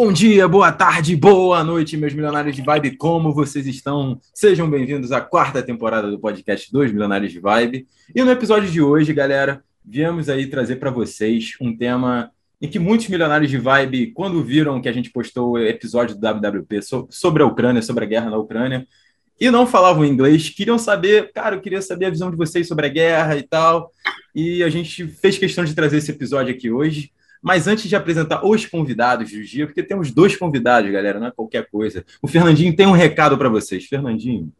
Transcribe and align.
Bom 0.00 0.12
dia, 0.12 0.46
boa 0.46 0.70
tarde, 0.70 1.16
boa 1.16 1.64
noite, 1.64 1.96
meus 1.96 2.14
milionários 2.14 2.54
de 2.54 2.62
vibe. 2.62 2.96
Como 2.96 3.34
vocês 3.34 3.66
estão? 3.66 4.20
Sejam 4.32 4.70
bem-vindos 4.70 5.10
à 5.10 5.20
quarta 5.20 5.60
temporada 5.60 6.08
do 6.08 6.20
podcast 6.20 6.70
dos 6.70 6.92
Milionários 6.92 7.32
de 7.32 7.40
Vibe. 7.40 7.84
E 8.14 8.22
no 8.22 8.30
episódio 8.30 8.70
de 8.70 8.80
hoje, 8.80 9.12
galera, 9.12 9.60
viemos 9.84 10.28
aí 10.28 10.46
trazer 10.46 10.76
para 10.76 10.92
vocês 10.92 11.54
um 11.60 11.76
tema 11.76 12.30
em 12.62 12.68
que 12.68 12.78
muitos 12.78 13.08
milionários 13.08 13.50
de 13.50 13.58
vibe, 13.58 14.12
quando 14.12 14.40
viram 14.40 14.80
que 14.80 14.88
a 14.88 14.92
gente 14.92 15.10
postou 15.10 15.54
o 15.54 15.58
episódio 15.58 16.14
do 16.14 16.20
WWP 16.24 16.78
sobre 17.10 17.42
a 17.42 17.46
Ucrânia, 17.46 17.82
sobre 17.82 18.04
a 18.04 18.08
guerra 18.08 18.30
na 18.30 18.38
Ucrânia, 18.38 18.86
e 19.40 19.50
não 19.50 19.66
falavam 19.66 20.04
inglês, 20.04 20.48
queriam 20.48 20.78
saber, 20.78 21.32
cara, 21.32 21.56
eu 21.56 21.60
queria 21.60 21.82
saber 21.82 22.04
a 22.04 22.10
visão 22.10 22.30
de 22.30 22.36
vocês 22.36 22.68
sobre 22.68 22.86
a 22.86 22.88
guerra 22.88 23.36
e 23.36 23.42
tal. 23.42 23.90
E 24.32 24.62
a 24.62 24.70
gente 24.70 25.08
fez 25.08 25.36
questão 25.38 25.64
de 25.64 25.74
trazer 25.74 25.96
esse 25.96 26.12
episódio 26.12 26.54
aqui 26.54 26.70
hoje. 26.70 27.10
Mas 27.42 27.66
antes 27.66 27.88
de 27.88 27.96
apresentar 27.96 28.44
os 28.44 28.66
convidados 28.66 29.30
do 29.30 29.42
dia, 29.42 29.66
porque 29.66 29.82
temos 29.82 30.10
dois 30.10 30.36
convidados, 30.36 30.90
galera, 30.90 31.20
não 31.20 31.28
é 31.28 31.30
qualquer 31.30 31.68
coisa. 31.70 32.04
O 32.20 32.28
Fernandinho 32.28 32.74
tem 32.74 32.86
um 32.86 32.92
recado 32.92 33.38
para 33.38 33.48
vocês. 33.48 33.86
Fernandinho. 33.86 34.52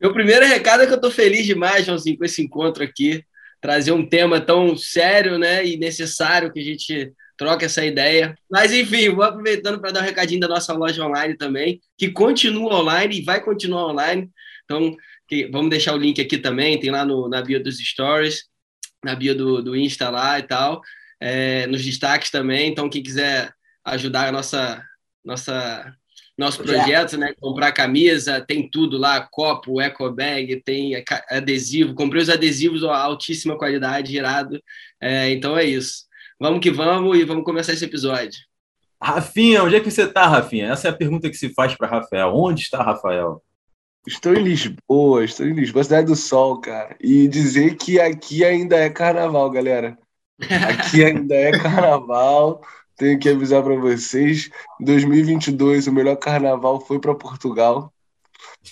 Meu 0.00 0.12
primeiro 0.12 0.44
recado 0.44 0.82
é 0.82 0.86
que 0.86 0.92
eu 0.92 0.96
estou 0.96 1.10
feliz 1.10 1.46
demais, 1.46 1.86
Joãozinho, 1.86 2.18
com 2.18 2.24
esse 2.24 2.42
encontro 2.42 2.82
aqui. 2.82 3.24
Trazer 3.60 3.92
um 3.92 4.06
tema 4.06 4.40
tão 4.40 4.76
sério 4.76 5.38
né, 5.38 5.64
e 5.64 5.76
necessário 5.76 6.52
que 6.52 6.60
a 6.60 6.64
gente 6.64 7.12
troca 7.36 7.66
essa 7.66 7.84
ideia. 7.84 8.36
Mas, 8.50 8.72
enfim, 8.72 9.10
vou 9.10 9.24
aproveitando 9.24 9.80
para 9.80 9.92
dar 9.92 10.00
um 10.00 10.04
recadinho 10.04 10.40
da 10.40 10.48
nossa 10.48 10.72
loja 10.72 11.04
online 11.04 11.36
também, 11.36 11.80
que 11.96 12.10
continua 12.10 12.80
online 12.80 13.18
e 13.18 13.24
vai 13.24 13.42
continuar 13.42 13.86
online. 13.86 14.28
Então, 14.64 14.94
que, 15.28 15.46
vamos 15.46 15.70
deixar 15.70 15.94
o 15.94 15.98
link 15.98 16.20
aqui 16.20 16.38
também, 16.38 16.78
tem 16.78 16.90
lá 16.90 17.04
no, 17.04 17.28
na 17.28 17.40
bio 17.42 17.62
dos 17.62 17.78
stories, 17.78 18.44
na 19.04 19.14
bio 19.14 19.34
do, 19.34 19.62
do 19.62 19.76
Insta 19.76 20.10
lá 20.10 20.38
e 20.38 20.42
tal 20.42 20.82
é, 21.20 21.66
nos 21.66 21.84
destaques 21.84 22.30
também. 22.30 22.68
Então, 22.70 22.88
quem 22.88 23.02
quiser 23.02 23.52
ajudar 23.84 24.28
a 24.28 24.32
nossa, 24.32 24.82
nossa 25.24 25.94
nosso 26.36 26.62
projeto, 26.62 27.16
né? 27.16 27.32
Comprar 27.40 27.72
camisa, 27.72 28.44
tem 28.46 28.68
tudo 28.68 28.98
lá, 28.98 29.20
copo, 29.22 29.80
eco 29.80 30.10
bag, 30.10 30.62
tem 30.62 30.92
adesivo. 31.30 31.94
Comprei 31.94 32.22
os 32.22 32.28
adesivos 32.28 32.82
ó, 32.82 32.92
altíssima 32.92 33.56
qualidade, 33.56 34.14
irado. 34.14 34.60
É, 35.00 35.30
então 35.30 35.56
é 35.56 35.64
isso. 35.64 36.04
Vamos 36.38 36.60
que 36.60 36.70
vamos 36.70 37.18
e 37.18 37.24
vamos 37.24 37.44
começar 37.44 37.72
esse 37.72 37.84
episódio. 37.84 38.38
Rafinha, 39.02 39.62
onde 39.62 39.76
é 39.76 39.80
que 39.80 39.90
você 39.90 40.02
está, 40.02 40.26
Rafinha? 40.26 40.70
Essa 40.70 40.88
é 40.88 40.90
a 40.90 40.96
pergunta 40.96 41.30
que 41.30 41.36
se 41.36 41.54
faz 41.54 41.74
para 41.74 41.88
Rafael. 41.88 42.34
Onde 42.34 42.62
está 42.62 42.82
Rafael? 42.82 43.42
Estou 44.06 44.34
em 44.34 44.42
Lisboa, 44.42 45.24
estou 45.24 45.46
em 45.46 45.54
Lisboa, 45.54 45.84
cidade 45.84 46.06
do 46.06 46.16
sol, 46.16 46.60
cara. 46.60 46.96
E 47.00 47.26
dizer 47.26 47.76
que 47.76 47.98
aqui 47.98 48.44
ainda 48.44 48.76
é 48.76 48.88
carnaval, 48.90 49.50
galera. 49.50 49.98
Aqui 50.40 51.04
ainda 51.04 51.34
é 51.34 51.52
carnaval. 51.58 52.62
Tenho 52.96 53.18
que 53.18 53.28
avisar 53.28 53.62
para 53.62 53.76
vocês, 53.76 54.50
2022 54.80 55.86
o 55.86 55.92
melhor 55.92 56.16
carnaval 56.16 56.80
foi 56.80 56.98
para 56.98 57.14
Portugal. 57.14 57.92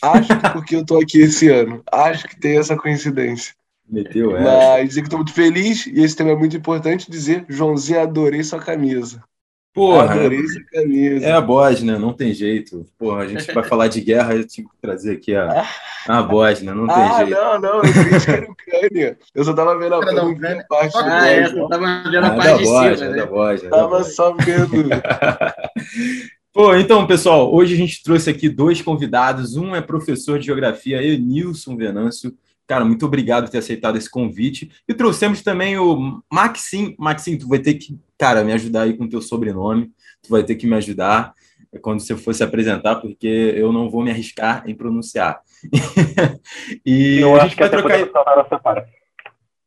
Acho 0.00 0.40
que 0.40 0.50
porque 0.50 0.76
eu 0.76 0.84
tô 0.84 0.98
aqui 0.98 1.20
esse 1.20 1.48
ano. 1.48 1.82
Acho 1.92 2.26
que 2.26 2.40
tem 2.40 2.56
essa 2.56 2.74
coincidência. 2.74 3.54
Meteu 3.86 4.34
essa. 4.34 4.44
Mas 4.44 4.88
dizer 4.88 5.00
que 5.02 5.06
estou 5.08 5.18
muito 5.18 5.34
feliz 5.34 5.86
e 5.86 6.02
esse 6.02 6.16
tema 6.16 6.30
é 6.30 6.36
muito 6.36 6.56
importante 6.56 7.10
dizer, 7.10 7.44
Joãozinho, 7.48 8.00
adorei 8.00 8.42
sua 8.42 8.60
camisa. 8.60 9.22
Porra, 9.74 10.14
Adorei 10.14 10.38
essa 10.38 10.64
camisa. 10.72 11.26
É 11.26 11.32
a 11.32 11.40
Bósnia, 11.40 11.98
não 11.98 12.12
tem 12.12 12.32
jeito. 12.32 12.86
Porra, 12.96 13.22
a 13.22 13.26
gente 13.26 13.52
vai 13.52 13.64
falar 13.64 13.88
de 13.88 14.00
guerra, 14.00 14.36
eu 14.36 14.46
tinha 14.46 14.64
que 14.64 14.72
trazer 14.80 15.14
aqui 15.14 15.34
a, 15.34 15.66
a 16.06 16.22
Bósnia, 16.22 16.72
não 16.72 16.86
tem 16.86 16.96
ah, 16.96 17.16
jeito. 17.16 17.30
não, 17.32 17.60
não, 17.60 17.74
eu 17.78 17.82
queria 17.82 18.20
que 18.20 18.30
era 18.30 18.50
Ucrânia. 18.52 19.18
Eu 19.34 19.44
só 19.44 19.52
tava 19.52 19.76
vendo 19.76 19.96
a, 19.96 19.98
a 19.98 20.64
parte 20.64 20.96
ah, 20.96 21.26
é, 21.26 21.48
só 21.48 21.68
tava 21.68 22.02
vendo 22.08 22.24
a 22.24 22.28
ah, 22.28 22.36
parte 22.36 22.58
de 22.58 22.64
Bósnia, 22.64 22.96
cima, 22.96 23.10
né? 23.10 23.16
da 23.16 23.26
Bósnia, 23.26 23.70
Tava 23.70 23.98
da 23.98 24.04
só 24.04 24.32
vendo. 24.34 24.88
Pô, 26.54 26.72
então, 26.76 27.04
pessoal, 27.04 27.52
hoje 27.52 27.74
a 27.74 27.76
gente 27.76 28.00
trouxe 28.00 28.30
aqui 28.30 28.48
dois 28.48 28.80
convidados. 28.80 29.56
Um 29.56 29.74
é 29.74 29.80
professor 29.80 30.38
de 30.38 30.46
geografia, 30.46 31.02
Enilson 31.02 31.76
Venâncio. 31.76 32.32
Cara, 32.66 32.84
muito 32.84 33.04
obrigado 33.04 33.44
por 33.44 33.50
ter 33.50 33.58
aceitado 33.58 33.96
esse 33.96 34.10
convite. 34.10 34.70
E 34.88 34.94
trouxemos 34.94 35.42
também 35.42 35.76
o 35.78 36.22
Maxim. 36.32 36.94
Maxim, 36.98 37.36
tu 37.36 37.46
vai 37.46 37.58
ter 37.58 37.74
que, 37.74 37.98
cara, 38.18 38.42
me 38.42 38.52
ajudar 38.52 38.82
aí 38.82 38.96
com 38.96 39.04
o 39.04 39.08
teu 39.08 39.20
sobrenome. 39.20 39.92
Tu 40.22 40.30
vai 40.30 40.42
ter 40.42 40.54
que 40.54 40.66
me 40.66 40.74
ajudar 40.76 41.34
quando 41.82 42.00
você 42.00 42.16
for 42.16 42.34
se 42.34 42.42
apresentar, 42.42 42.96
porque 42.96 43.26
eu 43.26 43.72
não 43.72 43.90
vou 43.90 44.02
me 44.02 44.10
arriscar 44.10 44.64
em 44.66 44.74
pronunciar. 44.74 45.40
e 46.86 47.20
eu 47.20 47.34
a 47.36 47.46
gente 47.46 47.56
vai 47.56 47.68
trocar. 47.68 47.98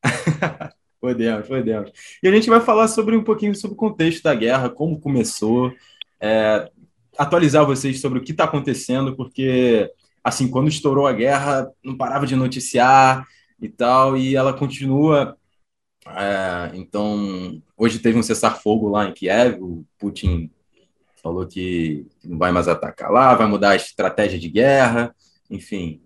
podemos, 1.00 1.48
podemos. 1.48 1.92
E 2.24 2.28
a 2.28 2.32
gente 2.32 2.50
vai 2.50 2.62
falar 2.62 2.88
sobre 2.88 3.16
um 3.16 3.24
pouquinho 3.24 3.54
sobre 3.56 3.76
o 3.76 3.78
contexto 3.78 4.24
da 4.24 4.34
guerra, 4.34 4.70
como 4.70 5.00
começou, 5.00 5.72
é, 6.20 6.70
atualizar 7.18 7.66
vocês 7.66 8.00
sobre 8.00 8.20
o 8.20 8.24
que 8.24 8.32
está 8.32 8.46
acontecendo, 8.46 9.16
porque 9.16 9.92
assim, 10.28 10.50
quando 10.50 10.68
estourou 10.68 11.08
a 11.08 11.14
guerra, 11.14 11.72
não 11.82 11.96
parava 11.96 12.28
de 12.28 12.36
noticiar 12.36 13.26
e 13.62 13.70
tal, 13.70 14.18
e 14.18 14.36
ela 14.36 14.52
continua. 14.52 15.38
É, 16.06 16.72
então, 16.76 17.62
hoje 17.78 18.00
teve 18.00 18.20
um 18.20 18.24
cessar-fogo 18.24 18.90
lá 18.90 19.08
em 19.08 19.14
Kiev, 19.14 19.62
o 19.62 19.86
Putin 19.98 20.52
falou 21.24 21.48
que 21.48 22.06
não 22.24 22.38
vai 22.38 22.52
mais 22.52 22.68
atacar 22.68 23.10
lá, 23.10 23.36
vai 23.36 23.48
mudar 23.48 23.70
a 23.70 23.76
estratégia 23.78 24.38
de 24.38 24.50
guerra, 24.50 25.16
enfim. 25.50 26.02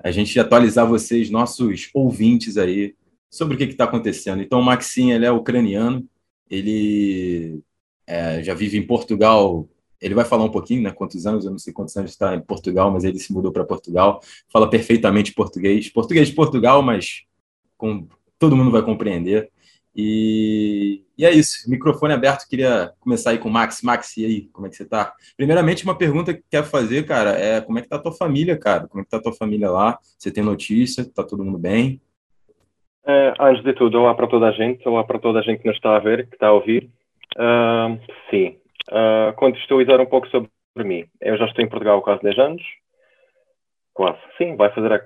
A 0.00 0.10
gente 0.10 0.38
atualizar 0.38 0.86
vocês, 0.86 1.30
nossos 1.30 1.90
ouvintes 1.94 2.56
aí, 2.56 2.96
sobre 3.30 3.54
o 3.54 3.58
que 3.58 3.64
está 3.64 3.84
acontecendo. 3.84 4.42
Então, 4.42 4.58
o 4.58 4.64
Maxim, 4.64 5.12
ele 5.12 5.26
é 5.26 5.30
ucraniano, 5.30 6.04
ele 6.50 7.62
é, 8.04 8.42
já 8.42 8.52
vive 8.52 8.76
em 8.76 8.86
Portugal 8.86 9.68
ele 10.00 10.14
vai 10.14 10.24
falar 10.24 10.44
um 10.44 10.50
pouquinho, 10.50 10.82
né? 10.82 10.90
Quantos 10.90 11.26
anos, 11.26 11.44
eu 11.44 11.50
não 11.50 11.58
sei 11.58 11.72
quantos 11.72 11.96
anos 11.96 12.12
está 12.12 12.34
em 12.34 12.40
Portugal, 12.40 12.90
mas 12.90 13.04
ele 13.04 13.18
se 13.18 13.32
mudou 13.32 13.52
para 13.52 13.64
Portugal, 13.64 14.20
fala 14.52 14.68
perfeitamente 14.68 15.32
português, 15.32 15.88
português 15.88 16.28
de 16.28 16.34
Portugal, 16.34 16.82
mas 16.82 17.24
com, 17.76 18.06
todo 18.38 18.56
mundo 18.56 18.70
vai 18.70 18.82
compreender. 18.82 19.50
E, 19.94 21.02
e 21.18 21.26
é 21.26 21.30
isso, 21.30 21.68
microfone 21.68 22.14
aberto, 22.14 22.48
queria 22.48 22.92
começar 23.00 23.30
aí 23.30 23.38
com 23.38 23.48
o 23.48 23.52
Max. 23.52 23.82
Max, 23.82 24.16
e 24.16 24.24
aí, 24.24 24.40
como 24.52 24.66
é 24.66 24.70
que 24.70 24.76
você 24.76 24.84
tá? 24.84 25.12
Primeiramente, 25.36 25.84
uma 25.84 25.96
pergunta 25.96 26.32
que 26.32 26.42
quero 26.50 26.66
fazer, 26.66 27.04
cara, 27.04 27.30
é 27.32 27.60
como 27.60 27.78
é 27.78 27.82
que 27.82 27.88
tá 27.88 27.96
a 27.96 28.00
tua 28.00 28.12
família, 28.12 28.56
cara? 28.56 28.86
Como 28.86 29.00
é 29.00 29.04
que 29.04 29.10
tá 29.10 29.16
a 29.16 29.22
tua 29.22 29.32
família 29.32 29.70
lá? 29.70 29.98
Você 30.16 30.30
tem 30.30 30.44
notícia? 30.44 31.04
Tá 31.04 31.24
todo 31.24 31.44
mundo 31.44 31.58
bem? 31.58 32.00
Uh, 33.04 33.34
antes 33.40 33.64
de 33.64 33.72
tudo, 33.72 33.98
olá 33.98 34.14
para 34.14 34.28
toda 34.28 34.46
a 34.46 34.52
gente, 34.52 34.86
olá 34.88 35.02
para 35.02 35.18
toda 35.18 35.40
a 35.40 35.42
gente 35.42 35.60
que 35.60 35.66
nos 35.66 35.76
está 35.76 35.96
a 35.96 35.98
ver, 35.98 36.28
que 36.28 36.36
está 36.36 36.48
a 36.48 36.52
ouvir. 36.52 36.88
Uh, 37.36 37.98
sim, 38.30 38.56
uh, 38.88 39.32
contextualizar 39.36 40.00
um 40.00 40.06
pouco 40.06 40.28
sobre 40.28 40.48
mim. 40.78 41.04
Eu 41.20 41.36
já 41.36 41.46
estou 41.46 41.64
em 41.64 41.68
Portugal 41.68 41.98
há 41.98 42.02
quase 42.02 42.22
10 42.22 42.38
anos. 42.38 42.62
Quase, 43.92 44.18
sim, 44.38 44.56
vai 44.56 44.72
fazer 44.72 45.04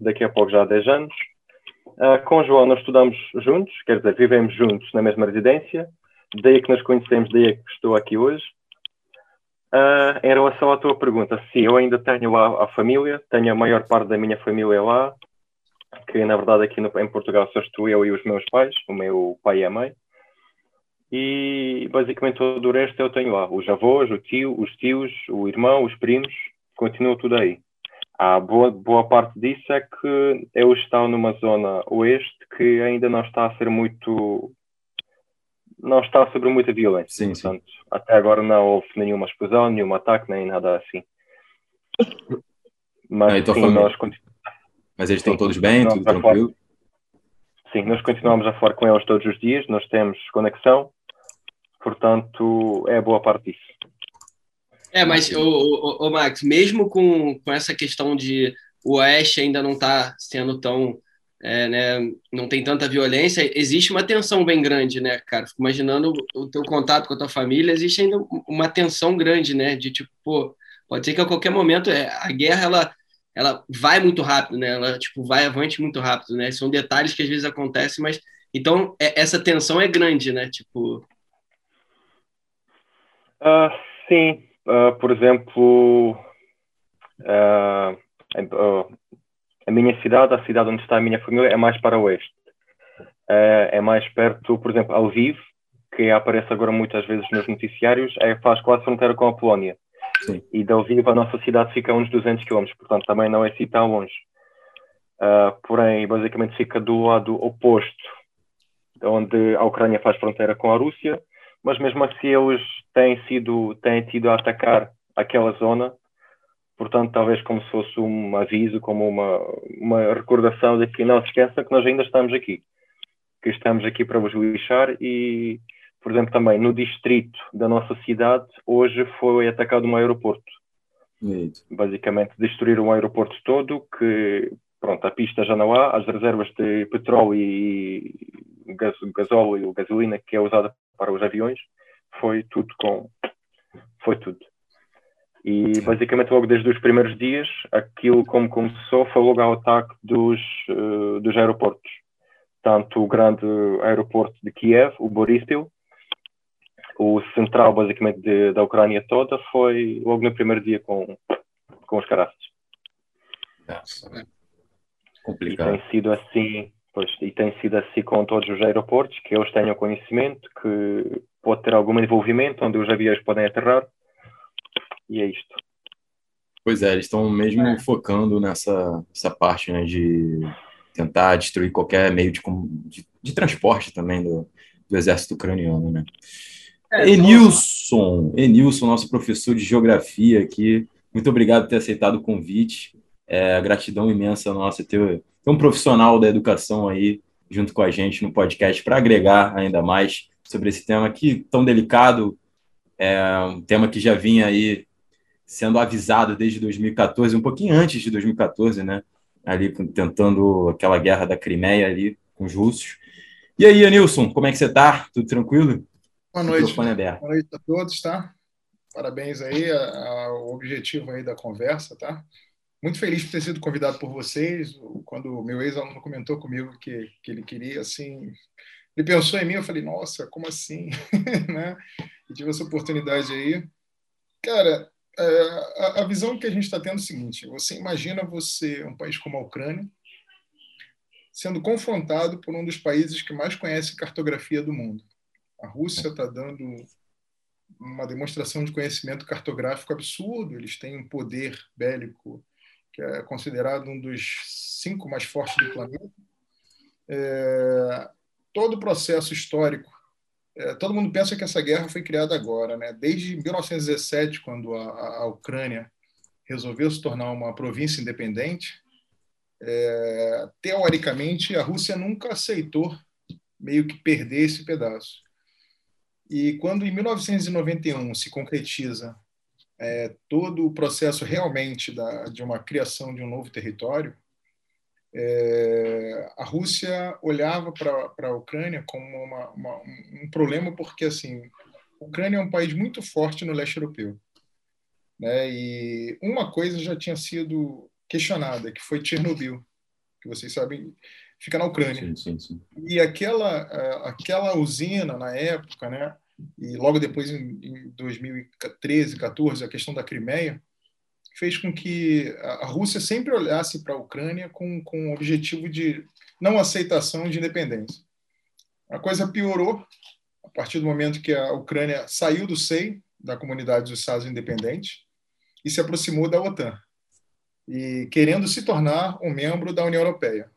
daqui 0.00 0.22
a 0.24 0.28
pouco 0.28 0.50
já 0.50 0.64
10 0.64 0.86
anos. 0.88 1.14
Uh, 1.86 2.22
com 2.24 2.38
o 2.38 2.44
João 2.44 2.66
nós 2.66 2.78
estudamos 2.80 3.16
juntos, 3.36 3.74
quer 3.84 3.96
dizer, 3.96 4.14
vivemos 4.14 4.54
juntos 4.54 4.88
na 4.92 5.02
mesma 5.02 5.26
residência. 5.26 5.88
Daí 6.42 6.60
que 6.60 6.70
nos 6.70 6.82
conhecemos, 6.82 7.30
daí 7.30 7.56
que 7.56 7.72
estou 7.72 7.96
aqui 7.96 8.16
hoje. 8.16 8.44
Uh, 9.74 10.16
em 10.22 10.28
relação 10.28 10.72
à 10.72 10.78
tua 10.78 10.98
pergunta, 10.98 11.42
sim, 11.52 11.60
eu 11.60 11.76
ainda 11.76 11.98
tenho 11.98 12.32
lá 12.32 12.64
a 12.64 12.68
família, 12.68 13.20
tenho 13.30 13.52
a 13.52 13.54
maior 13.54 13.86
parte 13.86 14.08
da 14.08 14.16
minha 14.16 14.38
família 14.38 14.82
lá, 14.82 15.12
que 16.10 16.24
na 16.24 16.36
verdade 16.36 16.64
aqui 16.64 16.80
no, 16.80 16.90
em 16.98 17.08
Portugal 17.08 17.50
só 17.52 17.60
estou 17.60 17.86
eu 17.88 18.04
e 18.04 18.10
os 18.10 18.22
meus 18.24 18.44
pais, 18.50 18.74
o 18.88 18.94
meu 18.94 19.38
pai 19.42 19.58
e 19.58 19.64
a 19.64 19.70
mãe 19.70 19.92
e 21.10 21.88
basicamente 21.90 22.36
todo 22.36 22.68
o 22.68 22.72
resto 22.72 23.00
eu 23.00 23.10
tenho 23.10 23.32
lá. 23.32 23.50
Os 23.50 23.68
avós, 23.68 24.10
o 24.10 24.18
tio, 24.18 24.58
os 24.60 24.70
tios, 24.76 25.10
o 25.30 25.48
irmão, 25.48 25.84
os 25.84 25.94
primos, 25.96 26.32
continua 26.76 27.16
tudo 27.16 27.36
aí. 27.36 27.60
A 28.18 28.38
boa, 28.40 28.70
boa 28.70 29.08
parte 29.08 29.38
disso 29.38 29.72
é 29.72 29.80
que 29.80 30.48
eu 30.54 30.72
estou 30.74 31.08
numa 31.08 31.32
zona 31.34 31.82
oeste 31.86 32.36
que 32.56 32.82
ainda 32.82 33.08
não 33.08 33.20
está 33.20 33.46
a 33.46 33.56
ser 33.56 33.70
muito. 33.70 34.52
não 35.80 36.00
está 36.00 36.30
sobre 36.32 36.50
muita 36.50 36.72
violência. 36.72 37.26
Sim, 37.26 37.32
Portanto, 37.32 37.64
sim. 37.64 37.78
até 37.90 38.14
agora 38.14 38.42
não 38.42 38.66
houve 38.66 38.88
nenhuma 38.96 39.26
explosão, 39.26 39.70
nenhum 39.70 39.94
ataque, 39.94 40.30
nem 40.30 40.46
nada 40.46 40.76
assim. 40.76 41.02
Mas, 43.08 43.44
sim, 43.44 43.70
nós 43.70 43.96
continuamos. 43.96 44.38
Mas 44.98 45.10
eles 45.10 45.20
estão 45.22 45.36
todos 45.36 45.56
bem, 45.56 45.88
tudo 45.88 46.04
tranquilo? 46.04 46.52
Sim, 47.72 47.82
nós 47.82 48.02
continuamos 48.02 48.46
a 48.46 48.52
falar 48.54 48.74
com 48.74 48.88
eles 48.88 49.04
todos 49.06 49.26
os 49.26 49.38
dias, 49.38 49.66
nós 49.68 49.86
temos 49.88 50.18
conexão 50.30 50.90
Portanto, 51.80 52.84
é 52.88 53.00
boa 53.00 53.20
parte 53.20 53.52
disso. 53.52 53.68
É, 54.92 55.04
mas, 55.04 55.30
o, 55.30 55.40
o, 55.40 56.06
o, 56.06 56.10
Max, 56.10 56.42
mesmo 56.42 56.88
com, 56.88 57.38
com 57.38 57.52
essa 57.52 57.74
questão 57.74 58.16
de 58.16 58.54
o 58.84 58.96
Oeste 58.96 59.40
ainda 59.40 59.62
não 59.62 59.72
está 59.72 60.14
sendo 60.18 60.60
tão. 60.60 60.98
É, 61.40 61.68
né, 61.68 62.12
não 62.32 62.48
tem 62.48 62.64
tanta 62.64 62.88
violência, 62.88 63.48
existe 63.56 63.92
uma 63.92 64.02
tensão 64.02 64.44
bem 64.44 64.60
grande, 64.60 65.00
né, 65.00 65.20
cara? 65.24 65.46
Fico 65.46 65.62
imaginando 65.62 66.12
o 66.34 66.48
teu 66.48 66.62
contato 66.64 67.06
com 67.06 67.14
a 67.14 67.18
tua 67.18 67.28
família, 67.28 67.70
existe 67.70 68.02
ainda 68.02 68.16
uma 68.48 68.68
tensão 68.68 69.16
grande, 69.16 69.54
né? 69.54 69.76
De 69.76 69.92
tipo, 69.92 70.10
pô, 70.24 70.56
pode 70.88 71.06
ser 71.06 71.14
que 71.14 71.20
a 71.20 71.26
qualquer 71.26 71.50
momento 71.50 71.90
é, 71.90 72.08
a 72.08 72.32
guerra 72.32 72.64
ela, 72.64 72.94
ela 73.36 73.64
vai 73.68 74.00
muito 74.00 74.20
rápido, 74.20 74.58
né? 74.58 74.70
Ela 74.70 74.98
tipo 74.98 75.24
vai 75.24 75.46
avante 75.46 75.80
muito 75.80 76.00
rápido, 76.00 76.36
né? 76.36 76.50
São 76.50 76.68
detalhes 76.68 77.14
que 77.14 77.22
às 77.22 77.28
vezes 77.28 77.44
acontecem, 77.44 78.02
mas 78.02 78.20
então 78.52 78.96
é, 79.00 79.20
essa 79.20 79.38
tensão 79.38 79.80
é 79.80 79.86
grande, 79.86 80.32
né? 80.32 80.50
Tipo, 80.50 81.06
Uh, 83.40 83.70
sim, 84.08 84.44
uh, 84.66 84.98
por 84.98 85.10
exemplo, 85.12 86.12
uh, 87.20 87.96
a 89.66 89.70
minha 89.70 90.00
cidade, 90.02 90.34
a 90.34 90.44
cidade 90.44 90.70
onde 90.70 90.82
está 90.82 90.96
a 90.96 91.00
minha 91.00 91.20
família, 91.20 91.48
é 91.48 91.56
mais 91.56 91.80
para 91.80 91.98
o 91.98 92.02
oeste. 92.02 92.32
é 93.28 93.80
mais 93.80 94.06
perto, 94.14 94.58
por 94.58 94.70
exemplo, 94.70 94.98
Lviv, 95.06 95.38
que 95.94 96.10
aparece 96.10 96.52
agora 96.52 96.72
muitas 96.72 97.06
vezes 97.06 97.26
nos 97.30 97.46
noticiários, 97.46 98.14
é, 98.20 98.36
faz 98.36 98.60
quase 98.62 98.84
fronteira 98.84 99.14
com 99.14 99.28
a 99.28 99.36
Polónia. 99.36 99.76
Sim. 100.20 100.42
E 100.52 100.64
de 100.64 100.72
Lviv 100.72 101.06
a 101.08 101.14
nossa 101.14 101.38
cidade 101.44 101.72
fica 101.72 101.92
a 101.92 101.94
uns 101.94 102.10
200 102.10 102.44
km, 102.44 102.64
portanto 102.78 103.04
também 103.06 103.28
não 103.28 103.44
é 103.44 103.50
assim 103.50 103.66
tão 103.66 103.90
longe. 103.90 104.14
porém, 105.66 106.06
basicamente 106.06 106.56
fica 106.56 106.80
do 106.80 107.02
lado 107.02 107.34
oposto, 107.34 108.02
onde 109.02 109.54
a 109.54 109.62
Ucrânia 109.62 110.00
faz 110.00 110.16
fronteira 110.16 110.54
com 110.56 110.72
a 110.72 110.76
Rússia, 110.76 111.20
mas 111.62 111.78
mesmo 111.78 112.02
assim 112.04 112.28
eles 112.28 112.62
têm 112.98 113.22
sido 113.28 113.76
têm 113.76 114.02
tido 114.02 114.28
a 114.28 114.34
atacar 114.34 114.90
aquela 115.14 115.52
zona. 115.52 115.92
Portanto 116.76 117.12
talvez 117.12 117.40
como 117.42 117.62
se 117.62 117.70
fosse 117.70 118.00
um 118.00 118.36
aviso 118.36 118.80
como 118.80 119.08
uma 119.08 119.38
uma 119.80 120.14
recordação 120.14 120.78
de 120.78 120.88
que 120.88 121.04
não 121.04 121.20
se 121.20 121.28
esqueça 121.28 121.64
que 121.64 121.70
nós 121.70 121.86
ainda 121.86 122.02
estamos 122.02 122.32
aqui 122.32 122.62
que 123.40 123.50
estamos 123.50 123.84
aqui 123.84 124.04
para 124.04 124.18
vos 124.18 124.34
lixar 124.34 124.96
e 125.00 125.60
por 126.02 126.10
exemplo 126.10 126.32
também 126.32 126.58
no 126.58 126.72
distrito 126.72 127.38
da 127.52 127.68
nossa 127.68 127.94
cidade 128.04 128.48
hoje 128.66 129.04
foi 129.20 129.46
atacado 129.46 129.86
um 129.86 129.96
aeroporto. 129.96 130.58
Eito. 131.20 131.60
basicamente 131.70 132.32
destruíram 132.38 132.86
o 132.86 132.92
aeroporto 132.92 133.36
todo 133.44 133.84
que 133.98 134.52
pronto 134.80 135.04
a 135.04 135.10
pista 135.10 135.44
já 135.44 135.56
não 135.56 135.74
há 135.74 135.96
as 135.96 136.06
reservas 136.06 136.48
de 136.56 136.86
petróleo 136.86 137.34
e 137.34 138.14
gasóleo, 139.16 139.72
gasolina 139.72 140.18
que 140.18 140.36
é 140.36 140.40
usada 140.40 140.72
para 140.96 141.12
os 141.12 141.22
aviões, 141.22 141.58
foi 142.20 142.42
tudo 142.44 142.74
com. 142.78 143.08
Foi 144.02 144.16
tudo. 144.16 144.38
E 145.44 145.80
basicamente, 145.80 146.30
logo 146.30 146.46
desde 146.46 146.68
os 146.68 146.78
primeiros 146.80 147.16
dias, 147.18 147.48
aquilo 147.72 148.24
como 148.24 148.48
começou 148.48 149.06
foi 149.06 149.22
logo 149.22 149.40
ao 149.40 149.54
ataque 149.54 149.94
dos, 150.02 150.40
uh, 150.68 151.20
dos 151.20 151.36
aeroportos. 151.36 151.90
Tanto 152.62 153.02
o 153.02 153.06
grande 153.06 153.46
aeroporto 153.82 154.36
de 154.42 154.50
Kiev, 154.50 154.94
o 154.98 155.08
Borispil, 155.08 155.70
o 156.98 157.22
central, 157.34 157.72
basicamente, 157.72 158.20
de, 158.20 158.52
da 158.52 158.62
Ucrânia 158.62 159.04
toda, 159.08 159.38
foi 159.52 160.02
logo 160.04 160.22
no 160.22 160.34
primeiro 160.34 160.62
dia 160.62 160.80
com, 160.80 161.16
com 161.86 161.98
os 161.98 162.06
caraças. 162.06 162.36
Complicado. 165.24 165.74
E 165.74 165.78
tem 165.78 165.90
sido 165.90 166.12
assim 166.12 166.72
Pois, 166.98 167.10
e 167.20 167.30
tem 167.30 167.56
sido 167.60 167.76
assim 167.76 168.02
com 168.02 168.24
todos 168.24 168.48
os 168.48 168.60
aeroportos, 168.60 169.16
que 169.20 169.32
eles 169.32 169.52
tenham 169.52 169.72
conhecimento, 169.76 170.48
que 170.60 171.22
pode 171.48 171.62
ter 171.62 171.72
algum 171.72 171.98
envolvimento, 171.98 172.62
onde 172.62 172.76
os 172.76 172.90
aviões 172.90 173.22
podem 173.22 173.46
aterrar, 173.46 173.86
e 175.08 175.22
é 175.22 175.26
isto. 175.26 175.54
Pois 176.62 176.82
é, 176.82 176.92
eles 176.92 177.06
estão 177.06 177.30
mesmo 177.30 177.66
é. 177.66 177.78
focando 177.78 178.38
nessa, 178.38 179.02
nessa 179.08 179.30
parte 179.30 179.72
né, 179.72 179.82
de 179.84 180.40
tentar 180.92 181.36
destruir 181.36 181.72
qualquer 181.72 182.12
meio 182.12 182.30
de, 182.30 182.42
de, 182.84 183.06
de 183.22 183.32
transporte 183.32 183.94
também 183.94 184.22
do, 184.22 184.46
do 184.90 184.96
exército 184.98 185.34
ucraniano, 185.34 185.90
né? 185.90 186.04
É, 186.92 187.08
Enilson, 187.08 188.34
Enilson, 188.36 188.86
nosso 188.86 189.08
professor 189.08 189.54
de 189.54 189.64
geografia 189.64 190.42
aqui, 190.42 190.86
muito 191.14 191.30
obrigado 191.30 191.62
por 191.62 191.68
ter 191.70 191.76
aceitado 191.76 192.16
o 192.16 192.22
convite. 192.22 192.94
É, 193.26 193.58
gratidão 193.62 194.10
imensa 194.10 194.52
nossa 194.52 194.84
ter 194.84 195.22
ter 195.42 195.50
um 195.50 195.56
profissional 195.56 196.20
da 196.20 196.28
educação 196.28 196.88
aí 196.88 197.22
junto 197.50 197.72
com 197.72 197.80
a 197.80 197.90
gente 197.90 198.22
no 198.22 198.32
podcast 198.32 198.82
para 198.82 198.98
agregar 198.98 199.56
ainda 199.56 199.82
mais 199.82 200.28
sobre 200.48 200.70
esse 200.70 200.84
tema 200.86 201.06
aqui 201.06 201.46
tão 201.50 201.62
delicado, 201.62 202.38
é 202.96 203.38
um 203.40 203.60
tema 203.60 203.86
que 203.86 204.00
já 204.00 204.14
vinha 204.14 204.46
aí 204.46 204.86
sendo 205.44 205.78
avisado 205.78 206.34
desde 206.34 206.58
2014, 206.58 207.36
um 207.36 207.42
pouquinho 207.42 207.74
antes 207.74 208.00
de 208.00 208.10
2014, 208.10 208.82
né? 208.82 209.02
Ali 209.44 209.70
tentando 209.88 210.70
aquela 210.70 210.98
guerra 210.98 211.26
da 211.26 211.36
Crimeia 211.36 211.86
ali 211.86 212.18
com 212.34 212.44
os 212.44 212.54
russos. 212.54 212.96
E 213.58 213.66
aí, 213.66 213.84
Anilson, 213.84 214.32
como 214.32 214.46
é 214.46 214.50
que 214.50 214.56
você 214.56 214.66
está? 214.66 215.06
Tudo 215.12 215.26
tranquilo? 215.26 215.86
Boa 216.32 216.44
noite. 216.44 216.74
Boa 216.74 216.94
noite 216.94 217.48
a 217.52 217.58
todos, 217.58 218.00
tá? 218.00 218.32
Parabéns 218.94 219.42
aí 219.42 219.70
ao 219.70 220.54
objetivo 220.54 221.10
aí 221.10 221.22
da 221.22 221.34
conversa, 221.34 221.94
tá? 221.94 222.24
muito 222.82 222.98
feliz 222.98 223.24
por 223.24 223.32
ter 223.32 223.42
sido 223.42 223.60
convidado 223.60 223.98
por 223.98 224.10
vocês. 224.10 224.78
Quando 225.04 225.38
o 225.38 225.44
meu 225.44 225.60
ex-aluno 225.60 226.00
comentou 226.00 226.38
comigo 226.38 226.78
que, 226.78 227.10
que 227.22 227.30
ele 227.30 227.42
queria, 227.42 227.80
assim, 227.80 228.32
ele 228.98 229.06
pensou 229.06 229.38
em 229.38 229.44
mim, 229.44 229.54
eu 229.54 229.62
falei, 229.62 229.80
nossa, 229.80 230.26
como 230.26 230.48
assim? 230.48 230.90
né? 231.48 231.76
E 232.28 232.34
tive 232.34 232.50
essa 232.50 232.64
oportunidade 232.64 233.32
aí. 233.32 233.64
Cara, 234.42 234.90
é, 235.16 236.00
a, 236.00 236.04
visão 236.04 236.36
que 236.36 236.48
a 236.48 236.50
gente 236.50 236.64
está 236.64 236.80
tendo 236.80 236.94
é 236.94 236.96
o 236.96 236.98
seguinte: 236.98 237.46
você 237.46 237.76
imagina 237.76 238.24
você, 238.24 238.84
um 238.84 238.96
país 238.96 239.16
como 239.16 239.36
a 239.36 239.40
Ucrânia, 239.40 239.88
sendo 241.32 241.62
confrontado 241.62 242.40
por 242.40 242.52
um 242.56 242.64
dos 242.64 242.76
países 242.76 243.22
que 243.22 243.32
mais 243.32 243.54
conhece 243.54 243.94
cartografia 243.94 244.64
do 244.64 244.72
mundo. 244.72 245.04
A 245.62 245.68
Rússia 245.68 246.08
está 246.08 246.26
dando 246.26 246.64
uma 247.78 248.04
demonstração 248.04 248.64
de 248.64 248.72
conhecimento 248.72 249.24
cartográfico 249.26 249.92
absurdo, 249.92 250.56
eles 250.56 250.76
têm 250.76 250.98
um 250.98 251.08
poder 251.08 251.56
bélico 251.76 252.44
que 252.92 253.00
é 253.00 253.22
considerado 253.22 253.88
um 253.88 254.00
dos 254.00 254.40
cinco 254.82 255.08
mais 255.08 255.22
fortes 255.22 255.54
do 255.56 255.72
planeta. 255.72 256.10
É, 257.08 258.10
todo 258.58 258.74
o 258.74 258.80
processo 258.80 259.32
histórico, 259.32 259.88
é, 260.56 260.74
todo 260.74 260.92
mundo 260.92 261.12
pensa 261.12 261.36
que 261.36 261.44
essa 261.44 261.62
guerra 261.62 261.88
foi 261.88 262.02
criada 262.02 262.34
agora, 262.34 262.76
né? 262.76 262.92
Desde 262.92 263.36
1917, 263.36 264.40
quando 264.40 264.74
a, 264.74 265.18
a 265.18 265.26
Ucrânia 265.26 265.88
resolveu 266.44 266.90
se 266.90 267.00
tornar 267.00 267.30
uma 267.30 267.54
província 267.54 268.00
independente, 268.00 268.82
é, 269.62 270.48
teoricamente 270.60 271.54
a 271.54 271.62
Rússia 271.62 271.96
nunca 271.96 272.32
aceitou 272.32 272.98
meio 273.60 273.86
que 273.86 273.96
perder 273.98 274.46
esse 274.46 274.64
pedaço. 274.64 275.22
E 276.28 276.54
quando 276.54 276.84
em 276.84 276.92
1991 276.92 278.12
se 278.16 278.28
concretiza 278.28 279.14
é, 279.78 280.16
todo 280.28 280.66
o 280.66 280.74
processo 280.74 281.24
realmente 281.24 281.92
da, 281.92 282.24
de 282.24 282.42
uma 282.42 282.58
criação 282.58 283.14
de 283.14 283.22
um 283.22 283.30
novo 283.30 283.50
território, 283.50 284.16
é, 285.14 286.32
a 286.38 286.44
Rússia 286.44 287.18
olhava 287.22 287.72
para 287.72 288.28
a 288.28 288.36
Ucrânia 288.36 288.84
como 288.86 289.04
uma, 289.24 289.50
uma, 289.50 289.76
um 290.22 290.30
problema 290.30 290.74
porque 290.74 291.06
assim, 291.06 291.42
a 292.00 292.04
Ucrânia 292.04 292.36
é 292.36 292.40
um 292.40 292.50
país 292.50 292.72
muito 292.72 293.02
forte 293.02 293.44
no 293.44 293.52
leste 293.52 293.76
europeu, 293.76 294.18
né? 295.18 295.50
E 295.50 296.18
uma 296.22 296.52
coisa 296.52 296.78
já 296.78 296.94
tinha 296.96 297.16
sido 297.16 297.90
questionada, 298.08 298.70
que 298.70 298.80
foi 298.80 299.04
Chernobyl, 299.04 299.64
que 300.22 300.28
vocês 300.28 300.52
sabem, 300.52 300.94
fica 301.40 301.58
na 301.58 301.64
Ucrânia. 301.64 302.02
Sim, 302.02 302.16
sim, 302.16 302.38
sim. 302.38 302.62
E 302.86 303.00
aquela 303.00 303.62
aquela 304.08 304.56
usina 304.56 305.16
na 305.16 305.34
época, 305.34 305.88
né? 305.88 306.16
e 306.58 306.76
logo 306.76 306.98
depois, 306.98 307.30
em 307.30 307.90
2013, 307.96 309.16
14, 309.16 309.64
a 309.64 309.68
questão 309.68 309.92
da 309.92 310.04
Crimeia, 310.04 310.62
fez 311.38 311.56
com 311.56 311.72
que 311.72 312.34
a 312.40 312.66
Rússia 312.66 313.00
sempre 313.00 313.32
olhasse 313.32 313.84
para 313.84 313.94
a 313.94 313.98
Ucrânia 313.98 314.48
com, 314.48 314.82
com 314.82 315.10
o 315.10 315.14
objetivo 315.14 315.68
de 315.68 316.04
não 316.40 316.58
aceitação 316.58 317.28
de 317.28 317.38
independência. 317.38 318.02
A 318.90 318.98
coisa 318.98 319.28
piorou 319.28 319.86
a 320.44 320.48
partir 320.48 320.80
do 320.80 320.86
momento 320.86 321.22
que 321.22 321.32
a 321.32 321.52
Ucrânia 321.52 322.06
saiu 322.08 322.46
do 322.46 322.56
seio 322.56 323.00
da 323.20 323.36
comunidade 323.36 323.90
dos 323.90 324.00
Estados 324.00 324.26
Independentes 324.26 325.04
e 325.64 325.70
se 325.70 325.80
aproximou 325.80 326.28
da 326.28 326.40
OTAN, 326.40 326.76
e 327.66 328.08
querendo 328.10 328.48
se 328.48 328.62
tornar 328.64 329.18
um 329.22 329.30
membro 329.30 329.72
da 329.72 329.84
União 329.84 330.00
Europeia. 330.00 330.50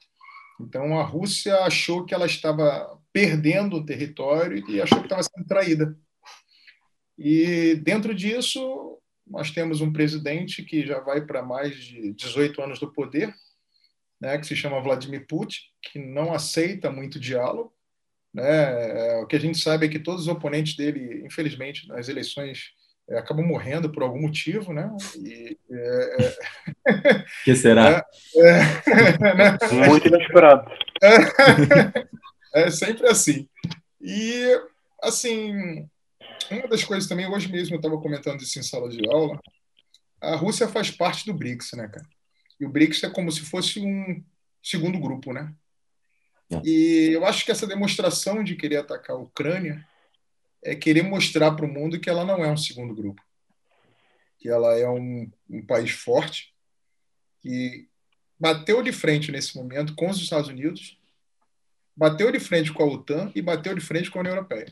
Então 0.59 0.99
a 0.99 1.03
Rússia 1.03 1.59
achou 1.59 2.05
que 2.05 2.13
ela 2.13 2.25
estava 2.25 2.97
perdendo 3.11 3.77
o 3.77 3.85
território 3.85 4.63
e 4.69 4.81
achou 4.81 4.99
que 4.99 5.05
estava 5.05 5.23
sendo 5.23 5.45
traída. 5.45 5.95
E 7.17 7.75
dentro 7.83 8.15
disso, 8.15 9.00
nós 9.31 9.49
temos 9.49 9.81
um 9.81 9.91
presidente 9.91 10.61
que 10.63 10.85
já 10.85 10.99
vai 10.99 11.21
para 11.25 11.41
mais 11.41 11.75
de 11.75 12.13
18 12.13 12.61
anos 12.61 12.79
do 12.79 12.91
poder, 12.91 13.33
né, 14.19 14.37
que 14.37 14.45
se 14.45 14.55
chama 14.55 14.81
Vladimir 14.81 15.25
Putin, 15.25 15.59
que 15.81 15.97
não 15.97 16.33
aceita 16.33 16.91
muito 16.91 17.19
diálogo. 17.19 17.73
Né? 18.33 19.15
O 19.17 19.25
que 19.25 19.35
a 19.35 19.39
gente 19.39 19.57
sabe 19.57 19.85
é 19.85 19.89
que 19.89 19.99
todos 19.99 20.23
os 20.23 20.27
oponentes 20.27 20.75
dele, 20.75 21.25
infelizmente, 21.25 21.87
nas 21.87 22.07
eleições 22.07 22.73
é, 23.09 23.17
acabam 23.17 23.45
morrendo 23.45 23.89
por 23.89 24.03
algum 24.03 24.21
motivo, 24.21 24.71
né? 24.73 24.89
E, 25.17 25.57
é, 25.69 26.33
é... 26.87 27.25
que 27.43 27.55
será? 27.55 28.05
É, 28.35 28.59
é 28.89 29.33
né? 29.35 29.57
Muito 29.87 30.07
inesperado. 30.07 30.69
É 32.53 32.69
sempre 32.69 33.07
assim. 33.07 33.47
E, 34.01 34.45
assim, 35.01 35.89
uma 36.49 36.67
das 36.67 36.83
coisas 36.83 37.07
também, 37.07 37.27
hoje 37.27 37.51
mesmo 37.51 37.75
eu 37.75 37.79
estava 37.79 37.99
comentando 37.99 38.41
isso 38.41 38.59
em 38.59 38.63
sala 38.63 38.89
de 38.89 39.07
aula, 39.09 39.39
a 40.19 40.35
Rússia 40.35 40.67
faz 40.67 40.91
parte 40.91 41.25
do 41.25 41.33
BRICS, 41.33 41.73
né, 41.73 41.87
cara? 41.87 42.07
E 42.59 42.65
o 42.65 42.69
BRICS 42.69 43.03
é 43.03 43.09
como 43.09 43.31
se 43.31 43.41
fosse 43.41 43.79
um 43.79 44.23
segundo 44.61 44.99
grupo, 44.99 45.33
né? 45.33 45.53
É. 46.51 46.61
E 46.63 47.11
eu 47.13 47.25
acho 47.25 47.43
que 47.43 47.51
essa 47.51 47.65
demonstração 47.65 48.43
de 48.43 48.55
querer 48.55 48.77
atacar 48.77 49.15
a 49.15 49.19
Ucrânia 49.19 49.87
é 50.63 50.75
querer 50.75 51.01
mostrar 51.01 51.51
para 51.53 51.65
o 51.65 51.69
mundo 51.69 51.99
que 51.99 52.09
ela 52.09 52.23
não 52.23 52.43
é 52.43 52.51
um 52.51 52.57
segundo 52.57 52.93
grupo, 52.93 53.21
que 54.37 54.47
ela 54.47 54.77
é 54.77 54.87
um, 54.87 55.31
um 55.49 55.65
país 55.65 55.91
forte, 55.91 56.53
que 57.39 57.87
bateu 58.39 58.83
de 58.83 58.91
frente 58.91 59.31
nesse 59.31 59.55
momento 59.55 59.95
com 59.95 60.09
os 60.09 60.17
Estados 60.17 60.49
Unidos, 60.49 60.99
bateu 61.95 62.31
de 62.31 62.39
frente 62.39 62.71
com 62.71 62.83
a 62.83 62.85
OTAN 62.85 63.31
e 63.33 63.41
bateu 63.41 63.73
de 63.73 63.81
frente 63.81 64.11
com 64.11 64.19
a 64.19 64.21
União 64.21 64.35
Europeia. 64.35 64.71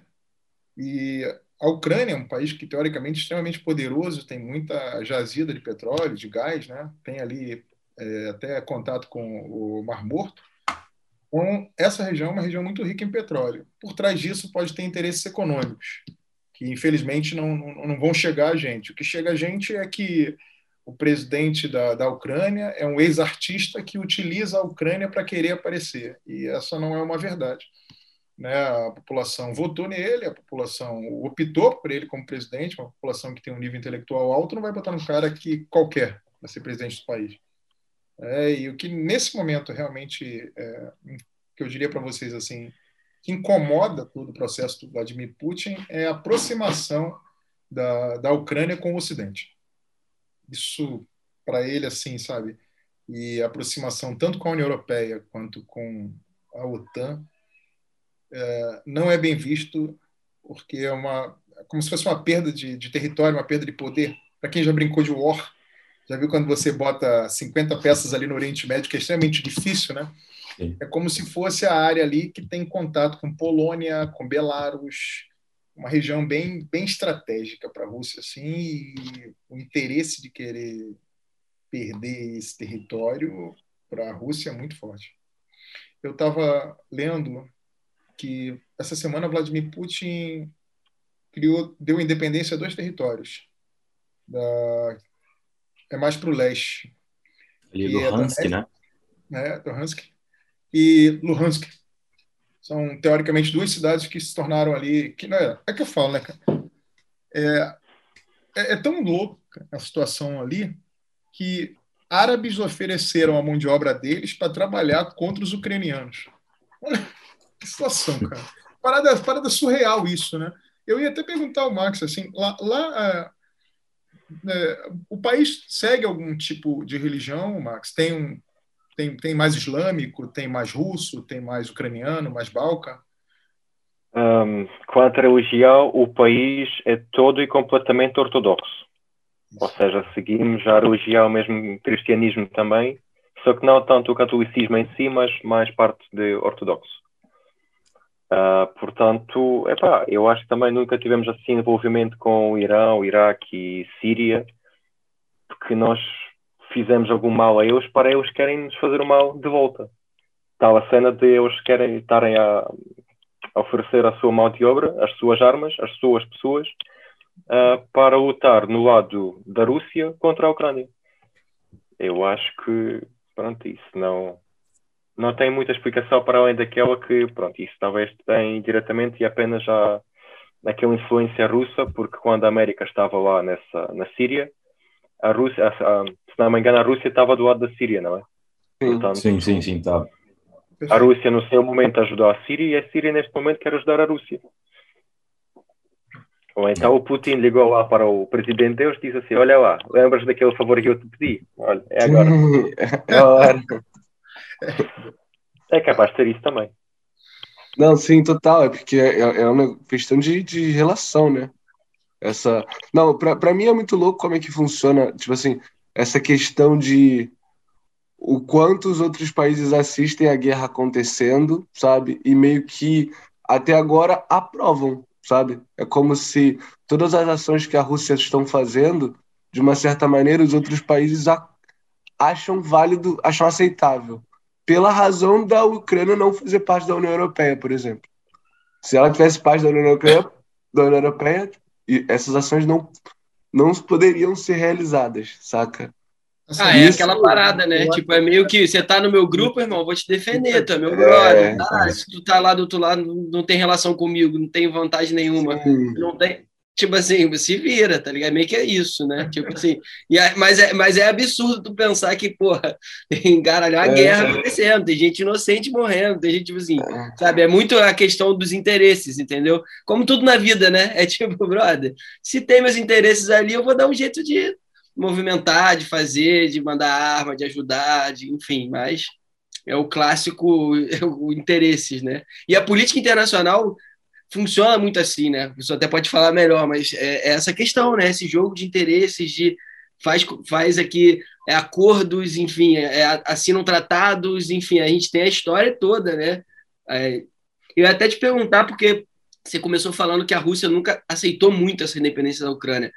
E 0.78 1.24
a 1.62 1.68
Ucrânia 1.68 2.14
é 2.14 2.16
um 2.16 2.28
país 2.28 2.54
que, 2.54 2.66
teoricamente, 2.66 3.20
é 3.20 3.22
extremamente 3.22 3.60
poderoso, 3.60 4.26
tem 4.26 4.40
muita 4.40 5.04
jazida 5.04 5.54
de 5.54 5.60
petróleo, 5.60 6.16
de 6.16 6.30
gás, 6.30 6.68
né? 6.68 6.90
tem 7.04 7.20
ali 7.20 7.66
é, 7.98 8.30
até 8.30 8.62
contato 8.62 9.08
com 9.10 9.42
o 9.42 9.84
Mar 9.84 10.06
Morto. 10.06 10.42
Então, 11.28 11.70
essa 11.78 12.04
região 12.04 12.30
é 12.30 12.34
uma 12.34 12.42
região 12.42 12.64
muito 12.64 12.82
rica 12.82 13.04
em 13.04 13.12
petróleo. 13.12 13.68
Por 13.80 13.94
trás 13.94 14.20
disso, 14.20 14.52
pode 14.52 14.74
ter 14.74 14.84
interesses 14.84 15.26
econômicos, 15.26 16.04
que 16.54 16.66
infelizmente 16.66 17.36
não, 17.36 17.56
não, 17.56 17.88
não 17.88 18.00
vão 18.00 18.14
chegar 18.14 18.54
a 18.54 18.56
gente. 18.56 18.92
O 18.92 18.96
que 18.96 19.04
chega 19.04 19.32
a 19.32 19.36
gente 19.36 19.76
é 19.76 19.86
que 19.86 20.38
o 20.86 20.94
presidente 20.94 21.68
da, 21.68 21.94
da 21.94 22.10
Ucrânia 22.10 22.74
é 22.78 22.86
um 22.86 23.00
ex-artista 23.00 23.84
que 23.84 24.00
utiliza 24.00 24.58
a 24.58 24.64
Ucrânia 24.64 25.08
para 25.08 25.24
querer 25.24 25.52
aparecer. 25.52 26.18
E 26.26 26.48
essa 26.48 26.80
não 26.80 26.96
é 26.96 27.02
uma 27.02 27.18
verdade. 27.18 27.66
Né? 28.40 28.56
A 28.56 28.92
população 28.92 29.54
votou 29.54 29.90
nele, 29.90 30.26
a 30.26 30.34
população 30.34 31.06
optou 31.26 31.76
por 31.76 31.92
ele 31.92 32.06
como 32.06 32.26
presidente, 32.26 32.80
uma 32.80 32.90
população 32.90 33.36
que 33.36 33.42
tem 33.42 33.54
um 33.54 33.60
nível 33.60 33.78
intelectual 33.78 34.32
alto 34.32 34.56
não 34.56 34.62
vai 34.62 34.72
botar 34.72 34.92
um 34.92 35.06
cara 35.06 35.30
que 35.30 35.68
qualquer 35.70 36.24
para 36.40 36.48
ser 36.48 36.62
presidente 36.62 37.02
do 37.02 37.06
país. 37.06 37.38
É, 38.18 38.52
e 38.54 38.70
o 38.70 38.78
que 38.78 38.88
nesse 38.88 39.36
momento 39.36 39.74
realmente 39.74 40.54
é, 40.56 40.94
que 41.56 41.64
eu 41.64 41.68
diria 41.68 41.90
para 41.90 42.00
vocês 42.00 42.34
assim 42.34 42.72
que 43.22 43.34
incomoda 43.34 44.06
todo 44.06 44.30
o 44.30 44.34
processo 44.34 44.86
do 44.86 44.92
Vladimir 44.94 45.36
Putin 45.38 45.76
é 45.90 46.06
a 46.06 46.12
aproximação 46.12 47.20
da, 47.70 48.16
da 48.16 48.32
Ucrânia 48.32 48.78
com 48.78 48.94
o 48.94 48.98
Ocidente. 48.98 49.54
Isso 50.50 51.06
para 51.46 51.68
ele 51.68 51.86
assim, 51.86 52.18
sabe? 52.18 52.58
E 53.08 53.42
a 53.42 53.48
aproximação 53.48 54.16
tanto 54.16 54.40
com 54.40 54.48
a 54.48 54.54
União 54.54 54.70
Europeia 54.70 55.26
quanto 55.30 55.62
com 55.66 56.14
a 56.54 56.66
OTAN 56.66 57.22
é, 58.32 58.82
não 58.86 59.12
é 59.12 59.18
bem 59.18 59.36
visto 59.36 59.98
porque 60.44 60.78
é 60.78 60.92
uma 60.92 61.38
é 61.60 61.64
como 61.66 61.82
se 61.82 61.90
fosse 61.90 62.06
uma 62.06 62.24
perda 62.24 62.52
de, 62.52 62.78
de 62.78 62.90
território, 62.90 63.38
uma 63.38 63.44
perda 63.44 63.66
de 63.66 63.72
poder. 63.72 64.16
Para 64.40 64.50
quem 64.50 64.64
já 64.64 64.72
brincou 64.72 65.04
de 65.04 65.12
War, 65.12 65.54
já 66.10 66.16
viu 66.16 66.30
quando 66.30 66.48
você 66.48 66.72
bota 66.72 67.28
50 67.28 67.78
peças 67.80 68.14
ali 68.14 68.26
no 68.26 68.36
Oriente 68.36 68.66
Médio, 68.66 68.90
que 68.90 68.96
é 68.96 69.00
extremamente 69.00 69.44
difícil, 69.44 69.94
né? 69.94 70.12
Sim. 70.56 70.76
É 70.80 70.86
como 70.86 71.10
se 71.10 71.26
fosse 71.30 71.66
a 71.66 71.74
área 71.74 72.04
ali 72.04 72.30
que 72.30 72.42
tem 72.42 72.66
contato 72.66 73.20
com 73.20 73.36
Polônia, 73.36 74.08
com 74.08 74.28
Belarus, 74.28 75.28
uma 75.76 75.90
região 75.90 76.28
bem, 76.28 76.68
bem 76.72 76.84
estratégica 76.84 77.70
para 77.70 77.86
a 77.86 77.88
Rússia, 77.88 78.20
assim, 78.20 78.44
e 78.44 79.34
o 79.48 79.58
interesse 79.58 80.22
de 80.22 80.30
querer 80.30 80.96
perder 81.70 82.38
esse 82.38 82.58
território 82.58 83.56
para 83.90 84.10
a 84.10 84.14
Rússia 84.14 84.50
é 84.50 84.54
muito 84.54 84.78
forte. 84.78 85.14
Eu 86.02 86.12
estava 86.12 86.78
lendo 86.92 87.48
que 88.20 88.62
essa 88.78 88.98
semana 88.98 89.30
Vladimir 89.30 89.72
Putin 89.72 90.52
criou, 91.32 91.74
deu 91.80 92.02
independência 92.02 92.56
a 92.56 92.60
dois 92.60 92.76
territórios. 92.76 93.48
Da, 94.28 94.98
é 95.90 95.96
mais 95.96 96.18
para 96.18 96.30
o 96.30 96.34
leste. 96.36 96.94
Ali, 97.74 97.88
Luhansk, 97.88 98.46
é 98.46 98.50
né? 98.50 98.66
É, 99.32 99.62
Luhansk. 99.66 100.04
E 100.74 101.18
Luhansk. 101.24 101.66
São, 102.62 103.00
teoricamente, 103.00 103.54
duas 103.54 103.72
cidades 103.72 104.06
que 104.06 104.20
se 104.20 104.36
tornaram 104.36 104.76
ali... 104.76 105.14
Que, 105.14 105.34
é, 105.34 105.58
é 105.66 105.74
que 105.74 105.82
eu 105.82 105.86
falo, 105.86 106.12
né, 106.12 106.20
cara? 106.20 106.40
É, 107.34 107.78
é, 108.58 108.74
é 108.74 108.76
tão 108.76 109.02
louca 109.02 109.66
a 109.72 109.80
situação 109.80 110.42
ali 110.42 110.78
que 111.32 111.74
árabes 112.10 112.60
ofereceram 112.60 113.38
a 113.38 113.42
mão 113.42 113.58
de 113.58 113.68
obra 113.68 113.94
deles 113.94 114.34
para 114.34 114.52
trabalhar 114.52 115.06
contra 115.16 115.42
os 115.42 115.54
ucranianos. 115.54 116.28
Olha, 116.82 117.00
que 117.60 117.68
situação, 117.68 118.20
cara. 118.20 118.42
Parada, 118.82 119.18
parada 119.18 119.50
surreal 119.50 120.08
isso, 120.08 120.40
né? 120.40 120.52
Eu 120.88 121.00
ia 121.00 121.10
até 121.10 121.22
perguntar 121.22 121.64
ao 121.64 121.74
Max, 121.74 122.02
assim, 122.02 122.32
lá, 122.34 122.58
lá 122.60 123.06
é, 123.06 123.30
é, 124.48 124.90
o 125.10 125.18
país 125.20 125.66
segue 125.68 126.06
algum 126.06 126.36
tipo 126.38 126.84
de 126.86 126.98
religião, 126.98 127.60
Max? 127.60 127.94
Tem, 127.94 128.14
um, 128.14 128.40
tem, 128.96 129.16
tem 129.18 129.36
mais 129.36 129.56
islâmico, 129.56 130.28
tem 130.28 130.48
mais 130.48 130.72
russo, 130.72 131.22
tem 131.24 131.42
mais 131.42 131.70
ucraniano, 131.70 132.32
mais 132.32 132.50
balca? 132.50 133.00
Um, 134.16 134.68
quanto 134.88 135.20
à 135.20 135.24
religião, 135.24 135.92
o 135.94 136.08
país 136.08 136.70
é 136.86 136.98
todo 137.12 137.42
e 137.42 137.48
completamente 137.48 138.20
ortodoxo. 138.20 138.88
Isso. 139.52 139.64
Ou 139.64 139.70
seja, 139.70 140.06
seguimos 140.14 140.66
a 140.68 140.80
religião, 140.80 141.30
mesmo 141.30 141.80
cristianismo 141.82 142.48
também, 142.48 143.00
só 143.44 143.54
que 143.54 143.66
não 143.66 143.84
tanto 143.86 144.12
o 144.12 144.16
catolicismo 144.16 144.78
em 144.78 144.88
si, 144.96 145.10
mas 145.10 145.32
mais 145.44 145.70
parte 145.76 146.04
de 146.14 146.36
ortodoxo. 146.36 147.00
Uh, 148.32 148.68
portanto, 148.80 149.68
epá, 149.70 150.06
eu 150.08 150.28
acho 150.30 150.44
que 150.44 150.48
também 150.48 150.72
nunca 150.72 151.00
tivemos 151.00 151.28
assim 151.28 151.54
envolvimento 151.54 152.16
com 152.20 152.52
o 152.52 152.58
Irão, 152.60 153.00
o 153.00 153.06
Iraque 153.06 153.56
e 153.56 153.88
Síria, 154.00 154.46
porque 155.48 155.74
nós 155.74 156.00
fizemos 156.72 157.10
algum 157.10 157.32
mal 157.32 157.60
a 157.60 157.66
eles 157.66 157.88
para 157.92 158.12
eles 158.12 158.32
querem 158.34 158.66
nos 158.66 158.76
fazer 158.76 159.02
o 159.02 159.06
mal 159.06 159.36
de 159.36 159.50
volta. 159.50 159.90
Tal 160.60 160.78
a 160.78 160.88
cena 160.90 161.12
de 161.12 161.26
eles 161.26 161.60
querem 161.62 161.98
estarem 161.98 162.38
a, 162.38 162.70
a 163.56 163.60
oferecer 163.60 164.06
a 164.06 164.16
sua 164.20 164.32
mão 164.32 164.50
de 164.52 164.64
obra, 164.64 165.04
as 165.04 165.12
suas 165.18 165.42
armas, 165.42 165.74
as 165.80 165.92
suas 165.98 166.24
pessoas, 166.26 166.68
uh, 167.48 167.82
para 167.92 168.16
lutar 168.16 168.68
no 168.68 168.84
lado 168.84 169.42
da 169.46 169.64
Rússia 169.64 170.14
contra 170.20 170.46
a 170.46 170.52
Ucrânia. 170.52 170.88
Eu 171.98 172.24
acho 172.24 172.56
que, 172.64 173.02
pronto, 173.36 173.68
isso 173.68 173.90
não, 173.96 174.38
não 175.20 175.36
tem 175.36 175.52
muita 175.52 175.74
explicação 175.74 176.24
para 176.24 176.40
além 176.40 176.56
daquela 176.56 176.98
que, 176.98 177.28
pronto, 177.34 177.62
isso 177.62 177.74
talvez 177.78 178.10
tem 178.26 178.62
diretamente 178.62 179.22
e 179.22 179.26
apenas 179.26 179.62
já 179.66 180.00
naquela 180.64 180.96
influência 180.96 181.46
russa, 181.46 181.86
porque 181.94 182.18
quando 182.18 182.46
a 182.46 182.48
América 182.48 182.86
estava 182.86 183.18
lá 183.18 183.44
nessa, 183.44 183.94
na 183.94 184.06
Síria, 184.16 184.50
a 185.22 185.34
Rússia, 185.34 185.68
a, 185.68 185.68
a, 185.68 186.06
se 186.06 186.40
não 186.40 186.50
me 186.50 186.60
engano, 186.62 186.78
a 186.78 186.84
Rússia 186.84 187.10
estava 187.10 187.36
do 187.36 187.44
lado 187.44 187.60
da 187.60 187.70
Síria, 187.76 188.00
não 188.00 188.16
é? 188.16 188.22
Sim, 188.82 188.92
Portanto, 188.92 189.18
sim, 189.18 189.42
sim, 189.42 189.62
sim, 189.62 189.82
tá. 189.82 190.06
A 190.90 190.98
Rússia 190.98 191.30
no 191.30 191.46
seu 191.50 191.62
momento 191.62 192.00
ajudou 192.00 192.30
a 192.30 192.42
Síria 192.46 192.66
e 192.66 192.78
a 192.78 192.90
Síria 192.90 193.12
neste 193.12 193.36
momento 193.36 193.60
quer 193.60 193.74
ajudar 193.74 194.00
a 194.00 194.06
Rússia. 194.06 194.40
Ou 196.56 196.70
então 196.70 196.96
o 196.96 197.04
Putin 197.04 197.36
ligou 197.36 197.70
lá 197.70 197.84
para 197.84 198.06
o 198.06 198.26
presidente 198.26 198.76
Deus 198.76 198.98
e 198.98 199.02
disse 199.02 199.18
assim: 199.18 199.36
Olha 199.36 199.58
lá, 199.58 199.78
lembras 199.92 200.26
daquele 200.26 200.56
favor 200.56 200.82
que 200.82 200.88
eu 200.88 201.00
te 201.00 201.06
pedi? 201.08 201.42
Olha, 201.58 201.84
é 201.90 202.06
agora. 202.06 202.30
é. 204.62 205.20
É 205.72 205.80
capaz 205.80 206.10
de 206.12 206.16
ser 206.16 206.28
isso 206.28 206.42
também. 206.42 206.70
Não, 207.78 207.96
sim, 207.96 208.24
total. 208.24 208.64
É 208.64 208.70
porque 208.70 208.98
é, 208.98 209.20
é 209.20 209.48
uma 209.48 209.78
questão 209.88 210.18
de, 210.18 210.42
de 210.42 210.72
relação, 210.72 211.30
né? 211.30 211.50
Essa. 212.20 212.66
Não, 212.94 213.18
pra, 213.18 213.36
pra 213.36 213.54
mim 213.54 213.66
é 213.66 213.74
muito 213.74 213.96
louco 213.96 214.20
como 214.20 214.36
é 214.36 214.40
que 214.40 214.52
funciona, 214.52 215.12
tipo 215.14 215.34
assim, 215.34 215.62
essa 215.94 216.20
questão 216.20 216.78
de 216.78 217.32
o 218.18 218.42
quanto 218.42 218.90
os 218.90 219.00
outros 219.00 219.32
países 219.32 219.72
assistem 219.72 220.28
a 220.28 220.36
guerra 220.36 220.66
acontecendo, 220.66 221.66
sabe? 221.74 222.20
E 222.26 222.36
meio 222.36 222.66
que 222.66 223.12
até 223.48 223.74
agora 223.74 224.26
aprovam, 224.30 225.06
sabe? 225.22 225.62
É 225.78 225.86
como 225.86 226.16
se 226.16 226.60
todas 226.86 227.14
as 227.14 227.28
ações 227.30 227.66
que 227.66 227.78
a 227.78 227.82
Rússia 227.82 228.16
estão 228.16 228.46
fazendo, 228.46 229.16
de 229.54 229.62
uma 229.62 229.76
certa 229.76 230.08
maneira, 230.08 230.44
os 230.44 230.54
outros 230.54 230.82
países 230.82 231.26
acham 232.20 232.62
válido, 232.62 233.18
acham 233.24 233.48
aceitável 233.48 234.22
pela 234.70 234.92
razão 234.92 235.48
da 235.48 235.66
Ucrânia 235.66 236.16
não 236.16 236.32
fazer 236.32 236.60
parte 236.60 236.88
da 236.88 236.96
União 236.96 237.12
Europeia, 237.12 237.58
por 237.58 237.72
exemplo. 237.72 238.08
Se 238.84 238.96
ela 238.96 239.10
tivesse 239.10 239.40
parte 239.40 239.64
da 239.64 239.70
União 239.70 239.84
Europeia, 239.84 240.30
da 240.72 240.84
União 240.84 241.00
Europeia 241.00 241.50
essas 242.08 242.36
ações 242.36 242.68
não, 242.68 242.88
não 243.52 243.74
poderiam 243.74 244.36
ser 244.36 244.58
realizadas, 244.58 245.38
saca? 245.42 245.92
Ah, 246.60 246.78
é 246.78 246.88
aquela 246.88 247.20
parada, 247.20 247.66
né? 247.66 247.88
Tipo, 247.88 248.14
é 248.14 248.22
meio 248.22 248.46
que 248.46 248.68
você 248.68 248.84
tá 248.84 249.02
no 249.02 249.12
meu 249.12 249.26
grupo, 249.26 249.60
irmão, 249.60 249.84
vou 249.84 249.96
te 249.96 250.08
defender, 250.08 250.64
tu 250.64 250.74
é 250.74 250.78
meu 250.78 250.96
brother. 250.96 251.56
É, 251.56 251.58
ah, 251.60 251.90
se 251.90 252.06
tu 252.06 252.24
tá 252.24 252.40
lá 252.40 252.54
do 252.54 252.62
outro 252.62 252.78
lado, 252.78 253.04
não 253.32 253.42
tem 253.42 253.58
relação 253.58 253.96
comigo, 253.96 254.38
não 254.38 254.48
tem 254.48 254.72
vantagem 254.72 255.16
nenhuma. 255.16 255.58
Sim. 255.64 255.94
Não 255.96 256.16
tem 256.16 256.46
tipo 256.80 256.96
assim, 256.96 257.32
se 257.36 257.58
vira, 257.58 258.00
tá 258.00 258.10
ligado? 258.10 258.32
Meio 258.32 258.48
que 258.48 258.56
é 258.56 258.64
isso, 258.64 259.06
né? 259.06 259.28
Tipo 259.34 259.54
assim, 259.54 259.82
e 260.10 260.18
é, 260.18 260.34
mas, 260.36 260.60
é, 260.60 260.72
mas 260.74 260.98
é 260.98 261.10
absurdo 261.10 261.62
tu 261.62 261.76
pensar 261.76 262.16
que, 262.16 262.30
porra, 262.30 262.78
tem 263.10 263.44
caralho, 263.44 263.78
a 263.78 263.86
é, 263.86 263.94
guerra 263.94 264.28
é. 264.28 264.32
acontecendo, 264.32 264.86
tem 264.86 264.96
gente 264.96 265.20
inocente 265.20 265.70
morrendo, 265.70 266.22
tem 266.22 266.32
gente, 266.32 266.46
tipo 266.46 266.58
assim, 266.58 266.80
é. 266.80 267.18
sabe? 267.18 267.42
É 267.42 267.48
muito 267.48 267.78
a 267.78 267.94
questão 267.94 268.38
dos 268.38 268.54
interesses, 268.54 269.20
entendeu? 269.20 269.62
Como 269.86 270.06
tudo 270.06 270.24
na 270.24 270.38
vida, 270.38 270.70
né? 270.70 270.94
É 270.96 271.06
tipo, 271.06 271.36
brother, 271.46 271.94
se 272.24 272.40
tem 272.40 272.62
meus 272.62 272.78
interesses 272.78 273.30
ali, 273.30 273.54
eu 273.54 273.64
vou 273.64 273.76
dar 273.76 273.88
um 273.88 273.94
jeito 273.94 274.24
de 274.24 274.56
movimentar, 274.96 275.76
de 275.76 275.86
fazer, 275.86 276.48
de 276.48 276.62
mandar 276.62 276.94
arma, 276.94 277.36
de 277.36 277.44
ajudar, 277.44 278.14
de, 278.14 278.32
enfim, 278.34 278.70
mas 278.70 279.04
é 279.68 279.76
o 279.76 279.88
clássico 279.88 280.74
o 281.04 281.34
interesses, 281.34 282.02
né? 282.02 282.24
E 282.48 282.56
a 282.56 282.62
política 282.62 283.00
internacional 283.00 283.76
funciona 284.32 284.78
muito 284.78 285.00
assim, 285.00 285.30
né? 285.30 285.54
Você 285.58 285.74
até 285.74 285.88
pode 285.88 286.10
falar 286.10 286.32
melhor, 286.32 286.68
mas 286.68 286.94
é, 286.94 287.28
é, 287.28 287.30
essa 287.30 287.54
questão, 287.54 287.96
né? 287.96 288.10
Esse 288.10 288.28
jogo 288.28 288.54
de 288.54 288.66
interesses, 288.66 289.32
de 289.32 289.58
faz, 290.04 290.26
faz 290.48 290.78
aqui 290.78 291.20
é, 291.48 291.56
acordos, 291.56 292.38
enfim, 292.38 292.78
é, 292.78 293.00
é 293.00 293.22
assinam 293.26 293.64
tratados, 293.64 294.50
enfim, 294.50 294.80
a 294.80 294.88
gente 294.88 295.12
tem 295.12 295.24
a 295.24 295.28
história 295.28 295.76
toda, 295.76 296.16
né? 296.16 296.44
É, 296.90 297.24
eu 297.76 297.84
ia 297.86 297.92
até 297.92 298.08
te 298.08 298.18
perguntar, 298.18 298.66
porque 298.66 299.06
você 299.44 299.60
começou 299.60 299.92
falando 299.92 300.26
que 300.26 300.34
a 300.34 300.40
Rússia 300.40 300.70
nunca 300.70 301.04
aceitou 301.08 301.52
muito 301.52 301.84
essa 301.84 301.98
independência 301.98 302.46
da 302.46 302.52
Ucrânia, 302.52 302.92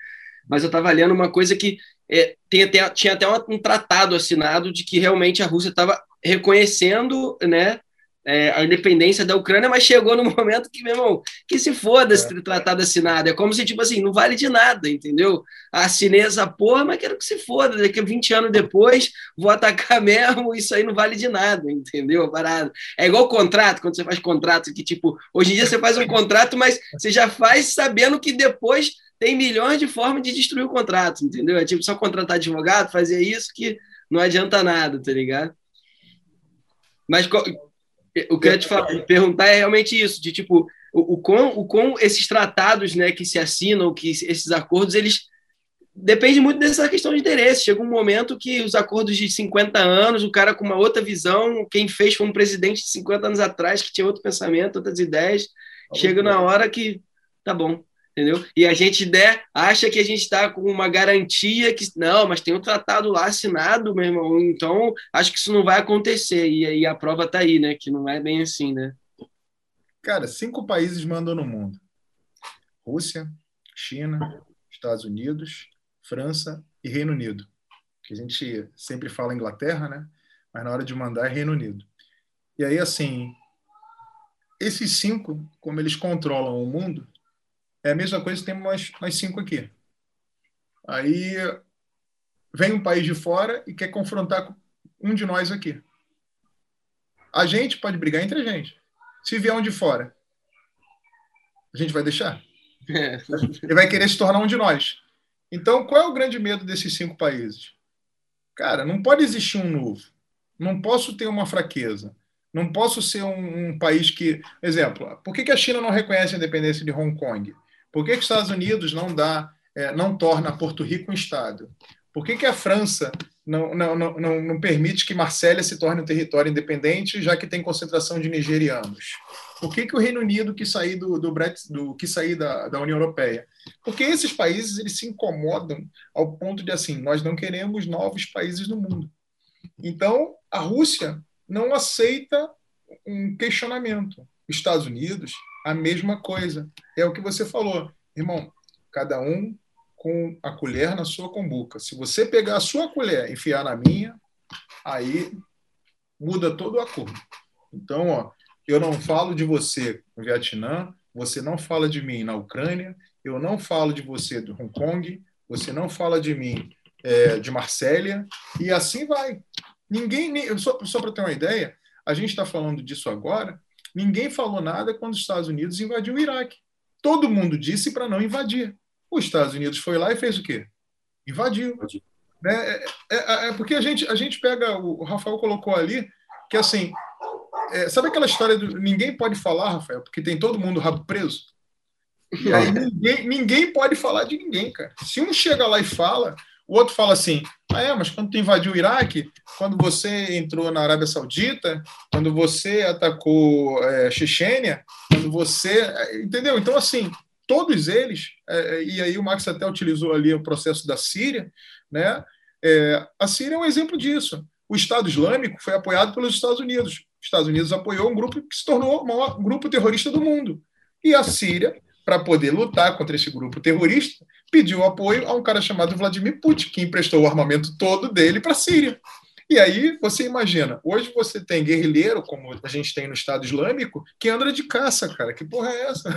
mas 0.49 0.63
eu 0.63 0.69
estava 0.69 0.91
lendo 0.93 1.15
uma 1.15 1.31
coisa 1.31 1.57
que 1.57 1.79
é, 2.11 2.37
tem 2.51 2.65
até, 2.65 2.89
tinha 2.91 3.15
até 3.15 3.27
um 3.27 3.59
tratado 3.59 4.15
assinado 4.15 4.73
de 4.73 4.85
que 4.85 4.99
realmente 4.99 5.43
a 5.43 5.47
Rússia 5.47 5.71
estava 5.71 6.03
reconhecendo 6.23 7.39
né, 7.43 7.81
é, 8.25 8.51
a 8.53 8.65
independência 8.65 9.25
da 9.25 9.37
Ucrânia, 9.37 9.69
mas 9.69 9.83
chegou 9.83 10.17
no 10.17 10.25
momento 10.37 10.71
que, 10.71 10.83
meu 10.83 10.95
irmão, 10.95 11.23
que 11.47 11.59
se 11.59 11.75
foda 11.75 12.15
esse 12.15 12.33
é. 12.33 12.41
tratado 12.41 12.83
assinado. 12.83 13.29
É 13.29 13.33
como 13.33 13.53
se, 13.53 13.65
tipo 13.65 13.83
assim, 13.83 14.01
não 14.01 14.13
vale 14.13 14.37
de 14.37 14.49
nada, 14.49 14.89
entendeu? 14.89 15.43
A 15.73 15.89
chinesa, 15.89 16.47
porra, 16.47 16.85
mas 16.85 16.99
quero 16.99 17.19
que 17.19 17.25
se 17.25 17.39
foda. 17.39 17.77
Daqui 17.77 18.01
a 18.01 18.05
20 18.05 18.35
anos 18.35 18.53
depois, 18.53 19.11
vou 19.37 19.51
atacar 19.51 20.01
mesmo, 20.03 20.55
isso 20.55 20.75
aí 20.75 20.83
não 20.83 20.95
vale 20.95 21.17
de 21.17 21.29
nada, 21.29 21.71
entendeu? 21.71 22.31
Parado. 22.31 22.73
É 22.99 23.07
igual 23.07 23.29
contrato, 23.29 23.81
quando 23.81 23.97
você 23.97 24.05
faz 24.05 24.19
contrato, 24.19 24.73
que, 24.73 24.85
tipo, 24.85 25.17
hoje 25.35 25.53
em 25.53 25.55
dia 25.57 25.67
você 25.67 25.79
faz 25.79 25.99
um 25.99 26.07
contrato, 26.07 26.57
mas 26.57 26.79
você 26.93 27.11
já 27.11 27.29
faz 27.29 27.75
sabendo 27.75 28.21
que 28.21 28.33
depois 28.33 28.93
tem 29.19 29.37
milhões 29.37 29.79
de 29.79 29.87
formas 29.87 30.23
de 30.23 30.33
destruir 30.33 30.65
o 30.65 30.69
contrato, 30.69 31.25
entendeu? 31.25 31.57
É 31.57 31.65
tipo 31.65 31.81
só 31.81 31.95
contratar 31.95 32.37
advogado, 32.37 32.91
fazer 32.91 33.21
isso 33.21 33.53
que 33.55 33.79
não 34.11 34.21
adianta 34.21 34.65
nada, 34.65 35.01
tá 35.01 35.13
ligado? 35.13 35.55
Mas 37.09 37.29
eu 38.15 38.41
ia 38.45 38.59
te 38.59 38.69
falar, 38.69 38.87
perguntar 39.03 39.47
é 39.47 39.57
realmente 39.57 40.01
isso, 40.01 40.21
de 40.21 40.33
tipo, 40.33 40.67
o, 40.93 41.15
o, 41.15 41.19
quão, 41.19 41.49
o 41.59 41.67
quão 41.67 41.95
esses 41.99 42.27
tratados 42.27 42.95
né, 42.95 43.13
que 43.13 43.25
se 43.25 43.39
assinam, 43.39 43.95
que 43.95 44.11
esses 44.11 44.51
acordos, 44.51 44.95
eles 44.95 45.31
depende 45.95 46.41
muito 46.41 46.59
dessa 46.59 46.89
questão 46.89 47.13
de 47.13 47.21
interesse. 47.21 47.65
Chega 47.65 47.83
um 47.83 47.89
momento 47.89 48.39
que 48.39 48.63
os 48.63 48.75
acordos 48.75 49.17
de 49.17 49.29
50 49.31 49.79
anos, 49.79 50.25
o 50.25 50.31
cara 50.31 50.55
com 50.55 50.65
uma 50.65 50.77
outra 50.77 51.03
visão, 51.03 51.67
quem 51.71 51.89
fez 51.89 52.15
foi 52.15 52.27
um 52.27 52.33
presidente 52.33 52.83
de 52.83 52.89
50 52.89 53.27
anos 53.27 53.41
atrás 53.41 53.83
que 53.83 53.93
tinha 53.93 54.07
outro 54.07 54.23
pensamento, 54.23 54.77
outras 54.77 54.99
ideias. 54.99 55.45
Tá 55.91 55.99
chega 55.99 56.23
na 56.23 56.41
hora 56.41 56.69
que 56.69 57.01
tá 57.45 57.53
bom, 57.53 57.83
entendeu? 58.13 58.45
E 58.57 58.67
a 58.67 58.75
gente 58.75 59.05
der, 59.05 59.45
acha 59.53 59.91
que 59.91 59.99
a 59.99 60.05
gente 60.05 60.21
está 60.21 60.49
com 60.51 60.63
uma 60.63 60.89
garantia 60.89 61.75
que 61.75 61.87
não, 61.97 62.29
mas 62.29 62.41
tem 62.41 62.55
um 62.55 62.61
tratado 62.61 63.11
lá 63.11 63.27
assinado, 63.27 63.95
meu 63.95 64.05
irmão. 64.05 64.41
Então 64.41 64.95
acho 65.13 65.33
que 65.33 65.39
isso 65.39 65.53
não 65.53 65.65
vai 65.65 65.81
acontecer 65.81 66.49
e 66.49 66.65
aí 66.65 66.87
a 66.87 66.95
prova 66.95 67.25
está 67.25 67.41
aí, 67.41 67.59
né? 67.59 67.75
Que 67.75 67.91
não 67.91 68.09
é 68.09 68.21
bem 68.21 68.43
assim, 68.43 68.73
né? 68.73 68.95
Cara, 70.03 70.27
cinco 70.27 70.67
países 70.67 71.05
mandam 71.05 71.35
no 71.35 71.45
mundo: 71.45 71.79
Rússia, 72.87 73.29
China, 73.75 74.43
Estados 74.71 75.05
Unidos, 75.05 75.69
França 76.03 76.65
e 76.85 76.89
Reino 76.89 77.13
Unido. 77.13 77.47
Que 78.05 78.15
a 78.15 78.17
gente 78.17 78.69
sempre 78.77 79.09
fala 79.09 79.35
Inglaterra, 79.35 79.89
né? 79.89 80.07
Mas 80.53 80.65
na 80.65 80.71
hora 80.71 80.85
de 80.85 80.95
mandar 80.95 81.27
é 81.27 81.33
Reino 81.33 81.53
Unido. 81.53 81.85
E 82.59 82.65
aí, 82.65 82.79
assim, 82.79 83.33
esses 84.61 84.99
cinco, 84.99 85.45
como 85.61 85.81
eles 85.81 85.97
controlam 85.97 86.63
o 86.63 86.67
mundo, 86.67 87.09
é 87.85 87.93
a 87.93 87.95
mesma 87.95 88.21
coisa 88.21 88.41
que 88.41 88.47
temos 88.47 88.63
nós, 88.63 88.93
nós 89.01 89.15
cinco 89.15 89.41
aqui. 89.41 89.71
Aí 90.87 91.35
vem 92.55 92.73
um 92.73 92.83
país 92.83 93.05
de 93.05 93.15
fora 93.15 93.63
e 93.67 93.75
quer 93.75 93.89
confrontar 93.89 94.55
um 95.01 95.15
de 95.15 95.25
nós 95.27 95.51
aqui. 95.51 95.83
A 97.35 97.47
gente 97.47 97.79
pode 97.79 97.97
brigar 97.97 98.23
entre 98.23 98.41
a 98.41 98.45
gente. 98.45 98.81
Se 99.25 99.39
vier 99.39 99.55
um 99.55 99.63
de 99.63 99.71
fora, 99.71 100.15
a 101.75 101.79
gente 101.79 101.93
vai 101.93 102.03
deixar? 102.03 102.43
É. 102.89 103.19
Ele 103.63 103.75
vai 103.75 103.89
querer 103.89 104.09
se 104.09 104.19
tornar 104.19 104.39
um 104.39 104.47
de 104.47 104.57
nós. 104.57 104.99
Então, 105.51 105.87
qual 105.87 106.03
é 106.03 106.07
o 106.07 106.13
grande 106.13 106.39
medo 106.39 106.65
desses 106.65 106.95
cinco 106.97 107.17
países? 107.17 107.73
Cara, 108.57 108.85
não 108.85 109.03
pode 109.03 109.23
existir 109.23 109.59
um 109.59 109.71
novo. 109.71 110.03
Não 110.59 110.81
posso 110.81 111.17
ter 111.17 111.27
uma 111.27 111.47
fraqueza. 111.47 112.15
Não 112.53 112.71
posso 112.71 113.01
ser 113.01 113.23
um, 113.23 113.69
um 113.69 113.79
país 113.79 114.11
que. 114.11 114.43
Exemplo, 114.63 115.17
por 115.25 115.33
que, 115.35 115.45
que 115.45 115.53
a 115.53 115.57
China 115.57 115.81
não 115.81 115.91
reconhece 115.91 116.35
a 116.35 116.39
independência 116.39 116.85
de 116.85 116.93
Hong 116.93 117.19
Kong? 117.19 117.55
Por 117.93 118.05
que, 118.05 118.13
que 118.13 118.19
os 118.19 118.25
Estados 118.25 118.51
Unidos 118.51 118.93
não 118.93 119.15
dá, 119.15 119.53
é, 119.77 119.95
não 119.95 120.17
torna 120.17 120.57
Porto 120.57 120.83
Rico 120.83 121.11
um 121.11 121.15
estado? 121.15 121.71
Por 122.13 122.25
que, 122.25 122.37
que 122.37 122.47
a 122.47 122.53
França 122.53 123.13
não, 123.45 123.75
não, 123.75 123.97
não, 123.97 124.41
não, 124.41 124.61
permite 124.61 125.05
que 125.05 125.15
Marsella 125.15 125.63
se 125.63 125.79
torne 125.79 126.01
um 126.01 126.05
território 126.05 126.51
independente, 126.51 127.21
já 127.21 127.37
que 127.37 127.47
tem 127.47 127.63
concentração 127.63 128.21
de 128.21 128.29
nigerianos? 128.29 129.13
Por 129.61 129.75
que, 129.75 129.87
que 129.87 129.97
o 129.97 129.99
Reino 129.99 130.21
Unido 130.21 130.55
que 130.55 130.65
sair 130.65 130.97
do, 130.97 131.19
do, 131.19 131.35
do 131.71 131.95
que 131.95 132.07
sair 132.07 132.35
da, 132.35 132.69
da 132.69 132.81
União 132.81 132.99
Europeia? 132.99 133.47
Porque 133.85 134.05
esses 134.05 134.33
países 134.33 134.79
eles 134.79 134.97
se 134.97 135.07
incomodam 135.07 135.85
ao 136.15 136.37
ponto 136.37 136.63
de 136.63 136.71
assim, 136.71 137.01
nós 137.01 137.23
não 137.23 137.35
queremos 137.35 137.87
novos 137.87 138.27
países 138.27 138.69
no 138.69 138.77
mundo. 138.77 139.11
Então, 139.83 140.35
a 140.51 140.59
Rússia 140.59 141.21
não 141.49 141.75
aceita 141.75 142.49
um 143.07 143.37
questionamento. 143.37 144.27
Estados 144.49 144.87
Unidos 144.87 145.33
a 145.65 145.75
mesma 145.75 146.21
coisa. 146.21 146.69
É 146.97 147.05
o 147.05 147.13
que 147.13 147.21
você 147.21 147.45
falou, 147.45 147.91
irmão. 148.17 148.53
Cada 148.91 149.21
um 149.21 149.57
com 149.97 150.37
a 150.43 150.51
colher 150.51 150.97
na 150.97 151.05
sua 151.05 151.31
combuca. 151.31 151.79
Se 151.79 151.95
você 151.95 152.27
pegar 152.27 152.57
a 152.57 152.61
sua 152.61 152.93
colher 152.93 153.29
e 153.29 153.35
enfiar 153.35 153.65
na 153.65 153.77
minha, 153.77 154.21
aí 154.85 155.33
muda 156.19 156.57
todo 156.57 156.77
o 156.77 156.81
acordo. 156.81 157.15
Então, 157.73 158.09
ó, 158.09 158.31
eu 158.67 158.79
não 158.79 158.93
falo 158.93 159.35
de 159.35 159.45
você 159.45 160.03
no 160.17 160.25
Vietnã, 160.25 160.93
você 161.15 161.41
não 161.41 161.57
fala 161.57 161.89
de 161.89 162.03
mim 162.03 162.25
na 162.25 162.35
Ucrânia, 162.35 162.97
eu 163.25 163.39
não 163.39 163.59
falo 163.59 163.93
de 163.93 164.03
você 164.03 164.41
do 164.41 164.53
Hong 164.53 164.73
Kong, 164.73 165.23
você 165.49 165.73
não 165.73 165.89
fala 165.89 166.21
de 166.21 166.35
mim 166.35 166.71
é, 167.03 167.39
de 167.39 167.51
Marsella, 167.51 168.27
e 168.61 168.71
assim 168.71 169.07
vai. 169.07 169.41
Ninguém, 169.89 170.57
só, 170.59 170.79
só 170.85 171.01
para 171.01 171.13
ter 171.13 171.21
uma 171.21 171.33
ideia, 171.33 171.77
a 172.07 172.15
gente 172.15 172.31
está 172.31 172.47
falando 172.47 172.83
disso 172.83 173.11
agora, 173.11 173.61
Ninguém 173.95 174.31
falou 174.31 174.61
nada 174.61 174.95
quando 174.95 175.15
os 175.15 175.21
Estados 175.21 175.49
Unidos 175.49 175.81
invadiu 175.81 176.15
o 176.15 176.19
Iraque. 176.19 176.57
Todo 177.03 177.29
mundo 177.29 177.59
disse 177.59 177.93
para 177.93 178.09
não 178.09 178.23
invadir. 178.23 178.77
Os 179.11 179.25
Estados 179.25 179.55
Unidos 179.55 179.79
foi 179.79 179.99
lá 179.99 180.13
e 180.13 180.17
fez 180.17 180.39
o 180.39 180.43
quê? 180.43 180.67
Invadiu. 181.27 181.79
Né? 182.43 182.55
É, 182.55 182.85
é, 183.11 183.49
é, 183.49 183.53
porque 183.53 183.75
a 183.75 183.81
gente, 183.81 184.07
a 184.09 184.15
gente 184.15 184.41
pega, 184.41 184.79
o 184.79 185.05
Rafael 185.05 185.39
colocou 185.39 185.75
ali, 185.75 186.09
que 186.51 186.57
assim, 186.57 186.93
é, 187.73 187.89
sabe 187.89 188.09
aquela 188.09 188.27
história 188.27 188.57
do 188.57 188.79
ninguém 188.79 189.17
pode 189.17 189.35
falar, 189.35 189.71
Rafael, 189.71 190.03
porque 190.03 190.23
tem 190.23 190.39
todo 190.39 190.59
mundo 190.59 190.81
rabo 190.81 191.05
preso? 191.05 191.45
E 192.33 192.53
aí 192.53 192.71
ninguém, 192.73 193.29
ninguém 193.29 193.73
pode 193.73 193.95
falar 193.95 194.25
de 194.25 194.39
ninguém, 194.39 194.73
cara. 194.73 194.95
Se 195.05 195.21
um 195.21 195.33
chega 195.33 195.67
lá 195.67 195.79
e 195.79 195.85
fala, 195.85 196.35
o 196.67 196.77
outro 196.77 196.95
fala 196.95 197.13
assim: 197.13 197.43
ah, 197.73 197.83
é, 197.83 197.95
mas 197.95 198.11
quando 198.11 198.31
tu 198.31 198.39
invadiu 198.39 198.73
o 198.73 198.77
Iraque, 198.77 199.31
quando 199.59 199.77
você 199.77 200.37
entrou 200.37 200.71
na 200.71 200.81
Arábia 200.81 201.07
Saudita, 201.07 201.83
quando 202.11 202.33
você 202.33 202.83
atacou 202.83 203.83
é, 203.85 204.11
Chechênia, 204.11 204.85
quando 205.09 205.31
você. 205.31 205.81
É, 205.81 206.23
entendeu? 206.23 206.59
Então, 206.59 206.77
assim, 206.77 207.11
todos 207.47 207.89
eles, 207.89 208.31
é, 208.49 208.77
é, 208.77 208.85
e 208.85 209.03
aí 209.03 209.19
o 209.19 209.23
Max 209.23 209.47
até 209.49 209.67
utilizou 209.67 210.13
ali 210.13 210.33
o 210.33 210.43
processo 210.43 210.87
da 210.87 210.97
Síria, 210.97 211.53
né? 211.91 212.25
É, 212.65 213.07
a 213.19 213.27
Síria 213.27 213.57
é 213.57 213.59
um 213.59 213.65
exemplo 213.65 213.99
disso. 213.99 214.45
O 214.69 214.77
Estado 214.77 215.09
Islâmico 215.09 215.63
foi 215.63 215.75
apoiado 215.75 216.15
pelos 216.15 216.35
Estados 216.35 216.61
Unidos. 216.61 217.05
Os 217.21 217.27
Estados 217.27 217.49
Unidos 217.49 217.73
apoiou 217.73 218.11
um 218.11 218.15
grupo 218.15 218.41
que 218.41 218.57
se 218.57 218.65
tornou 218.65 219.03
o 219.03 219.07
maior 219.07 219.39
grupo 219.43 219.69
terrorista 219.69 220.11
do 220.11 220.21
mundo. 220.21 220.63
E 221.05 221.15
a 221.15 221.23
Síria, 221.23 221.77
para 222.05 222.19
poder 222.19 222.53
lutar 222.53 222.97
contra 222.97 223.17
esse 223.17 223.31
grupo 223.31 223.61
terrorista, 223.61 224.25
pediu 224.53 224.85
apoio 224.85 225.27
a 225.27 225.35
um 225.35 225.43
cara 225.43 225.63
chamado 225.63 225.97
Vladimir 225.97 226.39
Putin, 226.39 226.69
que 226.69 226.83
emprestou 226.83 227.23
o 227.23 227.27
armamento 227.27 227.77
todo 227.79 228.13
dele 228.13 228.39
para 228.39 228.53
a 228.53 228.55
Síria. 228.55 229.01
E 229.49 229.59
aí 229.59 229.99
você 230.01 230.25
imagina, 230.25 230.79
hoje 230.85 231.13
você 231.15 231.45
tem 231.45 231.65
guerrilheiro, 231.65 232.23
como 232.23 232.55
a 232.63 232.69
gente 232.69 232.95
tem 232.95 233.09
no 233.09 233.15
Estado 233.15 233.45
Islâmico, 233.45 234.05
que 234.19 234.29
anda 234.29 234.53
de 234.53 234.63
caça, 234.65 235.09
cara. 235.15 235.35
Que 235.35 235.45
porra 235.45 235.71
é 235.71 235.87
essa? 235.87 236.11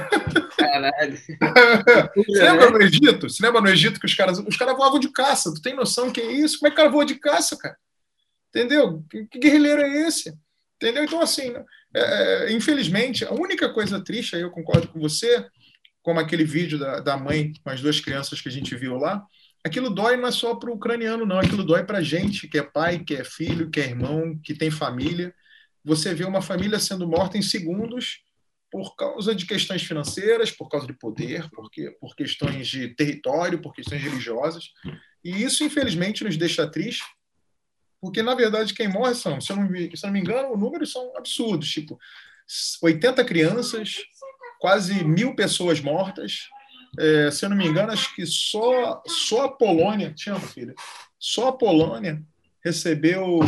Caralho. 0.58 1.18
Você 1.18 2.44
lembra 2.44 2.70
no 2.70 2.82
Egito? 2.82 3.30
Você 3.30 3.44
lembra 3.44 3.62
no 3.62 3.70
Egito 3.70 4.00
que 4.00 4.06
os 4.06 4.14
caras, 4.14 4.38
os 4.40 4.58
caras 4.58 4.76
voavam 4.76 5.00
de 5.00 5.12
caça? 5.12 5.54
Tu 5.54 5.62
tem 5.62 5.76
noção 5.76 6.12
que 6.12 6.22
é 6.22 6.32
isso? 6.32 6.60
Como 6.60 6.68
é 6.68 6.72
que 6.72 6.76
o 6.76 6.78
cara 6.78 6.90
voa 6.90 7.06
de 7.06 7.16
caça, 7.16 7.58
cara? 7.58 7.78
Entendeu? 8.50 9.04
Que, 9.10 9.40
guerrilheiro 9.40 9.82
é 9.82 10.08
esse? 10.08 10.34
Entendeu? 10.76 11.04
Então, 11.04 11.22
assim, 11.22 11.52
né? 11.52 11.64
é, 11.94 12.52
infelizmente, 12.52 13.24
a 13.24 13.32
única 13.32 13.70
coisa 13.70 14.04
triste, 14.04 14.36
aí 14.36 14.42
eu 14.42 14.52
concordo 14.52 14.88
com 14.90 15.00
você, 15.00 15.46
como 16.06 16.20
aquele 16.20 16.44
vídeo 16.44 16.78
da, 16.78 17.00
da 17.00 17.18
mãe 17.18 17.52
com 17.64 17.70
as 17.72 17.82
duas 17.82 18.00
crianças 18.00 18.40
que 18.40 18.48
a 18.48 18.52
gente 18.52 18.76
viu 18.76 18.96
lá, 18.96 19.26
aquilo 19.64 19.90
dói 19.90 20.16
não 20.16 20.28
é 20.28 20.32
só 20.32 20.54
para 20.54 20.70
o 20.70 20.76
ucraniano, 20.76 21.26
não, 21.26 21.40
aquilo 21.40 21.64
dói 21.64 21.84
para 21.84 21.98
a 21.98 22.04
gente, 22.04 22.48
que 22.48 22.60
é 22.60 22.62
pai, 22.62 23.00
que 23.00 23.16
é 23.16 23.24
filho, 23.24 23.72
que 23.72 23.80
é 23.80 23.88
irmão, 23.88 24.40
que 24.44 24.54
tem 24.54 24.70
família. 24.70 25.34
Você 25.84 26.14
vê 26.14 26.24
uma 26.24 26.44
família 26.44 26.78
sendo 26.78 27.08
morta 27.08 27.40
em 27.40 27.42
segundos 27.42 28.20
por 28.72 28.96
causa 28.96 29.34
de 29.34 29.48
questões 29.48 29.82
financeiras, 29.82 30.52
por 30.52 30.70
causa 30.70 30.86
de 30.86 30.94
poder, 30.94 31.50
porque, 31.50 31.90
por 32.00 32.16
questões 32.16 32.68
de 32.68 32.90
território, 32.90 33.60
por 33.60 33.74
questões 33.74 34.04
religiosas. 34.04 34.74
E 35.24 35.42
isso, 35.42 35.64
infelizmente, 35.64 36.24
nos 36.24 36.38
deixa 36.38 36.68
tristes, 36.68 37.08
porque, 38.00 38.22
na 38.22 38.36
verdade, 38.36 38.76
quem 38.76 38.88
morre 38.88 39.16
são, 39.16 39.42
se 39.42 39.52
eu 39.52 39.56
não 39.56 39.68
me, 39.68 39.98
se 39.98 40.06
eu 40.06 40.08
não 40.08 40.14
me 40.14 40.20
engano, 40.20 40.54
os 40.54 40.60
números 40.60 40.92
são 40.92 41.18
absurdos, 41.18 41.68
tipo 41.68 41.98
80 42.82 43.26
crianças, 43.26 43.98
quase 44.66 45.04
mil 45.04 45.36
pessoas 45.36 45.80
mortas. 45.80 46.50
É, 46.98 47.30
se 47.30 47.46
eu 47.46 47.50
não 47.50 47.56
me 47.56 47.68
engano, 47.68 47.92
acho 47.92 48.16
que 48.16 48.26
só, 48.26 49.00
só 49.06 49.46
a 49.46 49.52
Polônia, 49.52 50.12
tinha 50.12 50.34
filha, 50.40 50.74
só 51.20 51.50
a 51.50 51.54
Polônia 51.54 52.20
recebeu, 52.64 53.42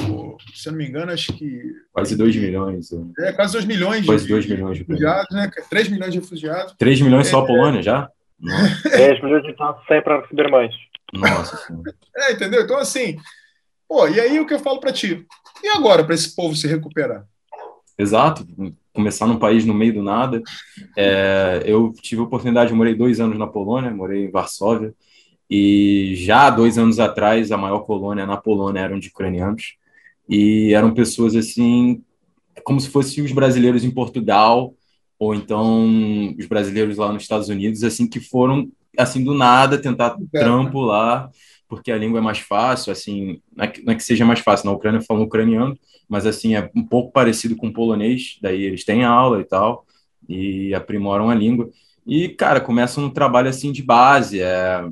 se 0.54 0.70
eu 0.70 0.74
não 0.74 0.78
me 0.78 0.88
engano, 0.88 1.12
acho 1.12 1.34
que. 1.34 1.64
Quase 1.92 2.16
2 2.16 2.36
milhões. 2.36 2.92
É, 3.18 3.32
quase 3.32 3.54
2 3.54 3.66
milhões 3.66 4.06
quase 4.06 4.26
de, 4.26 4.30
2 4.32 4.46
milhões 4.46 4.78
de 4.78 4.84
refugiados, 4.84 5.36
né? 5.36 5.50
3 5.68 5.90
milhões 5.90 6.14
de 6.14 6.20
refugiados. 6.20 6.76
3 6.78 7.02
milhões 7.02 7.28
só 7.28 7.40
a 7.40 7.44
é, 7.44 7.48
Polônia 7.48 7.82
já? 7.82 8.12
10 8.86 9.24
milhões 9.24 9.42
de 9.42 9.56
sai 9.88 10.04
para 10.04 10.22
receber 10.22 10.52
mais. 10.52 10.72
Nossa 11.12 11.58
senhora. 11.66 11.96
É, 12.16 12.34
entendeu? 12.34 12.62
Então, 12.62 12.78
assim, 12.78 13.18
pô, 13.90 14.08
e 14.08 14.20
aí 14.20 14.40
o 14.40 14.46
que 14.46 14.54
eu 14.54 14.60
falo 14.60 14.80
para 14.80 14.94
ti? 14.94 15.26
E 15.64 15.70
agora, 15.70 16.04
para 16.04 16.14
esse 16.14 16.36
povo 16.36 16.56
se 16.56 16.68
recuperar? 16.68 17.26
Exato, 17.98 18.46
começar 18.98 19.28
num 19.28 19.38
país 19.38 19.64
no 19.64 19.76
meio 19.76 19.94
do 19.94 20.04
nada. 20.04 20.42
É, 20.98 21.62
eu 21.66 21.94
tive 22.02 22.20
a 22.20 22.24
oportunidade, 22.24 22.72
eu 22.72 22.76
morei 22.76 22.96
dois 22.96 23.20
anos 23.20 23.38
na 23.38 23.46
Polônia, 23.46 23.92
morei 23.92 24.26
em 24.26 24.32
Varsóvia, 24.32 24.92
e 25.48 26.14
já 26.16 26.50
dois 26.50 26.80
anos 26.80 27.00
atrás, 27.00 27.52
a 27.52 27.58
maior 27.58 27.82
colônia 27.82 28.26
na 28.26 28.36
Polônia 28.36 28.82
eram 28.82 29.00
de 29.00 29.10
ucranianos, 29.10 29.76
e 30.28 30.74
eram 30.74 30.94
pessoas 30.94 31.36
assim, 31.36 32.02
como 32.64 32.82
se 32.82 32.90
fossem 32.90 33.24
os 33.24 33.32
brasileiros 33.32 33.84
em 33.84 33.92
Portugal, 33.92 34.74
ou 35.20 35.34
então 35.36 36.36
os 36.38 36.48
brasileiros 36.48 36.98
lá 36.98 37.14
nos 37.14 37.22
Estados 37.22 37.50
Unidos, 37.50 37.84
assim, 37.84 38.10
que 38.10 38.20
foram, 38.20 38.68
assim, 38.98 39.24
do 39.24 39.36
nada 39.36 39.78
tentar 39.78 40.18
trampo 40.32 40.82
lá, 40.82 41.30
porque 41.68 41.92
a 41.92 41.98
língua 41.98 42.20
é 42.20 42.22
mais 42.22 42.40
fácil, 42.40 42.92
assim, 42.92 43.42
não 43.56 43.66
é 43.66 43.68
que, 43.68 43.82
não 43.84 43.94
é 43.94 43.96
que 43.96 44.04
seja 44.04 44.26
mais 44.26 44.40
fácil, 44.40 44.68
na 44.68 44.72
Ucrânia 44.72 45.02
falam 45.02 45.24
ucraniano, 45.24 45.78
mas, 46.08 46.26
assim, 46.26 46.56
é 46.56 46.72
um 46.74 46.84
pouco 46.84 47.12
parecido 47.12 47.56
com 47.56 47.72
polonês, 47.72 48.38
daí 48.42 48.64
eles 48.64 48.86
têm 48.86 49.04
aula 49.04 49.42
e 49.42 49.44
tal, 49.44 49.86
e 50.28 50.74
aprimoram 50.74 51.30
a 51.30 51.36
língua. 51.36 51.70
E, 52.06 52.30
cara, 52.30 52.62
começam 52.62 53.04
um 53.04 53.10
trabalho, 53.10 53.50
assim, 53.50 53.72
de 53.72 53.84
base, 53.84 54.42
é, 54.42 54.88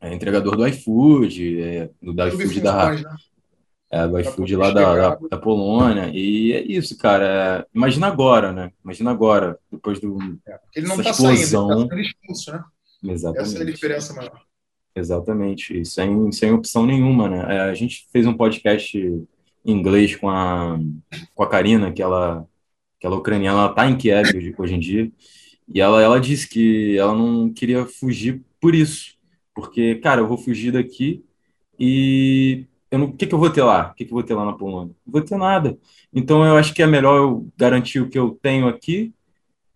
é 0.00 0.12
entregador 0.12 0.56
do 0.56 0.66
iFood, 0.66 1.60
é, 1.62 1.90
do, 2.02 2.12
do 2.12 2.28
iFood 2.28 2.60
da... 2.60 2.90
né? 2.92 3.02
É, 3.90 4.08
do 4.08 4.18
iFood 4.18 4.56
lá 4.56 4.72
da, 4.72 4.94
da, 4.96 5.18
da, 5.30 5.38
Polônia. 5.38 6.10
E 6.12 6.52
é 6.52 6.62
isso, 6.62 6.98
cara. 6.98 7.24
É, 7.24 7.66
imagina 7.72 8.08
agora, 8.08 8.52
né? 8.52 8.72
Imagina 8.82 9.12
agora, 9.12 9.56
depois 9.70 10.00
do. 10.00 10.18
É, 10.48 10.58
ele 10.74 10.88
não 10.88 10.96
está 10.96 11.12
saindo, 11.12 11.92
ele 11.92 12.00
está 12.00 12.00
expulso, 12.00 12.52
né? 12.52 12.64
Exatamente. 13.04 13.54
Essa 13.54 13.58
é 13.58 13.62
a 13.62 13.70
diferença 13.70 14.14
maior. 14.14 14.40
Exatamente, 14.96 15.84
sem, 15.84 16.30
sem 16.30 16.52
opção 16.52 16.86
nenhuma, 16.86 17.28
né? 17.28 17.56
É, 17.56 17.60
a 17.60 17.74
gente 17.74 18.06
fez 18.12 18.26
um 18.26 18.36
podcast 18.36 18.96
em 18.96 19.72
inglês 19.72 20.14
com 20.14 20.28
a, 20.30 20.78
com 21.34 21.42
a 21.42 21.48
Karina, 21.48 21.92
que 21.92 22.02
ela, 22.02 22.46
que 23.00 23.06
ela 23.06 23.16
é 23.16 23.18
ucraniana, 23.18 23.58
ela 23.60 23.70
está 23.70 23.88
em 23.88 23.96
Kiev 23.96 24.36
hoje, 24.36 24.54
hoje 24.56 24.74
em 24.74 24.78
dia, 24.78 25.12
e 25.68 25.80
ela, 25.80 26.00
ela 26.02 26.20
disse 26.20 26.48
que 26.48 26.96
ela 26.96 27.14
não 27.14 27.52
queria 27.52 27.86
fugir 27.86 28.42
por 28.60 28.74
isso, 28.74 29.16
porque, 29.54 29.96
cara, 29.96 30.20
eu 30.20 30.28
vou 30.28 30.38
fugir 30.38 30.72
daqui 30.72 31.24
e 31.78 32.66
eu 32.90 32.98
não, 32.98 33.06
o 33.08 33.12
que, 33.16 33.26
que 33.26 33.34
eu 33.34 33.38
vou 33.38 33.50
ter 33.50 33.62
lá? 33.62 33.90
O 33.90 33.94
que, 33.94 34.04
que 34.04 34.12
eu 34.12 34.14
vou 34.14 34.22
ter 34.22 34.34
lá 34.34 34.44
na 34.44 34.52
Polônia? 34.52 34.94
Não 35.04 35.12
vou 35.12 35.22
ter 35.22 35.36
nada. 35.36 35.76
Então 36.12 36.44
eu 36.44 36.56
acho 36.56 36.72
que 36.72 36.82
é 36.82 36.86
melhor 36.86 37.16
eu 37.16 37.48
garantir 37.56 38.00
o 38.00 38.08
que 38.08 38.18
eu 38.18 38.38
tenho 38.40 38.68
aqui. 38.68 39.12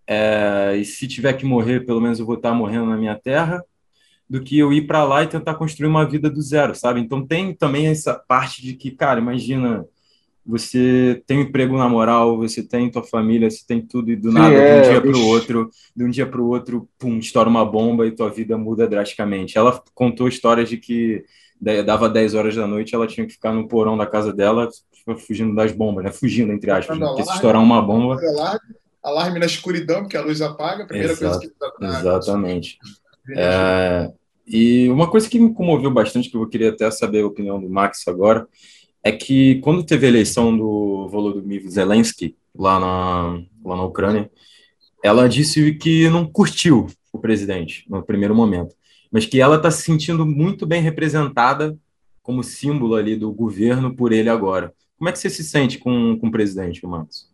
É, 0.06 0.76
e 0.76 0.84
se 0.84 1.08
tiver 1.08 1.32
que 1.34 1.44
morrer, 1.44 1.84
pelo 1.84 2.00
menos 2.00 2.20
eu 2.20 2.26
vou 2.26 2.36
estar 2.36 2.54
morrendo 2.54 2.86
na 2.86 2.96
minha 2.96 3.16
terra, 3.18 3.62
do 4.28 4.42
que 4.42 4.58
eu 4.58 4.72
ir 4.72 4.86
para 4.86 5.04
lá 5.04 5.22
e 5.22 5.28
tentar 5.28 5.54
construir 5.54 5.88
uma 5.88 6.04
vida 6.04 6.28
do 6.28 6.42
zero, 6.42 6.74
sabe? 6.74 7.00
Então 7.00 7.26
tem 7.26 7.54
também 7.54 7.86
essa 7.86 8.14
parte 8.14 8.60
de 8.62 8.74
que, 8.74 8.90
cara, 8.90 9.20
imagina, 9.20 9.86
você 10.44 11.22
tem 11.26 11.38
um 11.38 11.42
emprego 11.42 11.76
na 11.76 11.88
moral, 11.88 12.36
você 12.36 12.62
tem 12.62 12.90
tua 12.90 13.02
família, 13.02 13.50
você 13.50 13.62
tem 13.66 13.80
tudo, 13.80 14.10
e 14.10 14.16
do 14.16 14.32
nada, 14.32 14.54
é, 14.54 14.80
de 14.80 14.88
um 14.88 14.90
dia 14.90 15.00
para 15.00 15.16
o 15.16 15.26
outro, 15.26 15.70
de 15.94 16.04
um 16.04 16.10
dia 16.10 16.26
para 16.26 16.40
o 16.40 16.46
outro, 16.46 16.88
pum, 16.98 17.18
estoura 17.18 17.48
uma 17.48 17.64
bomba 17.64 18.06
e 18.06 18.10
tua 18.10 18.30
vida 18.30 18.56
muda 18.56 18.86
drasticamente. 18.86 19.56
Ela 19.56 19.82
contou 19.94 20.28
histórias 20.28 20.68
de 20.68 20.76
que 20.76 21.24
dava 21.84 22.08
10 22.08 22.34
horas 22.34 22.54
da 22.54 22.66
noite, 22.66 22.94
ela 22.94 23.06
tinha 23.06 23.26
que 23.26 23.32
ficar 23.32 23.52
no 23.52 23.66
porão 23.66 23.96
da 23.96 24.06
casa 24.06 24.32
dela, 24.32 24.68
fugindo 25.26 25.54
das 25.54 25.72
bombas, 25.72 26.04
né? 26.04 26.12
Fugindo, 26.12 26.52
entre 26.52 26.70
aspas, 26.70 26.98
né? 26.98 27.06
porque 27.06 27.24
se 27.24 27.32
estourar 27.32 27.62
uma 27.62 27.82
bomba. 27.82 28.18
Alarme, 28.20 28.74
alarme 29.02 29.38
na 29.40 29.46
escuridão, 29.46 30.00
porque 30.02 30.16
a 30.16 30.22
luz 30.22 30.40
apaga, 30.40 30.84
a 30.84 30.86
primeira 30.86 31.12
Exato, 31.12 31.40
coisa 31.40 31.52
que 31.52 31.58
tá 31.58 31.98
Exatamente. 31.98 32.78
É, 33.36 34.12
e 34.46 34.88
uma 34.88 35.10
coisa 35.10 35.28
que 35.28 35.38
me 35.38 35.52
comoveu 35.52 35.90
bastante, 35.90 36.30
que 36.30 36.36
eu 36.36 36.48
queria 36.48 36.70
até 36.70 36.90
saber 36.90 37.22
a 37.22 37.26
opinião 37.26 37.60
do 37.60 37.68
Max 37.68 38.06
agora, 38.08 38.46
é 39.02 39.12
que 39.12 39.56
quando 39.60 39.84
teve 39.84 40.06
a 40.06 40.08
eleição 40.08 40.56
do 40.56 41.08
Volodymyr 41.08 41.68
Zelensky 41.68 42.36
lá 42.54 42.78
na, 42.80 43.42
lá 43.64 43.76
na 43.76 43.84
Ucrânia, 43.84 44.30
ela 45.02 45.28
disse 45.28 45.74
que 45.74 46.08
não 46.08 46.26
curtiu 46.26 46.88
o 47.12 47.18
presidente 47.18 47.84
no 47.88 48.02
primeiro 48.02 48.34
momento 48.34 48.74
mas 49.10 49.26
que 49.26 49.40
ela 49.40 49.56
está 49.56 49.70
se 49.70 49.82
sentindo 49.82 50.24
muito 50.26 50.66
bem 50.66 50.82
representada 50.82 51.76
como 52.22 52.42
símbolo 52.42 52.94
ali 52.94 53.16
do 53.16 53.32
governo 53.32 53.94
por 53.94 54.12
ele 54.12 54.28
agora. 54.28 54.72
Como 54.98 55.08
é 55.08 55.12
que 55.12 55.18
você 55.18 55.30
se 55.30 55.44
sente 55.44 55.78
com, 55.78 56.18
com 56.18 56.28
o 56.28 56.30
presidente, 56.30 56.84
Marcos? 56.86 57.28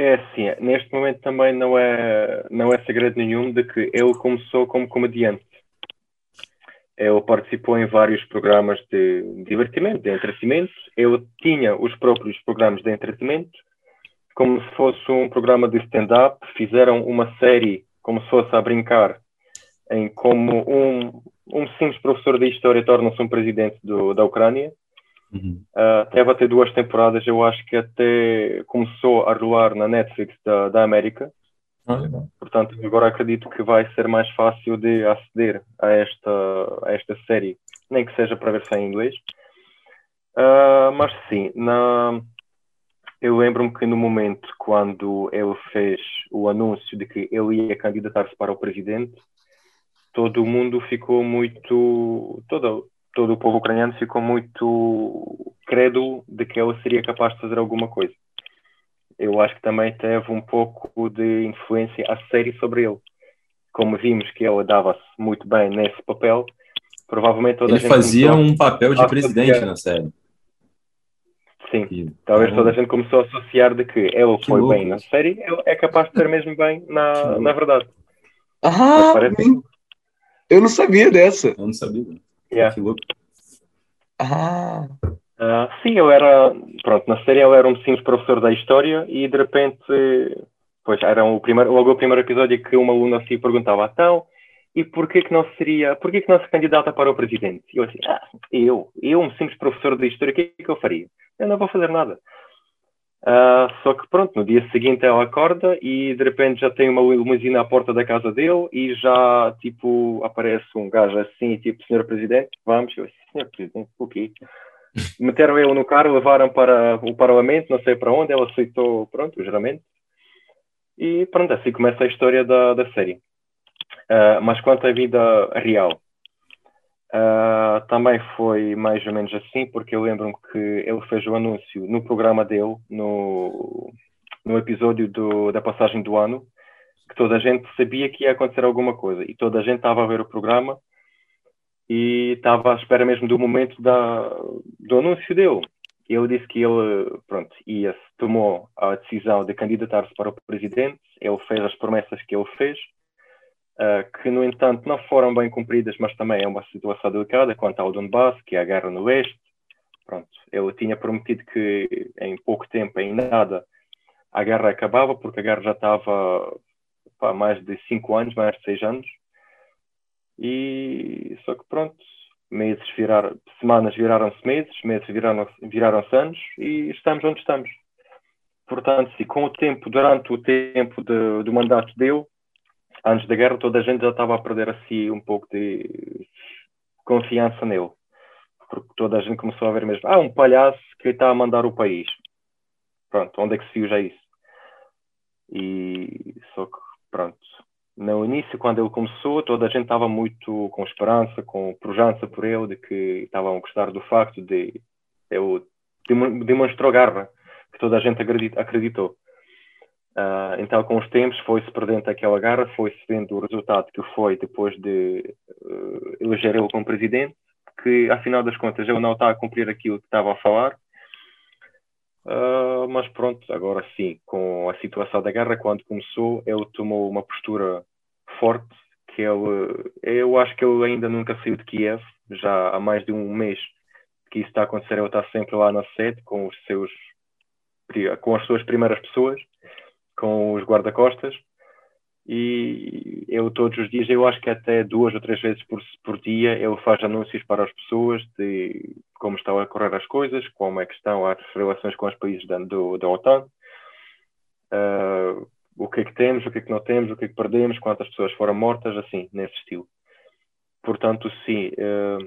É 0.00 0.14
assim, 0.14 0.44
neste 0.60 0.92
momento 0.92 1.20
também 1.22 1.52
não 1.52 1.76
é, 1.76 2.46
não 2.52 2.72
é 2.72 2.78
segredo 2.84 3.16
nenhum 3.16 3.52
de 3.52 3.64
que 3.64 3.90
ele 3.92 4.14
começou 4.14 4.64
como 4.64 4.86
comediante. 4.86 5.44
Ele 6.96 7.20
participou 7.20 7.76
em 7.76 7.86
vários 7.86 8.24
programas 8.26 8.78
de 8.92 9.44
divertimento, 9.44 10.02
de 10.02 10.10
entretenimento. 10.10 10.72
Ele 10.96 11.26
tinha 11.42 11.74
os 11.74 11.92
próprios 11.96 12.38
programas 12.44 12.80
de 12.80 12.92
entretenimento, 12.92 13.50
como 14.36 14.62
se 14.62 14.70
fosse 14.76 15.10
um 15.10 15.28
programa 15.28 15.68
de 15.68 15.78
stand-up. 15.78 16.38
Fizeram 16.56 17.02
uma 17.02 17.36
série 17.38 17.84
como 18.00 18.22
se 18.22 18.30
fosse 18.30 18.54
a 18.54 18.62
brincar, 18.62 19.18
em 19.90 20.08
como 20.08 20.64
um, 20.70 21.22
um 21.52 21.66
simples 21.76 22.00
professor 22.00 22.38
de 22.38 22.48
história 22.48 22.84
torna-se 22.84 23.20
um 23.20 23.28
presidente 23.28 23.78
do, 23.82 24.14
da 24.14 24.24
Ucrânia. 24.24 24.72
Uhum. 25.32 25.62
Uh, 25.76 26.10
teve 26.10 26.30
até 26.30 26.48
duas 26.48 26.72
temporadas, 26.72 27.26
eu 27.26 27.44
acho 27.44 27.64
que 27.66 27.76
até 27.76 28.62
começou 28.66 29.26
a 29.26 29.34
rolar 29.34 29.74
na 29.74 29.86
Netflix 29.86 30.34
da, 30.44 30.68
da 30.68 30.82
América. 30.82 31.30
Uhum. 31.86 32.28
Portanto, 32.38 32.74
agora 32.84 33.08
acredito 33.08 33.48
que 33.50 33.62
vai 33.62 33.90
ser 33.94 34.06
mais 34.08 34.28
fácil 34.30 34.76
de 34.76 35.04
aceder 35.06 35.62
a 35.80 35.90
esta, 35.90 36.30
a 36.84 36.92
esta 36.92 37.16
série, 37.26 37.56
nem 37.90 38.04
que 38.04 38.14
seja 38.14 38.36
para 38.36 38.52
ver 38.52 38.62
é 38.70 38.78
em 38.78 38.88
inglês. 38.88 39.14
Uh, 40.36 40.92
mas 40.92 41.12
sim, 41.28 41.50
na, 41.54 42.20
eu 43.20 43.36
lembro-me 43.36 43.72
que 43.74 43.84
no 43.86 43.96
momento 43.96 44.48
quando 44.58 45.28
ele 45.32 45.54
fez 45.72 46.00
o 46.30 46.48
anúncio 46.48 46.96
de 46.96 47.06
que 47.06 47.28
ele 47.32 47.68
ia 47.68 47.76
candidatar-se 47.76 48.36
para 48.36 48.52
o 48.52 48.56
presidente, 48.56 49.14
todo 50.12 50.46
mundo 50.46 50.80
ficou 50.82 51.24
muito. 51.24 52.42
Todo, 52.48 52.86
todo 53.14 53.32
o 53.32 53.36
povo 53.36 53.58
ucraniano 53.58 53.94
ficou 53.94 54.20
muito 54.20 55.54
crédulo 55.66 56.24
de 56.28 56.44
que 56.46 56.60
ele 56.60 56.80
seria 56.82 57.02
capaz 57.02 57.34
de 57.34 57.40
fazer 57.40 57.58
alguma 57.58 57.88
coisa. 57.88 58.12
Eu 59.18 59.40
acho 59.40 59.54
que 59.56 59.62
também 59.62 59.92
teve 59.94 60.30
um 60.30 60.40
pouco 60.40 61.10
de 61.10 61.44
influência 61.46 62.04
a 62.08 62.16
série 62.28 62.56
sobre 62.58 62.84
ele. 62.84 62.98
Como 63.72 63.96
vimos 63.96 64.30
que 64.32 64.44
ele 64.44 64.64
dava-se 64.64 65.00
muito 65.18 65.46
bem 65.46 65.68
nesse 65.68 66.00
papel, 66.02 66.46
provavelmente 67.06 67.58
toda 67.58 67.72
ele 67.72 67.78
a 67.78 67.80
gente 67.80 67.88
fazia 67.88 68.32
um 68.32 68.56
papel 68.56 68.94
de 68.94 69.06
presidente 69.06 69.60
na 69.60 69.76
série. 69.76 70.10
Sim, 71.70 71.86
e, 71.90 72.10
talvez 72.24 72.54
toda 72.54 72.70
a 72.70 72.72
gente 72.72 72.86
começou 72.86 73.20
a 73.20 73.22
associar 73.24 73.74
de 73.74 73.84
que 73.84 73.98
ele 73.98 74.38
que 74.38 74.46
foi 74.46 74.60
louco. 74.60 74.74
bem 74.74 74.86
na 74.86 74.98
série, 74.98 75.38
ele 75.40 75.62
é 75.66 75.74
capaz 75.74 76.08
de 76.10 76.16
ser 76.16 76.28
mesmo 76.28 76.56
bem 76.56 76.82
na, 76.88 77.38
na 77.38 77.52
verdade. 77.52 77.86
Ah, 78.62 79.10
parece... 79.12 79.60
eu 80.48 80.60
não 80.60 80.68
sabia 80.68 81.10
dessa. 81.10 81.48
Eu 81.48 81.66
não 81.66 81.72
sabia. 81.72 82.04
Yeah. 82.50 82.74
Ah. 84.18 84.88
Uh, 85.38 85.68
sim, 85.82 85.96
eu 85.96 86.10
era, 86.10 86.52
pronto, 86.82 87.06
na 87.06 87.22
série 87.24 87.40
eu 87.40 87.54
era 87.54 87.68
um 87.68 87.76
simples 87.76 88.02
professor 88.02 88.40
da 88.40 88.52
história 88.52 89.06
e 89.08 89.28
de 89.28 89.36
repente, 89.36 89.78
pois 90.84 91.00
era 91.02 91.24
o 91.24 91.38
primeiro, 91.38 91.72
logo 91.72 91.92
o 91.92 91.96
primeiro 91.96 92.22
episódio 92.22 92.60
que 92.60 92.76
uma 92.76 92.92
aluna 92.92 93.24
se 93.26 93.38
perguntava, 93.38 93.88
então, 93.92 94.24
e 94.74 94.82
porquê 94.82 95.22
que 95.22 95.32
não 95.32 95.46
seria, 95.56 95.94
porquê 95.94 96.22
que 96.22 96.28
não 96.28 96.40
se 96.40 96.50
candidata 96.50 96.92
para 96.92 97.10
o 97.10 97.14
presidente? 97.14 97.64
E 97.72 97.78
eu 97.78 97.84
assim, 97.84 97.98
ah, 98.06 98.20
eu, 98.50 98.88
eu, 99.00 99.20
um 99.20 99.30
simples 99.32 99.56
professor 99.58 99.96
de 99.96 100.08
história, 100.08 100.32
o 100.32 100.34
que 100.34 100.54
é 100.58 100.62
que 100.64 100.68
eu 100.68 100.80
faria? 100.80 101.06
Eu 101.38 101.46
não 101.46 101.56
vou 101.56 101.68
fazer 101.68 101.88
nada. 101.88 102.18
Uh, 103.22 103.66
só 103.82 103.94
que 103.94 104.08
pronto, 104.08 104.32
no 104.36 104.44
dia 104.44 104.66
seguinte 104.70 105.04
ela 105.04 105.24
acorda 105.24 105.76
e 105.82 106.14
de 106.14 106.22
repente 106.22 106.60
já 106.60 106.70
tem 106.70 106.88
uma 106.88 107.02
limusina 107.02 107.60
à 107.60 107.64
porta 107.64 107.92
da 107.92 108.04
casa 108.04 108.30
dele 108.30 108.68
e 108.72 108.94
já 108.94 109.52
tipo 109.60 110.22
aparece 110.24 110.66
um 110.76 110.88
gajo 110.88 111.18
assim, 111.18 111.56
tipo, 111.56 111.82
senhor 111.84 112.04
presidente, 112.04 112.50
vamos, 112.64 112.96
eu 112.96 113.08
senhor 113.32 113.50
presidente, 113.50 113.90
o 113.98 114.06
quê? 114.06 114.30
Meteram 115.18 115.58
ele 115.58 115.74
no 115.74 115.84
carro, 115.84 116.14
levaram 116.14 116.48
para 116.48 116.96
o 117.02 117.14
parlamento, 117.14 117.70
não 117.70 117.82
sei 117.82 117.96
para 117.96 118.12
onde, 118.12 118.32
ela 118.32 118.48
aceitou, 118.48 119.06
pronto, 119.08 119.40
o 119.40 119.44
juramento. 119.44 119.82
E 120.96 121.26
pronto, 121.26 121.52
assim 121.52 121.72
começa 121.72 122.04
a 122.04 122.08
história 122.08 122.44
da, 122.44 122.74
da 122.74 122.90
série. 122.92 123.20
Uh, 124.10 124.40
mas 124.42 124.60
quanto 124.60 124.86
à 124.86 124.92
vida 124.92 125.50
real, 125.56 126.00
uh, 127.14 127.86
também 127.88 128.20
foi 128.36 128.74
mais 128.74 129.06
ou 129.06 129.12
menos 129.12 129.32
assim, 129.34 129.66
porque 129.66 129.94
eu 129.94 130.02
lembro-me 130.02 130.34
que 130.52 130.58
ele 130.58 131.00
fez 131.08 131.26
o 131.26 131.34
anúncio 131.34 131.86
no 131.88 132.02
programa 132.02 132.44
dele, 132.44 132.76
no, 132.90 133.92
no 134.44 134.58
episódio 134.58 135.08
do, 135.08 135.52
da 135.52 135.60
passagem 135.60 136.02
do 136.02 136.16
ano, 136.16 136.44
que 137.08 137.14
toda 137.14 137.36
a 137.36 137.38
gente 137.38 137.66
sabia 137.76 138.08
que 138.08 138.24
ia 138.24 138.32
acontecer 138.32 138.64
alguma 138.64 138.96
coisa 138.96 139.24
e 139.28 139.34
toda 139.34 139.60
a 139.60 139.62
gente 139.62 139.76
estava 139.76 140.04
a 140.04 140.06
ver 140.06 140.20
o 140.20 140.28
programa 140.28 140.78
e 141.88 142.34
estava 142.36 142.74
à 142.74 142.76
espera 142.76 143.04
mesmo 143.04 143.26
do 143.26 143.38
momento 143.38 143.80
da, 143.80 144.28
do 144.78 144.98
anúncio 144.98 145.34
dele. 145.34 145.62
Ele 146.08 146.28
disse 146.28 146.46
que 146.48 146.62
ele, 146.62 147.18
pronto, 147.26 147.54
ia, 147.66 147.94
tomou 148.18 148.68
a 148.76 148.96
decisão 148.96 149.44
de 149.44 149.54
candidatar-se 149.54 150.14
para 150.14 150.30
o 150.30 150.36
presidente, 150.46 151.00
ele 151.20 151.38
fez 151.46 151.60
as 151.60 151.74
promessas 151.76 152.20
que 152.26 152.34
ele 152.34 152.46
fez, 152.56 152.78
uh, 153.78 154.22
que, 154.22 154.30
no 154.30 154.44
entanto, 154.44 154.88
não 154.88 154.98
foram 155.04 155.34
bem 155.34 155.48
cumpridas, 155.48 155.96
mas 155.98 156.14
também 156.16 156.42
é 156.42 156.48
uma 156.48 156.64
situação 156.64 157.10
delicada 157.10 157.54
quanto 157.54 157.80
ao 157.80 157.92
Donbass, 157.92 158.40
que 158.42 158.56
é 158.56 158.60
a 158.60 158.64
guerra 158.64 158.90
no 158.90 159.04
Oeste. 159.04 159.38
Pronto, 160.04 160.28
ele 160.50 160.72
tinha 160.72 160.96
prometido 160.96 161.44
que 161.44 162.10
em 162.20 162.36
pouco 162.36 162.68
tempo, 162.68 162.98
em 162.98 163.14
nada, 163.14 163.64
a 164.32 164.42
guerra 164.42 164.70
acabava, 164.70 165.14
porque 165.14 165.40
a 165.40 165.42
guerra 165.42 165.62
já 165.62 165.72
estava 165.72 166.58
há 167.20 167.32
mais 167.32 167.62
de 167.64 167.78
cinco 167.88 168.16
anos, 168.16 168.34
mais 168.34 168.56
de 168.56 168.62
seis 168.64 168.82
anos. 168.82 169.06
E 170.38 171.36
só 171.44 171.54
que 171.54 171.64
pronto, 171.68 171.96
meses 172.50 172.84
viraram, 172.96 173.36
semanas 173.60 173.94
viraram-se 173.94 174.46
meses, 174.46 174.72
meses 174.84 175.06
viraram-se 175.08 175.52
viraram 175.66 176.04
anos 176.12 176.38
e 176.58 176.90
estamos 176.90 177.24
onde 177.24 177.40
estamos. 177.40 177.68
Portanto, 178.66 179.10
se 179.16 179.24
com 179.24 179.44
o 179.44 179.50
tempo, 179.50 179.90
durante 179.90 180.32
o 180.32 180.38
tempo 180.38 181.02
de, 181.02 181.42
do 181.42 181.52
mandato 181.52 181.92
dele, 181.96 182.24
antes 183.04 183.26
da 183.28 183.34
guerra, 183.34 183.58
toda 183.58 183.78
a 183.78 183.82
gente 183.82 184.00
já 184.00 184.10
estava 184.10 184.34
a 184.34 184.42
perder 184.42 184.70
assim 184.70 185.10
um 185.10 185.20
pouco 185.20 185.46
de 185.50 186.26
confiança 187.04 187.64
nele. 187.64 187.90
Porque 188.70 188.88
toda 188.96 189.18
a 189.18 189.20
gente 189.22 189.36
começou 189.36 189.68
a 189.68 189.72
ver 189.72 189.86
mesmo, 189.86 190.08
ah, 190.08 190.18
um 190.18 190.32
palhaço 190.32 190.78
que 191.00 191.08
está 191.08 191.30
a 191.30 191.34
mandar 191.34 191.64
o 191.64 191.74
país. 191.74 192.06
Pronto, 193.10 193.40
onde 193.40 193.54
é 193.54 193.58
que 193.58 193.66
se 193.66 193.80
viu 193.80 193.88
já 193.88 193.98
isso? 193.98 194.18
E 195.50 196.34
só 196.54 196.66
que, 196.66 196.78
pronto, 197.10 197.38
no 197.96 198.24
início, 198.24 198.58
quando 198.58 198.80
ele 198.80 198.90
começou, 198.90 199.42
toda 199.42 199.66
a 199.66 199.68
gente 199.68 199.82
estava 199.82 200.08
muito 200.08 200.68
com 200.70 200.84
esperança, 200.84 201.42
com 201.42 201.74
pujança 201.80 202.26
por 202.26 202.44
ele, 202.44 202.68
de 202.68 202.76
que 202.76 203.22
estavam 203.24 203.56
a 203.56 203.60
gostar 203.60 203.90
do 203.90 204.00
facto 204.02 204.40
de 204.40 204.80
ele 205.30 205.62
demonstrou 206.44 206.92
garra, 206.92 207.28
que 207.72 207.78
toda 207.78 207.96
a 207.96 208.00
gente 208.00 208.22
acreditou. 208.56 209.16
Uh, 210.18 210.60
então, 210.60 210.82
com 210.82 210.96
os 210.96 211.08
tempos, 211.10 211.38
foi-se 211.40 211.70
perdendo 211.70 212.08
aquela 212.08 212.40
garra, 212.40 212.66
foi-se 212.74 212.98
vendo 213.08 213.36
o 213.36 213.40
resultado 213.40 213.86
que 213.92 214.02
foi 214.14 214.36
depois 214.36 214.74
de 214.80 215.34
uh, 215.64 216.16
eleger 216.20 216.56
ele 216.56 216.68
como 216.70 216.84
presidente, 216.84 217.36
que, 217.82 218.10
afinal 218.10 218.42
das 218.42 218.56
contas, 218.56 218.88
ele 218.88 218.98
não 218.98 219.12
está 219.12 219.30
a 219.30 219.34
cumprir 219.34 219.68
aquilo 219.68 220.00
que 220.00 220.06
estava 220.06 220.32
a 220.32 220.36
falar, 220.36 220.76
Uh, 222.28 222.86
mas 222.88 223.08
pronto, 223.12 223.50
agora 223.50 223.82
sim, 223.96 224.20
com 224.26 224.68
a 224.68 224.74
situação 224.80 225.22
da 225.22 225.30
guerra, 225.30 225.56
quando 225.56 225.82
começou, 225.84 226.42
ele 226.44 226.66
tomou 226.74 227.08
uma 227.08 227.22
postura 227.22 227.82
forte, 228.38 228.68
que 229.14 229.22
ele, 229.22 229.90
eu 230.02 230.38
acho 230.38 230.54
que 230.56 230.62
ele 230.62 230.84
ainda 230.84 231.08
nunca 231.08 231.34
saiu 231.42 231.56
de 231.56 231.64
Kiev, 231.64 232.02
já 232.30 232.76
há 232.76 232.78
mais 232.78 233.02
de 233.06 233.12
um 233.12 233.32
mês 233.32 233.58
que 234.30 234.40
isso 234.40 234.48
está 234.48 234.60
a 234.60 234.64
acontecer, 234.64 234.98
ele 234.98 235.06
está 235.06 235.24
sempre 235.30 235.56
lá 235.56 235.72
na 235.72 235.82
sede 235.96 236.20
com 236.22 236.46
os 236.46 236.56
seus, 236.66 236.90
com 238.20 238.36
as 238.36 238.44
suas 238.44 238.62
primeiras 238.64 239.00
pessoas, 239.00 239.40
com 240.18 240.54
os 240.54 240.64
guarda-costas, 240.64 241.34
e 242.26 243.24
eu 243.26 243.50
todos 243.50 243.78
os 243.78 243.90
dias, 243.90 244.08
eu 244.10 244.28
acho 244.28 244.38
que 244.42 244.50
até 244.50 244.84
duas 244.84 245.14
ou 245.14 245.20
três 245.20 245.40
vezes 245.40 245.64
por, 245.66 245.80
por 246.04 246.20
dia, 246.20 246.52
ele 246.52 246.76
faz 246.78 247.02
anúncios 247.02 247.42
para 247.44 247.64
as 247.64 247.72
pessoas 247.72 248.22
de 248.36 248.96
como 249.14 249.36
estão 249.38 249.58
a 249.58 249.66
correr 249.66 249.94
as 249.94 250.06
coisas, 250.06 250.46
como 250.50 250.78
é 250.78 250.84
que 250.84 250.92
estão 250.94 251.24
as 251.26 251.38
relações 251.54 251.96
com 251.96 252.06
os 252.06 252.14
países 252.16 252.46
da, 252.46 252.58
do, 252.58 252.98
da 252.98 253.08
OTAN, 253.08 253.46
uh, 254.74 255.48
o 255.76 255.88
que 255.88 256.00
é 256.00 256.04
que 256.04 256.14
temos, 256.14 256.44
o 256.44 256.50
que 256.50 256.58
é 256.58 256.60
que 256.60 256.70
não 256.70 256.80
temos, 256.80 257.10
o 257.10 257.16
que 257.16 257.24
é 257.24 257.28
que 257.28 257.34
perdemos, 257.34 257.78
quantas 257.78 258.06
pessoas 258.08 258.32
foram 258.34 258.52
mortas, 258.52 258.94
assim, 258.98 259.28
nesse 259.32 259.54
estilo. 259.54 259.86
Portanto, 260.82 261.30
sim, 261.46 261.68
uh, 261.68 262.26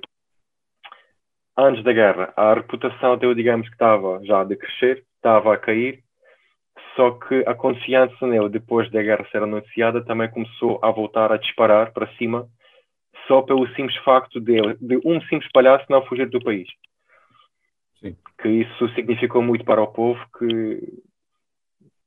antes 1.56 1.84
da 1.84 1.94
guerra, 1.94 2.34
a 2.36 2.56
reputação 2.56 3.18
dele, 3.18 3.36
digamos 3.36 3.68
que 3.68 3.76
estava 3.76 4.20
já 4.24 4.42
a 4.42 4.46
decrescer, 4.46 5.04
estava 5.18 5.54
a 5.54 5.58
cair, 5.58 6.04
só 6.96 7.12
que 7.12 7.44
a 7.48 7.54
confiança 7.54 8.28
nele, 8.28 8.50
depois 8.50 8.90
da 8.92 9.02
guerra 9.02 9.28
ser 9.32 9.44
anunciada, 9.44 10.04
também 10.04 10.30
começou 10.30 10.80
a 10.82 10.92
voltar 10.92 11.32
a 11.32 11.38
disparar 11.38 11.92
para 11.94 12.12
cima, 12.16 12.48
só 13.28 13.42
pelo 13.42 13.68
simples 13.76 13.96
facto 14.04 14.40
de, 14.40 14.60
de 14.80 14.98
um 15.06 15.22
simples 15.22 15.50
palhaço 15.52 15.86
não 15.90 16.06
fugir 16.06 16.30
do 16.30 16.44
país. 16.44 16.68
Sim. 18.00 18.16
Que 18.42 18.50
isso 18.50 18.90
significou 18.96 19.42
muito 19.42 19.64
para 19.64 19.82
o 19.82 19.88
povo 19.88 20.20
que 20.38 21.02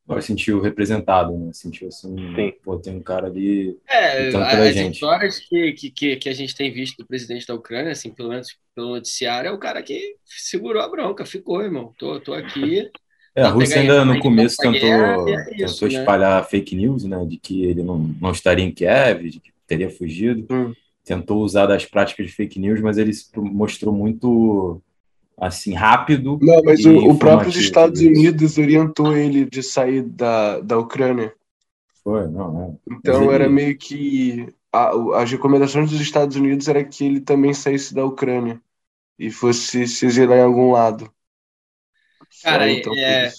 agora 0.07 0.21
sentiu 0.21 0.61
representado, 0.61 1.37
né? 1.37 1.51
Sentiu 1.53 1.89
assim, 1.89 2.15
Sim. 2.35 2.53
pô, 2.63 2.79
tem 2.79 2.95
um 2.95 3.03
cara 3.03 3.27
ali 3.27 3.79
é, 3.89 4.29
as 4.29 4.75
gente. 4.75 4.95
histórias 4.95 5.39
que, 5.39 5.73
que, 5.73 6.17
que 6.17 6.29
a 6.29 6.35
gente 6.35 6.55
tem 6.55 6.71
visto 6.71 6.99
do 6.99 7.07
presidente 7.07 7.47
da 7.47 7.55
Ucrânia, 7.55 7.93
assim, 7.93 8.11
pelo 8.11 8.29
menos 8.29 8.49
pelo 8.75 8.91
noticiário, 8.91 9.49
é 9.49 9.53
o 9.53 9.59
cara 9.59 9.83
que 9.83 10.17
segurou 10.25 10.83
a 10.83 10.89
bronca, 10.89 11.25
ficou, 11.25 11.63
irmão. 11.63 11.95
Tô, 11.97 12.21
tô 12.21 12.35
aqui, 12.35 12.91
é, 13.35 13.43
a 13.43 13.49
Rússia 13.49 13.81
ainda 13.81 14.05
no 14.05 14.21
começo 14.21 14.57
tentou, 14.59 15.29
é 15.29 15.57
isso, 15.57 15.81
tentou 15.81 15.89
né? 15.89 16.01
espalhar 16.01 16.49
fake 16.49 16.77
news, 16.77 17.05
né, 17.05 17.25
de 17.27 17.37
que 17.37 17.65
ele 17.65 17.83
não, 17.83 17.99
não 18.21 18.31
estaria 18.31 18.65
em 18.65 18.71
Kiev, 18.71 19.29
de 19.29 19.41
que 19.41 19.51
teria 19.67 19.91
fugido. 19.91 20.47
Hum. 20.51 20.73
Tentou 21.05 21.43
usar 21.43 21.67
das 21.67 21.85
práticas 21.85 22.27
de 22.27 22.33
fake 22.33 22.59
news, 22.59 22.81
mas 22.81 22.97
ele 22.97 23.13
se 23.13 23.29
mostrou 23.37 23.93
muito 23.93 24.81
assim 25.37 25.75
rápido. 25.75 26.39
Não, 26.41 26.63
mas 26.63 26.85
o, 26.85 26.97
o 26.97 27.19
próprio 27.19 27.51
Estados 27.51 28.01
Unidos 28.01 28.57
orientou 28.57 29.17
ele 29.17 29.45
de 29.45 29.63
sair 29.63 30.03
da, 30.03 30.61
da 30.61 30.79
Ucrânia. 30.79 31.35
Foi, 32.03 32.27
não, 32.29 32.79
é. 32.89 32.95
Então 32.95 33.25
ele... 33.25 33.35
era 33.35 33.49
meio 33.49 33.77
que 33.77 34.47
a, 34.73 35.21
as 35.21 35.31
recomendações 35.31 35.91
dos 35.91 36.01
Estados 36.01 36.37
Unidos 36.37 36.69
era 36.69 36.85
que 36.85 37.05
ele 37.05 37.21
também 37.21 37.53
saísse 37.53 37.95
da 37.95 38.05
Ucrânia 38.05 38.61
e 39.19 39.31
fosse 39.31 39.87
se 39.87 40.07
exilar 40.07 40.39
em 40.39 40.43
algum 40.43 40.73
lado. 40.73 41.11
Cara, 42.43 42.71
então, 42.71 42.95
é, 42.97 43.33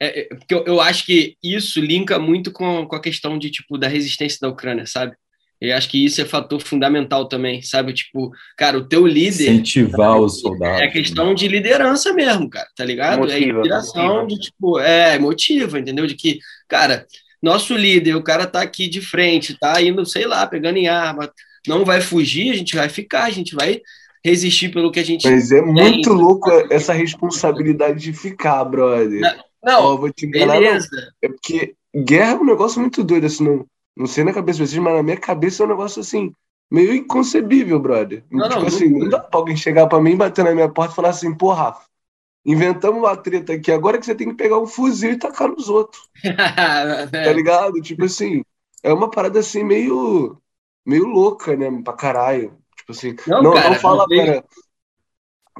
é, 0.00 0.20
é, 0.20 0.24
porque 0.24 0.54
eu, 0.54 0.64
eu 0.64 0.80
acho 0.80 1.04
que 1.04 1.36
isso 1.42 1.80
linka 1.80 2.18
muito 2.18 2.50
com, 2.52 2.86
com 2.86 2.96
a 2.96 3.02
questão 3.02 3.38
de 3.38 3.50
tipo 3.50 3.76
da 3.76 3.88
resistência 3.88 4.38
da 4.40 4.48
Ucrânia, 4.48 4.86
sabe? 4.86 5.14
Eu 5.60 5.76
acho 5.76 5.90
que 5.90 6.02
isso 6.02 6.22
é 6.22 6.24
fator 6.24 6.58
fundamental 6.62 7.28
também, 7.28 7.60
sabe? 7.60 7.92
Tipo, 7.92 8.32
cara, 8.56 8.78
o 8.78 8.88
teu 8.88 9.06
líder. 9.06 9.50
Incentivar 9.50 10.18
os 10.18 10.40
soldados. 10.40 10.80
É 10.80 10.88
questão 10.88 11.28
né? 11.28 11.34
de 11.34 11.48
liderança 11.48 12.14
mesmo, 12.14 12.48
cara, 12.48 12.66
tá 12.74 12.82
ligado? 12.82 13.18
Motiva, 13.18 13.36
é 13.36 13.42
inspiração 13.42 14.22
motiva. 14.22 14.26
de, 14.26 14.38
tipo, 14.38 14.78
é, 14.80 15.18
motiva, 15.18 15.78
entendeu? 15.78 16.06
De 16.06 16.14
que, 16.14 16.38
cara, 16.66 17.06
nosso 17.42 17.76
líder, 17.76 18.14
o 18.14 18.22
cara 18.22 18.46
tá 18.46 18.62
aqui 18.62 18.88
de 18.88 19.02
frente, 19.02 19.58
tá 19.58 19.82
indo, 19.82 20.06
sei 20.06 20.26
lá, 20.26 20.46
pegando 20.46 20.78
em 20.78 20.88
arma, 20.88 21.30
não 21.66 21.84
vai 21.84 22.00
fugir, 22.00 22.50
a 22.52 22.56
gente 22.56 22.74
vai 22.74 22.88
ficar, 22.88 23.24
a 23.24 23.30
gente 23.30 23.54
vai 23.54 23.82
resistir 24.24 24.70
pelo 24.70 24.90
que 24.90 25.00
a 25.00 25.04
gente. 25.04 25.28
Mas 25.28 25.50
é 25.50 25.62
muito 25.62 26.12
louco 26.12 26.50
essa 26.70 26.92
responsabilidade 26.92 28.00
de 28.00 28.12
ficar, 28.12 28.64
brother. 28.64 29.20
Não, 29.20 29.34
não 29.64 29.84
Ó, 29.84 29.96
vou 29.96 30.12
te 30.12 30.26
enganar, 30.26 30.58
beleza. 30.58 30.88
Não. 30.92 31.08
É 31.22 31.28
porque 31.28 31.74
guerra 31.94 32.32
é 32.32 32.36
um 32.36 32.44
negócio 32.44 32.80
muito 32.80 33.02
doido, 33.02 33.26
assim, 33.26 33.44
não, 33.44 33.66
não 33.96 34.06
sei 34.06 34.24
na 34.24 34.32
cabeça 34.32 34.58
de 34.58 34.68
vocês, 34.68 34.82
mas 34.82 34.94
na 34.94 35.02
minha 35.02 35.16
cabeça 35.16 35.62
é 35.62 35.66
um 35.66 35.70
negócio 35.70 36.00
assim, 36.00 36.32
meio 36.70 36.94
inconcebível, 36.94 37.78
brother. 37.80 38.24
Não, 38.30 38.48
tipo 38.48 38.60
não, 38.60 38.68
assim, 38.68 38.88
não, 38.88 38.98
não 39.00 39.08
dá 39.08 39.20
pra 39.20 39.40
alguém 39.40 39.56
chegar 39.56 39.86
pra 39.86 40.00
mim, 40.00 40.16
bater 40.16 40.44
na 40.44 40.54
minha 40.54 40.68
porta 40.68 40.92
e 40.92 40.96
falar 40.96 41.10
assim, 41.10 41.34
pô, 41.34 41.52
Rafa, 41.52 41.84
inventamos 42.44 43.00
uma 43.00 43.16
treta 43.16 43.52
aqui, 43.52 43.72
agora 43.72 43.98
que 43.98 44.06
você 44.06 44.14
tem 44.14 44.28
que 44.28 44.34
pegar 44.34 44.58
um 44.58 44.66
fuzil 44.66 45.12
e 45.12 45.18
tacar 45.18 45.48
nos 45.48 45.68
outros. 45.68 46.08
tá 47.10 47.32
ligado? 47.32 47.80
Tipo 47.80 48.04
assim, 48.04 48.42
é 48.82 48.92
uma 48.92 49.10
parada 49.10 49.40
assim 49.40 49.64
meio, 49.64 50.38
meio 50.86 51.06
louca, 51.06 51.56
né, 51.56 51.70
pra 51.82 51.92
caralho. 51.92 52.59
Tipo 52.90 52.92
assim, 52.92 53.16
não, 53.26 53.42
não, 53.42 53.52
cara, 53.54 53.70
não 53.70 53.76
fala, 53.76 54.06
não 54.08 54.16
cara. 54.16 54.44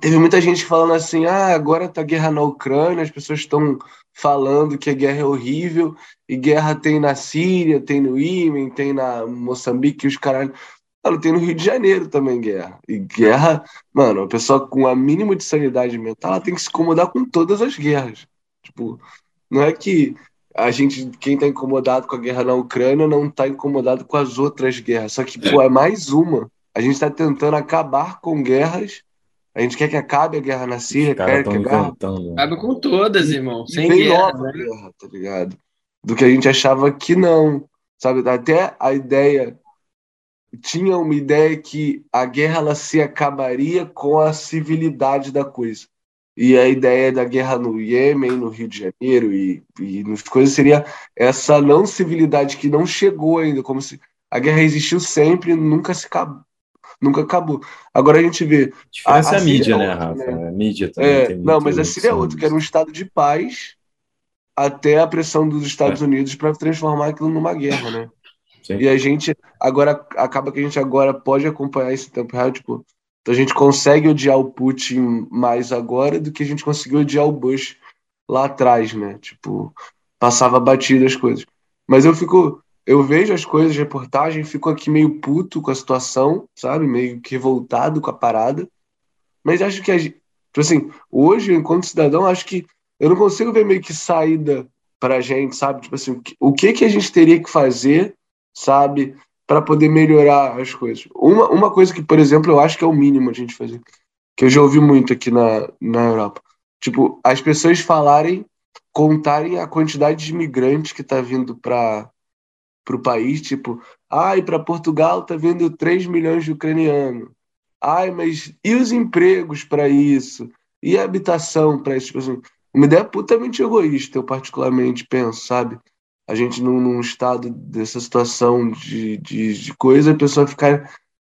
Teve 0.01 0.19
muita 0.19 0.40
gente 0.40 0.64
falando 0.64 0.95
assim, 0.95 1.27
ah, 1.27 1.55
agora 1.55 1.88
tá 1.88 2.03
guerra 2.03 2.31
na 2.31 2.40
Ucrânia, 2.43 3.03
as 3.03 3.11
pessoas 3.11 3.40
estão 3.40 3.79
falando 4.14 4.79
que 4.79 4.88
a 4.88 4.95
guerra 4.95 5.21
é 5.21 5.25
horrível, 5.25 5.95
e 6.29 6.37
guerra 6.37 6.75
tem 6.75 6.99
na 6.99 7.14
Síria, 7.14 7.81
tem 7.81 8.01
no 8.01 8.19
Iêmen, 8.19 8.71
tem 8.71 8.93
na 8.93 9.27
Moçambique, 9.27 10.07
os 10.07 10.16
caras. 10.16 10.51
Mano, 11.05 11.21
tem 11.21 11.33
no 11.33 11.38
Rio 11.38 11.55
de 11.55 11.64
Janeiro 11.64 12.09
também 12.09 12.40
guerra. 12.40 12.79
E 12.87 12.99
guerra, 12.99 13.64
mano, 13.93 14.23
a 14.23 14.29
pessoa 14.29 14.66
com 14.66 14.87
a 14.87 14.95
mínima 14.95 15.35
de 15.35 15.45
sanidade 15.45 15.97
mental, 15.99 16.33
ela 16.33 16.40
tem 16.40 16.55
que 16.55 16.61
se 16.61 16.69
incomodar 16.69 17.11
com 17.11 17.25
todas 17.25 17.62
as 17.62 17.77
guerras. 17.77 18.27
Tipo, 18.62 19.01
não 19.51 19.62
é 19.62 19.73
que 19.73 20.14
a 20.55 20.71
gente, 20.71 21.07
quem 21.19 21.38
tá 21.38 21.47
incomodado 21.47 22.07
com 22.07 22.16
a 22.16 22.19
guerra 22.19 22.45
na 22.45 22.55
Ucrânia, 22.55 23.07
não 23.07 23.31
tá 23.31 23.49
incomodado 23.49 24.05
com 24.05 24.16
as 24.16 24.38
outras 24.38 24.79
guerras. 24.79 25.12
Só 25.12 25.25
que, 25.25 25.38
pô, 25.38 25.62
é 25.62 25.69
mais 25.69 26.11
uma. 26.11 26.51
A 26.74 26.80
gente 26.80 26.94
está 26.94 27.11
tentando 27.11 27.56
acabar 27.56 28.20
com 28.20 28.42
guerras. 28.42 29.02
A 29.54 29.61
gente 29.61 29.76
quer 29.76 29.88
que 29.88 29.96
acabe 29.96 30.38
a 30.38 30.40
guerra 30.40 30.66
na 30.66 30.78
Síria, 30.78 31.14
quer 31.14 31.42
que 31.42 31.56
acabe. 31.56 31.96
Acabe 32.33 32.56
com 32.61 32.74
todas, 32.78 33.30
irmão. 33.30 33.66
Sem 33.66 33.88
Bem 33.88 34.04
guerra, 34.04 34.33
nova 34.33 34.44
né? 34.44 34.52
guerra, 34.52 34.92
tá 34.98 35.09
ligado? 35.09 35.59
Do 36.04 36.14
que 36.14 36.24
a 36.24 36.30
gente 36.30 36.48
achava 36.48 36.92
que 36.92 37.16
não. 37.16 37.68
Sabe? 37.98 38.28
Até 38.28 38.74
a 38.78 38.92
ideia. 38.94 39.59
Tinha 40.62 40.96
uma 40.96 41.14
ideia 41.14 41.56
que 41.56 42.04
a 42.12 42.24
guerra 42.24 42.59
ela 42.59 42.74
se 42.74 43.00
acabaria 43.00 43.87
com 43.87 44.18
a 44.18 44.33
civilidade 44.33 45.30
da 45.30 45.44
coisa. 45.44 45.87
e 46.37 46.56
a 46.56 46.68
ideia 46.68 47.12
da 47.12 47.24
guerra 47.24 47.59
no 47.59 47.80
Iêmen, 47.80 48.33
no 48.33 48.48
Rio 48.48 48.66
de 48.66 48.78
Janeiro 48.78 49.33
e, 49.33 49.62
e 49.78 50.02
nas 50.04 50.22
coisas 50.22 50.54
seria 50.54 50.85
essa 51.14 51.61
não 51.61 51.85
civilidade 51.85 52.56
que 52.56 52.68
não 52.68 52.87
chegou 52.87 53.38
ainda, 53.38 53.62
como 53.62 53.83
se 53.83 54.00
a 54.30 54.38
guerra 54.38 54.62
existiu 54.62 55.00
sempre, 55.00 55.54
nunca 55.54 55.92
se 55.92 56.06
acabou. 56.06 56.42
Nunca 57.01 57.23
acabou. 57.23 57.61
Agora 57.95 58.19
a 58.19 58.23
gente 58.23 58.45
vê. 58.45 58.73
A 59.07 59.15
a, 59.15 59.17
a 59.17 59.35
é 59.35 59.39
a 59.39 59.41
mídia, 59.41 59.75
é 59.75 59.79
né, 59.79 59.93
Rafa? 59.95 60.15
Né? 60.15 60.49
A 60.49 60.53
mídia 60.53 60.93
também. 60.93 61.11
É, 61.11 61.35
não, 61.35 61.61
mas 61.61 61.79
a 61.79 61.85
Síria 61.85 62.11
é 62.11 62.15
outro, 62.15 62.37
que 62.37 62.45
era 62.45 62.55
um 62.55 62.59
estado 62.59 62.93
de 62.93 63.05
paz 63.05 63.77
até 64.55 64.99
a 64.99 65.07
pressão 65.07 65.49
dos 65.49 65.65
Estados 65.65 66.03
é. 66.03 66.05
Unidos 66.05 66.35
para 66.35 66.53
transformar 66.53 67.09
aquilo 67.09 67.31
numa 67.31 67.55
guerra, 67.55 67.91
né? 67.91 68.11
Sim. 68.63 68.77
E 68.77 68.89
a 68.89 68.97
gente 68.99 69.35
agora 69.59 69.93
acaba 70.17 70.53
que 70.53 70.61
a 70.61 70.63
gente 70.63 70.79
agora 70.79 71.15
pode 71.15 71.47
acompanhar 71.47 71.93
esse 71.93 72.11
tempo 72.11 72.37
real, 72.37 72.53
tipo, 72.53 72.85
então 73.23 73.35
a 73.35 73.37
gente 73.37 73.55
consegue 73.55 74.09
odiar 74.09 74.39
o 74.39 74.51
Putin 74.51 75.27
mais 75.31 75.73
agora 75.73 76.19
do 76.19 76.33
que 76.33 76.43
a 76.43 76.47
gente 76.47 76.65
conseguiu 76.65 77.01
odiar 77.01 77.27
o 77.27 77.33
Bush 77.33 77.77
lá 78.29 78.47
atrás, 78.47 78.93
né? 78.95 79.19
Tipo, 79.21 79.75
passava 80.19 80.61
batido 80.61 81.05
as 81.05 81.17
coisas. 81.17 81.45
Mas 81.87 82.05
eu 82.05 82.15
fico, 82.15 82.63
eu 82.87 83.03
vejo 83.03 83.33
as 83.33 83.45
coisas, 83.45 83.77
reportagem, 83.77 84.45
fico 84.45 84.69
aqui 84.69 84.90
meio 84.90 85.21
puto 85.21 85.61
com 85.61 85.71
a 85.71 85.75
situação, 85.75 86.49
sabe? 86.55 86.87
Meio 86.87 87.21
que 87.21 87.33
revoltado 87.33 88.01
com 88.01 88.11
a 88.11 88.14
parada. 88.14 88.69
Mas 89.45 89.62
acho 89.62 89.83
que, 89.83 89.99
tipo 89.99 90.21
assim, 90.59 90.90
hoje, 91.11 91.55
enquanto 91.55 91.87
cidadão, 91.87 92.27
acho 92.27 92.45
que 92.47 92.66
eu 92.99 93.09
não 93.09 93.16
consigo 93.16 93.53
ver 93.53 93.64
meio 93.64 93.81
que 93.81 93.95
saída 93.95 94.66
pra 94.99 95.21
gente, 95.21 95.57
sabe? 95.57 95.83
Tipo 95.83 95.95
assim, 95.95 96.21
o 96.38 96.53
que 96.53 96.73
que 96.73 96.85
a 96.85 96.88
gente 96.88 97.11
teria 97.12 97.43
que 97.43 97.51
fazer, 97.51 98.14
sabe? 98.55 99.16
para 99.51 99.61
poder 99.61 99.88
melhorar 99.88 100.61
as 100.61 100.73
coisas. 100.73 101.09
Uma, 101.12 101.51
uma 101.51 101.73
coisa 101.73 101.93
que, 101.93 102.01
por 102.01 102.21
exemplo, 102.21 102.53
eu 102.53 102.61
acho 102.61 102.79
que 102.79 102.85
é 102.85 102.87
o 102.87 102.93
mínimo 102.93 103.31
a 103.31 103.33
gente 103.33 103.53
fazer, 103.53 103.81
que 104.37 104.45
eu 104.45 104.49
já 104.49 104.62
ouvi 104.62 104.79
muito 104.79 105.12
aqui 105.12 105.29
na, 105.29 105.69
na 105.81 106.05
Europa. 106.05 106.40
Tipo, 106.81 107.19
as 107.25 107.40
pessoas 107.40 107.81
falarem, 107.81 108.47
contarem 108.93 109.59
a 109.59 109.66
quantidade 109.66 110.25
de 110.25 110.31
imigrantes 110.31 110.93
que 110.93 111.01
está 111.01 111.21
vindo 111.21 111.57
para 111.57 112.09
o 112.96 113.03
país, 113.03 113.40
tipo, 113.40 113.81
ai, 114.11 114.42
para 114.42 114.59
Portugal 114.59 115.24
tá 115.24 115.37
vindo 115.37 115.70
3 115.70 116.07
milhões 116.07 116.44
de 116.44 116.53
ucranianos. 116.53 117.29
Ai, 117.83 118.11
mas 118.11 118.55
e 118.64 118.74
os 118.74 118.92
empregos 118.92 119.64
para 119.64 119.88
isso? 119.88 120.50
E 120.83 120.98
a 120.98 121.05
habitação 121.05 121.83
para 121.83 121.96
isso? 121.96 122.09
Tipo 122.09 122.18
assim, 122.18 122.40
uma 122.74 122.87
ideia 122.87 123.05
putamente 123.05 123.62
egoísta, 123.62 124.18
eu 124.18 124.24
particularmente 124.24 125.07
penso, 125.07 125.46
sabe? 125.46 125.79
a 126.31 126.35
gente 126.37 126.62
num, 126.62 126.81
num 126.81 127.00
estado 127.00 127.50
dessa 127.50 127.98
situação 127.98 128.70
de, 128.70 129.16
de, 129.16 129.53
de, 129.53 129.74
coisa, 129.74 130.12
a 130.12 130.16
pessoa 130.16 130.46
ficar, 130.46 130.88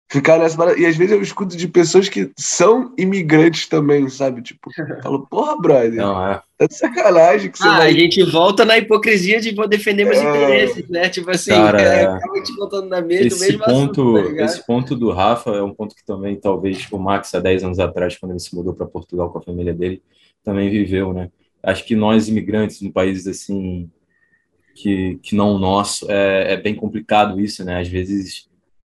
ficar 0.09 0.39
nessa 0.39 0.57
parada. 0.57 0.79
E 0.79 0.85
às 0.85 0.95
vezes 0.95 1.13
eu 1.13 1.21
escuto 1.21 1.55
de 1.55 1.67
pessoas 1.67 2.07
que 2.07 2.31
são 2.37 2.93
imigrantes 2.97 3.67
também, 3.67 4.07
sabe? 4.09 4.41
Tipo, 4.41 4.69
falo, 5.03 5.27
porra, 5.27 5.59
brother, 5.59 5.95
Não, 5.95 6.31
é. 6.31 6.41
tá 6.57 6.65
de 6.65 6.75
sacanagem 6.75 7.51
que 7.51 7.57
você 7.57 7.67
ah, 7.67 7.77
vai... 7.77 7.89
a 7.89 7.93
gente 7.93 8.23
volta 8.23 8.63
na 8.63 8.77
hipocrisia 8.77 9.39
de 9.39 9.51
defender 9.67 10.05
meus 10.05 10.17
é... 10.17 10.21
interesses, 10.21 10.89
né? 10.89 11.09
Tipo 11.09 11.31
assim, 11.31 11.51
Cara, 11.51 11.81
é, 11.81 12.05
acaba 12.05 12.41
te 12.41 12.55
botando 12.55 12.87
na 12.87 13.01
mesa 13.01 13.27
esse 13.27 13.39
mesmo 13.39 13.63
ponto, 13.63 14.17
assunto, 14.17 14.35
tá 14.35 14.43
Esse 14.43 14.65
ponto 14.65 14.95
do 14.95 15.11
Rafa 15.11 15.51
é 15.51 15.61
um 15.61 15.73
ponto 15.73 15.95
que 15.95 16.05
também, 16.05 16.35
talvez, 16.35 16.87
o 16.91 16.97
Max, 16.97 17.33
há 17.35 17.39
10 17.39 17.65
anos 17.65 17.79
atrás, 17.79 18.17
quando 18.17 18.31
ele 18.31 18.39
se 18.39 18.55
mudou 18.55 18.73
para 18.73 18.85
Portugal 18.85 19.29
com 19.29 19.39
a 19.39 19.41
família 19.41 19.73
dele, 19.73 20.01
também 20.43 20.69
viveu, 20.69 21.13
né? 21.13 21.29
Acho 21.61 21.83
que 21.83 21.95
nós, 21.95 22.29
imigrantes, 22.29 22.81
em 22.81 22.89
países 22.89 23.27
assim 23.27 23.89
que, 24.73 25.19
que 25.21 25.35
não 25.35 25.55
o 25.55 25.59
nosso. 25.59 26.09
É, 26.09 26.53
é 26.53 26.57
bem 26.57 26.75
complicado 26.75 27.39
isso, 27.39 27.65
né? 27.65 27.81
Às 27.81 27.87
vezes, 27.87 28.47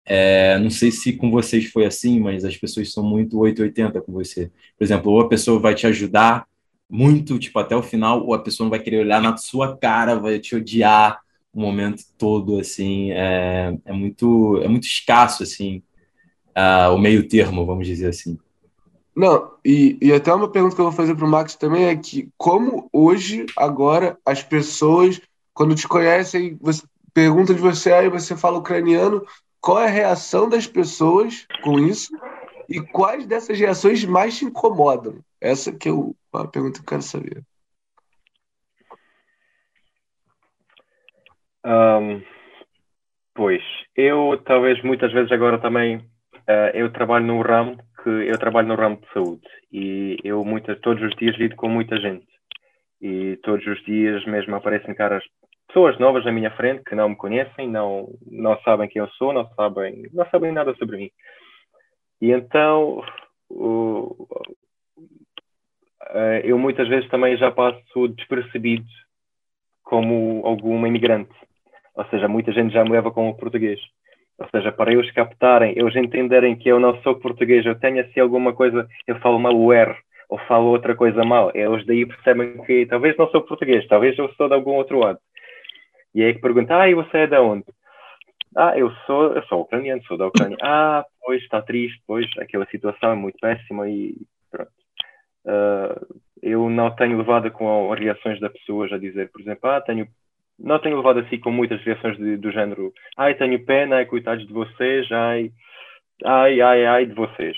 é, 0.07 0.57
não 0.59 0.69
sei 0.69 0.89
se 0.89 1.13
com 1.13 1.29
vocês 1.29 1.65
foi 1.65 1.85
assim, 1.85 2.19
mas 2.19 2.45
as 2.45 2.55
pessoas 2.55 2.93
são 2.93 3.03
muito 3.03 3.37
880 3.37 4.01
com 4.01 4.13
você. 4.13 4.49
Por 4.77 4.83
exemplo, 4.83 5.11
ou 5.11 5.19
a 5.19 5.27
pessoa 5.27 5.59
vai 5.59 5.75
te 5.75 5.85
ajudar 5.85 6.47
muito, 6.89 7.37
tipo, 7.37 7.59
até 7.59 7.75
o 7.75 7.83
final, 7.83 8.25
ou 8.25 8.33
a 8.33 8.39
pessoa 8.39 8.65
não 8.65 8.69
vai 8.69 8.79
querer 8.79 8.99
olhar 8.99 9.21
na 9.21 9.35
sua 9.35 9.75
cara, 9.75 10.15
vai 10.15 10.39
te 10.39 10.55
odiar 10.55 11.19
o 11.53 11.59
momento 11.59 12.03
todo, 12.17 12.57
assim. 12.57 13.11
É, 13.11 13.77
é, 13.83 13.91
muito, 13.91 14.61
é 14.63 14.67
muito 14.69 14.87
escasso, 14.87 15.43
assim, 15.43 15.83
uh, 16.55 16.93
o 16.93 16.97
meio 16.97 17.27
termo, 17.27 17.65
vamos 17.65 17.85
dizer 17.85 18.07
assim. 18.07 18.39
Não, 19.13 19.51
e, 19.65 19.97
e 20.01 20.13
até 20.13 20.33
uma 20.33 20.47
pergunta 20.47 20.75
que 20.75 20.81
eu 20.81 20.85
vou 20.85 20.93
fazer 20.93 21.15
para 21.15 21.25
o 21.25 21.29
Max 21.29 21.55
também 21.55 21.85
é 21.85 21.95
que 21.95 22.29
como 22.37 22.87
hoje, 22.93 23.45
agora, 23.57 24.17
as 24.25 24.41
pessoas 24.41 25.19
quando 25.57 25.73
te 25.73 25.87
conhecem, 25.87 26.55
você 26.61 26.83
pergunta 27.11 27.51
de 27.51 27.59
você, 27.59 27.91
aí 27.91 28.09
você 28.09 28.37
fala 28.37 28.59
ucraniano, 28.59 29.25
qual 29.61 29.79
é 29.81 29.85
a 29.85 29.91
reação 29.91 30.47
das 30.47 30.67
pessoas 30.67 31.47
com 31.63 31.79
isso 31.79 32.11
e 32.69 32.81
quais 32.81 33.25
dessas 33.25 33.59
reações 33.59 34.03
mais 34.05 34.37
te 34.37 34.45
incomodam? 34.45 35.19
Essa 35.39 35.71
que 35.71 35.89
é 35.89 35.91
a 35.91 36.47
pergunta 36.47 36.79
que 36.79 36.85
eu 36.85 36.89
quero 36.89 37.01
saber. 37.01 37.43
Um, 41.65 42.23
pois, 43.35 43.63
eu 43.95 44.41
talvez 44.45 44.81
muitas 44.83 45.11
vezes 45.11 45.31
agora 45.31 45.59
também 45.59 45.97
uh, 45.97 46.71
eu 46.73 46.91
trabalho 46.91 47.25
no 47.25 47.41
ramo 47.41 47.77
que 48.01 48.09
eu 48.09 48.37
trabalho 48.39 48.69
no 48.69 48.75
ramo 48.75 48.97
de 48.97 49.11
saúde 49.11 49.47
e 49.71 50.17
eu 50.23 50.45
muitas, 50.45 50.79
todos 50.79 51.03
os 51.03 51.13
dias 51.17 51.35
lido 51.37 51.55
com 51.57 51.67
muita 51.67 51.97
gente 51.99 52.27
e 53.01 53.37
todos 53.43 53.65
os 53.67 53.83
dias 53.83 54.25
mesmo 54.25 54.55
aparecem 54.55 54.95
caras 54.95 55.23
pessoas 55.67 55.97
novas 55.99 56.25
na 56.25 56.31
minha 56.31 56.51
frente 56.51 56.83
que 56.83 56.95
não 56.95 57.09
me 57.09 57.15
conhecem, 57.15 57.69
não, 57.69 58.07
não 58.25 58.59
sabem 58.61 58.87
quem 58.87 59.01
eu 59.01 59.07
sou, 59.09 59.33
não 59.33 59.47
sabem, 59.55 60.09
não 60.13 60.25
sabem 60.29 60.51
nada 60.51 60.73
sobre 60.75 60.97
mim. 60.97 61.11
E 62.21 62.31
então 62.31 63.03
eh, 66.09 66.41
eu 66.43 66.57
muitas 66.57 66.87
vezes 66.87 67.09
também 67.09 67.37
já 67.37 67.51
passo 67.51 68.07
despercebido 68.09 68.85
como 69.83 70.41
algum 70.45 70.85
imigrante. 70.85 71.33
Ou 71.95 72.05
seja, 72.05 72.27
muita 72.27 72.51
gente 72.51 72.73
já 72.73 72.83
me 72.83 72.91
leva 72.91 73.11
como 73.11 73.35
português. 73.35 73.79
Ou 74.37 74.47
seja, 74.49 74.71
para 74.71 74.91
eles 74.91 75.11
captarem, 75.11 75.73
eles 75.77 75.95
entenderem 75.95 76.55
que 76.55 76.69
eu 76.69 76.79
não 76.79 77.01
sou 77.01 77.15
português, 77.15 77.65
eu 77.65 77.79
tenho 77.79 78.01
assim 78.01 78.19
alguma 78.19 78.53
coisa, 78.53 78.87
eu 79.07 79.19
falo 79.19 79.39
mal 79.39 79.55
o 79.55 79.73
R 79.73 79.95
ou 80.29 80.37
falo 80.39 80.67
outra 80.67 80.95
coisa 80.95 81.23
mal, 81.23 81.51
eles 81.55 81.85
daí 81.85 82.05
percebem 82.05 82.61
que 82.65 82.85
talvez 82.85 83.15
não 83.17 83.29
sou 83.29 83.41
português, 83.41 83.87
talvez 83.87 84.17
eu 84.17 84.29
sou 84.33 84.47
de 84.47 84.53
algum 84.53 84.73
outro 84.73 84.99
lado. 84.99 85.19
E 86.17 86.23
aí 86.23 86.33
que 86.33 86.41
pergunta, 86.41 86.75
ah, 86.75 86.89
e 86.89 86.95
você 86.95 87.15
é 87.15 87.27
de 87.27 87.37
onde? 87.37 87.63
Ah, 88.55 88.75
eu 88.75 88.89
sou, 89.05 89.35
eu 89.35 89.43
sou 89.43 89.61
ucraniano, 89.61 90.01
sou 90.05 90.17
da 90.17 90.25
Ucrânia. 90.25 90.57
Ah, 90.65 91.05
pois, 91.23 91.43
está 91.43 91.61
triste, 91.61 92.01
pois, 92.07 92.25
aquela 92.39 92.65
situação 92.71 93.11
é 93.11 93.15
muito 93.15 93.37
péssima 93.39 93.87
e 93.87 94.15
pronto. 94.49 94.71
Uh, 95.45 96.19
eu 96.41 96.67
não 96.71 96.89
tenho 96.95 97.19
levado 97.19 97.51
com 97.51 97.93
as 97.93 97.99
reações 97.99 98.39
das 98.39 98.51
pessoas 98.51 98.91
a 98.91 98.97
dizer, 98.97 99.29
por 99.29 99.41
exemplo, 99.41 99.69
ah, 99.69 99.79
tenho, 99.79 100.07
não 100.57 100.79
tenho 100.79 100.97
levado 100.97 101.19
assim 101.19 101.39
com 101.39 101.51
muitas 101.51 101.83
reações 101.83 102.17
de, 102.17 102.35
do 102.35 102.51
género, 102.51 102.91
ai, 103.15 103.35
tenho 103.35 103.63
pena, 103.63 103.97
ai, 103.97 104.07
coitados 104.07 104.47
de 104.47 104.51
vocês, 104.51 105.11
ai, 105.11 105.51
ai, 106.25 106.59
ai, 106.61 106.85
ai 106.87 107.05
de 107.05 107.13
vocês. 107.13 107.55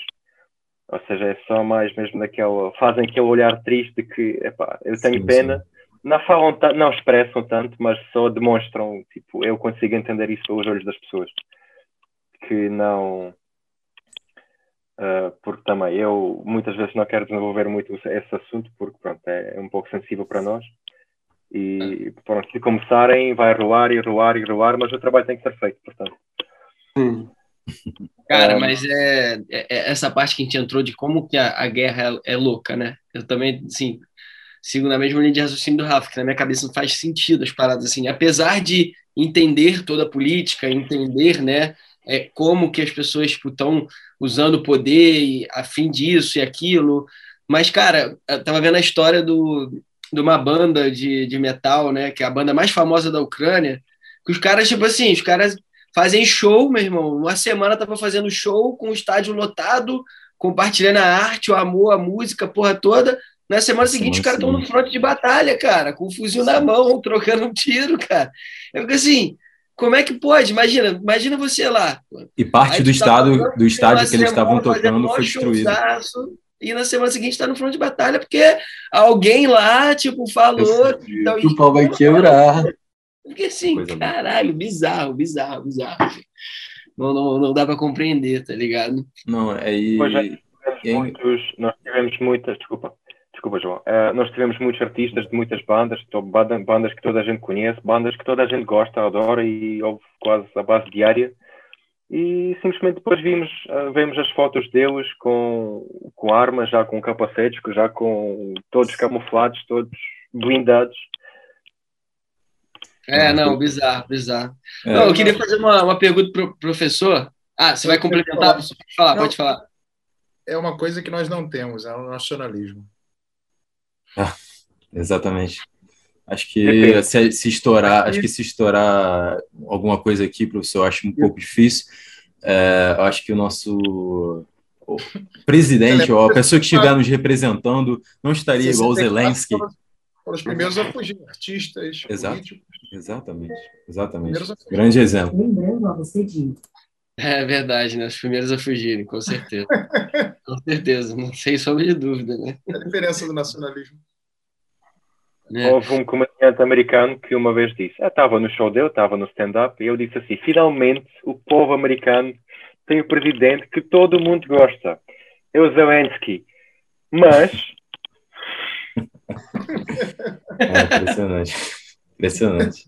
Ou 0.86 1.00
seja, 1.06 1.24
é 1.24 1.36
só 1.46 1.64
mais 1.64 1.96
mesmo 1.96 2.18
naquela, 2.18 2.72
fazem 2.72 3.04
aquele 3.04 3.20
olhar 3.20 3.62
triste 3.62 3.94
de 3.96 4.02
que, 4.02 4.38
epá, 4.42 4.78
eu 4.84 5.00
tenho 5.00 5.20
sim, 5.20 5.26
pena, 5.26 5.60
sim 5.60 5.79
não 6.02 6.20
falam 6.20 6.58
não 6.74 6.90
expressam 6.92 7.46
tanto, 7.46 7.76
mas 7.78 7.98
só 8.12 8.28
demonstram, 8.28 9.04
tipo, 9.12 9.44
eu 9.44 9.58
consigo 9.58 9.94
entender 9.94 10.30
isso 10.30 10.42
pelos 10.46 10.66
olhos 10.66 10.84
das 10.84 10.96
pessoas. 10.98 11.30
Que 12.46 12.68
não. 12.68 13.34
Uh, 14.98 15.32
porque 15.42 15.62
também 15.64 15.96
eu 15.96 16.42
muitas 16.44 16.76
vezes 16.76 16.94
não 16.94 17.06
quero 17.06 17.24
desenvolver 17.24 17.68
muito 17.68 17.94
esse 17.94 18.34
assunto, 18.34 18.70
porque 18.78 18.98
pronto, 19.00 19.20
é, 19.26 19.56
é 19.56 19.60
um 19.60 19.68
pouco 19.68 19.88
sensível 19.88 20.26
para 20.26 20.42
nós. 20.42 20.64
E 21.52 22.12
pronto, 22.24 22.50
se 22.50 22.60
começarem, 22.60 23.34
vai 23.34 23.52
rolar 23.54 23.90
e 23.90 24.00
rolar 24.00 24.36
e 24.36 24.44
rolar, 24.44 24.78
mas 24.78 24.92
o 24.92 25.00
trabalho 25.00 25.26
tem 25.26 25.36
que 25.36 25.42
ser 25.42 25.58
feito, 25.58 25.78
portanto. 25.84 26.16
Cara, 28.28 28.58
mas 28.58 28.84
é, 28.84 29.34
é, 29.34 29.66
é, 29.68 29.90
essa 29.90 30.10
parte 30.10 30.36
que 30.36 30.42
a 30.42 30.44
gente 30.44 30.56
entrou 30.56 30.82
de 30.82 30.94
como 30.94 31.26
que 31.26 31.36
a, 31.36 31.60
a 31.60 31.66
guerra 31.68 32.20
é, 32.24 32.34
é 32.34 32.36
louca, 32.36 32.76
né? 32.76 32.96
Eu 33.12 33.26
também, 33.26 33.62
assim, 33.66 34.00
sigo 34.62 34.88
na 34.88 34.98
mesma 34.98 35.20
linha 35.20 35.32
de 35.32 35.40
raciocínio 35.40 35.78
do 35.78 35.84
Rafa, 35.84 36.10
que 36.10 36.16
na 36.16 36.24
minha 36.24 36.36
cabeça 36.36 36.66
não 36.66 36.72
faz 36.72 36.94
sentido 36.94 37.44
as 37.44 37.52
paradas 37.52 37.84
assim. 37.84 38.08
Apesar 38.08 38.60
de 38.60 38.92
entender 39.16 39.84
toda 39.84 40.04
a 40.04 40.08
política, 40.08 40.70
entender, 40.70 41.42
né, 41.42 41.74
é, 42.06 42.30
como 42.34 42.70
que 42.70 42.82
as 42.82 42.90
pessoas 42.90 43.30
estão 43.30 43.80
tipo, 43.80 43.88
usando 44.18 44.56
o 44.56 44.62
poder 44.62 45.46
a 45.52 45.64
fim 45.64 45.90
disso 45.90 46.38
e 46.38 46.42
aquilo. 46.42 47.06
Mas, 47.48 47.70
cara, 47.70 48.16
eu 48.28 48.44
tava 48.44 48.60
vendo 48.60 48.76
a 48.76 48.80
história 48.80 49.22
do, 49.22 49.82
de 50.12 50.20
uma 50.20 50.38
banda 50.38 50.90
de, 50.90 51.26
de 51.26 51.38
metal, 51.38 51.92
né, 51.92 52.10
que 52.10 52.22
é 52.22 52.26
a 52.26 52.30
banda 52.30 52.54
mais 52.54 52.70
famosa 52.70 53.10
da 53.10 53.20
Ucrânia, 53.20 53.82
que 54.24 54.32
os 54.32 54.38
caras, 54.38 54.68
tipo 54.68 54.84
assim, 54.84 55.12
os 55.12 55.22
caras 55.22 55.56
fazem 55.94 56.24
show, 56.24 56.70
meu 56.70 56.82
irmão. 56.82 57.16
Uma 57.16 57.36
semana 57.36 57.76
tava 57.76 57.96
fazendo 57.96 58.30
show 58.30 58.76
com 58.76 58.90
o 58.90 58.94
estádio 58.94 59.34
lotado, 59.34 60.04
compartilhando 60.38 60.98
a 60.98 61.04
arte, 61.04 61.50
o 61.50 61.56
amor, 61.56 61.92
a 61.92 61.98
música, 61.98 62.44
a 62.44 62.48
porra 62.48 62.74
toda. 62.74 63.18
Na 63.50 63.60
semana 63.60 63.88
seguinte, 63.88 64.20
os 64.20 64.20
caras 64.20 64.38
estão 64.38 64.52
no 64.52 64.64
fronte 64.64 64.92
de 64.92 64.98
batalha, 65.00 65.58
cara, 65.58 65.92
com 65.92 66.06
o 66.06 66.14
fuzil 66.14 66.44
na 66.44 66.60
mão, 66.60 67.00
trocando 67.02 67.44
um 67.44 67.52
tiro, 67.52 67.98
cara. 67.98 68.30
Eu 68.72 68.82
fico 68.82 68.94
assim, 68.94 69.36
como 69.74 69.96
é 69.96 70.04
que 70.04 70.14
pode? 70.14 70.52
Imagina, 70.52 70.90
imagina 70.90 71.36
você 71.36 71.68
lá. 71.68 72.00
E 72.38 72.44
parte 72.44 72.80
do 72.80 72.84
tá 72.84 72.90
estado, 72.92 73.52
do 73.56 73.66
estádio 73.66 74.08
que 74.08 74.14
eles 74.14 74.28
estavam 74.28 74.60
tocando 74.60 75.08
foi 75.08 75.24
destruído. 75.24 75.68
e 76.60 76.72
na 76.72 76.84
semana 76.84 77.10
seguinte 77.10 77.32
está 77.32 77.48
no 77.48 77.56
front 77.56 77.72
de 77.72 77.78
batalha 77.78 78.20
porque 78.20 78.56
alguém 78.92 79.48
lá, 79.48 79.96
tipo, 79.96 80.30
falou. 80.30 80.96
Então, 81.08 81.36
o 81.38 81.56
pau 81.56 81.72
vai 81.72 81.88
quebrar. 81.88 82.62
Porque 83.24 83.44
assim, 83.44 83.74
Coisa 83.74 83.96
caralho, 83.96 84.54
bizarro, 84.54 85.12
bizarro, 85.12 85.64
bizarro. 85.64 86.08
Não, 86.96 87.12
não, 87.12 87.38
não 87.38 87.52
dá 87.52 87.66
para 87.66 87.76
compreender, 87.76 88.44
tá 88.44 88.54
ligado? 88.54 89.04
Não, 89.26 89.50
aí. 89.50 89.98
É, 90.84 90.94
muitos, 90.94 91.40
nós 91.58 91.74
tivemos 91.82 92.16
muitas, 92.20 92.56
desculpa, 92.56 92.94
desculpa, 93.40 93.58
João. 93.58 93.78
Uh, 93.78 94.14
nós 94.14 94.30
tivemos 94.30 94.58
muitos 94.58 94.80
artistas 94.82 95.26
de 95.26 95.34
muitas 95.34 95.64
bandas, 95.64 96.00
bandas 96.66 96.92
que 96.94 97.02
toda 97.02 97.20
a 97.20 97.24
gente 97.24 97.40
conhece, 97.40 97.80
bandas 97.82 98.16
que 98.16 98.24
toda 98.24 98.42
a 98.42 98.46
gente 98.46 98.64
gosta, 98.64 99.00
adora 99.00 99.42
e 99.44 99.82
ouve 99.82 100.02
quase 100.20 100.46
a 100.54 100.62
base 100.62 100.90
diária 100.90 101.32
e 102.10 102.58
simplesmente 102.60 102.96
depois 102.96 103.22
vimos, 103.22 103.48
uh, 103.68 103.92
vemos 103.92 104.18
as 104.18 104.28
fotos 104.32 104.68
deles 104.72 105.06
com, 105.20 105.86
com 106.16 106.34
armas, 106.34 106.68
já 106.68 106.84
com 106.84 107.00
capacetes, 107.00 107.60
já 107.72 107.88
com 107.88 108.52
todos 108.68 108.96
camuflados, 108.96 109.64
todos 109.66 109.96
blindados. 110.34 110.96
É, 113.08 113.32
não, 113.32 113.56
bizarro, 113.56 114.08
bizarro. 114.08 114.56
É. 114.84 114.92
Não, 114.92 115.06
eu 115.06 115.14
queria 115.14 115.38
fazer 115.38 115.56
uma, 115.56 115.84
uma 115.84 115.98
pergunta 115.98 116.32
para 116.32 116.44
o 116.44 116.56
professor. 116.56 117.32
Ah, 117.56 117.76
você 117.76 117.86
vai 117.86 117.98
complementar? 117.98 118.54
Pode 118.54 118.94
falar, 118.96 119.14
não, 119.14 119.22
pode 119.22 119.36
falar. 119.36 119.60
É 120.48 120.56
uma 120.56 120.76
coisa 120.76 121.00
que 121.02 121.10
nós 121.10 121.28
não 121.28 121.48
temos, 121.48 121.84
é 121.84 121.94
o 121.94 122.10
nacionalismo. 122.10 122.84
Ah, 124.16 124.34
exatamente. 124.92 125.60
Acho 126.26 126.48
que 126.48 127.02
se, 127.02 127.32
se, 127.32 127.48
estourar, 127.48 128.08
acho 128.08 128.20
que 128.20 128.28
se 128.28 128.40
estourar 128.40 129.38
alguma 129.66 130.00
coisa 130.00 130.24
aqui, 130.24 130.46
professor, 130.46 130.80
eu 130.80 130.84
acho 130.84 131.08
um 131.08 131.12
pouco 131.12 131.40
difícil. 131.40 131.86
É, 132.42 132.94
eu 132.96 133.02
acho 133.02 133.24
que 133.24 133.32
o 133.32 133.36
nosso 133.36 134.46
o 134.86 134.96
presidente 135.46 136.10
ou 136.10 136.30
a 136.30 136.34
pessoa 136.34 136.58
que 136.58 136.66
estiver 136.66 136.94
nos 136.96 137.06
representando 137.06 138.02
não 138.22 138.32
estaria 138.32 138.70
igual 138.70 138.90
o 138.90 138.94
Zelensky. 138.94 139.56
Foram 140.24 140.36
os 140.36 140.42
primeiros 140.42 140.78
a 140.78 140.92
fugir, 140.92 141.18
artistas, 141.28 142.04
Exato. 142.08 142.36
políticos. 142.36 142.66
Exatamente, 142.92 143.54
exatamente. 143.88 144.40
Grande 144.68 144.98
exemplo. 144.98 145.38
É 147.24 147.44
verdade, 147.44 147.98
né? 147.98 148.06
Os 148.06 148.18
primeiros 148.18 148.50
a 148.50 148.58
fugirem, 148.58 149.04
com 149.04 149.20
certeza. 149.20 149.66
com 150.46 150.58
certeza, 150.58 151.16
não 151.16 151.32
sei 151.32 151.58
sombra 151.58 151.84
de 151.84 151.94
dúvida, 151.94 152.36
né? 152.36 152.58
É 152.68 152.76
a 152.76 152.78
diferença 152.78 153.26
do 153.26 153.32
nacionalismo. 153.32 153.98
É. 155.54 155.70
Houve 155.72 155.92
um 155.94 156.04
comediante 156.04 156.62
americano 156.62 157.18
que 157.18 157.34
uma 157.34 157.52
vez 157.52 157.74
disse: 157.74 157.96
ah, 158.00 158.06
estava 158.06 158.38
no 158.38 158.48
show 158.50 158.70
dele, 158.70 158.86
estava 158.86 159.16
no 159.16 159.26
stand-up, 159.26 159.82
e 159.82 159.86
eu 159.86 159.96
disse 159.96 160.16
assim: 160.18 160.36
finalmente 160.44 161.08
o 161.24 161.34
povo 161.34 161.72
americano 161.72 162.32
tem 162.86 163.00
o 163.00 163.08
presidente 163.08 163.68
que 163.68 163.80
todo 163.80 164.20
mundo 164.20 164.46
gosta, 164.46 164.98
é 165.52 165.60
o 165.60 165.74
Zelensky. 165.74 166.44
Mas. 167.10 167.50
é 170.58 170.96
impressionante. 170.96 171.54
Impressionante. 172.14 172.84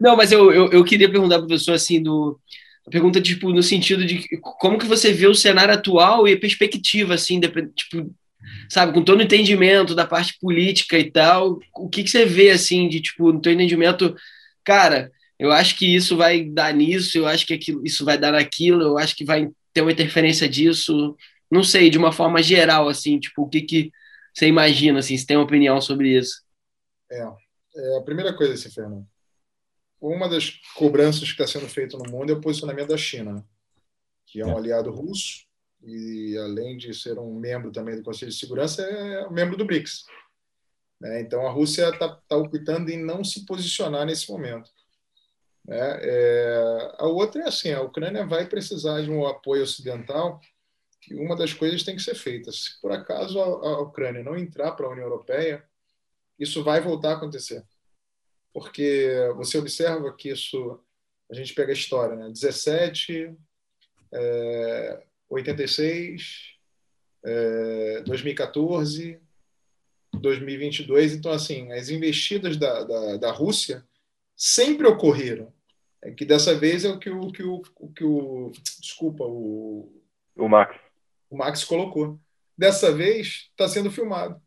Não, 0.00 0.16
mas 0.16 0.32
eu, 0.32 0.50
eu, 0.52 0.72
eu 0.72 0.84
queria 0.84 1.10
perguntar 1.10 1.36
para 1.36 1.44
o 1.44 1.48
professor 1.48 1.74
assim, 1.74 2.02
do, 2.02 2.40
pergunta 2.90 3.20
tipo 3.20 3.52
no 3.52 3.62
sentido 3.62 4.04
de 4.04 4.26
como 4.40 4.78
que 4.78 4.86
você 4.86 5.12
vê 5.12 5.26
o 5.26 5.34
cenário 5.34 5.72
atual 5.72 6.26
e 6.26 6.32
a 6.32 6.38
perspectiva 6.38 7.14
assim 7.14 7.40
tipo 7.74 8.12
sabe, 8.68 8.92
com 8.92 9.02
todo 9.04 9.20
o 9.20 9.22
entendimento 9.22 9.94
da 9.94 10.06
parte 10.06 10.38
política 10.40 10.98
e 10.98 11.10
tal, 11.10 11.58
o 11.74 11.88
que, 11.88 12.02
que 12.02 12.10
você 12.10 12.24
vê, 12.24 12.50
assim, 12.50 12.88
de, 12.88 13.00
tipo, 13.00 13.32
no 13.32 13.40
teu 13.40 13.52
entendimento, 13.52 14.14
cara, 14.64 15.10
eu 15.38 15.52
acho 15.52 15.76
que 15.76 15.94
isso 15.94 16.16
vai 16.16 16.44
dar 16.44 16.72
nisso, 16.72 17.18
eu 17.18 17.26
acho 17.26 17.46
que 17.46 17.54
aquilo, 17.54 17.84
isso 17.84 18.04
vai 18.04 18.18
dar 18.18 18.32
naquilo, 18.32 18.82
eu 18.82 18.98
acho 18.98 19.14
que 19.16 19.24
vai 19.24 19.48
ter 19.72 19.82
uma 19.82 19.92
interferência 19.92 20.48
disso, 20.48 21.16
não 21.50 21.62
sei, 21.62 21.90
de 21.90 21.98
uma 21.98 22.12
forma 22.12 22.42
geral, 22.42 22.88
assim, 22.88 23.18
tipo, 23.18 23.42
o 23.42 23.48
que 23.48 23.62
que 23.62 23.92
você 24.32 24.46
imagina, 24.46 25.00
assim, 25.00 25.16
se 25.16 25.26
tem 25.26 25.36
uma 25.36 25.44
opinião 25.44 25.80
sobre 25.80 26.16
isso? 26.16 26.42
É, 27.10 27.20
é 27.20 27.98
a 27.98 28.02
primeira 28.02 28.32
coisa, 28.32 28.54
assim, 28.54 28.70
Fernando, 28.70 29.06
uma 30.02 30.28
das 30.28 30.50
cobranças 30.74 31.32
que 31.32 31.40
está 31.40 31.46
sendo 31.46 31.68
feita 31.68 31.96
no 31.96 32.10
mundo 32.10 32.32
é 32.32 32.34
o 32.34 32.40
posicionamento 32.40 32.88
da 32.88 32.96
China, 32.96 33.46
que 34.26 34.40
é 34.40 34.46
um 34.46 34.50
é. 34.50 34.56
aliado 34.56 34.90
russo, 34.90 35.46
e 35.80 36.36
além 36.38 36.76
de 36.76 36.92
ser 36.92 37.18
um 37.18 37.38
membro 37.38 37.70
também 37.70 37.96
do 37.96 38.02
Conselho 38.02 38.30
de 38.30 38.36
Segurança, 38.36 38.82
é 38.82 39.26
um 39.26 39.32
membro 39.32 39.56
do 39.56 39.64
BRICS. 39.64 40.04
Né? 41.00 41.20
Então, 41.20 41.46
a 41.46 41.50
Rússia 41.50 41.88
está 41.88 42.08
tá 42.08 42.36
optando 42.36 42.90
em 42.90 43.02
não 43.02 43.22
se 43.22 43.46
posicionar 43.46 44.04
nesse 44.04 44.30
momento. 44.30 44.70
Né? 45.64 45.98
É, 46.00 46.94
a 46.98 47.06
outra 47.06 47.42
é 47.42 47.48
assim, 47.48 47.72
a 47.72 47.82
Ucrânia 47.82 48.26
vai 48.26 48.48
precisar 48.48 49.02
de 49.02 49.10
um 49.10 49.26
apoio 49.26 49.62
ocidental 49.62 50.40
e 51.08 51.14
uma 51.14 51.36
das 51.36 51.52
coisas 51.52 51.82
tem 51.84 51.96
que 51.96 52.02
ser 52.02 52.14
feita. 52.14 52.50
Se 52.50 52.80
por 52.80 52.92
acaso 52.92 53.40
a, 53.40 53.44
a 53.44 53.80
Ucrânia 53.80 54.22
não 54.22 54.36
entrar 54.36 54.72
para 54.72 54.86
a 54.86 54.90
União 54.90 55.06
Europeia, 55.06 55.64
isso 56.38 56.62
vai 56.64 56.80
voltar 56.80 57.10
a 57.10 57.16
acontecer. 57.16 57.64
Porque 58.52 59.10
você 59.36 59.58
observa 59.58 60.14
que 60.14 60.30
isso, 60.30 60.80
a 61.30 61.34
gente 61.34 61.54
pega 61.54 61.70
a 61.70 61.74
história, 61.74 62.16
né? 62.16 62.28
17, 62.28 63.34
é, 64.12 65.02
86, 65.28 66.56
é, 67.24 68.02
2014, 68.02 69.18
2022. 70.14 71.14
Então, 71.14 71.32
assim, 71.32 71.72
as 71.72 71.88
investidas 71.88 72.56
da, 72.56 72.84
da, 72.84 73.16
da 73.16 73.32
Rússia 73.32 73.84
sempre 74.36 74.86
ocorreram. 74.86 75.52
É 76.04 76.10
que 76.10 76.24
dessa 76.24 76.54
vez 76.54 76.84
é 76.84 76.88
o 76.88 76.98
que 76.98 77.08
o, 77.08 77.30
que 77.30 77.44
o, 77.44 77.62
que 77.94 78.04
o 78.04 78.50
desculpa 78.80 79.24
o 79.24 80.02
o 80.34 80.48
Max 80.48 80.76
o 81.32 81.36
Max 81.36 81.64
colocou. 81.64 82.20
Dessa 82.56 82.92
vez 82.92 83.48
está 83.50 83.66
sendo 83.66 83.90
filmado. 83.90 84.40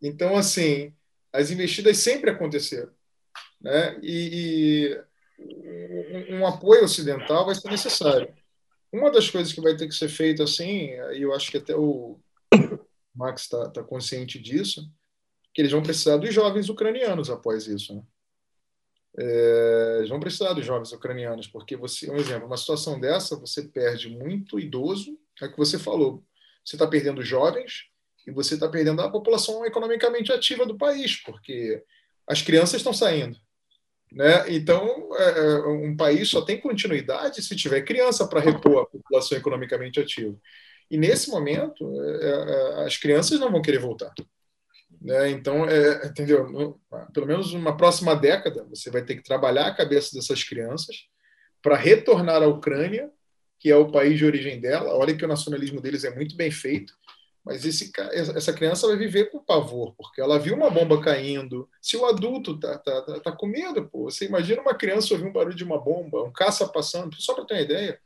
Então, 0.00 0.36
assim, 0.36 0.94
as 1.32 1.50
investidas 1.50 1.98
sempre 1.98 2.30
aconteceram, 2.30 2.92
né? 3.60 3.98
E, 4.02 4.96
e 5.38 6.34
um, 6.34 6.46
apoio 6.46 6.84
ocidental 6.84 7.46
vai 7.46 7.54
ser 7.54 7.70
necessário. 7.70 8.32
Uma 8.92 9.10
das 9.10 9.28
coisas 9.28 9.52
que 9.52 9.60
vai 9.60 9.76
ter 9.76 9.88
que 9.88 9.94
ser 9.94 10.08
feita 10.08 10.44
assim, 10.44 10.90
e 11.12 11.22
eu 11.22 11.34
acho 11.34 11.50
que 11.50 11.56
até 11.56 11.74
o 11.74 12.18
Max 13.14 13.42
está 13.42 13.68
tá 13.70 13.82
consciente 13.82 14.38
disso, 14.38 14.88
que 15.52 15.60
eles 15.60 15.72
vão 15.72 15.82
precisar 15.82 16.16
dos 16.16 16.32
jovens 16.32 16.68
ucranianos 16.68 17.30
após 17.30 17.66
isso. 17.66 17.94
Né? 17.94 18.02
É, 19.16 19.96
eles 19.98 20.08
vão 20.08 20.18
precisar 20.18 20.52
dos 20.52 20.66
jovens 20.66 20.92
ucranianos, 20.92 21.46
porque 21.46 21.76
você, 21.76 22.10
um 22.10 22.16
exemplo, 22.16 22.46
uma 22.46 22.56
situação 22.56 22.98
dessa, 22.98 23.36
você 23.36 23.62
perde 23.62 24.08
muito 24.08 24.58
idoso, 24.58 25.16
é 25.40 25.46
o 25.46 25.50
que 25.50 25.58
você 25.58 25.78
falou. 25.78 26.24
Você 26.64 26.76
está 26.76 26.86
perdendo 26.86 27.22
jovens 27.22 27.86
e 28.26 28.32
você 28.32 28.54
está 28.54 28.68
perdendo 28.68 29.02
a 29.02 29.10
população 29.10 29.64
economicamente 29.64 30.32
ativa 30.32 30.66
do 30.66 30.76
país, 30.76 31.22
porque 31.22 31.84
as 32.26 32.42
crianças 32.42 32.76
estão 32.76 32.92
saindo. 32.92 33.38
Né? 34.12 34.52
Então, 34.54 35.08
é, 35.16 35.38
é, 35.38 35.66
um 35.66 35.96
país 35.96 36.28
só 36.28 36.42
tem 36.42 36.60
continuidade 36.60 37.42
se 37.42 37.56
tiver 37.56 37.82
criança 37.82 38.26
para 38.26 38.40
repor 38.40 38.82
a 38.82 38.86
população 38.86 39.36
economicamente 39.36 39.98
ativa. 39.98 40.36
E 40.90 40.96
nesse 40.96 41.30
momento, 41.30 41.84
é, 42.00 42.26
é, 42.26 42.86
as 42.86 42.96
crianças 42.96 43.40
não 43.40 43.50
vão 43.50 43.62
querer 43.62 43.78
voltar. 43.78 44.12
Né? 45.00 45.30
Então, 45.30 45.68
é, 45.68 46.06
entendeu? 46.06 46.78
Pelo 47.12 47.26
menos 47.26 47.52
uma 47.52 47.76
próxima 47.76 48.14
década, 48.14 48.64
você 48.64 48.90
vai 48.90 49.02
ter 49.04 49.16
que 49.16 49.22
trabalhar 49.22 49.66
a 49.66 49.74
cabeça 49.74 50.14
dessas 50.14 50.44
crianças 50.44 51.08
para 51.60 51.76
retornar 51.76 52.42
à 52.42 52.46
Ucrânia, 52.46 53.10
que 53.58 53.70
é 53.70 53.76
o 53.76 53.90
país 53.90 54.18
de 54.18 54.24
origem 54.24 54.60
dela. 54.60 54.94
Olha 54.96 55.16
que 55.16 55.24
o 55.24 55.28
nacionalismo 55.28 55.80
deles 55.80 56.04
é 56.04 56.14
muito 56.14 56.36
bem 56.36 56.50
feito 56.50 56.94
mas 57.44 57.64
esse, 57.66 57.92
essa 58.12 58.52
criança 58.54 58.86
vai 58.86 58.96
viver 58.96 59.30
com 59.30 59.44
pavor, 59.44 59.94
porque 59.96 60.20
ela 60.20 60.38
viu 60.38 60.54
uma 60.54 60.70
bomba 60.70 61.00
caindo. 61.02 61.68
Se 61.80 61.94
o 61.94 62.06
adulto 62.06 62.58
tá, 62.58 62.78
tá, 62.78 63.02
tá, 63.02 63.20
tá 63.20 63.32
com 63.32 63.46
medo, 63.46 63.86
pô, 63.86 64.04
você 64.04 64.24
imagina 64.24 64.62
uma 64.62 64.74
criança 64.74 65.12
ouvir 65.12 65.26
um 65.26 65.32
barulho 65.32 65.54
de 65.54 65.62
uma 65.62 65.78
bomba, 65.78 66.22
um 66.22 66.32
caça 66.32 66.66
passando. 66.66 67.14
Só 67.20 67.34
para 67.34 67.44
ter 67.44 67.54
uma 67.54 67.60
ideia, 67.60 68.00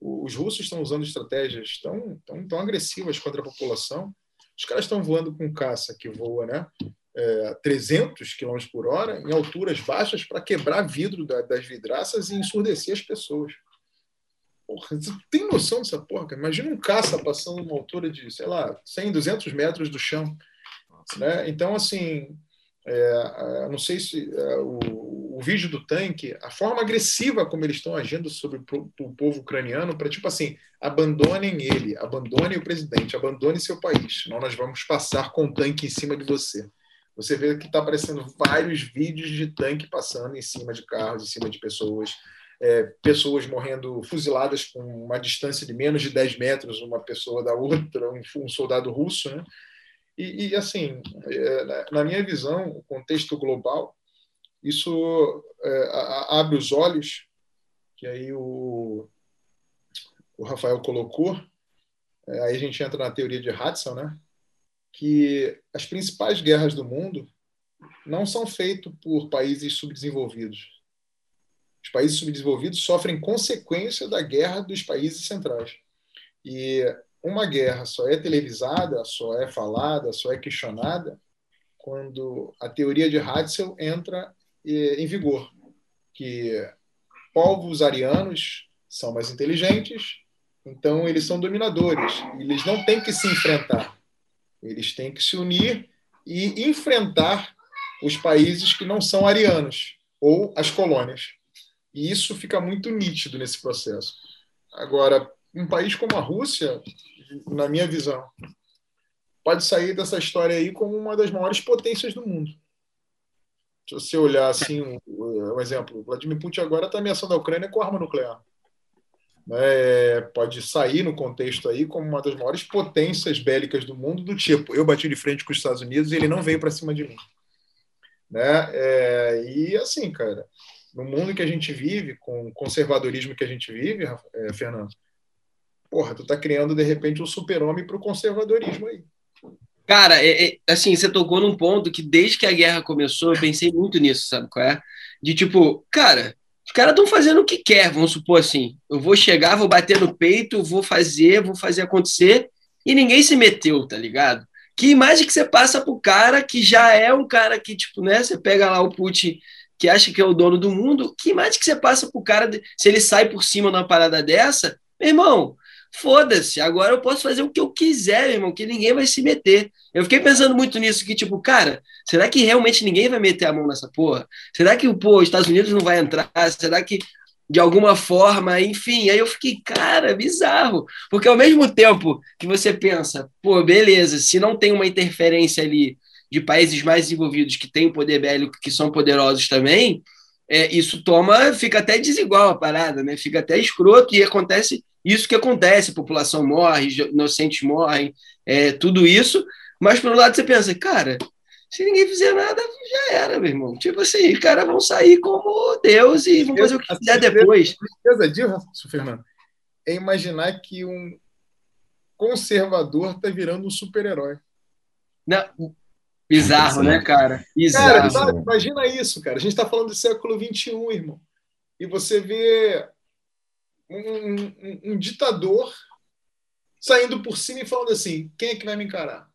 os 0.00 0.36
russos 0.36 0.60
estão 0.60 0.80
usando 0.80 1.02
estratégias 1.02 1.80
tão, 1.82 2.20
tão, 2.24 2.46
tão 2.46 2.60
agressivas 2.60 3.18
contra 3.18 3.40
a 3.40 3.44
população. 3.44 4.14
Os 4.56 4.64
caras 4.64 4.84
estão 4.84 5.02
voando 5.02 5.36
com 5.36 5.52
caça 5.52 5.96
que 5.98 6.08
voa, 6.08 6.46
né? 6.46 6.66
É, 7.14 7.54
300 7.62 8.34
km 8.34 8.56
por 8.72 8.86
hora 8.86 9.20
em 9.20 9.32
alturas 9.32 9.80
baixas 9.80 10.24
para 10.24 10.40
quebrar 10.40 10.82
vidro 10.82 11.26
da, 11.26 11.42
das 11.42 11.66
vidraças 11.66 12.30
e 12.30 12.36
ensurdecer 12.36 12.94
as 12.94 13.02
pessoas. 13.02 13.52
Porra, 14.72 14.98
você 14.98 15.12
tem 15.30 15.46
noção 15.48 15.78
dessa 15.78 15.98
porra, 15.98 16.28
cara? 16.28 16.40
Imagina 16.40 16.70
um 16.70 16.78
caça 16.78 17.22
passando 17.22 17.62
uma 17.62 17.74
altura 17.74 18.10
de, 18.10 18.30
sei 18.30 18.46
lá, 18.46 18.74
100, 18.86 19.12
200 19.12 19.52
metros 19.52 19.90
do 19.90 19.98
chão. 19.98 20.34
Né? 21.18 21.46
Então, 21.50 21.74
assim, 21.74 22.34
é, 22.86 23.68
não 23.70 23.76
sei 23.76 24.00
se 24.00 24.34
é, 24.34 24.56
o, 24.56 24.78
o, 25.36 25.40
vídeo 25.42 25.68
do 25.68 25.84
tanque, 25.86 26.34
a 26.40 26.50
forma 26.50 26.80
agressiva 26.80 27.44
como 27.44 27.64
eles 27.66 27.76
estão 27.76 27.94
agindo 27.94 28.30
sobre 28.30 28.58
o, 28.58 28.90
o 29.00 29.14
povo 29.14 29.40
ucraniano, 29.40 29.96
para 29.98 30.08
tipo 30.08 30.26
assim, 30.26 30.56
abandonem 30.80 31.62
ele, 31.62 31.94
abandonem 31.98 32.56
o 32.56 32.64
presidente, 32.64 33.14
abandonem 33.14 33.60
seu 33.60 33.78
país, 33.78 34.22
senão 34.22 34.40
nós 34.40 34.54
vamos 34.54 34.84
passar 34.84 35.32
com 35.32 35.44
o 35.44 35.52
tanque 35.52 35.86
em 35.86 35.90
cima 35.90 36.16
de 36.16 36.24
você. 36.24 36.66
Você 37.14 37.36
vê 37.36 37.58
que 37.58 37.66
está 37.66 37.80
aparecendo 37.80 38.24
vários 38.38 38.80
vídeos 38.80 39.28
de 39.28 39.48
tanque 39.48 39.86
passando 39.86 40.34
em 40.34 40.40
cima 40.40 40.72
de 40.72 40.82
carros, 40.86 41.24
em 41.24 41.26
cima 41.26 41.50
de 41.50 41.58
pessoas 41.58 42.14
é, 42.62 42.84
pessoas 43.02 43.44
morrendo 43.44 44.00
fuziladas 44.04 44.66
com 44.66 44.80
uma 45.04 45.18
distância 45.18 45.66
de 45.66 45.74
menos 45.74 46.00
de 46.00 46.10
10 46.10 46.38
metros, 46.38 46.80
uma 46.80 47.00
pessoa 47.00 47.42
da 47.42 47.52
outra, 47.52 48.08
um, 48.08 48.22
um 48.36 48.48
soldado 48.48 48.92
russo. 48.92 49.34
Né? 49.34 49.44
E, 50.16 50.46
e 50.46 50.56
assim, 50.56 51.02
é, 51.26 51.90
na 51.90 52.04
minha 52.04 52.24
visão, 52.24 52.68
o 52.70 52.82
contexto 52.84 53.36
global, 53.36 53.96
isso 54.62 55.44
é, 55.64 55.88
abre 56.28 56.56
os 56.56 56.70
olhos, 56.70 57.26
que 57.96 58.06
aí 58.06 58.32
o, 58.32 59.08
o 60.38 60.44
Rafael 60.44 60.80
colocou, 60.80 61.34
é, 62.28 62.40
aí 62.44 62.54
a 62.54 62.58
gente 62.58 62.80
entra 62.80 62.96
na 62.96 63.10
teoria 63.10 63.40
de 63.40 63.50
Hudson, 63.50 63.96
né? 63.96 64.16
que 64.92 65.60
as 65.74 65.84
principais 65.84 66.40
guerras 66.40 66.74
do 66.74 66.84
mundo 66.84 67.26
não 68.06 68.24
são 68.24 68.46
feitas 68.46 68.92
por 69.02 69.28
países 69.28 69.72
subdesenvolvidos. 69.78 70.81
Os 71.82 71.90
países 71.90 72.18
subdesenvolvidos 72.18 72.84
sofrem 72.84 73.20
consequência 73.20 74.08
da 74.08 74.22
guerra 74.22 74.60
dos 74.60 74.82
países 74.82 75.26
centrais. 75.26 75.76
E 76.44 76.84
uma 77.22 77.46
guerra 77.46 77.84
só 77.84 78.08
é 78.08 78.16
televisada, 78.16 79.04
só 79.04 79.40
é 79.40 79.50
falada, 79.50 80.12
só 80.12 80.32
é 80.32 80.38
questionada 80.38 81.20
quando 81.82 82.54
a 82.60 82.68
teoria 82.68 83.10
de 83.10 83.18
Hatzel 83.18 83.76
entra 83.78 84.32
em 84.64 85.04
vigor, 85.06 85.50
que 86.14 86.52
povos 87.34 87.82
arianos 87.82 88.68
são 88.88 89.12
mais 89.12 89.30
inteligentes, 89.30 90.18
então 90.64 91.08
eles 91.08 91.24
são 91.24 91.40
dominadores. 91.40 92.22
Eles 92.38 92.64
não 92.64 92.84
têm 92.84 93.00
que 93.00 93.12
se 93.12 93.26
enfrentar, 93.26 93.98
eles 94.62 94.94
têm 94.94 95.12
que 95.12 95.22
se 95.22 95.36
unir 95.36 95.90
e 96.24 96.68
enfrentar 96.68 97.52
os 98.00 98.16
países 98.16 98.72
que 98.72 98.84
não 98.84 99.00
são 99.00 99.26
arianos 99.26 99.96
ou 100.20 100.54
as 100.56 100.70
colônias. 100.70 101.32
E 101.94 102.10
isso 102.10 102.34
fica 102.34 102.60
muito 102.60 102.90
nítido 102.90 103.38
nesse 103.38 103.60
processo. 103.60 104.16
Agora, 104.72 105.30
um 105.54 105.66
país 105.66 105.94
como 105.94 106.16
a 106.16 106.20
Rússia, 106.20 106.82
na 107.46 107.68
minha 107.68 107.86
visão, 107.86 108.24
pode 109.44 109.64
sair 109.64 109.94
dessa 109.94 110.18
história 110.18 110.56
aí 110.56 110.72
como 110.72 110.96
uma 110.96 111.16
das 111.16 111.30
maiores 111.30 111.60
potências 111.60 112.14
do 112.14 112.26
mundo. 112.26 112.50
Se 113.88 113.94
você 113.94 114.16
olhar 114.16 114.48
assim, 114.48 114.80
um, 114.80 114.98
um 115.06 115.60
exemplo, 115.60 116.02
Vladimir 116.02 116.38
Putin 116.38 116.60
agora 116.60 116.86
está 116.86 116.98
ameaçando 116.98 117.34
a 117.34 117.36
Ucrânia 117.36 117.68
com 117.68 117.82
arma 117.82 117.98
nuclear. 117.98 118.40
É, 119.50 120.20
pode 120.20 120.62
sair 120.62 121.02
no 121.02 121.16
contexto 121.16 121.68
aí 121.68 121.84
como 121.84 122.08
uma 122.08 122.22
das 122.22 122.34
maiores 122.36 122.62
potências 122.62 123.40
bélicas 123.40 123.84
do 123.84 123.94
mundo, 123.94 124.22
do 124.22 124.36
tipo, 124.36 124.74
eu 124.74 124.84
bati 124.84 125.08
de 125.08 125.16
frente 125.16 125.44
com 125.44 125.52
os 125.52 125.58
Estados 125.58 125.82
Unidos 125.82 126.12
e 126.12 126.16
ele 126.16 126.28
não 126.28 126.40
veio 126.40 126.60
para 126.60 126.70
cima 126.70 126.94
de 126.94 127.08
mim. 127.08 127.16
Né? 128.30 128.70
É, 128.72 129.44
e 129.52 129.76
assim, 129.76 130.12
cara, 130.12 130.46
no 130.94 131.04
mundo 131.04 131.34
que 131.34 131.42
a 131.42 131.46
gente 131.46 131.72
vive, 131.72 132.16
com 132.16 132.48
o 132.48 132.52
conservadorismo 132.52 133.34
que 133.34 133.44
a 133.44 133.46
gente 133.46 133.72
vive, 133.72 134.04
é, 134.04 134.52
Fernando, 134.52 134.90
porra, 135.90 136.14
tu 136.14 136.24
tá 136.24 136.36
criando 136.36 136.74
de 136.74 136.82
repente 136.82 137.22
um 137.22 137.26
super-homem 137.26 137.86
para 137.86 137.96
o 137.96 138.00
conservadorismo 138.00 138.86
aí. 138.86 139.02
Cara, 139.86 140.24
é, 140.24 140.44
é, 140.44 140.58
assim, 140.68 140.94
você 140.94 141.10
tocou 141.10 141.40
num 141.40 141.56
ponto 141.56 141.90
que 141.90 142.02
desde 142.02 142.38
que 142.38 142.46
a 142.46 142.52
guerra 142.52 142.82
começou, 142.82 143.34
eu 143.34 143.40
pensei 143.40 143.70
muito 143.72 143.98
nisso, 143.98 144.28
sabe 144.28 144.48
qual 144.48 144.64
é? 144.64 144.80
De 145.22 145.34
tipo, 145.34 145.84
cara, 145.90 146.34
os 146.64 146.72
caras 146.72 146.92
estão 146.92 147.06
fazendo 147.06 147.40
o 147.40 147.44
que 147.44 147.58
quer, 147.58 147.90
vamos 147.90 148.12
supor 148.12 148.40
assim. 148.40 148.76
Eu 148.88 149.00
vou 149.00 149.16
chegar, 149.16 149.56
vou 149.56 149.68
bater 149.68 150.00
no 150.00 150.16
peito, 150.16 150.62
vou 150.62 150.82
fazer, 150.82 151.42
vou 151.42 151.56
fazer 151.56 151.82
acontecer, 151.82 152.48
e 152.86 152.94
ninguém 152.94 153.22
se 153.22 153.36
meteu, 153.36 153.86
tá 153.86 153.96
ligado? 153.96 154.46
Que 154.76 154.88
imagem 154.88 155.26
que 155.26 155.32
você 155.32 155.44
passa 155.44 155.80
pro 155.80 156.00
cara 156.00 156.42
que 156.42 156.62
já 156.62 156.94
é 156.94 157.12
um 157.12 157.26
cara 157.26 157.60
que, 157.60 157.76
tipo, 157.76 158.00
né? 158.00 158.22
Você 158.22 158.38
pega 158.38 158.70
lá 158.70 158.80
o 158.80 158.90
Putin, 158.90 159.38
que 159.82 159.88
acha 159.88 160.12
que 160.12 160.20
é 160.20 160.24
o 160.24 160.32
dono 160.32 160.56
do 160.56 160.70
mundo, 160.70 161.12
que 161.18 161.30
imagem 161.30 161.58
que 161.58 161.64
você 161.64 161.74
passa 161.74 162.08
pro 162.08 162.22
cara, 162.22 162.48
se 162.78 162.88
ele 162.88 163.00
sai 163.00 163.28
por 163.28 163.42
cima 163.42 163.68
numa 163.68 163.84
parada 163.84 164.22
dessa, 164.22 164.78
meu 165.00 165.08
irmão, 165.08 165.56
foda-se, 165.92 166.60
agora 166.60 166.92
eu 166.92 167.00
posso 167.00 167.22
fazer 167.22 167.42
o 167.42 167.50
que 167.50 167.58
eu 167.58 167.68
quiser, 167.68 168.26
meu 168.26 168.34
irmão, 168.34 168.54
que 168.54 168.64
ninguém 168.64 168.94
vai 168.94 169.08
se 169.08 169.20
meter. 169.20 169.72
Eu 169.92 170.04
fiquei 170.04 170.20
pensando 170.20 170.54
muito 170.54 170.78
nisso, 170.78 171.04
que 171.04 171.16
tipo, 171.16 171.36
cara, 171.42 171.82
será 172.08 172.28
que 172.28 172.44
realmente 172.44 172.84
ninguém 172.84 173.08
vai 173.08 173.18
meter 173.18 173.46
a 173.46 173.52
mão 173.52 173.66
nessa 173.66 173.90
porra? 173.92 174.24
Será 174.56 174.76
que 174.76 174.86
pô, 174.94 175.16
os 175.16 175.24
Estados 175.24 175.48
Unidos 175.48 175.72
não 175.72 175.80
vai 175.80 175.98
entrar? 175.98 176.30
Será 176.56 176.80
que 176.80 177.00
de 177.50 177.58
alguma 177.58 177.96
forma, 177.96 178.60
enfim, 178.60 179.10
aí 179.10 179.18
eu 179.18 179.26
fiquei, 179.26 179.58
cara, 179.64 180.14
bizarro, 180.14 180.86
porque 181.10 181.26
ao 181.26 181.36
mesmo 181.36 181.68
tempo 181.68 182.20
que 182.38 182.46
você 182.46 182.72
pensa, 182.72 183.28
pô, 183.42 183.60
beleza, 183.64 184.20
se 184.20 184.38
não 184.38 184.56
tem 184.56 184.70
uma 184.70 184.86
interferência 184.86 185.64
ali 185.64 185.98
de 186.32 186.40
países 186.40 186.82
mais 186.82 187.04
desenvolvidos 187.04 187.56
que 187.56 187.70
têm 187.70 187.92
poder 187.92 188.18
bélico, 188.18 188.58
que 188.58 188.70
são 188.70 188.90
poderosos 188.90 189.48
também, 189.48 190.02
é, 190.48 190.74
isso 190.74 191.04
toma, 191.04 191.52
fica 191.52 191.80
até 191.80 191.98
desigual 191.98 192.48
a 192.48 192.58
parada, 192.58 193.02
né? 193.02 193.18
Fica 193.18 193.40
até 193.40 193.58
escroto 193.58 194.14
e 194.14 194.22
acontece 194.22 194.82
isso 195.04 195.28
que 195.28 195.34
acontece, 195.34 195.90
a 195.90 195.94
população 195.94 196.46
morre, 196.46 196.88
inocentes 196.88 197.62
morrem, 197.62 198.14
é, 198.46 198.72
tudo 198.72 199.06
isso. 199.06 199.44
Mas, 199.78 200.00
por 200.00 200.10
um 200.10 200.16
lado, 200.16 200.34
você 200.34 200.42
pensa, 200.42 200.74
cara, 200.74 201.18
se 201.70 201.84
ninguém 201.84 202.08
fizer 202.08 202.32
nada, 202.32 202.62
já 202.90 203.18
era, 203.18 203.38
meu 203.38 203.50
irmão. 203.50 203.76
Tipo 203.76 204.00
assim, 204.00 204.32
os 204.32 204.38
caras 204.38 204.64
vão 204.64 204.80
sair 204.80 205.18
como 205.20 205.78
Deus 205.82 206.26
e 206.26 206.44
vão 206.44 206.56
fazer 206.56 206.76
o 206.76 206.78
que 206.78 206.96
quiser 206.96 207.20
depois. 207.20 207.76
A 207.78 208.08
certeza 208.08 208.32
disso, 208.32 208.88
Fernando, 208.90 209.22
é 209.86 209.94
imaginar 209.94 210.60
que 210.60 210.82
um 210.82 211.18
conservador 212.16 213.20
tá 213.20 213.28
virando 213.28 213.66
um 213.66 213.70
super-herói. 213.70 214.38
Bizarro, 216.32 216.82
né, 216.82 217.02
cara? 217.02 217.46
Bizarro. 217.54 218.10
Cara, 218.10 218.30
imagina 218.40 218.86
isso, 218.86 219.20
cara. 219.20 219.36
A 219.36 219.38
gente 219.38 219.52
está 219.52 219.68
falando 219.68 219.88
do 219.88 219.94
século 219.94 220.38
XXI, 220.38 220.70
irmão. 220.90 221.20
E 221.78 221.86
você 221.86 222.20
vê 222.20 222.88
um, 223.90 223.98
um, 223.98 224.80
um, 224.84 224.98
ditador 224.98 225.74
saindo 226.80 227.22
por 227.22 227.36
cima 227.36 227.60
e 227.60 227.66
falando 227.66 227.92
assim: 227.92 228.32
quem 228.38 228.50
é 228.50 228.56
que 228.56 228.64
vai 228.64 228.76
me 228.76 228.84
encarar? 228.84 229.30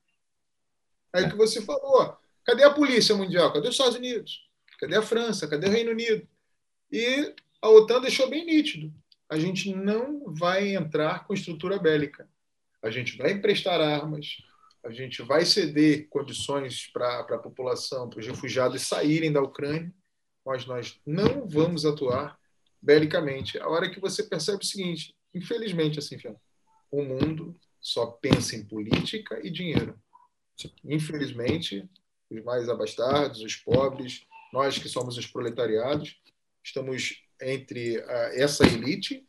Aí 1.13 1.25
é. 1.25 1.29
que 1.29 1.35
você 1.35 1.61
falou: 1.61 2.17
cadê 2.43 2.63
a 2.63 2.73
polícia 2.73 3.13
mundial? 3.13 3.53
Cadê 3.53 3.67
os 3.67 3.75
Estados 3.75 3.95
Unidos? 3.95 4.49
Cadê 4.79 4.95
a 4.95 5.03
França? 5.03 5.47
Cadê 5.47 5.67
o 5.67 5.71
Reino 5.71 5.91
Unido? 5.91 6.27
E 6.91 7.31
a 7.61 7.69
OTAN 7.69 8.01
deixou 8.01 8.27
bem 8.27 8.43
nítido: 8.43 8.91
a 9.29 9.37
gente 9.37 9.71
não 9.71 10.33
vai 10.33 10.75
entrar 10.75 11.27
com 11.27 11.33
estrutura 11.35 11.77
bélica. 11.77 12.27
A 12.81 12.89
gente 12.89 13.15
vai 13.17 13.33
emprestar 13.33 13.79
armas, 13.79 14.37
a 14.87 14.91
gente 14.93 15.21
vai 15.21 15.43
ceder 15.43 16.07
condições 16.07 16.87
para 16.93 17.19
a 17.19 17.37
população, 17.37 18.09
para 18.09 18.19
os 18.19 18.27
refugiados 18.27 18.83
saírem 18.83 19.31
da 19.31 19.41
Ucrânia, 19.41 19.93
mas 20.45 20.65
nós 20.65 20.97
não 21.05 21.45
vamos 21.45 21.85
atuar 21.85 22.39
belicamente. 22.81 23.59
A 23.59 23.67
hora 23.67 23.89
que 23.89 23.99
você 23.99 24.23
percebe 24.23 24.63
o 24.63 24.65
seguinte, 24.65 25.13
infelizmente, 25.33 25.99
assim, 25.99 26.17
o 26.89 27.03
mundo 27.03 27.59
só 27.81 28.05
pensa 28.05 28.55
em 28.55 28.63
política 28.63 29.39
e 29.45 29.49
dinheiro. 29.49 29.99
Infelizmente, 30.85 31.87
os 32.29 32.41
mais 32.43 32.69
abastados, 32.69 33.41
os 33.41 33.57
pobres, 33.57 34.25
nós 34.53 34.77
que 34.77 34.87
somos 34.87 35.17
os 35.17 35.27
proletariados, 35.27 36.17
estamos 36.63 37.21
entre 37.41 37.97
essa 38.33 38.65
elite 38.65 39.27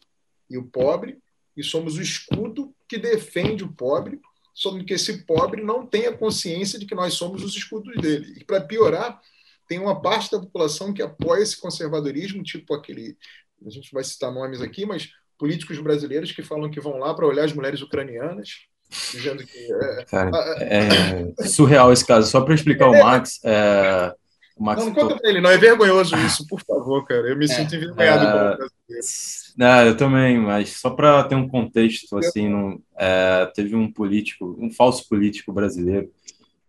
e 0.48 0.56
o 0.56 0.64
pobre, 0.64 1.18
e 1.56 1.64
somos 1.64 1.96
o 1.96 2.02
escudo 2.02 2.72
que 2.88 2.96
defende 2.96 3.64
o 3.64 3.72
pobre, 3.72 4.20
sobre 4.58 4.82
que 4.82 4.94
esse 4.94 5.18
pobre 5.18 5.62
não 5.62 5.86
tenha 5.86 6.12
consciência 6.12 6.80
de 6.80 6.84
que 6.84 6.94
nós 6.94 7.14
somos 7.14 7.44
os 7.44 7.54
escudos 7.54 7.94
dele. 8.02 8.34
E 8.40 8.44
para 8.44 8.60
piorar, 8.60 9.20
tem 9.68 9.78
uma 9.78 10.02
parte 10.02 10.32
da 10.32 10.40
população 10.40 10.92
que 10.92 11.00
apoia 11.00 11.44
esse 11.44 11.60
conservadorismo, 11.60 12.42
tipo 12.42 12.74
aquele, 12.74 13.16
a 13.64 13.70
gente 13.70 13.92
vai 13.92 14.02
citar 14.02 14.32
nomes 14.32 14.60
aqui, 14.60 14.84
mas 14.84 15.10
políticos 15.38 15.78
brasileiros 15.78 16.32
que 16.32 16.42
falam 16.42 16.68
que 16.68 16.80
vão 16.80 16.98
lá 16.98 17.14
para 17.14 17.24
olhar 17.24 17.44
as 17.44 17.52
mulheres 17.52 17.80
ucranianas, 17.82 18.66
dizendo 19.12 19.46
que. 19.46 19.72
É, 19.72 20.04
Cara, 20.06 20.30
é 20.58 21.44
surreal 21.46 21.92
esse 21.92 22.04
caso. 22.04 22.28
Só 22.28 22.40
para 22.40 22.54
explicar 22.54 22.86
é, 22.86 22.88
o 22.88 23.04
Max. 23.04 23.38
É, 23.44 24.12
o 24.12 24.27
Max 24.58 24.80
não, 24.80 24.86
não 24.88 24.94
conta 24.94 25.16
para 25.16 25.30
ele, 25.30 25.40
não. 25.40 25.50
É 25.50 25.56
vergonhoso 25.56 26.16
isso, 26.16 26.46
por 26.46 26.60
favor, 26.62 27.04
cara. 27.04 27.28
Eu 27.28 27.36
me 27.36 27.44
é, 27.44 27.48
sinto 27.48 27.74
envergonhado 27.74 28.62
é. 28.62 28.98
Não, 29.56 29.86
eu 29.86 29.96
também, 29.96 30.38
mas 30.38 30.70
só 30.80 30.90
para 30.90 31.24
ter 31.24 31.34
um 31.34 31.48
contexto, 31.48 32.16
assim, 32.16 32.48
não, 32.48 32.80
é, 32.96 33.50
teve 33.54 33.74
um 33.74 33.90
político, 33.90 34.56
um 34.58 34.70
falso 34.70 35.08
político 35.08 35.52
brasileiro 35.52 36.10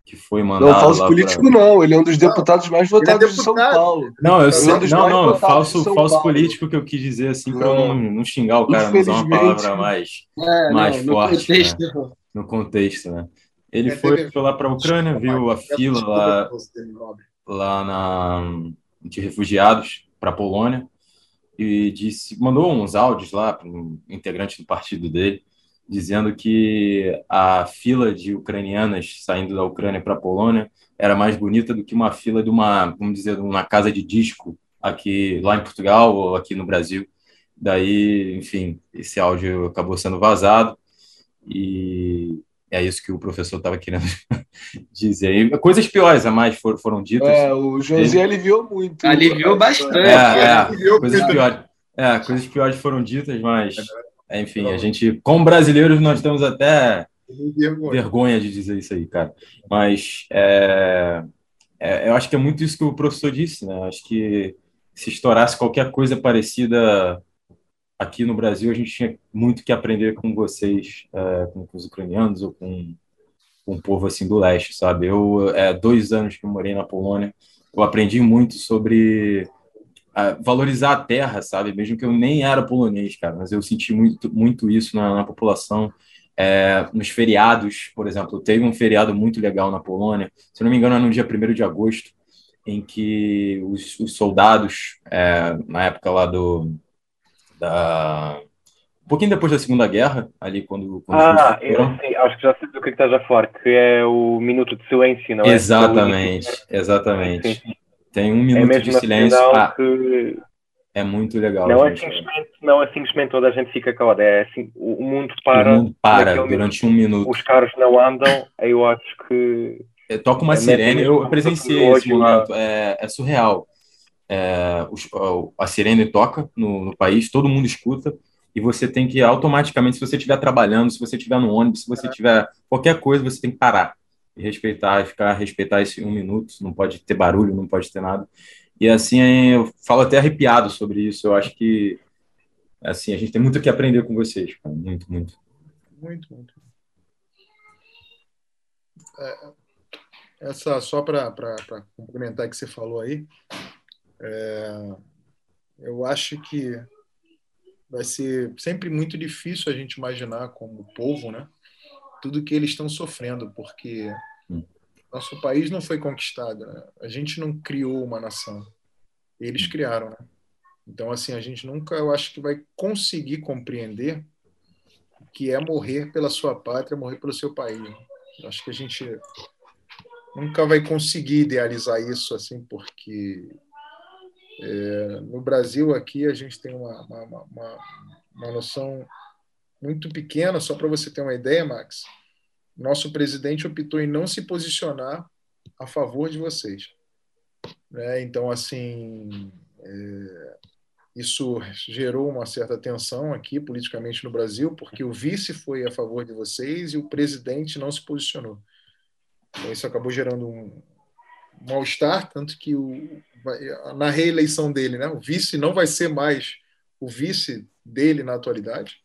que 0.10 0.16
foi 0.16 0.42
mandado. 0.42 0.72
Não, 0.72 0.80
falso 0.80 1.06
político 1.06 1.42
pra... 1.44 1.52
não, 1.52 1.84
ele 1.84 1.94
é 1.94 1.98
um 1.98 2.04
dos 2.04 2.18
deputados 2.18 2.66
não, 2.66 2.78
mais 2.78 2.90
votados 2.90 3.30
é 3.30 3.32
de 3.32 3.44
São 3.44 3.54
Paulo. 3.54 4.12
Não, 4.20 4.42
eu 4.42 4.52
sei, 4.52 4.74
é 4.74 4.76
um 4.76 4.88
não, 4.88 5.26
não, 5.28 5.36
falso, 5.38 5.84
falso 5.94 6.20
político 6.24 6.68
que 6.68 6.76
eu 6.76 6.84
quis 6.84 7.00
dizer 7.00 7.30
assim 7.30 7.54
para 7.54 7.68
não, 7.68 7.94
não 7.94 8.26
xingar 8.26 8.62
o 8.62 8.68
cara, 8.68 8.90
não 8.90 9.00
usar 9.00 9.12
uma 9.14 9.30
palavra 9.30 9.76
mais, 9.76 10.26
é, 10.38 10.70
mais 10.72 11.06
não, 11.06 11.14
forte. 11.14 11.34
No 11.34 11.40
contexto, 11.40 11.80
né? 11.80 12.12
no 12.34 12.48
contexto, 12.48 13.12
né? 13.12 13.28
Ele 13.72 13.92
é, 13.92 13.96
foi, 13.96 14.32
foi 14.32 14.42
lá 14.42 14.54
para 14.54 14.68
a 14.68 14.74
Ucrânia, 14.74 15.20
viu 15.20 15.52
a 15.52 15.58
fila 15.58 16.08
lá, 16.08 16.50
lá 17.50 17.84
na, 17.84 18.72
de 19.02 19.20
refugiados 19.20 20.08
para 20.20 20.30
a 20.30 20.34
Polônia 20.34 20.88
e 21.58 21.92
disse, 21.92 22.40
mandou 22.40 22.72
uns 22.72 22.96
áudios 22.96 23.32
lá 23.32 23.52
para 23.52 23.68
um 23.68 24.00
integrante 24.08 24.62
do 24.62 24.66
partido 24.66 25.10
dele 25.10 25.44
dizendo 25.88 26.36
que 26.36 27.20
a 27.28 27.66
fila 27.66 28.14
de 28.14 28.36
ucranianas 28.36 29.24
saindo 29.24 29.56
da 29.56 29.64
Ucrânia 29.64 30.00
para 30.00 30.14
a 30.14 30.22
Polônia 30.22 30.72
era 30.98 31.16
mais 31.16 31.36
bonita 31.36 31.74
do 31.74 31.84
que 31.84 31.96
uma 31.96 32.12
fila 32.12 32.44
de 32.44 32.50
uma, 32.50 32.92
vamos 32.92 33.16
dizer, 33.16 33.40
uma 33.40 33.64
casa 33.64 33.92
de 33.92 34.04
disco 34.04 34.56
aqui 34.80 35.42
lá 35.42 35.56
em 35.56 35.64
Portugal 35.64 36.16
ou 36.16 36.36
aqui 36.36 36.54
no 36.54 36.66
Brasil. 36.66 37.08
Daí, 37.58 38.38
enfim, 38.38 38.80
esse 38.94 39.20
áudio 39.20 39.66
acabou 39.66 39.98
sendo 39.98 40.20
vazado 40.20 40.78
e 41.48 42.40
é 42.72 42.84
isso 42.84 43.04
que 43.04 43.12
o 43.12 43.20
professor 43.20 43.58
estava 43.58 43.78
querendo 43.78 44.04
dizer. 44.92 45.50
Coisas 45.60 45.88
piores 45.88 46.26
a 46.26 46.32
mais 46.32 46.60
foram, 46.60 46.78
foram 46.78 47.04
ditas. 47.04 47.28
É, 47.28 47.54
o 47.54 47.82
José 47.82 48.22
aliviou 48.22 48.64
muito. 48.70 49.06
Aliviou 49.06 49.58
bastante. 49.58 49.98
É, 49.98 50.14
é, 50.14 51.00
coisas, 51.00 51.26
piores, 51.26 51.60
é, 51.98 52.20
coisas 52.20 52.48
piores 52.48 52.76
foram 52.78 53.04
ditas, 53.04 53.40
mas, 53.42 53.76
enfim, 54.32 54.70
a 54.72 54.78
gente, 54.78 55.20
como 55.24 55.44
brasileiros, 55.44 56.00
nós 56.00 56.22
temos 56.22 56.44
até 56.44 57.08
vergonha, 57.58 57.92
vergonha 57.92 58.40
de 58.40 58.52
dizer 58.52 58.78
isso 58.78 58.94
aí, 58.94 59.06
cara. 59.06 59.34
Mas 59.70 60.26
é, 60.32 61.24
é, 61.80 62.10
eu 62.10 62.16
acho 62.16 62.30
que 62.30 62.36
é 62.36 62.40
muito 62.40 62.64
isso 62.64 62.78
que 62.78 62.84
o 62.84 62.94
professor 62.94 63.32
disse, 63.32 63.66
né? 63.66 63.88
Acho 63.88 64.04
que 64.08 64.56
se 64.94 65.10
estourasse 65.10 65.58
qualquer 65.58 65.92
coisa 65.92 66.18
parecida 66.18 67.22
aqui 68.00 68.26
no 68.26 68.34
Brasil, 68.34 68.72
a 68.72 68.74
gente 68.74 68.92
tinha 68.92 69.20
muito 69.32 69.64
que 69.64 69.72
aprender 69.72 70.16
com 70.16 70.34
vocês, 70.34 71.06
é, 71.14 71.46
com, 71.54 71.68
os 71.74 71.86
ucranianos 71.86 72.42
ou 72.42 72.54
com, 72.54 72.96
com 73.66 73.76
o 73.76 73.82
povo 73.82 74.08
assim 74.08 74.28
do 74.28 74.40
leste, 74.40 74.74
sabe? 74.74 75.08
Eu, 75.08 75.50
é, 75.54 75.74
dois 75.74 76.12
anos 76.12 76.38
que 76.38 76.46
eu 76.46 76.50
morei 76.50 76.74
na 76.74 76.84
Polônia, 76.84 77.34
eu 77.76 77.84
aprendi 77.84 78.20
muito 78.22 78.56
sobre 78.56 79.48
valorizar 80.42 80.92
a 80.94 81.04
terra, 81.04 81.42
sabe? 81.42 81.74
Mesmo 81.74 81.98
que 81.98 82.06
eu 82.06 82.12
nem 82.12 82.44
era 82.44 82.66
polonês, 82.66 83.16
cara, 83.16 83.36
mas 83.36 83.52
eu 83.52 83.62
senti 83.62 83.94
muito, 83.94 84.34
muito 84.34 84.70
isso 84.70 84.96
na, 84.96 85.16
na 85.16 85.24
população. 85.24 85.94
É, 86.36 86.88
nos 86.94 87.10
feriados, 87.10 87.92
por 87.96 88.08
exemplo, 88.08 88.40
teve 88.40 88.64
um 88.64 88.74
feriado 88.74 89.14
muito 89.14 89.42
legal 89.42 89.70
na 89.70 89.80
Polônia, 89.80 90.32
se 90.54 90.64
não 90.64 90.72
me 90.72 90.78
engano, 90.78 90.96
era 90.96 91.04
no 91.04 91.12
dia 91.12 91.28
1 91.28 91.54
de 91.54 91.64
agosto, 91.64 92.12
em 92.66 92.82
que 92.82 93.62
os, 93.66 94.00
os 94.00 94.14
soldados, 94.14 95.00
é, 95.12 95.58
na 95.68 95.86
época 95.86 96.12
lá 96.12 96.26
do. 96.26 96.74
Da, 97.60 98.40
um 99.06 99.10
pouquinho 99.10 99.32
depois 99.32 99.52
da 99.52 99.60
Segunda 99.60 99.88
Guerra, 99.88 100.30
ali 100.40 100.62
quando. 100.62 101.02
quando 101.06 101.20
ah, 101.20 101.58
eu 101.62 101.98
sei, 102.00 102.16
acho 102.16 102.36
que 102.38 102.44
já 102.44 102.56
sei 102.56 102.70
do 102.70 102.80
que 102.80 102.92
estás 102.92 103.12
a 103.12 103.20
falar, 103.22 103.48
que 103.48 103.70
é 103.70 104.06
o 104.06 104.40
minuto 104.40 104.76
de 104.76 104.88
silêncio, 104.88 105.36
não 105.36 105.46
é? 105.46 105.50
Exatamente, 105.50 106.48
exatamente. 106.70 107.56
Sim, 107.56 107.56
sim. 107.56 107.74
Tem 108.14 108.32
um 108.32 108.44
minuto 108.44 108.72
é 108.72 108.80
de 108.80 108.94
silêncio. 108.94 109.38
Ah, 109.56 109.74
que... 109.76 110.38
É 110.94 111.04
muito 111.04 111.40
legal. 111.40 111.68
Não 111.68 111.86
é, 111.86 111.96
simplesmente, 111.96 112.50
não 112.62 112.84
é 112.84 112.88
simplesmente 112.88 113.32
toda 113.32 113.48
a 113.48 113.52
gente 113.52 113.72
fica 113.72 113.94
calada, 113.94 114.24
é 114.24 114.42
assim, 114.42 114.72
o 114.76 115.04
mundo 115.04 115.34
para. 115.44 115.72
O 115.72 115.76
mundo 115.76 115.96
para 116.02 116.36
durante 116.44 116.86
um 116.86 116.92
minuto. 116.92 117.30
Os 117.30 117.42
carros 117.42 117.72
não 117.78 118.00
andam, 118.00 118.48
eu 118.62 118.86
acho 118.86 119.18
que. 119.28 119.86
Toca 120.24 120.44
uma 120.44 120.54
é 120.54 120.58
sirene, 120.58 121.02
eu 121.04 121.28
presenciei 121.30 121.92
esse 121.94 122.10
momento, 122.10 122.54
é, 122.54 122.98
é 123.00 123.08
surreal. 123.08 123.68
É, 124.30 124.88
a 125.58 125.68
sirene 125.68 126.06
toca 126.06 126.50
no, 126.56 126.86
no, 126.86 126.96
país, 126.96 127.32
todo 127.32 127.50
mundo 127.50 127.66
escuta, 127.66 128.16
e 128.54 128.62
você 128.62 128.88
tem 128.88 129.08
que 129.08 129.22
automaticamente, 129.22 129.98
se 129.98 130.06
você 130.06 130.18
estiver 130.18 130.38
trabalhando, 130.38 130.92
se 130.92 131.00
você 131.00 131.18
estiver 131.18 131.40
no 131.40 131.52
ônibus, 131.52 131.82
se 131.82 131.88
você 131.88 132.08
tiver 132.08 132.48
qualquer 132.70 133.00
coisa, 133.00 133.24
você 133.24 133.42
tem 133.42 133.52
que 133.52 133.58
parar 133.58 133.96
e 134.38 134.44
respeitar, 134.44 135.06
ficar, 135.06 135.34
respeitar 135.34 135.82
esse 135.82 136.04
um 136.04 136.12
minuto, 136.12 136.54
não 136.62 136.72
pode 136.72 137.00
ter 137.00 137.14
barulho, 137.14 137.56
não 137.56 137.68
pode 137.68 137.92
ter 137.92 138.02
nada. 138.02 138.28
E 138.80 138.88
assim, 138.88 139.20
eu 139.20 139.74
falo 139.86 140.02
até 140.02 140.18
arrepiado 140.18 140.70
sobre 140.70 141.02
isso. 141.02 141.28
Eu 141.28 141.36
acho 141.36 141.54
que 141.56 142.00
assim, 142.82 143.14
a 143.14 143.18
gente 143.18 143.32
tem 143.32 143.42
muito 143.42 143.62
que 143.62 143.70
aprender 143.70 144.04
com 144.06 144.16
vocês, 144.16 144.56
cara. 144.56 144.74
muito, 144.74 145.12
muito. 145.12 145.38
Muito, 146.02 146.34
muito. 146.34 146.54
É, 149.20 149.52
essa 150.40 150.80
só 150.80 151.02
para 151.02 151.34
complementar 151.98 152.48
o 152.48 152.50
que 152.50 152.56
você 152.56 152.66
falou 152.66 153.02
aí, 153.02 153.28
é, 154.22 154.96
eu 155.80 156.06
acho 156.06 156.40
que 156.42 156.72
vai 157.90 158.04
ser 158.04 158.54
sempre 158.58 158.90
muito 158.90 159.18
difícil 159.18 159.72
a 159.72 159.76
gente 159.76 159.94
imaginar 159.94 160.50
como 160.50 160.94
povo, 160.94 161.32
né? 161.32 161.48
Tudo 162.22 162.44
que 162.44 162.54
eles 162.54 162.72
estão 162.72 162.90
sofrendo, 162.90 163.52
porque 163.52 164.14
hum. 164.50 164.64
Nosso 165.12 165.42
país 165.42 165.72
não 165.72 165.82
foi 165.82 165.98
conquistado, 165.98 166.66
né? 166.68 166.84
A 167.02 167.08
gente 167.08 167.40
não 167.40 167.60
criou 167.60 168.04
uma 168.04 168.20
nação. 168.20 168.66
Eles 169.40 169.66
criaram, 169.66 170.10
né? 170.12 170.18
Então, 170.88 171.12
assim, 171.12 171.34
a 171.34 171.42
gente 171.42 171.66
nunca, 171.66 171.96
eu 171.96 172.14
acho 172.14 172.34
que 172.34 172.40
vai 172.40 172.62
conseguir 172.76 173.40
compreender 173.40 174.24
o 175.20 175.26
que 175.26 175.52
é 175.52 175.60
morrer 175.60 176.12
pela 176.12 176.30
sua 176.30 176.56
pátria, 176.56 176.98
morrer 176.98 177.18
pelo 177.18 177.34
seu 177.34 177.54
país. 177.54 177.82
Eu 178.40 178.48
acho 178.48 178.64
que 178.64 178.70
a 178.70 178.74
gente 178.74 179.06
nunca 180.36 180.66
vai 180.66 180.84
conseguir 180.84 181.42
idealizar 181.42 182.00
isso, 182.02 182.36
assim, 182.36 182.64
porque 182.64 183.50
é, 184.62 185.08
no 185.22 185.42
Brasil 185.42 185.94
aqui 185.94 186.26
a 186.26 186.34
gente 186.34 186.60
tem 186.60 186.76
uma, 186.76 187.02
uma, 187.06 187.44
uma, 187.44 187.78
uma 188.36 188.52
noção 188.52 189.08
muito 189.82 190.10
pequena, 190.10 190.60
só 190.60 190.76
para 190.76 190.88
você 190.88 191.10
ter 191.10 191.22
uma 191.22 191.34
ideia, 191.34 191.66
Max 191.66 192.04
nosso 192.80 193.12
presidente 193.12 193.68
optou 193.68 194.00
em 194.00 194.08
não 194.08 194.26
se 194.26 194.44
posicionar 194.44 195.30
a 195.78 195.86
favor 195.86 196.30
de 196.30 196.38
vocês. 196.38 196.90
Né? 197.92 198.22
Então, 198.22 198.50
assim, 198.50 199.52
é, 199.80 200.58
isso 201.16 201.60
gerou 201.88 202.30
uma 202.30 202.46
certa 202.46 202.78
tensão 202.78 203.34
aqui 203.34 203.60
politicamente 203.60 204.24
no 204.24 204.32
Brasil, 204.32 204.74
porque 204.76 205.04
o 205.04 205.12
vice 205.12 205.54
foi 205.54 205.86
a 205.86 205.92
favor 205.92 206.24
de 206.24 206.32
vocês 206.32 206.94
e 206.94 206.98
o 206.98 207.10
presidente 207.10 207.78
não 207.78 207.92
se 207.92 208.02
posicionou. 208.02 208.58
Então, 209.50 209.72
isso 209.72 209.86
acabou 209.86 210.10
gerando 210.10 210.48
um 210.48 210.82
mal-estar, 211.62 212.30
tanto 212.30 212.58
que 212.58 212.76
o, 212.76 213.22
na 213.96 214.10
reeleição 214.10 214.72
dele, 214.72 214.98
né, 214.98 215.08
o 215.08 215.20
vice 215.20 215.58
não 215.58 215.74
vai 215.74 215.88
ser 215.88 216.10
mais 216.10 216.58
o 217.00 217.08
vice 217.08 217.68
dele 217.86 218.24
na 218.24 218.36
atualidade. 218.36 219.02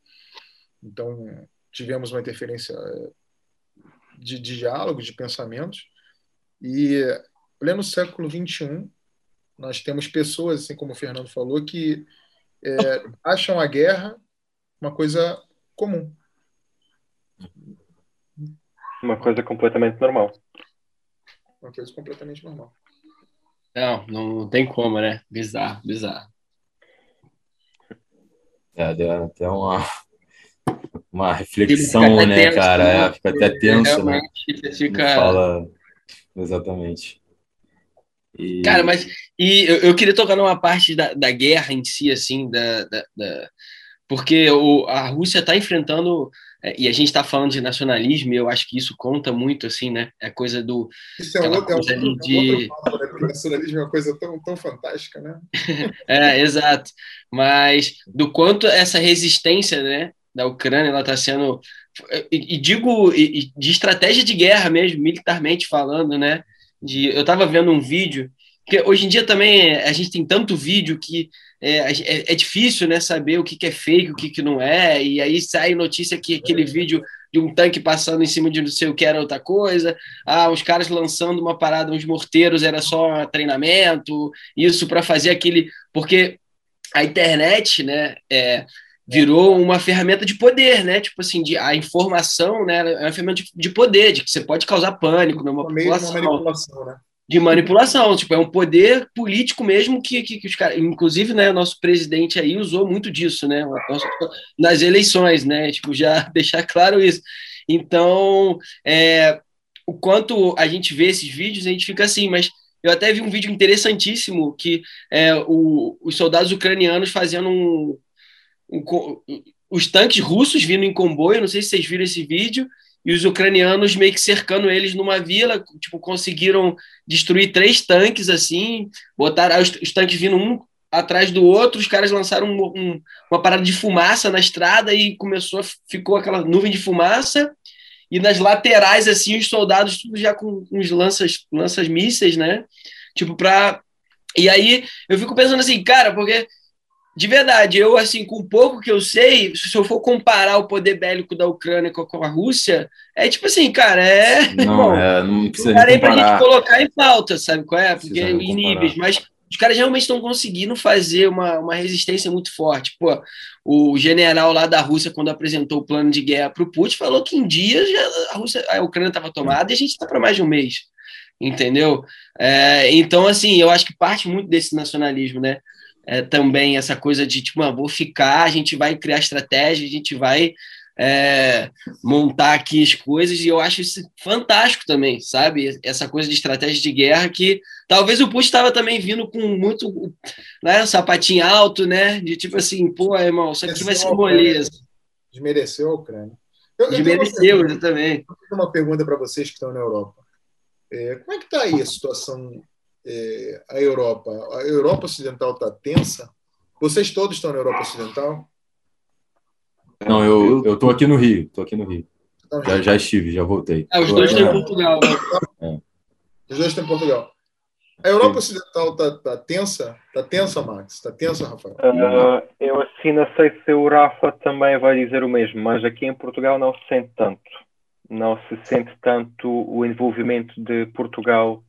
Então, 0.83 1.49
tivemos 1.73 2.13
uma 2.13 2.21
interferência 2.21 2.77
de, 4.19 4.39
de 4.39 4.59
diálogo, 4.59 5.03
de 5.03 5.13
pensamentos. 5.13 5.89
E, 6.61 7.03
pleno 7.59 7.83
século 7.83 8.29
XXI, 8.29 8.91
nós 9.57 9.81
temos 9.81 10.09
pessoas, 10.09 10.65
assim 10.65 10.77
como 10.77 10.93
o 10.93 10.97
Fernando 10.97 11.29
falou, 11.29 11.65
que 11.65 12.07
é, 12.65 13.05
acham 13.23 13.61
a 13.61 13.67
guerra 13.67 14.17
uma 14.81 14.95
coisa 14.95 15.41
comum. 15.75 16.15
Uma 19.03 19.19
coisa 19.19 19.43
completamente 19.43 20.01
normal. 20.01 20.33
Uma 21.65 21.73
coisa 21.73 21.91
completamente 21.95 22.45
normal. 22.45 22.77
Não, 23.75 24.07
não 24.07 24.49
tem 24.51 24.67
como, 24.67 25.01
né? 25.01 25.23
Bizarro, 25.31 25.81
bizarro. 25.83 26.29
É, 28.75 28.95
deu 28.95 29.25
até 29.25 29.49
uma, 29.49 29.83
uma 31.11 31.33
reflexão, 31.33 32.27
né, 32.27 32.35
tenso, 32.35 32.59
cara? 32.59 32.85
Né? 32.85 33.07
É, 33.07 33.13
fica 33.15 33.31
até 33.31 33.59
tenso, 33.59 34.05
né? 34.05 34.21
Fica... 34.77 35.15
Fala 35.15 35.67
exatamente. 36.37 37.23
E... 38.39 38.61
Cara, 38.61 38.83
mas 38.83 39.07
e 39.39 39.65
eu, 39.65 39.77
eu, 39.77 39.97
queria 39.97 40.15
tocar 40.15 40.37
numa 40.37 40.61
parte 40.61 40.95
da, 40.95 41.15
da 41.15 41.31
guerra 41.31 41.73
em 41.73 41.83
si, 41.83 42.11
assim, 42.11 42.51
da, 42.51 42.85
da, 42.85 43.07
da... 43.17 43.51
porque 44.07 44.51
o, 44.51 44.85
a 44.87 45.09
Rússia 45.09 45.39
está 45.39 45.57
enfrentando 45.57 46.31
e 46.79 46.89
a 46.89 46.93
gente 46.93 47.09
está 47.09 47.23
falando 47.23 47.53
de 47.53 47.61
nacionalismo, 47.61 48.33
e 48.33 48.37
eu 48.37 48.49
acho 48.49 48.67
que 48.69 48.79
isso 48.79 48.95
conta 48.97 49.33
muito, 49.33 49.67
assim, 49.67 49.91
né? 49.91 50.11
É 50.21 50.31
coisa 50.31 50.63
do. 50.63 50.89
Isso 51.21 51.37
é, 51.37 51.49
outro, 51.49 51.73
é 51.73 51.77
outro, 51.77 52.17
de... 52.17 52.71
outro 52.71 52.99
né? 52.99 53.07
Porque 53.11 53.27
nacionalismo 53.27 53.79
é 53.79 53.83
uma 53.83 53.91
coisa 53.91 54.19
tão, 54.19 54.41
tão 54.43 54.57
fantástica, 54.57 55.21
né? 55.21 55.39
é, 56.09 56.41
exato. 56.41 56.91
Mas 57.31 57.97
do 58.07 58.33
quanto 58.33 58.67
essa 58.67 58.99
resistência, 58.99 59.83
né? 59.83 60.13
da 60.35 60.47
Ucrânia 60.47 60.89
ela 60.89 61.01
está 61.01 61.17
sendo 61.17 61.61
e, 62.31 62.57
e 62.57 62.59
digo 62.59 63.13
e, 63.15 63.53
de 63.57 63.71
estratégia 63.71 64.25
de 64.25 64.35
guerra 64.35 64.69
mesmo 64.69 65.01
militarmente 65.01 65.69
falando 65.69 66.19
né 66.19 66.43
de 66.83 67.07
eu 67.15 67.21
estava 67.21 67.47
vendo 67.47 67.71
um 67.71 67.81
vídeo 67.81 68.31
que 68.67 68.81
hoje 68.83 69.07
em 69.07 69.09
dia 69.09 69.25
também 69.25 69.77
a 69.77 69.93
gente 69.93 70.11
tem 70.11 70.27
tanto 70.27 70.57
vídeo 70.57 70.99
que 70.99 71.31
é, 71.65 71.93
é, 71.93 72.33
é 72.33 72.35
difícil 72.35 72.87
né 72.87 73.01
saber 73.01 73.39
o 73.39 73.45
que, 73.45 73.57
que 73.57 73.67
é 73.67 73.71
fake 73.71 74.13
o 74.13 74.15
que, 74.15 74.31
que 74.31 74.43
não 74.43 74.61
é 74.61 75.03
e 75.03 75.21
aí 75.21 75.41
sai 75.41 75.75
notícia 75.75 76.19
que 76.19 76.35
aquele 76.35 76.65
vídeo 76.65 77.03
de 77.33 77.41
um 77.41 77.55
tanque 77.55 77.81
passando 77.81 78.23
em 78.23 78.27
cima 78.27 78.51
de 78.51 78.61
não 78.61 78.69
sei 78.69 78.89
o 78.89 78.95
que 78.95 79.05
era 79.05 79.21
outra 79.21 79.41
coisa 79.41 79.97
ah 80.27 80.51
os 80.51 80.63
caras 80.63 80.89
lançando 80.89 81.41
uma 81.41 81.59
parada 81.59 81.93
uns 81.93 82.05
morteiros 82.05 82.63
era 82.63 82.83
só 82.83 83.25
treinamento 83.27 84.31
isso 84.57 84.87
para 84.87 85.03
fazer 85.03 85.31
aquele 85.31 85.71
porque 85.93 86.39
a 86.95 87.03
internet 87.03 87.83
né 87.83 88.17
é, 88.31 88.67
virou 89.07 89.61
uma 89.61 89.79
ferramenta 89.79 90.25
de 90.25 90.35
poder, 90.35 90.83
né? 90.83 91.01
Tipo 91.01 91.21
assim, 91.21 91.43
de, 91.43 91.59
a 91.59 91.75
informação, 91.75 92.65
né? 92.65 92.79
É 92.79 93.01
uma 93.01 93.13
ferramenta 93.13 93.43
de, 93.43 93.51
de 93.55 93.69
poder, 93.69 94.13
de 94.13 94.25
que 94.25 94.31
você 94.31 94.41
pode 94.41 94.65
causar 94.65 94.93
pânico 94.93 95.45
numa 95.45 95.63
população. 95.63 96.15
manipulação, 96.15 96.87
né? 96.87 96.97
De 97.27 97.41
manipulação, 97.41 98.15
tipo, 98.17 98.35
é 98.35 98.39
um 98.39 98.51
poder 98.51 99.09
político 99.15 99.65
mesmo 99.65 100.03
que, 100.03 100.23
que, 100.23 100.39
que 100.39 100.47
os 100.47 100.55
caras, 100.55 100.79
inclusive, 100.79 101.33
né, 101.33 101.51
nosso 101.53 101.81
presidente 101.81 102.39
aí 102.39 102.59
usou 102.59 102.87
muito 102.87 103.11
disso, 103.11 103.49
né, 103.49 103.65
nas 104.59 104.83
eleições, 104.83 105.43
né, 105.43 105.71
tipo, 105.73 105.95
já 105.95 106.29
deixar 106.35 106.63
claro 106.65 107.03
isso. 107.03 107.23
Então, 107.67 108.59
é, 108.87 109.41
o 109.87 109.95
quanto 109.95 110.55
a 110.59 110.67
gente 110.67 110.93
vê 110.93 111.07
esses 111.07 111.29
vídeos, 111.29 111.67
a 111.67 111.71
gente 111.71 111.87
fica 111.87 112.05
assim, 112.05 112.29
mas 112.29 112.51
eu 112.83 112.93
até 112.93 113.11
vi 113.13 113.23
um 113.23 113.31
vídeo 113.31 113.51
interessantíssimo 113.51 114.55
que 114.55 114.83
é, 115.11 115.35
o, 115.35 115.97
os 116.03 116.17
soldados 116.17 116.53
ucranianos 116.53 117.11
fazendo 117.11 117.49
um, 117.49 117.99
um, 118.71 118.85
os 119.71 119.87
tanques 119.87 120.21
russos 120.21 120.63
vindo 120.63 120.85
em 120.85 120.93
comboio, 120.93 121.41
não 121.41 121.49
sei 121.49 121.63
se 121.63 121.71
vocês 121.71 121.87
viram 121.87 122.05
esse 122.05 122.25
vídeo, 122.25 122.69
e 123.05 123.13
os 123.13 123.25
ucranianos 123.25 123.95
meio 123.97 124.13
que 124.13 124.21
cercando 124.21 124.71
eles 124.71 124.95
numa 124.95 125.19
vila, 125.19 125.63
tipo, 125.81 125.99
conseguiram 125.99 126.77
destruir 127.07 127.53
três 127.53 127.83
tanques 127.83 128.29
assim, 128.29 128.89
botaram 129.17 129.61
os, 129.61 129.71
os 129.83 129.93
tanques 129.93 130.19
vindo 130.19 130.37
um 130.37 130.61
atrás 130.91 131.31
do 131.31 131.45
outro, 131.45 131.81
os 131.81 131.89
caras 131.89 132.11
lançaram 132.11 132.47
um, 132.47 132.65
um, 132.77 133.03
uma 133.31 133.43
parada 133.43 133.63
de 133.63 133.73
fumaça 133.73 134.31
na 134.31 134.39
estrada 134.39 134.95
e 134.95 135.17
começou, 135.17 135.61
ficou 135.89 136.17
aquela 136.17 136.43
nuvem 136.43 136.71
de 136.71 136.79
fumaça, 136.79 137.55
e 138.11 138.21
nas 138.21 138.39
laterais, 138.39 139.09
assim, 139.09 139.37
os 139.37 139.49
soldados 139.49 140.01
tudo 140.01 140.17
já 140.17 140.33
com 140.33 140.65
uns 140.71 140.91
lanças, 140.91 141.47
lanças 141.53 141.89
mísseis, 141.89 142.37
né? 142.37 142.65
Tipo, 143.15 143.35
pra... 143.37 143.81
E 144.37 144.49
aí 144.49 144.85
eu 145.09 145.19
fico 145.19 145.35
pensando 145.35 145.61
assim, 145.61 145.83
cara, 145.83 146.15
porque 146.15 146.47
de 147.17 147.27
verdade, 147.29 147.79
eu, 147.79 147.97
assim, 147.97 148.25
com 148.25 148.43
pouco 148.43 148.81
que 148.81 148.91
eu 148.91 149.01
sei, 149.01 149.55
se 149.55 149.77
eu 149.77 149.85
for 149.85 150.01
comparar 150.01 150.59
o 150.59 150.67
poder 150.67 150.95
bélico 150.95 151.37
da 151.37 151.47
Ucrânia 151.47 151.93
com 151.93 152.25
a 152.25 152.29
Rússia, 152.29 152.91
é 153.15 153.29
tipo 153.29 153.47
assim, 153.47 153.71
cara, 153.71 154.05
é. 154.05 154.55
Não, 154.55 154.77
bom, 154.77 154.95
é, 154.95 155.23
não 155.23 155.51
precisa 155.51 155.75
não 155.75 155.87
nem 155.87 156.01
pra 156.01 156.17
gente 156.17 156.39
colocar 156.39 156.83
em 156.83 156.91
pauta, 156.91 157.39
sabe 157.39 157.65
qual 157.65 157.81
é? 157.81 157.95
Porque 157.95 158.21
em 158.21 158.55
níveis, 158.55 158.97
mas 158.97 159.23
os 159.55 159.57
caras 159.57 159.77
realmente 159.77 160.03
estão 160.03 160.21
conseguindo 160.21 160.75
fazer 160.75 161.29
uma, 161.29 161.61
uma 161.61 161.75
resistência 161.77 162.29
muito 162.29 162.53
forte. 162.53 162.97
Pô, 162.99 163.23
o 163.65 163.97
general 163.97 164.53
lá 164.53 164.67
da 164.67 164.81
Rússia, 164.81 165.13
quando 165.13 165.29
apresentou 165.29 165.79
o 165.79 165.85
plano 165.85 166.11
de 166.11 166.21
guerra 166.21 166.51
para 166.51 166.65
o 166.65 166.73
Putin, 166.73 166.97
falou 166.97 167.23
que 167.23 167.37
em 167.37 167.47
dias 167.47 167.89
a, 168.33 168.39
Rússia, 168.39 168.65
a 168.69 168.83
Ucrânia 168.83 169.09
estava 169.09 169.33
tomada 169.33 169.71
e 169.71 169.75
a 169.75 169.77
gente 169.77 169.91
está 169.91 170.07
para 170.07 170.19
mais 170.19 170.35
de 170.35 170.43
um 170.43 170.47
mês. 170.49 170.81
Entendeu? 171.41 172.05
É, 172.37 172.93
então, 172.93 173.29
assim, 173.29 173.61
eu 173.61 173.71
acho 173.71 173.87
que 173.87 173.97
parte 173.97 174.27
muito 174.27 174.49
desse 174.49 174.75
nacionalismo, 174.75 175.41
né? 175.41 175.59
É, 176.07 176.23
também 176.23 176.77
essa 176.77 176.97
coisa 176.97 177.27
de 177.27 177.43
tipo, 177.43 177.63
ah, 177.63 177.71
vou 177.71 177.89
ficar, 177.89 178.45
a 178.45 178.51
gente 178.51 178.77
vai 178.77 178.97
criar 178.97 179.19
estratégia, 179.19 179.87
a 179.87 179.91
gente 179.91 180.15
vai 180.15 180.55
é, 180.99 181.71
montar 182.03 182.55
aqui 182.55 182.83
as 182.83 182.95
coisas, 182.95 183.41
e 183.41 183.49
eu 183.49 183.61
acho 183.61 183.81
isso 183.81 184.01
fantástico 184.23 184.85
também, 184.87 185.21
sabe? 185.21 185.79
Essa 185.83 186.09
coisa 186.09 186.29
de 186.29 186.35
estratégia 186.35 186.81
de 186.81 186.93
guerra 186.93 187.29
que 187.29 187.61
talvez 187.89 188.21
o 188.21 188.29
Putin 188.29 188.47
estava 188.47 188.71
também 188.71 189.01
vindo 189.01 189.29
com 189.29 189.41
muito 189.57 190.13
né, 190.63 190.87
sapatinho 190.87 191.45
alto, 191.45 191.87
né? 191.87 192.21
De 192.21 192.37
tipo 192.37 192.57
assim, 192.57 192.93
pô, 192.93 193.17
irmão, 193.19 193.53
isso 193.53 193.67
aqui 193.67 193.83
vai 193.83 193.95
ser 193.95 194.11
moleza. 194.11 194.71
Desmereceu 195.33 195.91
a 195.91 195.95
Ucrânia. 195.95 196.39
Eu, 196.79 196.91
Desmereceu, 196.91 197.69
eu 197.69 197.81
também. 197.81 198.25
Eu 198.29 198.37
tenho 198.49 198.61
uma 198.63 198.71
pergunta 198.71 199.05
para 199.05 199.17
vocês 199.17 199.49
que 199.49 199.55
estão 199.55 199.73
na 199.73 199.81
Europa. 199.81 200.23
É, 200.93 201.17
como 201.17 201.33
é 201.33 201.39
que 201.39 201.45
está 201.45 201.63
aí 201.63 201.81
a 201.81 201.87
situação 201.87 202.63
é, 203.07 203.65
a 203.71 203.81
Europa. 203.81 204.31
A 204.53 204.63
Europa 204.63 205.07
Ocidental 205.07 205.53
está 205.53 205.71
tensa. 205.71 206.31
Vocês 206.81 207.11
todos 207.13 207.37
estão 207.37 207.53
na 207.53 207.59
Europa 207.59 207.81
Ocidental? 207.81 208.49
Não, 210.07 210.25
eu 210.25 210.65
eu 210.65 210.79
tô 210.79 210.91
aqui 210.91 211.07
no 211.07 211.17
Rio, 211.17 211.49
tô 211.49 211.63
aqui 211.63 211.77
no 211.77 211.85
Rio. 211.85 212.07
Então, 212.47 212.63
já, 212.63 212.83
já 212.83 212.97
estive, 212.97 213.33
já 213.33 213.43
voltei. 213.43 213.87
É, 213.93 214.01
os 214.01 214.13
dois 214.13 214.31
estão 214.31 214.49
em 214.49 214.53
Portugal. 214.53 215.01
Né? 215.01 215.17
É. 215.69 216.53
Os 216.53 216.59
dois 216.59 216.69
estão 216.69 216.85
em 216.85 216.89
Portugal. 216.89 217.35
A 218.03 218.09
Europa. 218.09 218.39
Ocidental 218.39 218.91
está 218.91 219.11
tá 219.19 219.37
tensa? 219.37 219.97
Está 220.09 220.23
tensa, 220.23 220.63
Max? 220.63 220.95
Está 220.95 221.13
tensa, 221.13 221.49
Rafael? 221.49 221.75
Uh, 221.77 222.43
eu 222.61 222.83
assim 222.83 223.13
não 223.13 223.27
sei 223.37 223.51
se 223.65 223.73
o 223.73 223.89
Rafa 223.89 224.33
também 224.33 224.79
vai 224.79 225.03
dizer 225.03 225.23
o 225.23 225.29
mesmo, 225.29 225.63
mas 225.63 225.85
aqui 225.85 226.07
em 226.07 226.15
Portugal 226.15 226.59
não 226.59 226.75
se 226.75 226.81
sente 226.89 227.11
tanto. 227.17 227.41
Não 228.11 228.39
se 228.49 228.59
sente 228.65 228.93
tanto 229.01 229.49
o 229.49 229.87
envolvimento 229.87 230.53
de 230.61 230.87
Portugal 230.87 231.63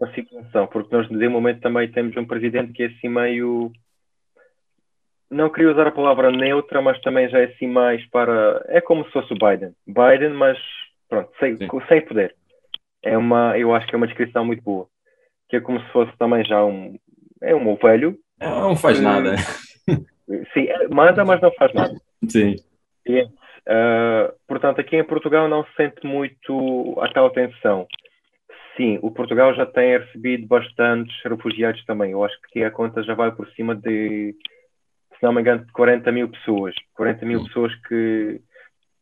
uma 0.00 0.12
situação, 0.14 0.66
porque 0.66 0.94
nós, 0.94 1.08
de 1.08 1.28
momento, 1.28 1.60
também 1.60 1.90
temos 1.90 2.16
um 2.16 2.24
presidente 2.24 2.72
que 2.72 2.84
é 2.84 2.86
assim 2.86 3.08
meio. 3.08 3.72
Não 5.30 5.50
queria 5.50 5.70
usar 5.70 5.86
a 5.86 5.92
palavra 5.92 6.30
neutra, 6.30 6.80
mas 6.80 7.00
também 7.00 7.28
já 7.28 7.40
é 7.40 7.44
assim 7.44 7.66
mais 7.66 8.04
para. 8.10 8.64
É 8.68 8.80
como 8.80 9.04
se 9.04 9.10
fosse 9.10 9.32
o 9.32 9.36
Biden. 9.36 9.74
Biden, 9.86 10.30
mas 10.30 10.58
pronto, 11.08 11.30
sem, 11.38 11.56
sem 11.56 12.00
poder. 12.02 12.34
É 13.02 13.16
uma, 13.16 13.58
eu 13.58 13.74
acho 13.74 13.86
que 13.86 13.94
é 13.94 13.98
uma 13.98 14.06
descrição 14.06 14.44
muito 14.44 14.62
boa. 14.62 14.86
Que 15.48 15.56
é 15.56 15.60
como 15.60 15.80
se 15.80 15.88
fosse 15.92 16.16
também 16.18 16.44
já 16.44 16.64
um. 16.64 16.98
É 17.42 17.54
um 17.54 17.74
velho. 17.76 18.18
É, 18.40 18.48
não 18.48 18.76
faz 18.76 19.00
nada. 19.00 19.36
Sim, 20.52 20.68
é, 20.68 20.88
manda, 20.88 21.24
mas 21.24 21.40
não 21.40 21.50
faz 21.52 21.72
nada. 21.72 21.94
Sim. 22.28 22.56
E, 23.06 23.22
uh, 23.22 24.32
portanto, 24.46 24.80
aqui 24.80 24.96
em 24.96 25.04
Portugal 25.04 25.48
não 25.48 25.64
se 25.64 25.74
sente 25.76 26.06
muito 26.06 26.98
aquela 27.00 27.30
tensão. 27.30 27.86
Sim, 28.78 29.00
o 29.02 29.10
Portugal 29.10 29.52
já 29.54 29.66
tem 29.66 29.98
recebido 29.98 30.46
bastantes 30.46 31.12
refugiados 31.24 31.84
também. 31.84 32.12
Eu 32.12 32.24
acho 32.24 32.40
que 32.52 32.62
a 32.62 32.70
conta 32.70 33.02
já 33.02 33.12
vai 33.12 33.32
por 33.32 33.48
cima 33.50 33.74
de, 33.74 34.36
se 35.18 35.22
não 35.22 35.32
me 35.32 35.40
engano, 35.40 35.64
de 35.64 35.72
40 35.72 36.12
mil 36.12 36.28
pessoas. 36.28 36.76
40 36.94 37.26
mil 37.26 37.44
pessoas 37.44 37.74
que 37.88 38.40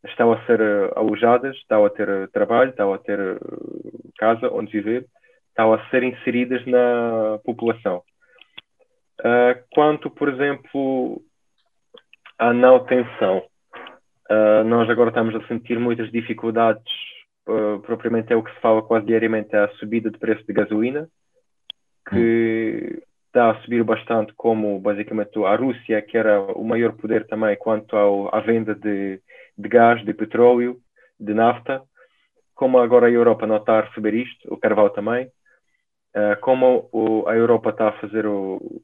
estão 0.03 0.33
a 0.33 0.43
ser 0.47 0.59
eh, 0.59 0.91
alojadas, 0.95 1.55
estão 1.57 1.85
a 1.85 1.91
ter 1.91 2.09
eh, 2.09 2.27
trabalho, 2.33 2.71
estão 2.71 2.91
a 2.91 2.97
ter 2.97 3.19
eh, 3.19 3.37
casa 4.17 4.49
onde 4.51 4.71
viver, 4.71 5.05
estão 5.49 5.71
a 5.71 5.89
ser 5.89 6.01
inseridas 6.01 6.65
na 6.65 7.37
população. 7.45 8.01
Uh, 9.19 9.57
quanto, 9.71 10.09
por 10.11 10.29
exemplo, 10.29 11.21
à 12.37 12.53
não 12.53 12.83
tensão, 12.85 13.43
uh, 14.29 14.63
nós 14.63 14.89
agora 14.89 15.09
estamos 15.09 15.35
a 15.35 15.47
sentir 15.47 15.79
muitas 15.79 16.11
dificuldades 16.11 16.83
uh, 17.47 17.79
propriamente 17.81 18.31
é 18.31 18.35
o 18.35 18.43
que 18.43 18.53
se 18.53 18.59
fala 18.59 18.81
quase 18.81 19.05
diariamente, 19.05 19.55
é 19.55 19.59
a 19.59 19.69
subida 19.75 20.09
de 20.09 20.17
preço 20.17 20.45
de 20.45 20.53
gasolina, 20.53 21.09
que 22.09 23.03
está 23.27 23.51
a 23.51 23.61
subir 23.61 23.83
bastante, 23.83 24.33
como 24.35 24.79
basicamente 24.79 25.37
a 25.43 25.55
Rússia, 25.55 26.01
que 26.01 26.17
era 26.17 26.41
o 26.41 26.63
maior 26.63 26.93
poder 26.93 27.27
também 27.27 27.55
quanto 27.57 27.95
ao, 27.95 28.33
à 28.33 28.39
venda 28.39 28.73
de, 28.73 29.21
de 29.57 29.69
gás, 29.69 30.03
de 30.03 30.13
petróleo, 30.13 30.77
de 31.19 31.33
nafta, 31.33 31.81
como 32.55 32.79
agora 32.79 33.07
a 33.07 33.11
Europa 33.11 33.45
não 33.45 33.57
está 33.57 33.77
a 33.77 33.81
receber 33.81 34.15
isto, 34.15 34.51
o 34.51 34.57
carvão 34.57 34.89
também, 34.89 35.27
uh, 36.15 36.39
como 36.41 36.89
o, 36.91 37.27
a 37.27 37.35
Europa 37.35 37.69
está 37.69 37.89
a 37.89 37.99
fazer 37.99 38.25
o. 38.25 38.81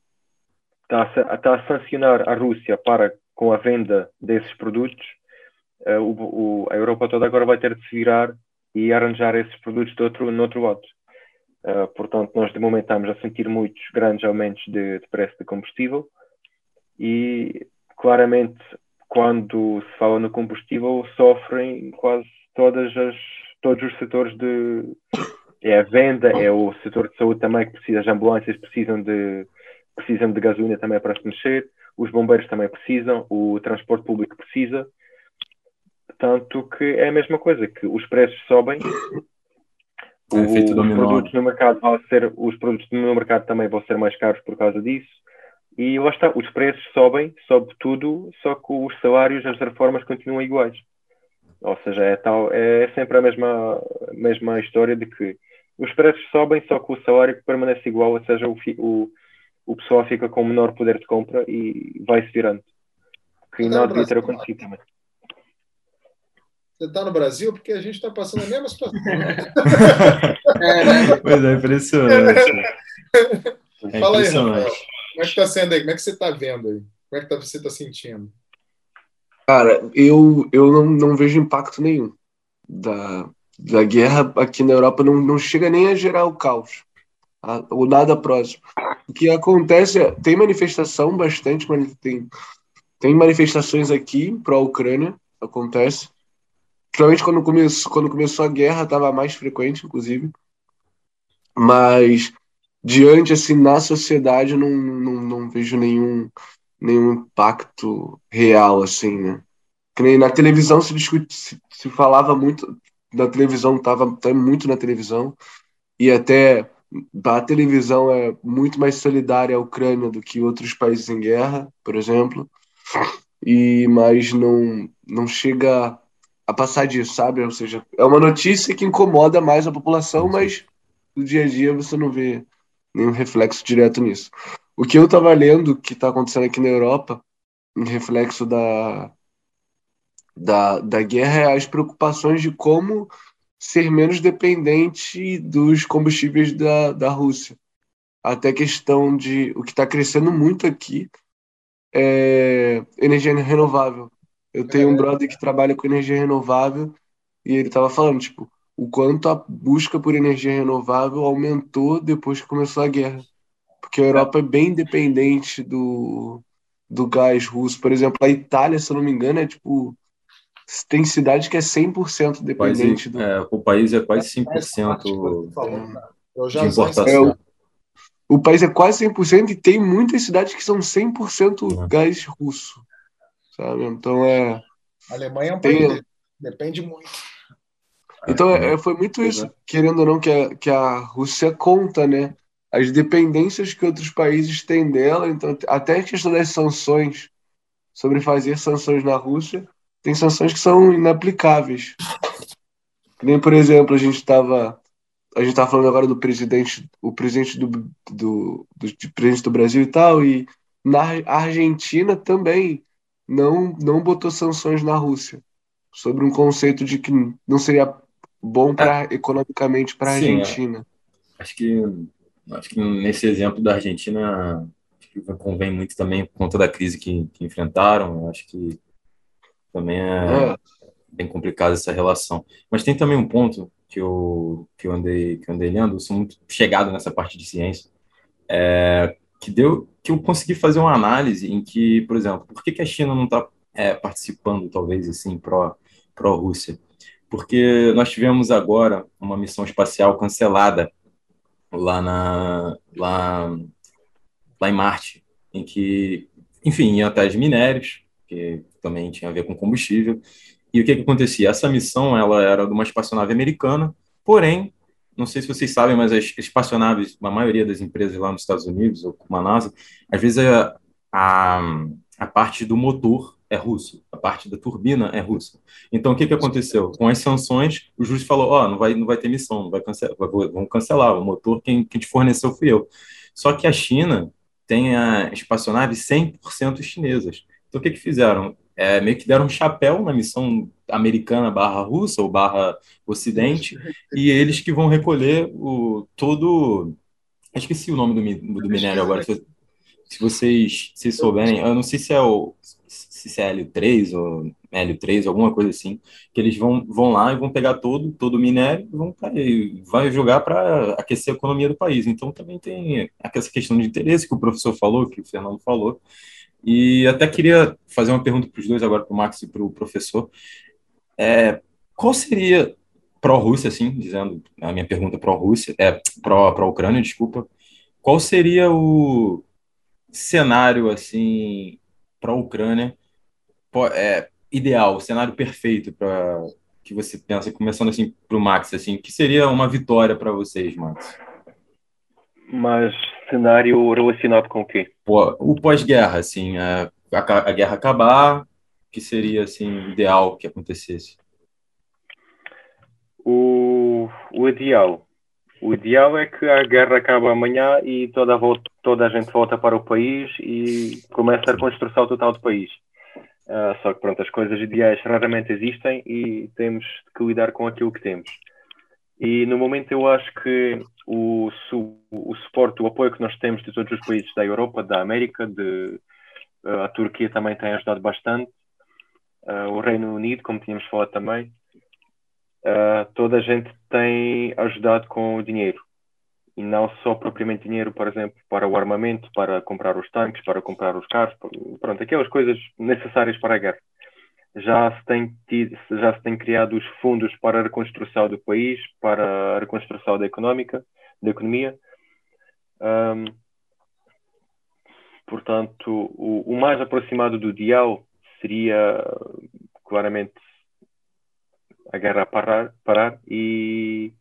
Está 0.83 1.01
a, 1.01 1.35
está 1.35 1.55
a 1.55 1.67
sancionar 1.67 2.29
a 2.29 2.35
Rússia 2.35 2.77
para 2.77 3.13
com 3.33 3.51
a 3.51 3.57
venda 3.57 4.09
desses 4.21 4.53
produtos, 4.57 5.05
uh, 5.87 5.99
o, 5.99 6.65
o, 6.65 6.67
a 6.71 6.75
Europa 6.75 7.09
toda 7.09 7.25
agora 7.25 7.45
vai 7.45 7.57
ter 7.57 7.73
de 7.73 7.81
se 7.87 7.95
virar 7.95 8.33
e 8.73 8.91
arranjar 8.91 9.35
esses 9.35 9.55
produtos 9.61 9.95
de 9.95 10.03
outro, 10.03 10.31
no 10.31 10.43
outro 10.43 10.61
lado. 10.61 10.81
Uh, 11.63 11.87
portanto, 11.95 12.31
nós 12.35 12.51
de 12.51 12.59
momento 12.59 12.83
estamos 12.83 13.09
a 13.09 13.21
sentir 13.21 13.47
muitos 13.47 13.81
grandes 13.93 14.23
aumentos 14.25 14.61
de, 14.67 14.99
de, 14.99 15.07
preço 15.09 15.35
de 15.39 15.45
combustível 15.45 16.07
e 16.99 17.65
claramente 17.97 18.59
quando 19.07 19.81
se 19.81 19.97
fala 19.97 20.19
no 20.19 20.29
combustível 20.29 21.05
sofrem 21.15 21.91
quase 21.91 22.27
todas 22.53 22.95
as, 22.97 23.15
todos 23.61 23.81
os 23.83 23.97
setores 23.97 24.37
de 24.37 24.83
é 25.61 25.79
a 25.79 25.83
venda, 25.83 26.29
é 26.31 26.51
o 26.51 26.73
setor 26.83 27.07
de 27.07 27.15
saúde 27.15 27.39
também 27.39 27.65
que 27.65 27.71
precisa, 27.71 28.01
as 28.01 28.07
ambulâncias 28.07 28.57
precisam 28.57 29.01
de 29.01 29.47
precisam 29.95 30.31
de 30.31 30.41
gasolina 30.41 30.77
também 30.77 30.99
para 30.99 31.17
se 31.17 31.25
mexer, 31.25 31.69
os 31.95 32.11
bombeiros 32.11 32.47
também 32.47 32.67
precisam, 32.67 33.25
o 33.29 33.59
transporte 33.61 34.05
público 34.05 34.35
precisa, 34.35 34.85
tanto 36.23 36.63
que 36.69 36.85
é 36.85 37.09
a 37.09 37.11
mesma 37.11 37.37
coisa, 37.37 37.67
que 37.67 37.85
os 37.85 38.07
preços 38.07 38.39
sobem, 38.47 38.79
é 40.33 40.37
os 40.37 40.95
produtos 40.95 41.33
no 41.33 41.43
mercado 41.43 41.81
vão 41.81 41.99
ser, 42.07 42.31
os 42.37 42.55
produtos 42.55 42.87
no 42.93 43.13
mercado 43.13 43.45
também 43.45 43.67
vão 43.67 43.83
ser 43.83 43.97
mais 43.97 44.17
caros 44.17 44.41
por 44.45 44.55
causa 44.55 44.81
disso. 44.81 45.09
E 45.77 45.99
lá 45.99 46.11
está, 46.11 46.31
os 46.33 46.49
preços 46.51 46.81
sobem, 46.93 47.35
sobe 47.45 47.75
tudo, 47.77 48.31
só 48.41 48.55
que 48.55 48.71
os 48.71 48.97
salários, 49.01 49.45
as 49.45 49.59
reformas 49.59 50.05
continuam 50.05 50.41
iguais. 50.41 50.77
Ou 51.59 51.77
seja, 51.83 52.01
é, 52.01 52.15
tal, 52.15 52.49
é 52.53 52.89
sempre 52.95 53.17
a 53.17 53.21
mesma, 53.21 53.83
mesma 54.13 54.61
história 54.61 54.95
de 54.95 55.07
que 55.07 55.35
os 55.77 55.91
preços 55.93 56.23
sobem, 56.31 56.63
só 56.69 56.79
que 56.79 56.93
o 56.93 57.03
salário 57.03 57.43
permanece 57.45 57.89
igual, 57.89 58.11
ou 58.13 58.23
seja, 58.23 58.47
o, 58.47 58.55
o, 58.77 59.09
o 59.65 59.75
pessoal 59.75 60.05
fica 60.05 60.29
com 60.29 60.45
menor 60.45 60.71
poder 60.73 60.99
de 60.99 61.05
compra 61.05 61.43
e 61.49 62.01
vai-se 62.07 62.31
virando. 62.31 62.63
Que 63.53 63.67
não 63.67 63.85
devia 63.87 64.05
ter 64.05 64.19
acontecido 64.19 64.59
também. 64.59 64.79
Você 66.77 66.85
está 66.87 67.05
no 67.05 67.11
Brasil 67.11 67.53
porque 67.53 67.71
a 67.71 67.81
gente 67.81 67.95
está 67.95 68.09
passando 68.09 68.43
a 68.43 68.47
mesma 68.47 68.67
situação. 68.67 68.99
é, 70.61 70.85
né? 70.85 71.15
Pois 71.17 71.43
é, 71.43 71.53
impressionante. 71.53 72.51
É 73.15 73.99
Fala 73.99 74.19
aí, 74.19 74.27
Rafael. 74.27 74.71
Como 75.13 75.19
é 75.19 75.21
que 75.21 75.29
está 75.29 75.47
sendo 75.47 75.73
aí? 75.73 75.79
Como 75.79 75.91
é 75.91 75.93
que 75.93 76.01
você 76.01 76.11
está 76.11 76.31
vendo 76.31 76.67
aí? 76.67 76.81
Como 77.09 77.21
é 77.21 77.21
que 77.21 77.29
tá, 77.29 77.35
você 77.35 77.57
está 77.57 77.69
sentindo? 77.69 78.31
Cara, 79.45 79.89
eu, 79.93 80.49
eu 80.51 80.71
não, 80.71 80.85
não 80.85 81.15
vejo 81.15 81.39
impacto 81.39 81.81
nenhum 81.81 82.13
da, 82.67 83.29
da 83.59 83.83
guerra 83.83 84.33
aqui 84.37 84.63
na 84.63 84.73
Europa. 84.73 85.03
Não, 85.03 85.21
não 85.21 85.37
chega 85.37 85.69
nem 85.69 85.89
a 85.89 85.95
gerar 85.95 86.25
o 86.25 86.35
caos. 86.35 86.83
Tá? 87.41 87.63
Ou 87.69 87.85
nada 87.85 88.17
próximo. 88.17 88.63
O 89.07 89.13
que 89.13 89.29
acontece 89.29 89.99
é, 89.99 90.11
tem 90.11 90.35
manifestação 90.35 91.15
bastante, 91.15 91.67
tem, 92.01 92.27
tem 92.99 93.13
manifestações 93.13 93.91
aqui 93.91 94.31
para 94.43 94.55
a 94.55 94.59
Ucrânia, 94.59 95.13
acontece. 95.41 96.09
Principalmente 96.93 97.23
quando 97.23 97.41
começou, 97.41 97.91
quando 97.91 98.09
começou 98.09 98.45
a 98.45 98.47
guerra, 98.47 98.83
estava 98.83 99.11
mais 99.11 99.33
frequente, 99.33 99.83
inclusive. 99.83 100.29
Mas, 101.57 102.31
diante, 102.83 103.33
assim, 103.33 103.55
na 103.55 103.79
sociedade, 103.79 104.55
não, 104.55 104.69
não, 104.69 105.13
não 105.13 105.49
vejo 105.49 105.75
nenhum, 105.75 106.29
nenhum 106.79 107.13
impacto 107.13 108.21
real, 108.31 108.83
assim, 108.83 109.19
né? 109.19 109.43
Que 109.95 110.03
nem 110.03 110.19
na 110.19 110.29
televisão 110.29 110.81
se 110.81 110.93
discute, 110.93 111.33
se, 111.33 111.59
se 111.71 111.89
falava 111.89 112.35
muito, 112.35 112.77
na 113.11 113.27
televisão, 113.27 113.75
estava 113.75 114.15
tá 114.17 114.31
muito 114.31 114.67
na 114.67 114.77
televisão, 114.77 115.35
e 115.99 116.11
até 116.11 116.69
a 117.25 117.41
televisão 117.41 118.11
é 118.11 118.35
muito 118.43 118.79
mais 118.79 118.95
solidária 118.95 119.55
à 119.55 119.59
Ucrânia 119.59 120.11
do 120.11 120.21
que 120.21 120.41
outros 120.41 120.75
países 120.75 121.09
em 121.09 121.19
guerra, 121.19 121.67
por 121.83 121.95
exemplo, 121.95 122.47
e 123.43 123.87
mas 123.87 124.31
não, 124.31 124.87
não 125.07 125.25
chega 125.27 125.99
a 126.45 126.53
passar 126.53 126.85
disso, 126.85 127.13
sabe? 127.13 127.41
Ou 127.41 127.51
seja, 127.51 127.85
é 127.97 128.03
uma 128.03 128.19
notícia 128.19 128.75
que 128.75 128.85
incomoda 128.85 129.39
mais 129.41 129.65
a 129.65 129.71
população, 129.71 130.27
mas 130.27 130.65
no 131.15 131.23
dia 131.23 131.45
a 131.45 131.47
dia 131.47 131.73
você 131.73 131.95
não 131.95 132.11
vê 132.11 132.45
nenhum 132.93 133.11
reflexo 133.11 133.63
direto 133.63 134.01
nisso. 134.01 134.29
O 134.75 134.83
que 134.83 134.97
eu 134.97 135.05
estava 135.05 135.33
lendo 135.33 135.75
que 135.75 135.93
está 135.93 136.09
acontecendo 136.09 136.45
aqui 136.45 136.59
na 136.59 136.67
Europa, 136.67 137.23
em 137.77 137.87
reflexo 137.87 138.45
da, 138.45 139.11
da, 140.35 140.79
da 140.79 141.01
guerra, 141.01 141.51
é 141.51 141.55
as 141.55 141.65
preocupações 141.65 142.41
de 142.41 142.51
como 142.51 143.07
ser 143.59 143.89
menos 143.89 144.19
dependente 144.19 145.39
dos 145.39 145.85
combustíveis 145.85 146.53
da, 146.53 146.91
da 146.91 147.09
Rússia. 147.09 147.57
Até 148.21 148.51
questão 148.51 149.15
de 149.15 149.53
o 149.55 149.63
que 149.63 149.71
está 149.71 149.85
crescendo 149.85 150.31
muito 150.31 150.67
aqui 150.67 151.09
é 151.93 152.83
energia 152.97 153.35
renovável. 153.35 154.11
Eu 154.53 154.67
tenho 154.67 154.89
um 154.89 154.95
brother 154.95 155.27
que 155.27 155.39
trabalha 155.39 155.75
com 155.75 155.87
energia 155.87 156.17
renovável 156.17 156.93
e 157.45 157.53
ele 157.53 157.67
estava 157.67 157.89
falando, 157.89 158.19
tipo, 158.19 158.49
o 158.77 158.87
quanto 158.87 159.29
a 159.29 159.35
busca 159.47 159.99
por 159.99 160.15
energia 160.15 160.51
renovável 160.51 161.23
aumentou 161.23 161.99
depois 161.99 162.41
que 162.41 162.47
começou 162.47 162.83
a 162.83 162.87
guerra. 162.87 163.23
Porque 163.81 164.01
a 164.01 164.05
Europa 164.05 164.39
é 164.39 164.41
bem 164.41 164.73
dependente 164.73 165.61
do, 165.61 166.41
do 166.89 167.05
gás 167.07 167.47
russo. 167.47 167.79
Por 167.79 167.91
exemplo, 167.91 168.17
a 168.21 168.29
Itália, 168.29 168.79
se 168.79 168.91
eu 168.91 168.95
não 168.95 169.03
me 169.03 169.11
engano, 169.11 169.39
é 169.39 169.47
tipo. 169.47 169.95
Tem 170.87 171.03
cidade 171.03 171.49
que 171.49 171.57
é 171.57 171.59
100% 171.59 172.41
dependente 172.41 173.09
do. 173.09 173.21
É, 173.21 173.45
o 173.51 173.59
país 173.59 173.91
é 173.91 173.99
quase 173.99 174.29
5% 174.29 175.03
de 175.03 175.11
importação. 176.65 177.05
É, 177.05 177.19
o, 177.19 177.37
o 178.29 178.39
país 178.39 178.63
é 178.63 178.67
quase 178.69 179.05
100% 179.05 179.49
e 179.49 179.55
tem 179.55 179.77
muitas 179.77 180.23
cidades 180.23 180.53
que 180.53 180.63
são 180.63 180.79
100% 180.79 181.83
é. 181.83 181.87
gás 181.87 182.25
russo. 182.25 182.81
Sabe? 183.55 183.85
Então 183.85 184.25
é. 184.25 184.63
A 185.09 185.13
Alemanha 185.13 185.51
é 185.51 185.55
um 185.55 185.61
país. 185.61 185.87
Tem... 185.87 186.01
Depende 186.39 186.81
muito. 186.81 187.09
Então 188.27 188.49
é, 188.51 188.77
foi 188.77 188.93
muito 188.95 189.21
isso, 189.21 189.49
querendo 189.65 189.99
ou 189.99 190.05
não, 190.05 190.19
que 190.19 190.31
a, 190.31 190.55
que 190.55 190.69
a 190.69 190.99
Rússia 190.99 191.51
conta, 191.53 192.07
né? 192.07 192.35
As 192.71 192.91
dependências 192.91 193.73
que 193.73 193.85
outros 193.85 194.09
países 194.09 194.63
têm 194.65 194.89
dela, 194.89 195.27
então 195.27 195.57
até 195.67 195.99
a 195.99 196.03
questão 196.03 196.31
das 196.31 196.49
sanções, 196.49 197.29
sobre 197.93 198.19
fazer 198.21 198.57
sanções 198.57 199.03
na 199.03 199.15
Rússia, 199.15 199.67
tem 200.01 200.15
sanções 200.15 200.53
que 200.53 200.59
são 200.59 200.91
inaplicáveis. 200.93 201.95
Nem, 203.21 203.39
por 203.39 203.53
exemplo, 203.53 203.95
a 203.95 203.99
gente 203.99 204.15
estava 204.15 204.79
a 205.35 205.39
gente 205.39 205.49
estava 205.49 205.69
falando 205.69 205.87
agora 205.87 206.05
do 206.05 206.17
presidente, 206.17 206.87
o 207.01 207.11
presidente 207.11 207.57
do, 207.57 207.67
do, 207.67 207.91
do, 208.11 208.67
do 208.77 209.13
presidente 209.15 209.43
do 209.43 209.51
Brasil 209.51 209.81
e 209.81 209.87
tal, 209.87 210.23
e 210.23 210.45
na 210.83 211.01
Argentina 211.25 212.15
também 212.15 212.83
não 213.27 213.73
não 213.81 214.01
botou 214.01 214.31
sanções 214.31 214.83
na 214.83 214.95
Rússia 214.95 215.41
sobre 215.93 216.25
um 216.25 216.31
conceito 216.31 216.83
de 216.83 216.97
que 216.97 217.11
não 217.47 217.59
seria 217.59 217.93
bom 218.41 218.73
para 218.75 219.03
é. 219.03 219.07
economicamente 219.11 219.95
para 219.95 220.11
a 220.11 220.13
é. 220.13 220.15
Argentina. 220.17 220.85
É. 221.39 221.43
Acho 221.43 221.55
que 221.55 221.81
acho 222.51 222.69
que 222.69 222.79
nesse 222.79 223.27
exemplo 223.27 223.61
da 223.61 223.75
Argentina 223.75 224.67
convém 225.37 225.71
muito 225.71 225.95
também 225.95 226.25
por 226.25 226.33
conta 226.33 226.57
da 226.57 226.67
crise 226.67 226.97
que, 226.97 227.29
que 227.33 227.45
enfrentaram. 227.45 228.29
Acho 228.29 228.47
que 228.47 228.79
também 229.71 229.99
é, 229.99 230.53
é, 230.53 230.57
bem 231.11 231.27
complicada 231.27 231.73
essa 231.73 231.91
relação. 231.91 232.45
Mas 232.69 232.83
tem 232.83 232.95
também 232.95 233.17
um 233.17 233.27
ponto 233.27 233.71
que 233.87 233.99
eu 233.99 234.67
que 234.77 234.87
eu 234.87 234.91
andei 234.91 235.37
que 235.37 235.49
eu 235.49 235.55
andei 235.55 235.69
lendo. 235.69 235.95
Eu 235.95 235.99
sou 235.99 236.17
muito 236.17 236.37
chegado 236.47 236.91
nessa 236.91 237.11
parte 237.11 237.37
de 237.37 237.45
ciência. 237.45 237.89
É, 238.49 239.15
que 239.43 239.51
deu 239.51 239.89
que 240.01 240.11
eu 240.11 240.21
consegui 240.21 240.55
fazer 240.55 240.79
uma 240.79 240.93
análise 240.93 241.51
em 241.51 241.63
que, 241.63 242.01
por 242.01 242.17
exemplo, 242.17 242.45
por 242.47 242.63
que, 242.63 242.71
que 242.71 242.81
a 242.81 242.85
China 242.85 243.15
não 243.15 243.25
está 243.25 243.47
é, 243.73 243.93
participando, 243.93 244.69
talvez 244.69 245.07
assim, 245.07 245.37
pró 245.37 245.75
pró 246.15 246.35
Rússia? 246.35 246.77
porque 247.33 247.91
nós 247.95 248.11
tivemos 248.11 248.51
agora 248.51 249.07
uma 249.19 249.35
missão 249.35 249.65
espacial 249.65 250.19
cancelada 250.19 250.91
lá 251.71 251.99
na 251.99 252.77
lá, 252.95 253.57
lá 254.61 254.69
em 254.69 254.71
Marte, 254.71 255.23
em 255.51 255.63
que, 255.63 256.29
enfim, 256.63 256.93
ia 256.93 257.07
atrás 257.07 257.31
de 257.31 257.39
minérios, 257.39 258.03
que 258.27 258.61
também 258.83 259.09
tinha 259.09 259.31
a 259.31 259.33
ver 259.33 259.45
com 259.45 259.55
combustível. 259.55 260.21
E 260.71 260.79
o 260.79 260.85
que, 260.85 260.95
que 260.95 261.01
acontecia? 261.01 261.49
Essa 261.49 261.67
missão 261.67 262.15
ela 262.15 262.43
era 262.43 262.67
de 262.67 262.71
uma 262.71 262.83
espaçonave 262.83 263.33
americana, 263.33 263.95
porém, 264.23 264.71
não 265.17 265.25
sei 265.25 265.41
se 265.41 265.47
vocês 265.47 265.73
sabem, 265.73 265.95
mas 265.95 266.11
as 266.11 266.33
espaçonaves, 266.37 267.17
a 267.21 267.31
maioria 267.31 267.65
das 267.65 267.81
empresas 267.81 268.17
lá 268.17 268.31
nos 268.31 268.41
Estados 268.41 268.65
Unidos, 268.65 269.03
ou 269.03 269.13
como 269.13 269.37
a 269.37 269.41
NASA, 269.41 269.73
às 270.11 270.21
vezes 270.21 270.39
a, 270.39 270.75
a, 271.11 271.61
a 272.17 272.27
parte 272.27 272.65
do 272.65 272.75
motor 272.75 273.37
é 273.49 273.55
russo, 273.55 274.03
a 274.11 274.17
parte 274.17 274.49
da 274.49 274.57
turbina 274.57 275.07
é 275.13 275.19
russa. 275.19 275.59
Então, 275.91 276.13
o 276.13 276.15
que, 276.15 276.25
que 276.25 276.33
aconteceu? 276.33 276.91
Com 276.91 277.07
as 277.07 277.19
sanções, 277.19 277.91
o 277.95 278.03
juiz 278.03 278.23
falou, 278.23 278.49
ó, 278.49 278.65
oh, 278.65 278.67
não, 278.67 278.77
vai, 278.79 278.95
não 278.95 279.05
vai 279.05 279.17
ter 279.17 279.29
missão, 279.29 279.63
não 279.63 279.69
vai 279.69 279.81
cancelar, 279.81 280.15
vamos 280.17 280.69
cancelar, 280.69 281.17
o 281.17 281.23
motor 281.23 281.61
quem, 281.61 281.83
quem 281.83 282.01
te 282.01 282.07
forneceu 282.07 282.51
fui 282.55 282.71
eu. 282.71 282.87
Só 283.35 283.53
que 283.53 283.67
a 283.67 283.71
China 283.71 284.31
tem 284.65 284.95
a 284.95 285.31
espaçonave 285.31 285.93
100% 285.93 286.81
chinesas. 286.81 287.45
Então, 287.69 287.79
o 287.79 287.83
que, 287.83 287.91
que 287.91 287.99
fizeram? 287.99 288.57
É, 288.75 288.99
meio 288.99 289.17
que 289.17 289.27
deram 289.27 289.45
um 289.45 289.49
chapéu 289.49 290.01
na 290.01 290.13
missão 290.13 290.69
americana 290.89 291.51
barra 291.51 291.81
russa 291.81 292.21
ou 292.21 292.29
barra 292.29 292.77
ocidente, 293.05 293.77
e 294.13 294.29
eles 294.29 294.59
que 294.59 294.73
vão 294.73 294.87
recolher 294.87 295.49
o 295.53 296.07
todo... 296.15 296.93
Esqueci 297.53 297.91
o 297.91 297.95
nome 297.95 298.13
do, 298.13 298.61
do 298.61 298.69
minério 298.69 299.03
agora, 299.03 299.23
se 299.23 300.19
vocês 300.19 300.91
se 300.95 301.11
souberem, 301.11 301.59
eu 301.59 301.75
não 301.75 301.83
sei 301.83 301.99
se 301.99 302.13
é 302.13 302.21
o 302.21 302.55
se 303.29 303.41
é 303.41 303.53
L3 303.53 304.13
ou 304.13 304.51
L3, 304.71 305.27
alguma 305.27 305.53
coisa 305.53 305.69
assim, 305.69 305.99
que 306.33 306.41
eles 306.41 306.57
vão, 306.57 306.85
vão 306.85 307.11
lá 307.11 307.31
e 307.31 307.37
vão 307.37 307.49
pegar 307.49 307.75
todo, 307.75 308.11
todo 308.11 308.35
o 308.35 308.39
minério 308.39 308.87
e 308.91 308.95
vão 308.95 309.15
vai 309.85 310.11
jogar 310.11 310.41
para 310.41 310.93
aquecer 310.93 311.33
a 311.33 311.37
economia 311.37 311.69
do 311.69 311.75
país. 311.75 312.05
Então 312.05 312.31
também 312.31 312.59
tem 312.59 313.09
essa 313.19 313.49
questão 313.49 313.77
de 313.77 313.87
interesse 313.87 314.27
que 314.27 314.35
o 314.35 314.39
professor 314.39 314.73
falou, 314.73 315.07
que 315.07 315.21
o 315.21 315.25
Fernando 315.25 315.59
falou. 315.59 316.01
E 316.63 317.05
até 317.07 317.27
queria 317.27 317.77
fazer 317.87 318.11
uma 318.11 318.23
pergunta 318.23 318.47
para 318.47 318.59
os 318.59 318.67
dois 318.67 318.81
agora, 318.81 319.03
para 319.03 319.13
o 319.13 319.17
Max 319.17 319.41
e 319.41 319.47
para 319.47 319.63
o 319.63 319.69
professor. 319.69 320.29
É, 321.17 321.61
qual 321.95 322.13
seria 322.13 322.75
pró-Rússia, 323.19 323.69
assim, 323.69 323.91
dizendo 323.91 324.43
a 324.61 324.71
minha 324.71 324.85
pergunta 324.85 325.17
pró-Rússia, 325.17 325.75
é 325.77 326.01
pró-Ucrânia, 326.21 327.01
desculpa, 327.01 327.47
qual 328.01 328.19
seria 328.19 328.71
o 328.71 329.43
cenário, 330.11 330.89
assim, 330.89 331.79
para 332.19 332.31
a 332.31 332.35
Ucrânia 332.35 332.97
é, 333.93 334.29
ideal, 334.51 334.97
o 334.97 335.01
cenário 335.01 335.33
perfeito 335.33 335.91
para 335.91 336.41
que 336.83 336.93
você 336.93 337.17
pensa, 337.17 337.51
começando 337.51 337.89
assim 337.89 338.13
para 338.27 338.37
o 338.37 338.41
Max, 338.41 338.73
assim, 338.73 338.97
que 338.97 339.11
seria 339.11 339.47
uma 339.47 339.67
vitória 339.67 340.15
para 340.15 340.31
vocês, 340.31 340.75
Max? 340.75 341.17
Mas 342.55 342.93
cenário 343.31 343.91
relacionado 343.93 344.47
com 344.47 344.61
o 344.61 344.65
quê? 344.65 344.91
O 345.07 345.55
pós-guerra, 345.59 346.19
assim, 346.19 346.55
a, 346.59 346.91
a, 347.11 347.49
a, 347.49 347.51
guerra 347.51 347.73
acabar, 347.73 348.45
que 348.91 349.01
seria 349.01 349.43
assim 349.43 349.89
ideal 349.89 350.37
que 350.37 350.45
acontecesse? 350.45 351.17
O, 353.25 354.07
o 354.31 354.47
ideal, 354.47 355.07
o 355.59 355.73
ideal 355.73 356.15
é 356.15 356.27
que 356.27 356.45
a 356.45 356.61
guerra 356.61 356.97
acabe 356.97 357.25
amanhã 357.25 357.79
e 357.83 358.09
toda 358.09 358.35
a, 358.35 358.37
volta, 358.37 358.69
toda 358.83 359.07
a 359.07 359.09
gente 359.09 359.31
volta 359.31 359.57
para 359.57 359.75
o 359.75 359.83
país 359.83 360.29
e 360.39 361.01
começa 361.11 361.49
a 361.49 361.53
reconstrução 361.53 362.05
total 362.05 362.33
do 362.33 362.39
país. 362.39 362.69
Uh, 363.47 363.75
só 363.81 363.95
que 363.95 363.99
pronto, 363.99 364.21
as 364.21 364.29
coisas 364.29 364.59
ideais 364.59 365.01
raramente 365.01 365.51
existem 365.51 366.03
e 366.05 366.51
temos 366.55 366.85
que 367.17 367.23
lidar 367.23 367.51
com 367.51 367.65
aquilo 367.65 367.91
que 367.91 368.01
temos. 368.01 368.29
E 369.19 369.45
no 369.45 369.57
momento 369.57 369.91
eu 369.91 370.07
acho 370.07 370.33
que 370.41 370.81
o, 371.07 371.49
o 372.11 372.35
suporte, 372.35 372.81
o 372.81 372.87
apoio 372.87 373.11
que 373.11 373.21
nós 373.21 373.37
temos 373.39 373.61
de 373.63 373.71
todos 373.73 373.91
os 373.91 374.05
países 374.05 374.33
da 374.35 374.45
Europa, 374.45 374.83
da 374.83 375.01
América, 375.01 375.45
de, 375.45 375.99
uh, 376.65 376.81
a 376.83 376.89
Turquia 376.89 377.29
também 377.29 377.55
tem 377.55 377.73
ajudado 377.73 378.01
bastante, 378.01 378.51
uh, 379.43 379.69
o 379.71 379.79
Reino 379.79 380.13
Unido, 380.13 380.41
como 380.43 380.59
tínhamos 380.59 380.85
falado 380.87 381.11
também, 381.11 381.51
toda 383.13 383.37
a 383.37 383.41
gente 383.41 383.69
tem 383.89 384.53
ajudado 384.55 385.07
com 385.07 385.35
o 385.35 385.43
dinheiro. 385.43 385.81
E 386.55 386.63
não 386.63 386.89
só 387.03 387.15
propriamente 387.15 387.67
dinheiro, 387.67 387.91
por 387.91 388.07
exemplo, 388.07 388.37
para 388.47 388.67
o 388.67 388.77
armamento, 388.77 389.29
para 389.33 389.61
comprar 389.61 389.97
os 389.97 390.09
tanques, 390.11 390.43
para 390.45 390.61
comprar 390.61 390.95
os 390.95 391.05
carros, 391.07 391.35
pronto, 391.81 392.01
aquelas 392.01 392.27
coisas 392.29 392.57
necessárias 392.77 393.37
para 393.39 393.55
a 393.55 393.57
guerra. 393.57 393.77
Já 394.55 394.95
se 394.99 395.05
tem, 395.05 395.35
tido, 395.47 395.77
já 395.89 396.13
se 396.15 396.21
tem 396.21 396.37
criado 396.37 396.75
os 396.75 396.85
fundos 397.01 397.35
para 397.37 397.59
a 397.59 397.63
reconstrução 397.63 398.29
do 398.29 398.37
país, 398.37 398.79
para 399.01 399.55
a 399.55 399.59
reconstrução 399.59 400.17
da 400.17 400.25
económica, 400.25 400.85
da 401.21 401.31
economia. 401.31 401.75
Um, 402.79 403.25
portanto, 405.25 406.11
o, 406.15 406.43
o 406.45 406.59
mais 406.59 406.79
aproximado 406.79 407.39
do 407.39 407.49
ideal 407.49 408.05
seria 408.39 409.03
claramente 409.85 410.33
a 411.91 411.97
guerra 411.97 412.25
parar, 412.25 412.73
parar 412.83 413.19
e 413.27 414.11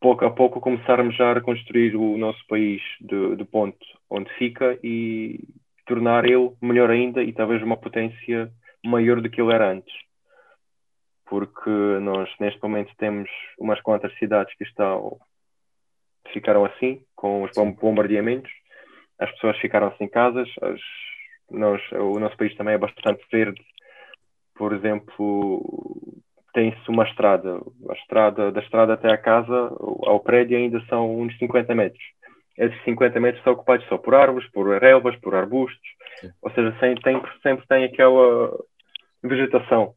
pouco 0.00 0.24
a 0.24 0.30
pouco 0.30 0.60
começarmos 0.60 1.16
já 1.16 1.30
a 1.30 1.34
reconstruir 1.34 1.96
o 1.96 2.18
nosso 2.18 2.44
país 2.48 2.82
do, 3.00 3.36
do 3.36 3.46
ponto 3.46 3.78
onde 4.10 4.28
fica 4.34 4.78
e 4.82 5.40
tornar 5.86 6.24
ele 6.24 6.50
melhor 6.60 6.90
ainda 6.90 7.22
e 7.22 7.32
talvez 7.32 7.62
uma 7.62 7.76
potência 7.76 8.52
maior 8.84 9.20
do 9.20 9.30
que 9.30 9.40
ele 9.40 9.52
era 9.52 9.70
antes. 9.70 9.94
Porque 11.26 11.70
nós 12.00 12.28
neste 12.38 12.62
momento 12.62 12.92
temos 12.98 13.30
umas 13.58 13.80
quantas 13.80 14.12
cidades 14.18 14.54
que 14.56 14.64
estão 14.64 15.18
ficaram 16.32 16.64
assim, 16.64 17.04
com 17.16 17.42
os 17.42 17.50
bombardeamentos, 17.80 18.50
as 19.18 19.30
pessoas 19.32 19.58
ficaram 19.58 19.94
sem 19.96 20.08
casas, 20.08 20.48
as, 20.62 20.80
nós, 21.50 21.80
o 21.92 22.18
nosso 22.18 22.36
país 22.36 22.54
também 22.56 22.74
é 22.74 22.78
bastante 22.78 23.24
verde. 23.30 23.60
Por 24.54 24.72
exemplo, 24.72 25.62
tem-se 26.52 26.88
uma 26.88 27.04
estrada. 27.04 27.60
A 27.88 27.92
estrada, 27.94 28.52
da 28.52 28.60
estrada 28.60 28.94
até 28.94 29.10
a 29.10 29.18
casa, 29.18 29.72
ao 30.06 30.20
prédio, 30.20 30.56
ainda 30.56 30.80
são 30.86 31.20
uns 31.20 31.36
50 31.38 31.74
metros. 31.74 32.02
Esses 32.58 32.82
50 32.84 33.18
metros 33.18 33.42
são 33.42 33.54
ocupados 33.54 33.86
só 33.86 33.96
por 33.96 34.14
árvores, 34.14 34.48
por 34.50 34.68
relvas, 34.78 35.16
por 35.16 35.34
arbustos. 35.34 35.88
Sim. 36.20 36.30
Ou 36.42 36.50
seja, 36.52 36.76
sempre 36.78 37.66
tem 37.66 37.84
aquela 37.84 38.52
vegetação 39.22 39.94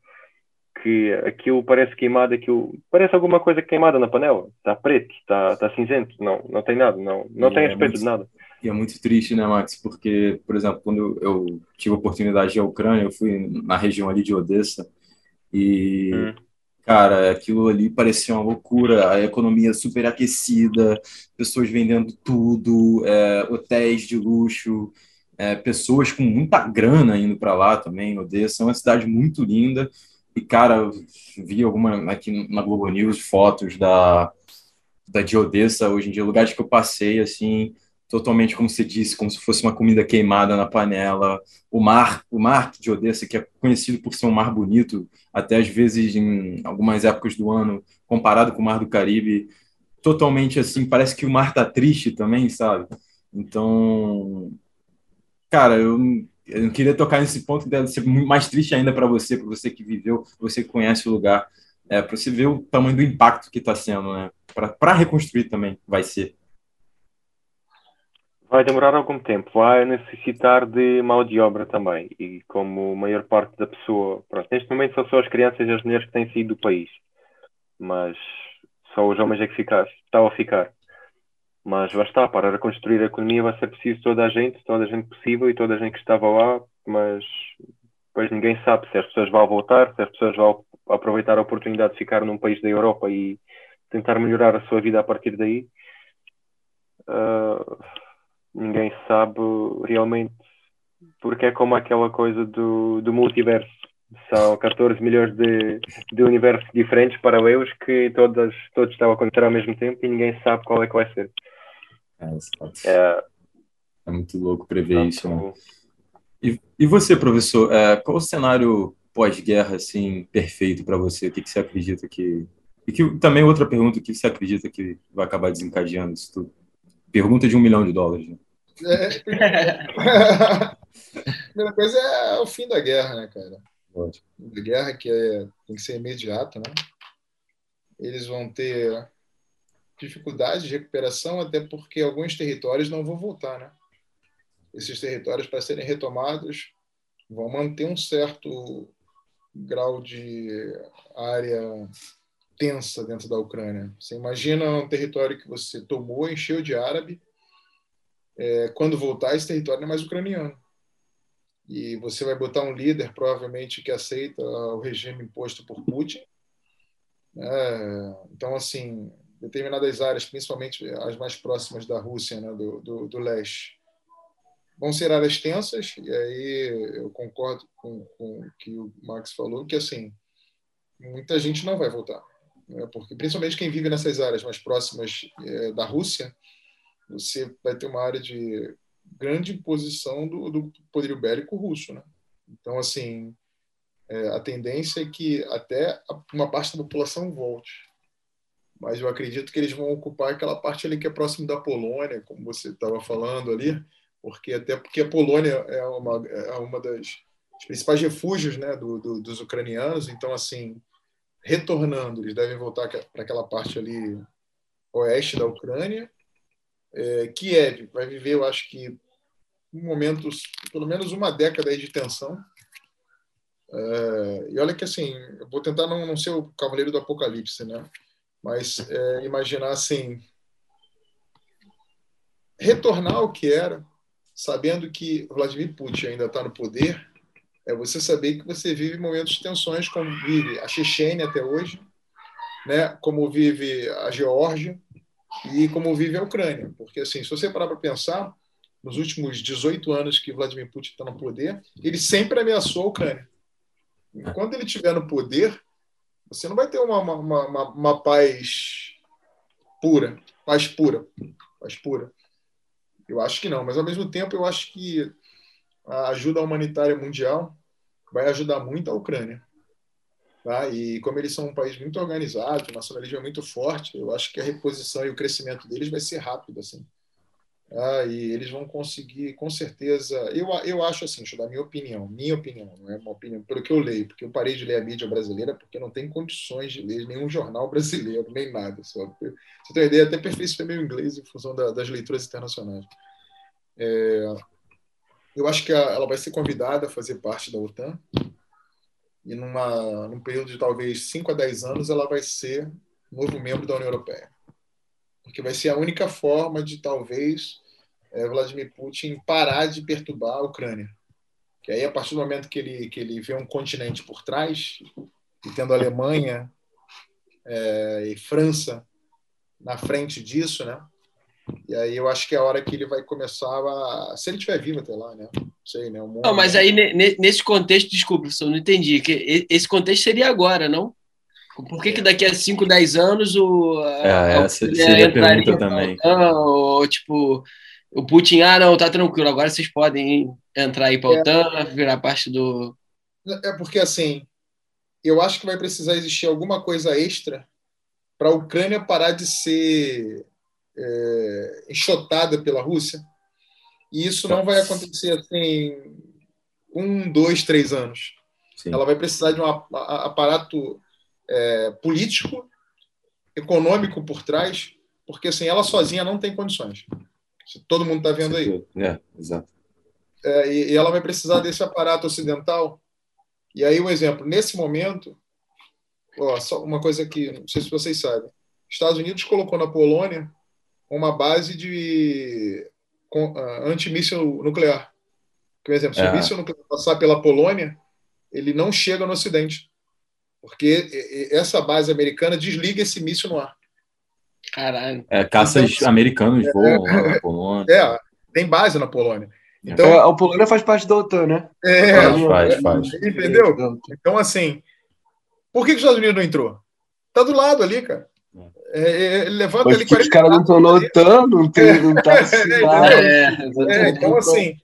que 0.81 1.13
aquilo 1.25 1.63
parece 1.63 1.95
queimado, 1.95 2.33
aquilo 2.33 2.73
parece 2.91 3.15
alguma 3.15 3.39
coisa 3.39 3.61
queimada 3.61 3.97
na 3.97 4.07
panela. 4.07 4.47
Está 4.57 4.75
preto, 4.75 5.13
está, 5.15 5.53
está 5.53 5.69
cinzento, 5.75 6.15
não, 6.19 6.43
não 6.49 6.61
tem 6.61 6.75
nada, 6.75 6.97
não, 6.97 7.25
não 7.31 7.51
tem 7.51 7.63
é 7.63 7.67
aspecto 7.67 7.93
muito, 7.93 7.99
de 7.99 8.05
nada. 8.05 8.27
E 8.61 8.69
é 8.69 8.71
muito 8.71 9.01
triste, 9.01 9.35
né, 9.35 9.47
Max? 9.47 9.81
Porque, 9.81 10.39
por 10.45 10.55
exemplo, 10.55 10.81
quando 10.83 11.17
eu 11.21 11.59
tive 11.77 11.95
a 11.95 11.97
oportunidade 11.97 12.53
de 12.53 12.59
ir 12.59 12.61
à 12.61 12.63
Ucrânia, 12.63 13.03
eu 13.03 13.11
fui 13.11 13.49
na 13.63 13.77
região 13.77 14.09
ali 14.09 14.21
de 14.21 14.35
Odessa 14.35 14.87
e 15.51 16.11
hum. 16.13 16.45
Cara, 16.85 17.31
aquilo 17.31 17.67
ali 17.67 17.89
parecia 17.89 18.35
uma 18.35 18.43
loucura, 18.43 19.09
a 19.09 19.19
economia 19.19 19.73
super 19.73 20.05
aquecida, 20.05 21.01
pessoas 21.35 21.67
vendendo 21.67 22.13
tudo, 22.23 23.01
é, 23.07 23.41
hotéis 23.49 24.03
de 24.03 24.15
luxo, 24.15 24.93
é, 25.37 25.55
pessoas 25.55 26.11
com 26.11 26.23
muita 26.23 26.67
grana 26.67 27.17
indo 27.17 27.37
para 27.37 27.53
lá 27.53 27.77
também. 27.77 28.17
Odessa 28.17 28.63
é 28.63 28.65
uma 28.65 28.73
cidade 28.73 29.05
muito 29.05 29.43
linda. 29.43 29.89
E, 30.35 30.41
cara, 30.41 30.89
vi 31.37 31.63
alguma 31.63 32.11
aqui 32.11 32.47
na 32.49 32.61
Globo 32.61 32.89
News 32.89 33.19
fotos 33.21 33.77
da, 33.77 34.31
da 35.07 35.21
de 35.21 35.37
Odessa, 35.37 35.89
hoje 35.89 36.09
em 36.09 36.11
dia, 36.11 36.23
lugares 36.23 36.53
que 36.53 36.59
eu 36.59 36.67
passei, 36.67 37.19
assim, 37.19 37.73
totalmente 38.09 38.55
como 38.55 38.69
você 38.69 38.83
disse, 38.83 39.15
como 39.15 39.31
se 39.31 39.39
fosse 39.39 39.63
uma 39.63 39.73
comida 39.73 40.03
queimada 40.03 40.57
na 40.57 40.65
panela. 40.65 41.39
O 41.71 41.79
mar, 41.79 42.23
o 42.29 42.39
mar 42.39 42.71
de 42.77 42.91
Odessa, 42.91 43.25
que 43.25 43.37
é 43.37 43.47
conhecido 43.59 43.99
por 43.99 44.13
ser 44.13 44.25
um 44.25 44.31
mar 44.31 44.53
bonito, 44.53 45.07
até 45.33 45.57
às 45.57 45.67
vezes 45.67 46.15
em 46.15 46.61
algumas 46.63 47.05
épocas 47.05 47.35
do 47.35 47.49
ano, 47.49 47.83
comparado 48.05 48.51
com 48.51 48.61
o 48.61 48.65
mar 48.65 48.79
do 48.79 48.87
Caribe, 48.87 49.49
totalmente 50.01 50.59
assim, 50.59 50.85
parece 50.85 51.15
que 51.15 51.25
o 51.25 51.29
mar 51.29 51.53
tá 51.53 51.65
triste 51.65 52.11
também, 52.11 52.47
sabe? 52.49 52.87
Então, 53.33 54.51
cara, 55.49 55.75
eu, 55.75 55.97
eu 56.47 56.63
não 56.63 56.69
queria 56.69 56.95
tocar 56.95 57.19
nesse 57.19 57.45
ponto 57.45 57.67
deve 57.69 57.87
ser 57.87 58.05
mais 58.05 58.47
triste 58.47 58.75
ainda 58.75 58.93
para 58.93 59.07
você, 59.07 59.37
para 59.37 59.47
você 59.47 59.69
que 59.69 59.83
viveu, 59.83 60.23
você 60.39 60.63
que 60.63 60.69
conhece 60.69 61.07
o 61.07 61.11
lugar, 61.11 61.47
é, 61.89 62.01
para 62.01 62.15
você 62.15 62.29
ver 62.31 62.47
o 62.47 62.63
tamanho 62.63 62.95
do 62.95 63.03
impacto 63.03 63.51
que 63.51 63.59
está 63.59 63.75
sendo, 63.75 64.13
né? 64.13 64.29
Para 64.79 64.93
reconstruir 64.93 65.45
também 65.45 65.77
vai 65.87 66.03
ser 66.03 66.35
vai 68.55 68.63
demorar 68.63 68.95
algum 68.95 69.19
tempo, 69.19 69.51
vai 69.53 69.83
necessitar 69.83 70.65
de 70.65 71.01
mão 71.01 71.25
de 71.25 71.39
obra 71.39 71.65
também. 71.65 72.09
E 72.17 72.41
como 72.47 72.93
a 72.93 72.95
maior 72.95 73.23
parte 73.23 73.55
da 73.57 73.67
pessoa, 73.67 74.23
pronto, 74.29 74.47
neste 74.49 74.69
momento 74.69 74.95
são 74.95 75.05
só 75.09 75.19
as 75.19 75.27
crianças 75.27 75.67
e 75.67 75.71
as 75.71 75.83
mulheres 75.83 76.05
que 76.05 76.13
têm 76.13 76.31
saído 76.31 76.55
do 76.55 76.61
país, 76.61 76.89
mas 77.77 78.15
só 78.93 79.07
os 79.07 79.19
homens 79.19 79.41
é 79.41 79.47
que 79.47 79.55
ficar, 79.55 79.85
estão 80.05 80.25
a 80.25 80.31
ficar. 80.31 80.71
Mas 81.65 81.91
vai 81.91 82.05
estar, 82.05 82.27
para 82.27 82.51
reconstruir 82.51 83.01
a 83.01 83.05
economia 83.05 83.41
vai 83.41 83.57
ser 83.57 83.67
preciso 83.67 84.01
toda 84.03 84.23
a 84.23 84.29
gente, 84.29 84.63
toda 84.65 84.83
a 84.83 84.87
gente 84.87 85.09
possível 85.09 85.49
e 85.49 85.55
toda 85.55 85.73
a 85.73 85.77
gente 85.77 85.93
que 85.93 85.99
estava 85.99 86.27
lá, 86.27 86.61
mas 86.85 87.25
depois 88.07 88.31
ninguém 88.31 88.57
sabe 88.63 88.89
se 88.91 88.97
as 88.97 89.05
pessoas 89.07 89.31
vão 89.31 89.47
voltar, 89.47 89.93
se 89.95 90.01
as 90.01 90.09
pessoas 90.11 90.35
vão 90.35 90.63
aproveitar 90.87 91.37
a 91.37 91.41
oportunidade 91.41 91.93
de 91.93 91.99
ficar 91.99 92.23
num 92.23 92.37
país 92.37 92.61
da 92.61 92.69
Europa 92.69 93.09
e 93.09 93.39
tentar 93.89 94.19
melhorar 94.19 94.55
a 94.55 94.61
sua 94.67 94.79
vida 94.79 94.99
a 94.99 95.03
partir 95.03 95.35
daí. 95.35 95.65
Uh, 97.07 97.77
ninguém 98.53 98.93
sabe 99.07 99.39
realmente 99.87 100.33
porque 101.21 101.47
é 101.47 101.51
como 101.51 101.75
aquela 101.75 102.09
coisa 102.09 102.45
do, 102.45 103.01
do 103.01 103.11
multiverso. 103.13 103.69
São 104.33 104.55
14 104.57 105.01
milhões 105.01 105.35
de, 105.35 105.79
de 106.13 106.23
universos 106.23 106.69
diferentes, 106.73 107.19
paralelos, 107.19 107.71
que 107.85 108.11
todas, 108.11 108.53
todos 108.73 108.93
estão 108.93 109.11
a 109.11 109.13
acontecer 109.13 109.43
ao 109.43 109.51
mesmo 109.51 109.75
tempo 109.75 109.99
e 110.03 110.07
ninguém 110.07 110.39
sabe 110.41 110.63
qual 110.63 110.83
é 110.83 110.87
que 110.87 110.93
vai 110.93 111.11
ser. 111.13 111.29
É, 112.19 112.89
é, 112.89 113.23
é 114.05 114.11
muito 114.11 114.37
louco 114.37 114.67
prever 114.67 115.05
isso. 115.05 115.27
Né? 115.27 115.53
E, 116.41 116.59
e 116.77 116.85
você, 116.85 117.15
professor, 117.15 117.71
é, 117.71 117.95
qual 117.97 118.17
o 118.17 118.21
cenário 118.21 118.95
pós-guerra 119.13 119.77
assim, 119.77 120.27
perfeito 120.31 120.83
para 120.83 120.97
você? 120.97 121.27
O 121.27 121.31
que, 121.31 121.41
que 121.41 121.49
você 121.49 121.59
acredita 121.59 122.07
que. 122.07 122.45
E 122.87 122.91
que, 122.91 123.17
também 123.17 123.43
outra 123.43 123.65
pergunta: 123.65 123.99
o 123.99 124.01
que 124.01 124.13
você 124.13 124.27
acredita 124.27 124.69
que 124.69 124.97
vai 125.13 125.25
acabar 125.25 125.51
desencadeando 125.51 126.13
isso 126.13 126.31
tudo? 126.33 126.53
Pergunta 127.11 127.47
de 127.47 127.55
um 127.55 127.61
milhão 127.61 127.85
de 127.85 127.93
dólares. 127.93 128.27
Né? 128.27 128.37
É. 128.83 129.85
A 131.15 131.47
primeira 131.47 131.73
coisa 131.73 131.97
é 131.97 132.39
o 132.39 132.45
fim 132.45 132.67
da 132.67 132.79
guerra, 132.79 133.15
né, 133.15 133.29
cara? 133.33 133.61
Ótimo. 133.93 134.25
Da 134.37 134.61
guerra 134.61 134.93
que 134.93 135.09
é, 135.09 135.47
tem 135.65 135.75
que 135.75 135.81
ser 135.81 135.95
imediata, 135.95 136.59
né? 136.59 136.73
Eles 137.97 138.27
vão 138.27 138.49
ter 138.49 139.07
dificuldades 139.99 140.63
de 140.63 140.69
recuperação, 140.69 141.39
até 141.39 141.59
porque 141.59 142.01
alguns 142.01 142.37
territórios 142.37 142.89
não 142.89 143.03
vão 143.03 143.17
voltar, 143.17 143.59
né? 143.59 143.71
Esses 144.73 144.99
territórios, 144.99 145.47
para 145.47 145.61
serem 145.61 145.85
retomados, 145.85 146.73
vão 147.29 147.49
manter 147.49 147.85
um 147.85 147.95
certo 147.95 148.89
grau 149.55 150.01
de 150.01 150.49
área 151.15 151.89
tensa 152.57 153.05
dentro 153.05 153.29
da 153.29 153.37
Ucrânia. 153.37 153.93
Você 153.99 154.15
imagina 154.15 154.69
um 154.69 154.87
território 154.87 155.39
que 155.39 155.47
você 155.47 155.81
tomou, 155.81 156.29
encheu 156.29 156.61
de 156.61 156.75
árabe, 156.75 157.21
é, 158.37 158.69
quando 158.69 158.97
voltar, 158.97 159.35
esse 159.35 159.47
território 159.47 159.81
não 159.81 159.87
é 159.87 159.89
mais 159.89 160.03
ucraniano. 160.03 160.57
E 161.67 161.95
você 161.95 162.23
vai 162.23 162.37
botar 162.37 162.61
um 162.63 162.73
líder, 162.73 163.13
provavelmente, 163.13 163.81
que 163.81 163.91
aceita 163.91 164.41
o 164.43 164.81
regime 164.81 165.23
imposto 165.23 165.65
por 165.65 165.83
Putin. 165.83 166.21
É, 167.37 168.15
então, 168.31 168.55
assim, 168.55 169.11
determinadas 169.45 170.01
áreas, 170.01 170.25
principalmente 170.25 170.87
as 170.89 171.17
mais 171.17 171.35
próximas 171.35 171.85
da 171.85 171.99
Rússia, 171.99 172.39
né, 172.39 172.51
do, 172.53 172.81
do, 172.81 173.07
do, 173.07 173.19
leste, 173.19 173.79
vão 174.77 174.91
ser 174.91 175.11
áreas 175.11 175.39
tensas. 175.39 175.95
E 175.97 176.09
aí 176.09 176.97
eu 176.97 177.09
concordo 177.09 177.67
com, 177.75 178.05
com 178.17 178.39
o 178.39 178.51
que 178.59 178.71
o 178.71 178.91
Max 179.01 179.33
falou, 179.33 179.65
que, 179.65 179.75
assim, 179.75 180.13
muita 180.99 181.39
gente 181.39 181.65
não 181.65 181.77
vai 181.77 181.89
voltar. 181.89 182.21
Né, 182.67 182.87
porque, 182.91 183.15
principalmente 183.15 183.57
quem 183.57 183.69
vive 183.69 183.89
nessas 183.89 184.19
áreas 184.19 184.43
mais 184.43 184.57
próximas 184.57 185.21
é, 185.45 185.71
da 185.73 185.85
Rússia, 185.85 186.35
você 187.09 187.55
vai 187.63 187.75
ter 187.75 187.85
uma 187.85 188.01
área 188.01 188.19
de 188.19 188.75
grande 189.17 189.53
imposição 189.53 190.27
do, 190.27 190.49
do 190.49 190.73
poderio 190.91 191.19
bélico 191.19 191.55
russo, 191.55 191.93
né? 191.93 192.01
Então, 192.49 192.77
assim, 192.79 193.35
é, 194.09 194.29
a 194.29 194.39
tendência 194.39 195.01
é 195.01 195.09
que 195.09 195.43
até 195.45 196.01
uma 196.33 196.49
parte 196.49 196.75
da 196.75 196.83
população 196.83 197.33
volte. 197.33 197.84
Mas 198.79 198.99
eu 198.99 199.07
acredito 199.07 199.51
que 199.51 199.59
eles 199.59 199.71
vão 199.71 199.91
ocupar 199.91 200.33
aquela 200.33 200.55
parte 200.55 200.85
ali 200.85 200.97
que 200.97 201.07
é 201.07 201.09
próximo 201.09 201.47
da 201.47 201.59
Polônia, 201.59 202.21
como 202.21 202.43
você 202.43 202.69
estava 202.69 202.99
falando 202.99 203.51
ali, 203.51 203.81
porque 204.21 204.53
até 204.53 204.75
porque 204.75 205.01
a 205.01 205.09
Polônia 205.09 205.53
é 205.53 205.85
uma, 205.85 206.27
é 206.27 206.57
uma 206.57 206.81
das 206.81 207.17
principais 207.67 208.01
refúgios 208.01 208.57
né, 208.57 208.75
do, 208.75 208.99
do, 208.99 209.21
dos 209.21 209.39
ucranianos. 209.39 210.09
Então, 210.09 210.33
assim, 210.33 210.81
retornando, 211.43 212.21
eles 212.21 212.35
devem 212.35 212.57
voltar 212.57 212.89
para 212.89 213.23
aquela 213.23 213.43
parte 213.43 213.79
ali 213.79 214.19
oeste 214.93 215.37
da 215.37 215.45
Ucrânia 215.45 216.09
é, 216.95 217.27
Kiev 217.27 217.89
vai 217.93 218.07
viver, 218.07 218.33
eu 218.33 218.45
acho 218.45 218.69
que, 218.69 218.97
momentos, 219.71 220.43
pelo 220.71 220.87
menos 220.87 221.11
uma 221.11 221.29
década 221.29 221.77
de 221.77 221.91
tensão. 221.91 222.41
É, 223.71 224.47
e 224.51 224.59
olha 224.59 224.73
que 224.73 224.85
assim, 224.85 225.13
eu 225.39 225.49
vou 225.49 225.61
tentar 225.61 225.87
não, 225.87 226.05
não 226.05 226.15
ser 226.15 226.29
o 226.29 226.53
cavaleiro 226.57 226.91
do 226.91 226.97
apocalipse, 226.97 227.65
né? 227.65 227.83
Mas 228.45 228.87
é, 228.91 229.25
imaginar 229.25 229.69
assim, 229.69 230.21
retornar 232.59 233.15
ao 233.15 233.31
que 233.31 233.51
era, 233.51 233.83
sabendo 234.35 234.91
que 234.91 235.27
Vladimir 235.31 235.73
Putin 235.73 236.05
ainda 236.09 236.25
está 236.25 236.43
no 236.43 236.51
poder, 236.51 237.03
é 237.65 237.73
você 237.73 237.99
saber 237.99 238.35
que 238.35 238.45
você 238.45 238.75
vive 238.75 238.99
momentos 238.99 239.33
de 239.33 239.41
tensões, 239.41 239.89
como 239.89 240.15
vive 240.23 240.59
a 240.59 240.67
Chechênia 240.67 241.25
até 241.25 241.43
hoje, 241.43 241.81
né? 242.67 242.89
como 243.01 243.27
vive 243.31 243.89
a 243.89 244.11
Geórgia, 244.11 244.79
e 245.51 245.67
como 245.67 245.95
vive 245.95 246.15
a 246.15 246.21
Ucrânia. 246.21 246.71
Porque, 246.77 246.99
assim, 246.99 247.23
se 247.23 247.29
você 247.31 247.49
parar 247.49 247.65
para 247.65 247.77
pensar, 247.77 248.31
nos 248.83 248.97
últimos 248.97 249.39
18 249.39 249.91
anos 249.91 250.19
que 250.19 250.31
Vladimir 250.31 250.69
Putin 250.69 250.91
está 250.91 251.03
no 251.03 251.17
poder, 251.17 251.63
ele 251.81 251.97
sempre 251.97 252.39
ameaçou 252.39 252.83
a 252.83 252.87
Ucrânia. 252.89 253.27
Enquanto 254.13 254.53
ele 254.53 254.65
estiver 254.65 254.93
no 254.93 255.07
poder, 255.07 255.59
você 256.29 256.47
não 256.47 256.55
vai 256.55 256.69
ter 256.69 256.79
uma, 256.79 256.99
uma, 256.99 257.15
uma, 257.47 257.69
uma 257.69 258.03
paz 258.03 258.95
pura, 259.81 260.19
paz 260.45 260.67
pura, 260.67 261.05
paz 261.59 261.75
pura. 261.75 262.11
Eu 263.07 263.21
acho 263.21 263.39
que 263.39 263.49
não, 263.49 263.63
mas 263.63 263.77
ao 263.77 263.83
mesmo 263.83 264.09
tempo 264.09 264.35
eu 264.35 264.45
acho 264.45 264.73
que 264.73 265.13
a 265.85 266.09
ajuda 266.09 266.41
humanitária 266.41 266.95
mundial 266.95 267.55
vai 268.11 268.27
ajudar 268.27 268.59
muito 268.59 268.89
a 268.89 268.93
Ucrânia. 268.93 269.43
Tá? 270.43 270.67
E 270.69 270.99
como 270.99 271.17
eles 271.17 271.33
são 271.33 271.47
um 271.47 271.53
país 271.53 271.77
muito 271.79 271.99
organizado, 271.99 272.69
o 272.69 272.73
nacionalismo 272.73 273.17
é 273.17 273.21
muito 273.21 273.41
forte, 273.41 273.97
eu 273.97 274.13
acho 274.13 274.31
que 274.31 274.39
a 274.39 274.43
reposição 274.43 275.05
e 275.05 275.09
o 275.09 275.15
crescimento 275.15 275.67
deles 275.67 275.89
vai 275.89 275.99
ser 275.99 276.17
rápido. 276.17 276.59
Assim. 276.59 276.85
Ah, 277.71 278.05
e 278.05 278.31
eles 278.31 278.49
vão 278.51 278.65
conseguir, 278.67 279.33
com 279.33 279.49
certeza. 279.49 280.15
Eu, 280.33 280.47
eu 280.65 280.83
acho 280.83 281.03
assim, 281.03 281.17
deixa 281.17 281.35
eu 281.35 281.39
dar 281.39 281.49
minha 281.49 281.61
opinião, 281.61 282.07
minha 282.07 282.35
opinião, 282.35 282.73
não 282.79 282.91
é 282.93 282.97
uma 282.97 283.11
opinião, 283.11 283.41
pelo 283.41 283.63
que 283.63 283.71
eu 283.71 283.79
leio, 283.79 284.07
porque 284.07 284.23
eu 284.23 284.29
parei 284.29 284.55
de 284.55 284.65
ler 284.65 284.75
a 284.75 284.83
mídia 284.83 285.07
brasileira 285.07 285.55
porque 285.55 285.79
não 285.79 285.89
tem 285.89 286.07
condições 286.07 286.71
de 286.71 286.81
ler 286.81 287.07
nenhum 287.07 287.27
jornal 287.27 287.67
brasileiro, 287.69 288.31
nem 288.31 288.51
nada. 288.51 288.83
Só. 288.83 289.05
Você 289.19 289.73
tem 289.73 289.83
ideia, 289.85 290.03
até 290.03 290.15
aperfeiçoei 290.15 290.67
meu 290.67 290.81
inglês 290.81 291.17
em 291.17 291.25
função 291.25 291.55
da, 291.55 291.71
das 291.71 291.89
leituras 291.89 292.25
internacionais. 292.25 292.85
É, 293.77 294.35
eu 295.35 295.47
acho 295.47 295.65
que 295.65 295.73
a, 295.73 295.79
ela 295.79 296.07
vai 296.07 296.17
ser 296.17 296.31
convidada 296.31 296.87
a 296.87 296.89
fazer 296.89 297.15
parte 297.15 297.51
da 297.51 297.57
OTAN, 297.59 297.99
e 299.25 299.33
numa, 299.33 300.07
num 300.07 300.19
período 300.19 300.51
de 300.51 300.57
talvez 300.59 301.09
5 301.09 301.31
a 301.31 301.33
10 301.33 301.63
anos 301.63 301.89
ela 301.89 302.07
vai 302.07 302.21
ser 302.21 302.71
novo 303.11 303.39
membro 303.39 303.65
da 303.65 303.75
União 303.75 303.87
Europeia 303.87 304.34
porque 305.25 305.41
vai 305.41 305.53
ser 305.53 305.69
a 305.69 305.77
única 305.77 306.07
forma 306.07 306.63
de 306.63 306.77
talvez 306.77 307.59
é, 308.13 308.25
Vladimir 308.27 308.71
Putin 308.73 309.19
parar 309.25 309.65
de 309.65 309.81
perturbar 309.81 310.37
a 310.37 310.43
Ucrânia. 310.43 310.89
Que 311.61 311.71
aí, 311.71 311.83
a 311.83 311.91
partir 311.91 312.13
do 312.13 312.21
momento 312.21 312.47
que 312.47 312.59
ele, 312.59 312.87
que 312.89 312.99
ele 312.99 313.19
vê 313.19 313.33
um 313.33 313.45
continente 313.45 314.03
por 314.03 314.23
trás, 314.23 314.77
e 315.45 315.49
tendo 315.55 315.73
a 315.73 315.75
Alemanha 315.75 316.49
é, 317.45 318.07
e 318.07 318.17
França 318.17 318.85
na 319.59 319.77
frente 319.77 320.23
disso, 320.23 320.63
né? 320.63 320.79
E 321.67 321.75
aí 321.75 321.97
eu 321.97 322.07
acho 322.07 322.27
que 322.27 322.35
é 322.35 322.37
a 322.37 322.43
hora 322.43 322.61
que 322.61 322.75
ele 322.75 322.85
vai 322.85 323.03
começar 323.03 323.47
a. 323.47 324.15
Se 324.15 324.29
ele 324.29 324.37
estiver 324.37 324.59
vivo 324.61 324.79
até 324.79 324.95
lá, 324.95 325.15
né? 325.15 325.27
Não 325.35 325.51
sei, 325.63 325.89
né? 325.89 326.01
Mundo, 326.01 326.21
não, 326.23 326.33
mas 326.33 326.55
aí 326.55 326.71
nesse 327.19 327.43
contexto, 327.43 327.89
desculpa, 327.89 328.27
eu 328.41 328.49
não 328.49 328.57
entendi. 328.57 328.99
que 328.99 329.47
Esse 329.49 329.67
contexto 329.67 330.03
seria 330.03 330.27
agora, 330.27 330.69
não? 330.69 330.95
Por 331.55 331.81
que, 331.81 331.93
que 331.93 332.01
daqui 332.01 332.25
a 332.25 332.33
5, 332.33 332.65
10 332.65 332.95
anos 332.97 333.35
o. 333.35 333.81
É, 333.85 334.43
essa 334.43 334.65
seria 334.65 335.07
a 335.07 335.11
pergunta 335.11 335.57
também. 335.57 335.97
ou, 336.03 336.85
tipo, 336.87 337.43
o 337.91 338.05
Putin, 338.05 338.41
ah, 338.41 338.59
não, 338.59 338.75
tá 338.75 338.89
tranquilo, 338.89 339.29
agora 339.29 339.49
vocês 339.49 339.71
podem 339.71 340.35
entrar 340.55 340.87
aí 340.87 340.99
para 340.99 341.09
o 341.09 341.19
OTAN, 341.19 341.65
virar 341.73 341.97
parte 341.97 342.29
do. 342.29 342.75
É 343.43 343.53
porque, 343.53 343.79
assim, 343.79 344.27
eu 345.03 345.21
acho 345.21 345.39
que 345.39 345.45
vai 345.45 345.57
precisar 345.57 345.95
existir 345.95 346.25
alguma 346.25 346.61
coisa 346.61 346.99
extra 346.99 347.47
para 348.17 348.29
a 348.29 348.33
Ucrânia 348.33 348.83
parar 348.83 349.11
de 349.11 349.25
ser 349.25 350.25
é, 350.77 351.65
enxotada 351.69 352.41
pela 352.41 352.61
Rússia. 352.61 352.99
E 353.91 354.05
isso 354.05 354.27
não 354.27 354.43
vai 354.43 354.59
acontecer 354.59 355.17
assim 355.17 355.73
um, 356.73 357.09
dois, 357.09 357.43
três 357.43 357.71
anos. 357.71 358.13
Sim. 358.57 358.73
Ela 358.73 358.85
vai 358.85 358.95
precisar 358.95 359.31
de 359.31 359.39
um 359.39 359.45
aparato 359.45 360.81
é, 361.29 361.71
político, 361.71 362.49
econômico 363.35 364.03
por 364.03 364.23
trás, 364.23 364.73
porque 365.05 365.27
assim, 365.27 365.47
ela 365.47 365.63
sozinha 365.63 366.03
não 366.03 366.17
tem 366.17 366.35
condições. 366.35 366.85
Todo 367.67 367.85
mundo 367.85 367.97
está 367.97 368.11
vendo 368.11 368.35
aí. 368.35 368.65
É, 368.75 368.99
exato. 369.17 369.47
É, 370.23 370.51
e, 370.51 370.71
e 370.71 370.75
ela 370.75 370.89
vai 370.89 371.01
precisar 371.01 371.39
desse 371.39 371.63
aparato 371.63 372.07
ocidental. 372.07 372.81
E 373.53 373.63
aí, 373.63 373.79
um 373.79 373.89
exemplo, 373.89 374.25
nesse 374.25 374.57
momento, 374.57 375.17
ó, 376.19 376.39
só 376.39 376.63
uma 376.63 376.81
coisa 376.81 377.05
que 377.05 377.31
não 377.31 377.47
sei 377.47 377.61
se 377.61 377.69
vocês 377.69 377.99
sabem: 377.99 378.29
Estados 378.69 378.97
Unidos 378.97 379.23
colocou 379.23 379.59
na 379.59 379.67
Polônia 379.67 380.31
uma 380.89 381.15
base 381.15 381.55
de 381.55 382.67
uh, 383.13 383.37
antimíssil 383.65 384.41
nuclear. 384.43 384.93
Por 385.63 385.73
exemplo, 385.73 385.95
se 385.95 386.01
é. 386.01 386.11
o 386.11 386.15
míssil 386.15 386.37
nuclear 386.37 386.63
passar 386.69 386.95
pela 386.97 387.21
Polônia, 387.21 387.77
ele 388.31 388.53
não 388.53 388.71
chega 388.71 389.05
no 389.05 389.13
Ocidente 389.13 389.69
porque 390.45 391.27
essa 391.31 391.59
base 391.59 391.91
americana 391.91 392.37
desliga 392.37 392.83
esse 392.83 393.03
míssil 393.03 393.31
no 393.31 393.39
ar. 393.39 393.55
Caralho. 394.53 395.03
É, 395.09 395.23
caças 395.23 395.71
então, 395.71 395.89
americanos 395.89 396.45
é, 396.45 396.51
voam 396.53 396.83
lá 396.83 397.01
na 397.01 397.19
Polônia. 397.19 397.73
É, 397.73 397.99
tem 398.31 398.45
base 398.45 398.77
na 398.77 398.85
Polônia. 398.85 399.27
Então, 399.65 399.87
é, 399.87 399.97
a 399.97 400.13
Polônia 400.13 400.45
faz 400.45 400.61
parte 400.61 400.87
da 400.87 400.97
OTAN, 400.97 401.25
né? 401.25 401.49
É, 401.63 401.93
faz, 401.93 402.21
faz, 402.21 402.53
é, 402.53 402.61
faz. 402.61 402.93
Entendeu? 402.93 403.57
Então, 403.91 404.19
assim, 404.19 404.61
por 405.51 405.65
que, 405.65 405.71
que 405.71 405.77
os 405.77 405.81
Estados 405.81 405.97
Unidos 405.97 406.15
não 406.15 406.21
entrou? 406.21 406.59
Tá 407.11 407.23
do 407.23 407.35
lado 407.35 407.63
ali, 407.63 407.81
cara. 407.81 408.07
É, 408.71 408.81
é 408.81 409.21
ele 409.21 409.37
levanta 409.37 409.69
Mas 409.69 409.77
ali 409.77 409.85
40 409.87 410.03
Os 410.03 410.09
caras 410.09 410.29
não 410.29 410.41
estão 410.41 410.63
OTAN, 410.63 411.27
não, 411.27 411.51
tem, 411.51 411.81
não 411.81 411.95
tá 411.95 412.17
é, 413.67 413.89
Então, 413.89 414.15
assim, 414.15 414.55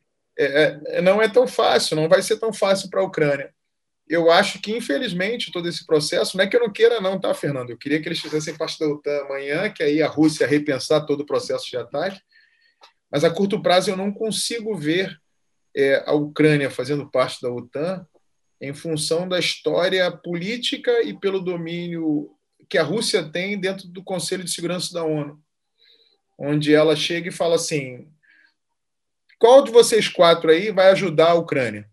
não 1.01 1.19
é 1.19 1.27
tão 1.27 1.47
fácil, 1.47 1.95
não 1.95 2.07
vai 2.07 2.21
ser 2.21 2.37
tão 2.37 2.53
fácil 2.53 2.87
para 2.87 3.01
a 3.01 3.03
Ucrânia 3.03 3.49
eu 4.11 4.29
acho 4.29 4.59
que, 4.59 4.75
infelizmente, 4.75 5.53
todo 5.53 5.69
esse 5.69 5.85
processo, 5.85 6.35
não 6.35 6.43
é 6.43 6.47
que 6.47 6.55
eu 6.55 6.59
não 6.59 6.71
queira, 6.71 6.99
não, 6.99 7.17
tá, 7.17 7.33
Fernando? 7.33 7.69
Eu 7.69 7.77
queria 7.77 8.01
que 8.01 8.09
eles 8.09 8.19
fizessem 8.19 8.57
parte 8.57 8.77
da 8.77 8.85
OTAN 8.85 9.21
amanhã, 9.21 9.69
que 9.69 9.81
aí 9.81 10.01
a 10.01 10.07
Rússia 10.07 10.45
repensar 10.45 11.05
todo 11.05 11.21
o 11.21 11.25
processo 11.25 11.69
de 11.69 11.77
ataque, 11.77 12.19
mas 13.09 13.23
a 13.23 13.29
curto 13.29 13.61
prazo 13.61 13.89
eu 13.89 13.95
não 13.95 14.11
consigo 14.11 14.75
ver 14.75 15.17
é, 15.73 16.03
a 16.05 16.11
Ucrânia 16.11 16.69
fazendo 16.69 17.09
parte 17.09 17.41
da 17.41 17.49
OTAN 17.49 18.05
em 18.59 18.73
função 18.73 19.29
da 19.29 19.39
história 19.39 20.11
política 20.11 21.01
e 21.03 21.17
pelo 21.17 21.39
domínio 21.39 22.29
que 22.69 22.77
a 22.77 22.83
Rússia 22.83 23.23
tem 23.23 23.59
dentro 23.59 23.87
do 23.87 24.03
Conselho 24.03 24.43
de 24.43 24.51
Segurança 24.51 24.93
da 24.93 25.03
ONU, 25.03 25.41
onde 26.37 26.73
ela 26.73 26.95
chega 26.95 27.29
e 27.29 27.33
fala 27.33 27.55
assim: 27.55 28.09
qual 29.39 29.63
de 29.63 29.71
vocês 29.71 30.07
quatro 30.07 30.51
aí 30.51 30.69
vai 30.69 30.89
ajudar 30.91 31.31
a 31.31 31.35
Ucrânia? 31.35 31.90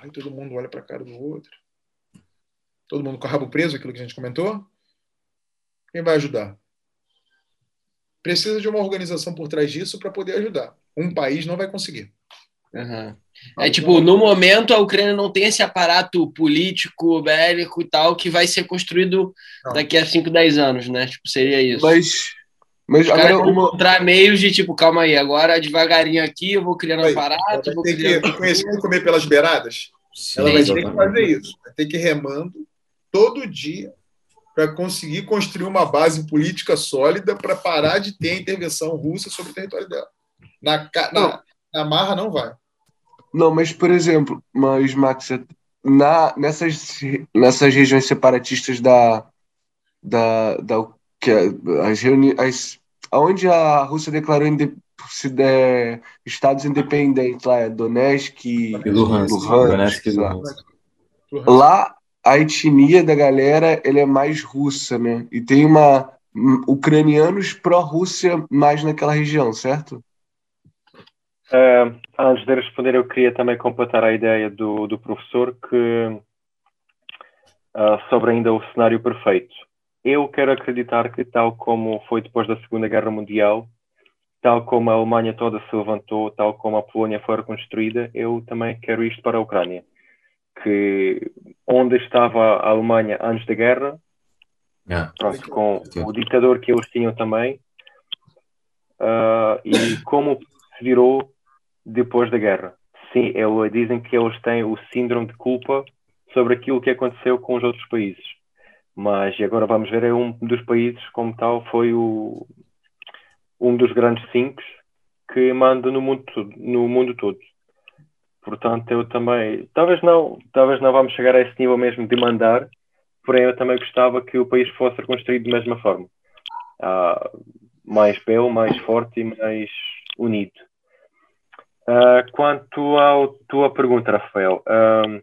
Aí 0.00 0.10
todo 0.10 0.30
mundo 0.30 0.54
olha 0.54 0.68
para 0.68 0.80
a 0.80 0.84
cara 0.84 1.04
do 1.04 1.14
outro. 1.14 1.50
Todo 2.86 3.04
mundo 3.04 3.18
com 3.18 3.26
o 3.26 3.30
rabo 3.30 3.48
preso, 3.48 3.76
aquilo 3.76 3.92
que 3.92 3.98
a 3.98 4.02
gente 4.02 4.14
comentou. 4.14 4.64
Quem 5.92 6.02
vai 6.02 6.16
ajudar? 6.16 6.56
Precisa 8.22 8.60
de 8.60 8.68
uma 8.68 8.78
organização 8.78 9.34
por 9.34 9.48
trás 9.48 9.70
disso 9.70 9.98
para 9.98 10.10
poder 10.10 10.36
ajudar. 10.36 10.76
Um 10.96 11.12
país 11.12 11.46
não 11.46 11.56
vai 11.56 11.70
conseguir. 11.70 12.12
Uhum. 12.72 13.16
É 13.58 13.70
tipo, 13.70 14.00
no 14.00 14.18
momento 14.18 14.74
a 14.74 14.78
Ucrânia 14.78 15.14
não 15.14 15.30
tem 15.30 15.44
esse 15.44 15.62
aparato 15.62 16.30
político, 16.32 17.22
bélico 17.22 17.80
e 17.80 17.88
tal, 17.88 18.16
que 18.16 18.28
vai 18.28 18.46
ser 18.46 18.64
construído 18.64 19.34
não. 19.64 19.72
daqui 19.72 19.96
a 19.96 20.04
5, 20.04 20.28
10 20.28 20.58
anos, 20.58 20.88
né? 20.88 21.06
Tipo, 21.06 21.26
seria 21.28 21.62
isso. 21.62 21.84
Mas, 21.84 22.34
mas 22.88 23.06
agora 23.10 23.38
uma... 23.38 23.66
encontrar 23.66 24.02
meios 24.02 24.40
de 24.40 24.50
tipo, 24.50 24.74
calma 24.74 25.02
aí, 25.02 25.14
agora 25.14 25.60
devagarinho 25.60 26.24
aqui 26.24 26.54
eu 26.54 26.64
vou 26.64 26.74
criando 26.74 27.02
um 27.02 27.10
aparato. 27.10 27.74
Vou 27.74 27.84
ter 27.84 27.96
criando... 27.96 28.22
que 28.22 28.32
conhecer 28.32 28.66
e 28.66 28.80
comer 28.80 29.04
pelas 29.04 29.26
beiradas. 29.26 29.90
Sim, 30.14 30.40
ela 30.40 30.52
vai 30.52 30.60
exatamente. 30.62 30.84
ter 30.84 30.90
que 30.90 30.96
fazer 30.96 31.38
isso, 31.38 31.58
vai 31.62 31.74
ter 31.74 31.86
que 31.86 31.96
ir 31.98 32.00
remando 32.00 32.66
todo 33.12 33.46
dia 33.46 33.92
para 34.54 34.72
conseguir 34.74 35.22
construir 35.22 35.66
uma 35.66 35.84
base 35.84 36.26
política 36.26 36.78
sólida 36.78 37.36
para 37.36 37.54
parar 37.54 37.98
de 37.98 38.16
ter 38.16 38.30
a 38.30 38.40
intervenção 38.40 38.96
russa 38.96 39.28
sobre 39.28 39.52
o 39.52 39.54
território 39.54 39.88
dela. 39.88 40.08
Na, 40.60 40.90
na, 41.12 41.42
na 41.72 41.84
marra 41.84 42.16
não 42.16 42.30
vai. 42.30 42.52
Não, 43.32 43.54
mas 43.54 43.70
por 43.70 43.90
exemplo, 43.90 44.42
mas 44.52 44.94
Max, 44.94 45.28
na, 45.84 46.34
nessas, 46.38 47.00
nessas 47.34 47.74
regiões 47.74 48.06
separatistas 48.06 48.80
da, 48.80 49.26
da, 50.02 50.56
da 50.56 50.88
que 51.20 51.30
as 51.82 52.00
reuniões, 52.00 52.80
onde 53.12 53.48
a 53.48 53.82
Rússia 53.82 54.12
declarou 54.12 54.48
se 55.08 55.28
der 55.28 56.00
estados 56.26 56.64
independentes 56.64 57.44
lá, 57.44 57.58
é 57.58 57.70
Donetsk 57.70 58.44
e 58.44 58.76
Luhansk. 58.84 59.48
Luhansk, 59.48 60.06
e 60.06 60.10
Luhansk. 60.10 60.64
Lá 61.46 61.94
a 62.24 62.38
etnia 62.38 63.02
da 63.02 63.14
galera 63.14 63.80
ele 63.84 64.00
é 64.00 64.06
mais 64.06 64.42
russa, 64.42 64.98
né? 64.98 65.26
E 65.30 65.40
tem 65.40 65.64
uma 65.64 66.10
ucranianos 66.66 67.52
pró-Rússia 67.52 68.44
mais 68.50 68.84
naquela 68.84 69.12
região, 69.12 69.52
certo? 69.52 70.02
Uh, 71.50 71.98
antes 72.18 72.44
de 72.44 72.54
responder, 72.54 72.94
eu 72.94 73.08
queria 73.08 73.32
também 73.32 73.56
completar 73.56 74.04
a 74.04 74.12
ideia 74.12 74.50
do, 74.50 74.86
do 74.86 74.98
professor 74.98 75.56
que 75.68 76.20
uh, 77.74 77.98
sobre 78.10 78.32
ainda 78.32 78.52
o 78.52 78.62
cenário 78.72 79.00
perfeito. 79.00 79.54
Eu 80.10 80.26
quero 80.26 80.50
acreditar 80.50 81.12
que, 81.12 81.22
tal 81.22 81.54
como 81.54 82.02
foi 82.08 82.22
depois 82.22 82.48
da 82.48 82.56
Segunda 82.62 82.88
Guerra 82.88 83.10
Mundial, 83.10 83.68
tal 84.40 84.64
como 84.64 84.88
a 84.88 84.94
Alemanha 84.94 85.34
toda 85.34 85.60
se 85.60 85.76
levantou, 85.76 86.30
tal 86.30 86.54
como 86.54 86.78
a 86.78 86.82
Polónia 86.82 87.20
foi 87.20 87.36
reconstruída, 87.36 88.10
eu 88.14 88.42
também 88.46 88.80
quero 88.80 89.04
isto 89.04 89.20
para 89.20 89.36
a 89.36 89.40
Ucrânia. 89.40 89.84
Que 90.62 91.30
onde 91.66 91.96
estava 91.96 92.56
a 92.56 92.70
Alemanha 92.70 93.18
antes 93.20 93.44
da 93.44 93.52
guerra, 93.52 94.00
yeah. 94.88 95.12
pronto, 95.18 95.46
com 95.50 95.82
o 95.94 96.10
ditador 96.10 96.58
que 96.58 96.72
eles 96.72 96.88
tinham 96.88 97.14
também, 97.14 97.60
uh, 98.98 99.60
e 99.62 100.02
como 100.04 100.38
se 100.38 100.84
virou 100.84 101.30
depois 101.84 102.30
da 102.30 102.38
guerra. 102.38 102.72
Sim, 103.12 103.30
eles 103.34 103.72
dizem 103.72 104.00
que 104.00 104.16
eles 104.16 104.40
têm 104.40 104.64
o 104.64 104.78
síndrome 104.90 105.26
de 105.26 105.34
culpa 105.34 105.84
sobre 106.32 106.54
aquilo 106.54 106.80
que 106.80 106.88
aconteceu 106.88 107.38
com 107.38 107.56
os 107.56 107.62
outros 107.62 107.86
países. 107.88 108.37
Mas 109.00 109.40
agora 109.40 109.64
vamos 109.64 109.88
ver, 109.90 110.02
é 110.02 110.12
um 110.12 110.32
dos 110.42 110.60
países, 110.62 111.00
como 111.10 111.32
tal, 111.36 111.64
foi 111.66 111.94
o, 111.94 112.44
um 113.60 113.76
dos 113.76 113.92
grandes 113.92 114.28
cinco 114.32 114.60
que 115.32 115.52
manda 115.52 115.88
no 115.88 116.00
mundo, 116.00 116.24
no 116.56 116.88
mundo 116.88 117.14
todo. 117.14 117.38
Portanto, 118.42 118.90
eu 118.90 119.08
também, 119.08 119.68
talvez 119.72 120.02
não, 120.02 120.36
talvez 120.52 120.80
não 120.80 120.90
vamos 120.90 121.12
chegar 121.12 121.36
a 121.36 121.40
esse 121.42 121.54
nível 121.60 121.78
mesmo 121.78 122.08
de 122.08 122.16
mandar, 122.16 122.68
porém 123.24 123.44
eu 123.44 123.54
também 123.54 123.78
gostava 123.78 124.20
que 124.20 124.36
o 124.36 124.46
país 124.46 124.68
fosse 124.70 124.96
reconstruído 124.96 125.48
da 125.48 125.58
mesma 125.58 125.78
forma. 125.78 126.06
Ah, 126.82 127.30
mais 127.84 128.18
belo, 128.24 128.50
mais 128.50 128.76
forte 128.78 129.20
e 129.20 129.24
mais 129.24 129.70
unido. 130.18 130.58
Uh, 131.88 132.26
quanto 132.32 132.98
à 132.98 133.14
tua 133.48 133.72
pergunta, 133.72 134.10
Rafael, 134.10 134.60
uh, 134.66 135.22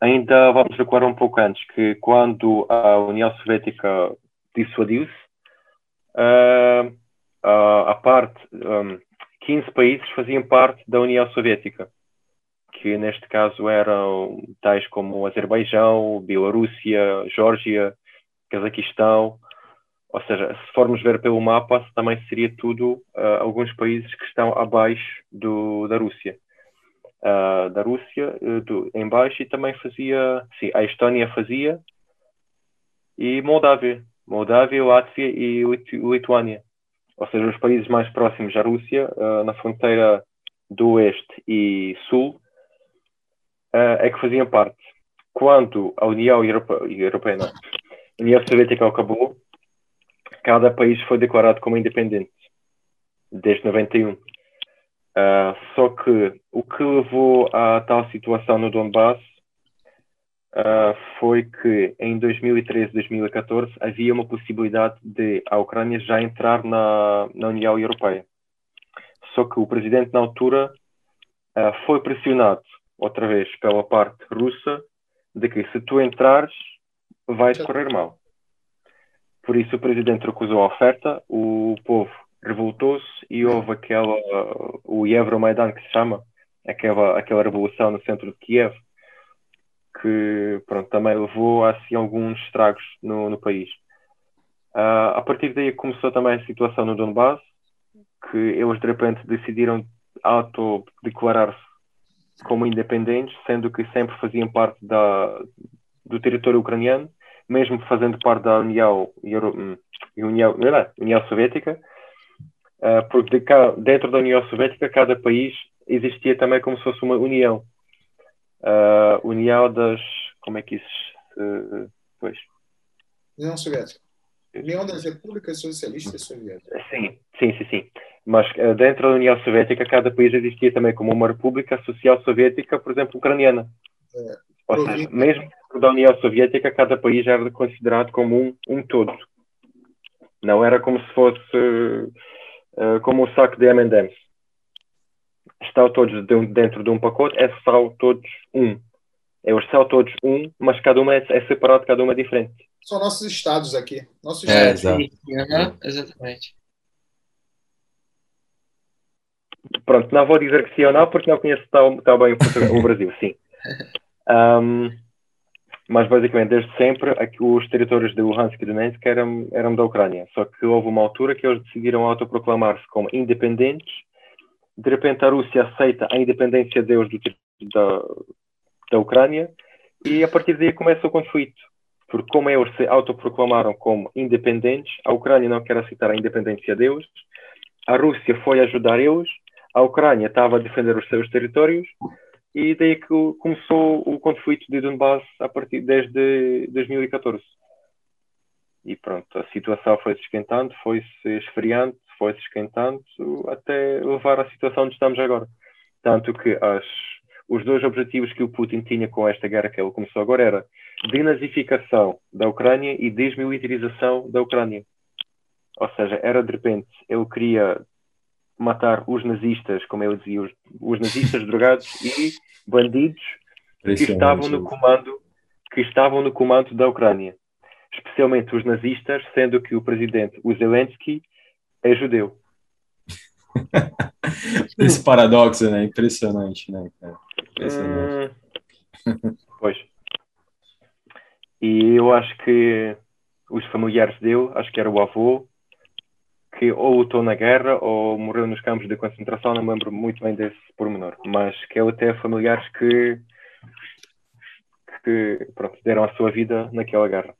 ainda 0.00 0.52
vamos 0.52 0.76
recuar 0.76 1.04
um 1.04 1.14
pouco 1.14 1.40
antes, 1.40 1.64
que 1.74 1.94
quando 1.96 2.66
a 2.68 2.98
União 2.98 3.34
Soviética 3.38 4.12
dissuadiu-se, 4.56 5.12
uh, 6.14 6.96
a 7.42 7.94
parte, 7.94 8.40
um, 8.52 8.98
15 9.42 9.70
países 9.72 10.08
faziam 10.10 10.42
parte 10.42 10.82
da 10.86 11.00
União 11.00 11.28
Soviética, 11.30 11.88
que 12.72 12.96
neste 12.96 13.26
caso 13.28 13.68
eram 13.68 14.42
tais 14.60 14.86
como 14.88 15.26
Azerbaijão, 15.26 16.20
Bielorrússia, 16.20 17.24
Geórgia, 17.34 17.94
Cazaquistão, 18.50 19.38
ou 20.10 20.22
seja, 20.22 20.54
se 20.54 20.72
formos 20.72 21.02
ver 21.02 21.20
pelo 21.20 21.40
mapa, 21.40 21.84
também 21.94 22.20
seria 22.28 22.54
tudo 22.56 23.02
uh, 23.14 23.40
alguns 23.40 23.74
países 23.76 24.12
que 24.14 24.24
estão 24.24 24.52
abaixo 24.58 25.22
do, 25.30 25.86
da 25.86 25.98
Rússia. 25.98 26.36
Uh, 27.20 27.70
da 27.70 27.82
Rússia, 27.82 28.36
uh, 28.40 28.60
do, 28.60 28.90
em 28.94 29.08
baixo, 29.08 29.42
e 29.42 29.46
também 29.46 29.74
fazia, 29.74 30.42
sim, 30.60 30.70
a 30.72 30.84
Estónia 30.84 31.28
fazia, 31.34 31.80
e 33.18 33.42
Moldávia, 33.42 34.04
Moldávia, 34.26 34.84
Látvia 34.84 35.26
e 35.26 35.64
Lituânia. 35.92 36.62
Ou 37.16 37.26
seja, 37.28 37.46
os 37.46 37.58
países 37.58 37.88
mais 37.88 38.08
próximos 38.12 38.54
à 38.56 38.62
Rússia, 38.62 39.12
uh, 39.16 39.42
na 39.42 39.52
fronteira 39.54 40.22
do 40.70 40.92
oeste 40.92 41.42
e 41.48 41.96
sul, 42.08 42.40
é 43.72 44.08
que 44.10 44.20
faziam 44.20 44.46
parte. 44.46 44.78
Quando 45.32 45.92
a 45.96 46.06
União 46.06 46.42
Europeia 46.44 47.36
não, 47.36 47.46
a 47.46 48.22
União 48.22 48.42
Soviética 48.46 48.86
acabou, 48.86 49.36
cada 50.42 50.70
país 50.70 51.00
foi 51.02 51.18
declarado 51.18 51.60
como 51.60 51.76
independente 51.76 52.30
desde 53.30 53.64
91. 53.64 54.16
Uh, 55.18 55.50
ah, 55.50 55.56
só 55.74 55.88
que 55.88 56.40
o 56.52 56.62
que 56.62 56.82
levou 56.84 57.48
a 57.52 57.80
tal 57.80 58.08
situação 58.10 58.56
no 58.56 58.70
Donbass 58.70 59.18
uh, 60.54 60.94
foi 61.18 61.42
que 61.44 61.96
em 61.98 62.18
2013, 62.18 62.92
2014 62.92 63.72
havia 63.80 64.14
uma 64.14 64.24
possibilidade 64.26 64.96
de 65.02 65.42
a 65.50 65.58
Ucrânia 65.58 65.98
já 65.98 66.22
entrar 66.22 66.62
na, 66.62 67.28
na 67.34 67.48
União 67.48 67.76
Europeia. 67.76 68.24
Só 69.34 69.44
que 69.44 69.58
o 69.58 69.66
presidente 69.66 70.12
na 70.12 70.20
altura 70.20 70.72
uh, 71.56 71.86
foi 71.86 72.00
pressionado 72.00 72.62
outra 72.96 73.26
vez 73.26 73.48
pela 73.58 73.82
parte 73.82 74.24
russa 74.32 74.82
de 75.34 75.48
que 75.48 75.66
se 75.72 75.80
tu 75.80 76.00
entrares 76.00 76.54
vai 77.26 77.54
correr 77.56 77.92
mal. 77.92 78.18
Por 79.42 79.56
isso 79.56 79.74
o 79.74 79.80
presidente 79.80 80.26
recusou 80.26 80.62
a 80.62 80.66
oferta, 80.66 81.22
o 81.28 81.74
povo 81.84 82.10
revoltou-se 82.42 83.06
e 83.28 83.44
houve 83.44 83.72
aquela, 83.72 84.14
o 84.84 85.06
Euromaidan 85.06 85.72
que 85.72 85.82
se 85.82 85.92
chama, 85.92 86.22
aquela, 86.66 87.18
aquela 87.18 87.42
revolução 87.42 87.90
no 87.90 88.02
centro 88.02 88.26
de 88.30 88.36
Kiev, 88.38 88.74
que 90.00 90.62
pronto, 90.66 90.88
também 90.90 91.18
levou 91.18 91.64
assim, 91.64 91.94
alguns 91.94 92.38
estragos 92.46 92.82
no, 93.02 93.28
no 93.30 93.38
país. 93.38 93.68
Uh, 94.74 95.16
a 95.16 95.22
partir 95.22 95.52
daí 95.54 95.72
começou 95.72 96.12
também 96.12 96.34
a 96.34 96.46
situação 96.46 96.84
no 96.84 96.94
Donbass, 96.94 97.40
que 98.30 98.36
eles 98.36 98.80
de 98.80 98.86
repente 98.86 99.26
decidiram 99.26 99.84
autodeclarar-se 100.22 101.58
como 102.44 102.66
independentes, 102.66 103.36
sendo 103.46 103.70
que 103.70 103.84
sempre 103.92 104.16
faziam 104.18 104.46
parte 104.50 104.78
da, 104.84 105.40
do 106.06 106.20
território 106.20 106.60
ucraniano 106.60 107.10
mesmo 107.48 107.80
fazendo 107.88 108.18
parte 108.18 108.42
da 108.42 108.58
União, 108.58 109.08
Euro, 109.24 109.54
hum, 109.56 109.76
União, 110.16 110.56
não, 110.56 110.86
União 111.00 111.26
Soviética, 111.28 111.80
porque 113.10 113.38
de 113.38 113.44
cá, 113.44 113.72
dentro 113.72 114.10
da 114.10 114.18
União 114.18 114.46
Soviética 114.48 114.88
cada 114.88 115.16
país 115.16 115.54
existia 115.88 116.36
também 116.36 116.60
como 116.60 116.76
se 116.76 116.84
fosse 116.84 117.02
uma 117.02 117.16
união. 117.16 117.64
Uh, 118.60 119.26
união 119.26 119.72
das. 119.72 120.00
Como 120.40 120.58
é 120.58 120.62
que 120.62 120.76
isso. 120.76 120.86
Uh, 121.36 121.90
pois. 122.20 122.36
União 123.38 123.56
Soviética. 123.56 124.00
União 124.54 124.84
das 124.84 125.04
Repúblicas 125.04 125.60
Socialistas 125.60 126.22
Soviéticas. 126.22 126.82
Sim, 126.90 127.18
sim, 127.38 127.58
sim, 127.58 127.66
sim. 127.70 127.90
Mas 128.26 128.46
uh, 128.56 128.74
dentro 128.74 129.08
da 129.08 129.14
União 129.14 129.38
Soviética, 129.44 129.86
cada 129.86 130.10
país 130.10 130.34
existia 130.34 130.72
também 130.72 130.94
como 130.94 131.12
uma 131.12 131.28
república 131.28 131.80
social 131.84 132.22
soviética, 132.22 132.78
por 132.78 132.92
exemplo, 132.92 133.18
ucraniana. 133.18 133.68
É, 134.14 134.36
Ou 134.68 134.86
seja, 134.86 135.08
mesmo 135.10 135.48
da 135.80 135.90
União 135.90 136.18
Soviética, 136.20 136.70
cada 136.70 136.96
país 136.96 137.26
era 137.26 137.50
considerado 137.50 138.10
como 138.10 138.36
um, 138.36 138.56
um 138.68 138.82
todo. 138.82 139.16
Não 140.42 140.64
era 140.64 140.80
como 140.80 141.00
se 141.00 141.14
fosse 141.14 142.10
uh, 142.78 143.00
como 143.02 143.24
um 143.24 143.34
saco 143.34 143.58
de 143.58 143.66
M&M's. 143.66 144.14
Estão 145.62 145.92
todos 145.92 146.26
dentro 146.52 146.82
de 146.84 146.90
um 146.90 146.98
pacote, 146.98 147.36
é 147.38 147.48
só 147.62 147.88
todos 147.98 148.28
um. 148.54 148.80
É 149.44 149.52
são 149.70 149.86
todos 149.88 150.12
um, 150.22 150.50
mas 150.58 150.80
cada 150.80 151.00
uma 151.00 151.14
é, 151.14 151.24
é 151.30 151.46
separado, 151.46 151.86
cada 151.86 152.02
uma 152.02 152.12
é 152.12 152.16
diferente. 152.16 152.68
São 152.82 152.98
nossos 152.98 153.26
estados 153.26 153.74
aqui. 153.74 154.06
Nossos 154.22 154.48
é, 154.48 154.72
estados. 154.72 155.08
Exato. 155.28 155.78
exatamente. 155.82 156.54
Pronto, 159.84 160.14
não 160.14 160.26
vou 160.26 160.38
dizer 160.38 160.68
que 160.68 160.74
sim 160.74 160.84
ou 160.84 160.92
não, 160.92 161.08
porque 161.10 161.30
não 161.30 161.38
conheço 161.38 161.64
tão, 161.70 161.96
tão 161.98 162.18
bem 162.18 162.34
o, 162.34 162.82
Brasil, 162.82 163.12
sim. 163.20 163.34
Um, 164.30 164.90
mas 165.88 166.06
basicamente 166.06 166.50
desde 166.50 166.76
sempre 166.76 167.14
os 167.40 167.68
territórios 167.70 168.14
de 168.14 168.20
Luhansk 168.20 168.60
e 168.60 168.66
Donetsk 168.66 169.04
eram, 169.06 169.48
eram 169.52 169.74
da 169.74 169.84
Ucrânia. 169.84 170.26
Só 170.34 170.44
que 170.44 170.66
houve 170.66 170.86
uma 170.86 171.00
altura 171.00 171.34
que 171.34 171.46
eles 171.46 171.62
decidiram 171.64 172.04
autoproclamar-se 172.04 172.86
como 172.88 173.08
independentes. 173.10 173.90
De 174.76 174.90
repente 174.90 175.24
a 175.24 175.30
Rússia 175.30 175.62
aceita 175.62 176.06
a 176.12 176.18
independência 176.18 176.82
deles 176.82 177.08
do, 177.08 177.18
da, 177.72 178.02
da 178.92 178.98
Ucrânia 178.98 179.50
e 180.04 180.22
a 180.22 180.28
partir 180.28 180.58
daí 180.58 180.74
começa 180.74 181.06
o 181.06 181.10
conflito. 181.10 181.60
Porque 182.06 182.28
como 182.30 182.50
eles 182.50 182.74
se 182.76 182.86
autoproclamaram 182.86 183.72
como 183.72 184.10
independentes, 184.14 184.92
a 185.06 185.12
Ucrânia 185.12 185.48
não 185.48 185.64
quer 185.64 185.78
aceitar 185.78 186.10
a 186.10 186.16
independência 186.16 186.76
deles, 186.76 187.06
a 187.86 187.96
Rússia 187.96 188.38
foi 188.44 188.60
ajudar 188.60 189.00
eles, 189.00 189.28
a 189.74 189.80
Ucrânia 189.80 190.26
estava 190.26 190.56
a 190.56 190.60
defender 190.60 190.96
os 190.96 191.08
seus 191.08 191.28
territórios 191.30 191.86
e 192.54 192.74
daí 192.74 192.96
que 192.96 193.06
começou 193.38 194.02
o 194.06 194.18
conflito 194.18 194.64
de 194.68 194.80
Donbass 194.80 195.22
a 195.40 195.48
partir 195.48 195.80
desde 195.80 196.66
2014. 196.68 197.42
E 198.84 198.96
pronto, 198.96 199.38
a 199.38 199.44
situação 199.48 199.98
foi-se 199.98 200.20
esquentando, 200.22 200.74
foi-se 200.82 201.28
esfriando, 201.28 201.94
foi-se 202.18 202.40
esquentando 202.40 203.02
até 203.48 204.00
levar 204.00 204.40
à 204.40 204.50
situação 204.50 204.84
onde 204.84 204.94
estamos 204.94 205.18
agora. 205.18 205.46
Tanto 206.02 206.32
que 206.32 206.58
as, 206.60 206.84
os 207.48 207.64
dois 207.64 207.84
objetivos 207.84 208.32
que 208.32 208.42
o 208.42 208.48
Putin 208.48 208.80
tinha 208.80 209.08
com 209.08 209.28
esta 209.28 209.46
guerra 209.46 209.68
que 209.68 209.80
ele 209.80 209.90
começou 209.90 210.22
agora 210.22 210.42
era 210.42 210.64
denazificação 211.10 212.18
da 212.32 212.48
Ucrânia 212.48 212.96
e 212.98 213.10
desmilitarização 213.10 214.30
da 214.30 214.40
Ucrânia. 214.40 214.82
Ou 215.78 215.88
seja, 215.90 216.18
era 216.22 216.42
de 216.42 216.52
repente, 216.52 216.88
ele 217.08 217.26
queria 217.26 217.80
matar 218.58 219.04
os 219.06 219.24
nazistas, 219.24 219.84
como 219.86 220.04
ele 220.04 220.16
dizia, 220.16 220.42
os, 220.42 220.50
os 220.80 220.98
nazistas 220.98 221.46
drogados 221.46 221.86
e 222.02 222.32
bandidos 222.66 223.20
que 223.82 223.92
estavam 223.92 224.48
no 224.48 224.64
comando 224.64 225.20
que 225.72 225.82
estavam 225.82 226.22
no 226.22 226.32
comando 226.32 226.74
da 226.74 226.88
Ucrânia, 226.88 227.36
especialmente 227.92 228.56
os 228.56 228.64
nazistas, 228.64 229.22
sendo 229.34 229.60
que 229.60 229.76
o 229.76 229.82
presidente 229.82 230.40
o 230.42 230.54
Zelensky 230.54 231.22
é 231.82 231.94
judeu. 231.94 232.36
Esse 234.78 235.02
paradoxo, 235.04 235.70
né? 235.70 235.84
Impressionante, 235.84 236.70
né, 236.72 236.90
Impressionante. 237.50 238.34
Hum, 239.06 239.36
pois. 239.60 239.76
E 241.60 241.94
eu 241.96 242.12
acho 242.12 242.36
que 242.38 242.96
os 243.50 243.64
familiares 243.66 244.18
dele, 244.20 244.50
acho 244.54 244.70
que 244.72 244.80
era 244.80 244.90
o 244.90 245.00
avô, 245.00 245.47
que 246.58 246.72
ou 246.72 246.96
lutou 246.96 247.22
na 247.22 247.34
guerra 247.34 247.78
ou 247.82 248.18
morreu 248.18 248.46
nos 248.46 248.60
campos 248.60 248.88
de 248.88 248.96
concentração, 248.96 249.54
não 249.54 249.62
me 249.62 249.72
lembro 249.72 249.92
muito 249.92 250.22
bem 250.22 250.34
desse 250.34 250.56
pormenor, 250.76 251.16
mas 251.24 251.54
que 251.66 251.78
ele 251.78 251.92
tem 251.92 252.12
familiares 252.14 252.66
que, 252.72 253.18
que 255.04 255.46
pronto, 255.54 255.78
deram 255.84 256.04
a 256.04 256.12
sua 256.14 256.30
vida 256.30 256.68
naquela 256.72 257.08
guerra. 257.08 257.34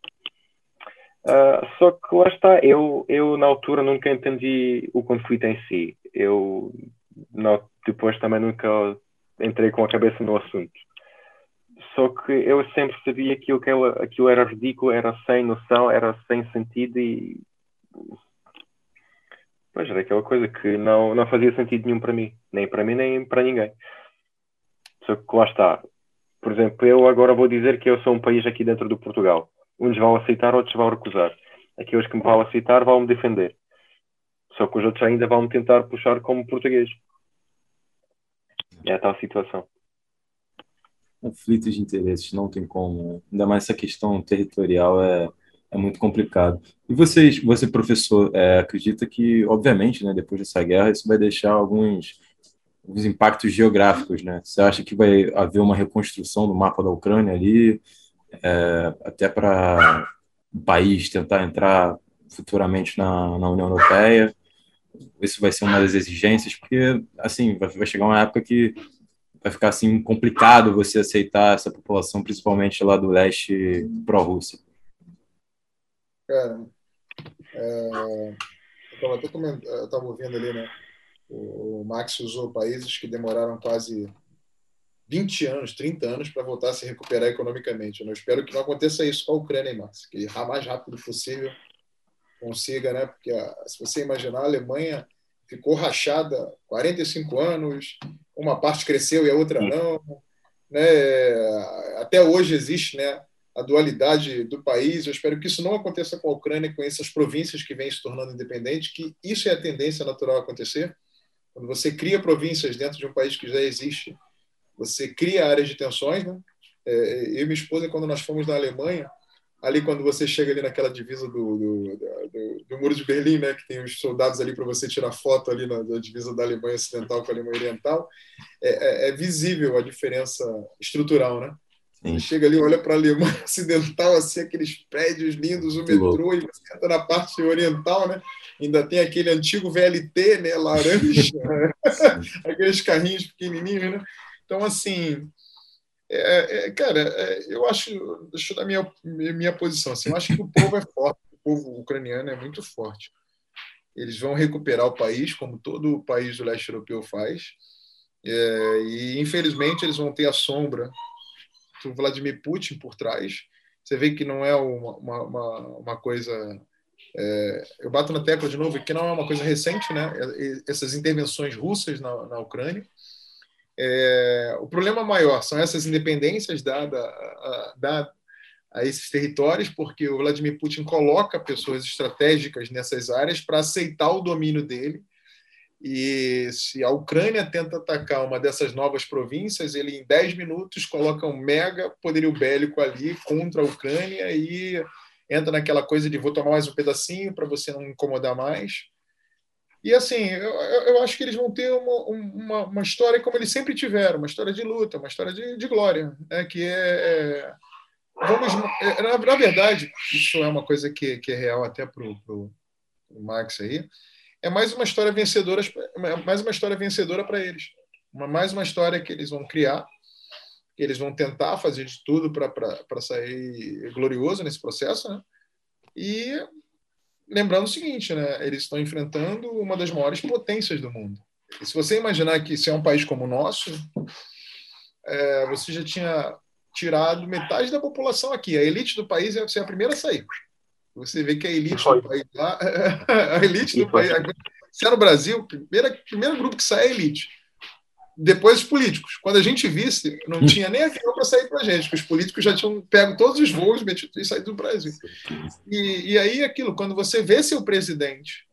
Uh, 1.25 1.67
só 1.79 1.91
que 1.91 2.15
lá 2.15 2.29
está, 2.29 2.59
eu, 2.61 3.05
eu 3.09 3.37
na 3.37 3.47
altura 3.47 3.83
nunca 3.83 4.11
entendi 4.11 4.89
o 4.95 5.03
conflito 5.03 5.45
em 5.45 5.61
si. 5.67 5.97
Eu 6.15 6.73
não, 7.35 7.61
depois 7.85 8.19
também 8.21 8.41
nunca 8.41 8.69
entrei 9.41 9.71
com 9.71 9.85
a 9.85 9.89
cabeça 9.89 10.23
no 10.23 10.37
assunto. 10.37 10.73
Só 11.95 12.09
que 12.09 12.33
eu 12.33 12.65
sempre 12.71 12.97
sabia 13.05 13.37
que 13.37 13.53
aquilo, 13.53 13.87
aquilo 13.87 14.29
era 14.29 14.45
ridículo, 14.45 14.93
era 14.93 15.15
sem 15.27 15.45
noção, 15.45 15.91
era 15.91 16.17
sem 16.27 16.49
sentido 16.53 16.99
e. 16.99 17.41
Pois 19.79 19.89
era 19.89 20.01
aquela 20.01 20.25
coisa 20.25 20.49
que 20.49 20.77
não, 20.77 21.15
não 21.15 21.25
fazia 21.29 21.55
sentido 21.55 21.87
nenhum 21.87 22.01
para 22.01 22.13
mim, 22.13 22.33
nem 22.53 22.67
para 22.67 22.83
mim, 22.83 22.97
nem 22.97 23.25
para 23.25 23.45
ninguém. 23.45 23.73
Só 25.07 25.15
que 25.15 25.37
lá 25.37 25.45
está. 25.45 25.85
Por 26.41 26.51
exemplo, 26.51 26.85
eu 26.85 27.07
agora 27.07 27.33
vou 27.33 27.47
dizer 27.47 27.79
que 27.79 27.89
eu 27.89 28.01
sou 28.01 28.13
um 28.13 28.21
país 28.21 28.45
aqui 28.45 28.65
dentro 28.65 28.89
do 28.89 28.99
Portugal 28.99 29.49
Uns 29.79 29.97
vão 29.97 30.17
aceitar, 30.17 30.53
outros 30.53 30.75
vão 30.75 30.91
recusar. 30.91 31.33
Aqueles 31.79 32.09
que 32.09 32.17
me 32.17 32.25
vão 32.25 32.41
aceitar 32.41 32.85
vão 32.85 33.03
me 33.03 33.07
defender. 33.07 33.55
Só 34.57 34.67
que 34.67 34.79
os 34.81 34.85
outros 34.85 35.05
ainda 35.05 35.29
vão 35.29 35.43
me 35.43 35.49
tentar 35.49 35.85
puxar 35.85 36.21
como 36.23 36.45
português. 36.45 36.91
É 38.85 38.95
a 38.95 38.99
tal 38.99 39.17
situação. 39.21 39.65
Conflitos 41.21 41.73
de 41.73 41.81
interesses, 41.81 42.33
não 42.33 42.51
tem 42.51 42.67
como. 42.67 43.23
Ainda 43.31 43.47
mais 43.47 43.63
essa 43.63 43.75
questão 43.75 44.21
territorial 44.23 45.01
é, 45.01 45.29
é 45.71 45.77
muito 45.77 45.99
complicado. 45.99 46.61
E 46.89 46.95
vocês, 46.95 47.43
você, 47.43 47.67
professor, 47.67 48.31
é, 48.35 48.61
acredita 48.61 49.07
que, 49.07 49.45
obviamente, 49.47 50.05
né, 50.05 50.15
depois 50.15 50.41
dessa 50.41 50.63
guerra, 50.63 50.91
isso 50.91 51.07
vai 51.07 51.19
deixar 51.19 51.53
alguns, 51.53 52.21
alguns 52.87 53.05
impactos 53.05 53.53
geográficos, 53.53 54.23
né? 54.23 54.41
Você 54.43 54.61
acha 54.63 54.83
que 54.83 54.95
vai 54.95 55.31
haver 55.35 55.61
uma 55.61 55.77
reconstrução 55.77 56.47
do 56.47 56.55
mapa 56.55 56.83
da 56.83 56.91
Ucrânia 56.91 57.35
ali? 57.35 57.81
é, 58.43 58.95
até 59.05 59.29
para 59.29 60.09
o 60.53 60.61
país 60.61 61.09
tentar 61.09 61.43
entrar 61.45 61.97
futuramente 62.31 62.99
na, 62.99 63.39
na 63.39 63.51
União 63.51 63.69
Europeia. 63.69 64.35
Isso 65.21 65.41
vai 65.41 65.53
ser 65.53 65.65
uma 65.65 65.81
das 65.81 65.95
exigências, 65.95 66.55
porque 66.55 67.03
assim 67.19 67.57
vai, 67.59 67.69
vai 67.69 67.87
chegar 67.87 68.07
uma 68.07 68.21
época 68.21 68.41
que 68.41 68.75
vai 69.43 69.53
ficar 69.53 69.69
assim 69.69 70.03
complicado 70.03 70.75
você 70.75 70.99
aceitar 70.99 71.55
essa 71.55 71.71
população, 71.71 72.23
principalmente 72.23 72.83
lá 72.83 72.97
do 72.97 73.09
leste 73.09 73.89
pró-Rússia. 74.05 74.59
Cara, 76.29 76.67
é, 77.55 78.35
eu 79.03 79.85
estava 79.85 80.05
ouvindo 80.05 80.37
ali, 80.37 80.53
né? 80.53 80.71
O 81.31 81.83
Max 81.85 82.21
usou 82.21 82.53
países 82.53 82.99
que 82.99 83.07
demoraram 83.07 83.59
quase 83.59 84.13
20 85.09 85.47
anos, 85.47 85.75
30 85.75 86.07
anos 86.07 86.29
para 86.29 86.43
voltar 86.43 86.71
a 86.71 86.75
se 86.75 86.85
recuperar 86.85 87.31
economicamente. 87.31 88.05
Eu 88.05 88.13
espero 88.13 88.45
que 88.45 88.53
não 88.53 88.61
aconteça 88.61 89.07
isso 89.07 89.25
com 89.25 89.33
a 89.33 89.37
Ucrânia, 89.37 89.71
hein, 89.71 89.79
Márcio? 89.79 90.09
Que 90.11 90.27
o 90.27 90.47
mais 90.47 90.67
rápido 90.67 90.99
possível 91.03 91.51
consiga, 92.39 92.93
né? 92.93 93.07
Porque 93.07 93.33
se 93.67 93.79
você 93.79 94.03
imaginar, 94.03 94.41
a 94.41 94.45
Alemanha 94.45 95.07
ficou 95.47 95.75
rachada 95.75 96.53
45 96.67 97.41
anos, 97.41 97.99
uma 98.37 98.61
parte 98.61 98.85
cresceu 98.85 99.27
e 99.27 99.31
a 99.31 99.35
outra 99.35 99.61
não. 99.61 100.23
Né? 100.71 100.83
Até 101.97 102.21
hoje 102.21 102.55
existe 102.55 102.99
né, 102.99 103.23
a 103.59 103.63
dualidade 103.63 104.45
do 104.45 104.63
país. 104.63 105.05
Eu 105.05 105.13
espero 105.13 105.39
que 105.41 105.49
isso 105.49 105.63
não 105.63 105.75
aconteça 105.75 106.17
com 106.17 106.31
a 106.31 106.33
Ucrânia, 106.33 106.73
com 106.73 106.83
essas 106.83 107.11
províncias 107.11 107.63
que 107.63 107.75
vêm 107.75 107.91
se 107.91 108.01
tornando 108.01 108.33
independentes, 108.33 108.93
que 108.93 109.17
isso 109.23 109.49
é 109.49 109.53
a 109.53 109.61
tendência 109.61 110.05
natural 110.05 110.39
acontecer. 110.39 110.97
Quando 111.53 111.67
você 111.67 111.91
cria 111.91 112.23
províncias 112.23 112.77
dentro 112.77 112.97
de 112.97 113.07
um 113.07 113.13
país 113.13 113.37
que 113.37 113.49
já 113.49 113.61
existe, 113.61 114.17
você 114.77 115.13
cria 115.13 115.47
áreas 115.47 115.69
de 115.69 115.75
tensões, 115.75 116.25
né? 116.25 116.39
É, 116.87 117.31
eu 117.31 117.43
e 117.43 117.45
minha 117.45 117.55
esposa, 117.55 117.89
quando 117.89 118.07
nós 118.07 118.21
fomos 118.21 118.47
na 118.47 118.55
Alemanha, 118.55 119.11
ali 119.61 119.83
quando 119.83 120.05
você 120.05 120.25
chega 120.25 120.53
ali 120.53 120.63
naquela 120.63 120.89
divisa 120.89 121.27
do, 121.27 121.59
do, 121.59 121.97
do, 121.97 122.65
do 122.69 122.79
Muro 122.79 122.95
de 122.95 123.05
Berlim, 123.05 123.39
né, 123.39 123.55
que 123.55 123.67
tem 123.67 123.83
os 123.83 123.99
soldados 123.99 124.41
ali 124.41 124.55
para 124.55 124.65
você 124.65 124.87
tirar 124.87 125.11
foto 125.11 125.51
ali 125.51 125.67
na, 125.67 125.83
na, 125.83 125.99
divisa 125.99 126.35
da 126.35 126.45
Alemanha 126.45 126.77
Ocidental 126.77 127.25
com 127.25 127.33
a 127.33 127.35
Alemanha 127.35 127.57
Oriental, 127.57 128.09
é, 128.63 129.07
é, 129.07 129.09
é 129.09 129.13
visível 129.13 129.77
a 129.77 129.83
diferença 129.83 130.45
estrutural, 130.81 131.41
né? 131.41 131.53
Chega 132.21 132.47
ali, 132.47 132.61
olha 132.61 132.79
para 132.79 132.95
a 132.95 132.97
Alemanha 132.97 133.37
Ocidental, 133.45 134.17
assim, 134.17 134.41
aqueles 134.41 134.77
prédios 134.89 135.35
lindos, 135.35 135.77
o 135.77 135.85
metrô, 135.85 136.33
e 136.33 136.41
você 136.41 136.75
entra 136.75 136.89
na 136.89 137.01
parte 137.01 137.43
oriental, 137.43 138.07
né? 138.09 138.23
Ainda 138.61 138.87
tem 138.87 139.01
aquele 139.01 139.31
antigo 139.31 139.71
VLT, 139.71 140.39
né? 140.39 140.55
Laranja, 140.55 141.33
aqueles 142.47 142.81
carrinhos 142.81 143.27
pequenininhos, 143.27 143.93
né? 143.93 144.05
Então, 144.45 144.65
assim, 144.65 145.29
é, 146.11 146.67
é, 146.67 146.71
cara, 146.71 147.01
é, 147.01 147.53
eu 147.53 147.67
acho, 147.67 147.91
deixa 148.33 148.53
eu 148.53 148.57
dar 148.57 148.65
minha, 148.65 148.91
minha 149.05 149.53
posição, 149.53 149.93
assim, 149.93 150.11
eu 150.11 150.17
acho 150.17 150.35
que 150.35 150.41
o 150.41 150.49
povo 150.49 150.77
é 150.77 150.81
forte, 150.81 151.21
o 151.33 151.37
povo 151.43 151.81
ucraniano 151.81 152.31
é 152.31 152.37
muito 152.37 152.63
forte. 152.63 153.13
Eles 153.95 154.19
vão 154.19 154.35
recuperar 154.35 154.87
o 154.87 154.95
país, 154.95 155.35
como 155.35 155.59
todo 155.59 155.97
o 155.97 156.05
país 156.05 156.37
do 156.37 156.45
leste 156.45 156.69
europeu 156.69 157.03
faz, 157.03 157.55
é, 158.25 158.81
e 158.85 159.21
infelizmente 159.21 159.85
eles 159.85 159.97
vão 159.97 160.13
ter 160.13 160.27
a 160.27 160.33
sombra 160.33 160.91
do 161.85 161.95
Vladimir 161.95 162.41
Putin 162.43 162.79
por 162.79 162.95
trás. 162.95 163.43
Você 163.85 163.97
vê 163.97 164.11
que 164.13 164.25
não 164.25 164.45
é 164.45 164.55
uma, 164.55 165.25
uma, 165.25 165.59
uma 165.79 165.97
coisa. 165.97 166.61
É, 167.17 167.63
eu 167.81 167.91
bato 167.91 168.13
na 168.13 168.23
tecla 168.23 168.49
de 168.49 168.57
novo 168.57 168.83
que 168.83 168.93
não 168.93 169.09
é 169.09 169.13
uma 169.13 169.27
coisa 169.27 169.43
recente, 169.43 169.93
né? 169.93 170.13
Essas 170.69 170.95
intervenções 170.95 171.55
russas 171.57 172.01
na, 172.01 172.27
na 172.27 172.39
Ucrânia 172.39 172.85
é, 173.79 174.57
o 174.61 174.67
problema 174.67 175.05
maior 175.05 175.41
são 175.43 175.57
essas 175.57 175.87
independências 175.87 176.63
dadas 176.63 177.01
a, 177.01 177.75
a, 177.81 178.13
a, 178.73 178.85
esses 178.85 179.09
territórios, 179.09 179.69
porque 179.69 180.09
o 180.09 180.19
Vladimir 180.19 180.59
Putin 180.59 180.83
coloca 180.83 181.39
pessoas 181.39 181.85
estratégicas 181.85 182.71
nessas 182.71 183.09
áreas 183.09 183.41
para 183.41 183.61
aceitar 183.61 184.11
o 184.11 184.21
domínio 184.21 184.67
dele. 184.67 185.05
E 185.81 186.51
se 186.53 186.83
a 186.83 186.91
Ucrânia 186.91 187.49
tenta 187.49 187.77
atacar 187.77 188.25
uma 188.25 188.41
dessas 188.41 188.75
novas 188.75 189.05
províncias, 189.05 189.77
ele 189.77 189.97
em 189.97 190.05
10 190.05 190.35
minutos 190.35 190.85
coloca 190.85 191.27
um 191.27 191.37
mega 191.37 191.91
poderio 192.03 192.33
bélico 192.33 192.81
ali 192.81 193.15
contra 193.25 193.63
a 193.63 193.65
Ucrânia 193.65 194.31
e 194.33 194.85
entra 195.31 195.53
naquela 195.53 195.83
coisa 195.83 196.11
de 196.11 196.19
vou 196.19 196.33
tomar 196.33 196.51
mais 196.53 196.67
um 196.67 196.75
pedacinho 196.75 197.33
para 197.33 197.47
você 197.47 197.73
não 197.73 197.87
incomodar 197.87 198.35
mais. 198.35 198.87
E 199.85 199.95
assim, 199.95 200.29
eu, 200.29 200.51
eu 200.51 201.03
acho 201.03 201.17
que 201.17 201.23
eles 201.23 201.37
vão 201.37 201.53
ter 201.53 201.71
uma, 201.71 202.05
uma, 202.07 202.65
uma, 202.67 202.83
história 202.83 203.21
como 203.21 203.37
eles 203.37 203.53
sempre 203.53 203.75
tiveram, 203.75 204.19
uma 204.19 204.27
história 204.27 204.53
de 204.53 204.63
luta, 204.63 204.99
uma 204.99 205.07
história 205.07 205.33
de, 205.33 205.57
de 205.57 205.69
glória, 205.69 206.17
né? 206.29 206.45
que 206.45 206.65
é, 206.65 206.71
é 206.71 207.55
vamos 208.17 208.53
é, 208.83 209.03
na, 209.03 209.17
na, 209.17 209.37
verdade 209.37 209.93
isso 210.13 210.39
é 210.39 210.49
uma 210.49 210.65
coisa 210.65 210.91
que, 210.93 211.19
que 211.19 211.31
é 211.31 211.37
real 211.37 211.63
até 211.63 211.87
para 211.87 212.03
o 212.05 212.51
Max 213.21 213.61
aí 213.61 213.89
é 214.43 214.51
mais 214.51 214.73
uma 214.73 214.85
história 214.85 215.13
vencedora 215.13 215.63
mais 216.25 216.41
uma 216.41 216.51
história 216.51 216.77
vencedora 216.77 217.25
para 217.25 217.41
eles 217.41 217.65
uma, 218.13 218.27
mais 218.27 218.53
uma 218.53 218.63
história 218.63 219.01
que 219.01 219.13
eles 219.13 219.31
vão 219.31 219.47
criar 219.47 219.87
que 220.77 220.83
eles 220.83 220.99
vão 220.99 221.15
tentar 221.15 221.59
fazer 221.59 221.85
de 221.85 222.03
tudo 222.05 222.33
para 222.33 223.01
sair 223.01 223.93
glorioso 223.93 224.45
nesse 224.45 224.61
processo 224.61 225.09
né? 225.09 225.21
e 225.97 226.41
lembrando 227.29 227.65
o 227.65 227.71
seguinte, 227.71 228.15
né? 228.15 228.47
Eles 228.47 228.63
estão 228.63 228.79
enfrentando 228.79 229.51
uma 229.51 229.77
das 229.77 229.91
maiores 229.91 230.21
potências 230.21 230.81
do 230.81 230.91
mundo. 230.91 231.21
E 231.61 231.67
se 231.67 231.75
você 231.75 231.99
imaginar 231.99 232.41
que 232.43 232.57
se 232.57 232.71
é 232.71 232.73
um 232.73 232.83
país 232.83 233.05
como 233.05 233.25
o 233.25 233.29
nosso, 233.29 233.71
é, 235.07 235.47
você 235.47 235.73
já 235.73 235.85
tinha 235.85 236.37
tirado 236.75 237.27
metade 237.27 237.71
da 237.71 237.81
população 237.81 238.33
aqui. 238.33 238.57
A 238.57 238.63
elite 238.63 238.97
do 238.97 239.07
país 239.07 239.37
é 239.37 239.47
ser 239.47 239.61
a 239.61 239.65
primeira 239.65 239.93
a 239.93 239.97
sair. 239.97 240.25
Você 240.99 241.23
vê 241.23 241.37
que 241.37 241.47
a 241.47 241.51
elite 241.51 241.85
do 241.85 242.03
país 242.03 242.25
lá, 242.35 242.59
a 243.39 243.45
elite 243.45 243.79
do 243.79 243.91
país, 243.91 244.11
se 244.73 244.87
é 244.87 244.91
no 244.91 244.97
Brasil, 244.97 245.45
primeiro, 245.45 245.97
primeiro 246.09 246.37
grupo 246.37 246.57
que 246.57 246.63
sai 246.63 246.87
é 246.87 246.89
a 246.89 246.91
elite 246.91 247.29
depois 248.21 248.59
os 248.59 248.65
políticos. 248.65 249.17
Quando 249.23 249.37
a 249.37 249.43
gente 249.43 249.69
visse, 249.69 250.19
não 250.27 250.45
tinha 250.45 250.69
nem 250.69 250.83
avião 250.83 251.15
para 251.15 251.25
sair 251.25 251.49
para 251.49 251.61
a 251.61 251.65
gente, 251.65 251.83
porque 251.83 252.03
os 252.03 252.03
políticos 252.03 252.43
já 252.43 252.55
tinham 252.55 252.81
pego 252.81 253.17
todos 253.17 253.41
os 253.41 253.53
voos 253.53 253.85
metido, 253.85 254.11
e 254.17 254.25
saído 254.25 254.47
do 254.47 254.57
Brasil. 254.57 254.93
E, 255.71 256.13
e 256.13 256.19
aí, 256.19 256.43
aquilo, 256.43 256.75
quando 256.75 256.97
você 256.97 257.23
vê 257.23 257.41
seu 257.45 257.63
presidente 257.63 258.45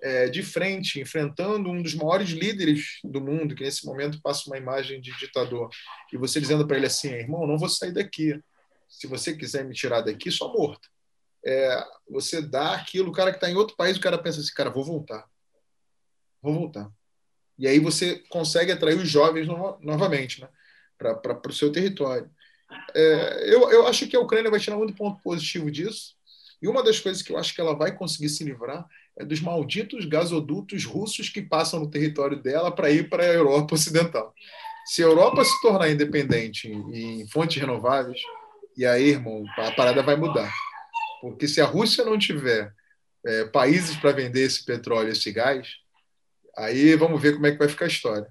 é, 0.00 0.28
de 0.28 0.44
frente, 0.44 1.00
enfrentando 1.00 1.68
um 1.68 1.82
dos 1.82 1.92
maiores 1.92 2.30
líderes 2.30 3.00
do 3.02 3.20
mundo, 3.20 3.56
que 3.56 3.64
nesse 3.64 3.84
momento 3.84 4.20
passa 4.22 4.44
uma 4.46 4.56
imagem 4.56 5.00
de 5.00 5.10
ditador, 5.18 5.68
e 6.12 6.16
você 6.16 6.40
dizendo 6.40 6.64
para 6.64 6.76
ele 6.76 6.86
assim: 6.86 7.08
irmão, 7.08 7.48
não 7.48 7.58
vou 7.58 7.68
sair 7.68 7.92
daqui. 7.92 8.38
Se 8.88 9.08
você 9.08 9.34
quiser 9.34 9.64
me 9.64 9.74
tirar 9.74 10.02
daqui, 10.02 10.30
só 10.30 10.52
morto. 10.52 10.88
É, 11.44 11.84
você 12.08 12.42
dá 12.42 12.74
aquilo, 12.74 13.10
o 13.10 13.12
cara 13.12 13.30
que 13.30 13.38
está 13.38 13.50
em 13.50 13.56
outro 13.56 13.76
país, 13.76 13.96
o 13.96 14.00
cara 14.00 14.18
pensa 14.18 14.40
assim: 14.40 14.52
cara, 14.54 14.70
vou 14.70 14.84
voltar. 14.84 15.26
Vou 16.42 16.54
voltar 16.54 16.90
e 17.60 17.68
aí 17.68 17.78
você 17.78 18.22
consegue 18.30 18.72
atrair 18.72 18.96
os 18.96 19.08
jovens 19.08 19.46
no, 19.46 19.78
novamente 19.82 20.40
né, 20.40 20.48
para 20.96 21.38
o 21.46 21.52
seu 21.52 21.70
território. 21.70 22.28
É, 22.94 23.54
eu, 23.54 23.70
eu 23.70 23.86
acho 23.86 24.08
que 24.08 24.16
a 24.16 24.20
Ucrânia 24.20 24.50
vai 24.50 24.58
tirar 24.58 24.78
muito 24.78 24.94
ponto 24.94 25.22
positivo 25.22 25.70
disso. 25.70 26.14
E 26.62 26.66
uma 26.66 26.82
das 26.82 26.98
coisas 26.98 27.20
que 27.20 27.30
eu 27.30 27.36
acho 27.36 27.54
que 27.54 27.60
ela 27.60 27.76
vai 27.76 27.94
conseguir 27.94 28.30
se 28.30 28.42
livrar 28.44 28.86
é 29.18 29.26
dos 29.26 29.42
malditos 29.42 30.06
gasodutos 30.06 30.86
russos 30.86 31.28
que 31.28 31.42
passam 31.42 31.80
no 31.80 31.90
território 31.90 32.42
dela 32.42 32.74
para 32.74 32.90
ir 32.90 33.10
para 33.10 33.24
a 33.24 33.26
Europa 33.26 33.74
Ocidental. 33.74 34.34
Se 34.86 35.02
a 35.02 35.06
Europa 35.06 35.44
se 35.44 35.60
tornar 35.60 35.90
independente 35.90 36.66
em 36.66 37.28
fontes 37.28 37.60
renováveis, 37.60 38.20
e 38.74 38.86
aí, 38.86 39.10
irmão, 39.10 39.44
a 39.58 39.72
parada 39.72 40.02
vai 40.02 40.16
mudar. 40.16 40.50
Porque 41.20 41.46
se 41.46 41.60
a 41.60 41.66
Rússia 41.66 42.04
não 42.04 42.18
tiver 42.18 42.72
é, 43.24 43.44
países 43.46 43.96
para 43.96 44.12
vender 44.12 44.42
esse 44.42 44.64
petróleo, 44.64 45.10
esse 45.10 45.30
gás, 45.30 45.68
aí 46.56 46.94
vamos 46.96 47.20
ver 47.20 47.34
como 47.34 47.46
é 47.46 47.52
que 47.52 47.58
vai 47.58 47.68
ficar 47.68 47.84
a 47.84 47.88
história. 47.88 48.28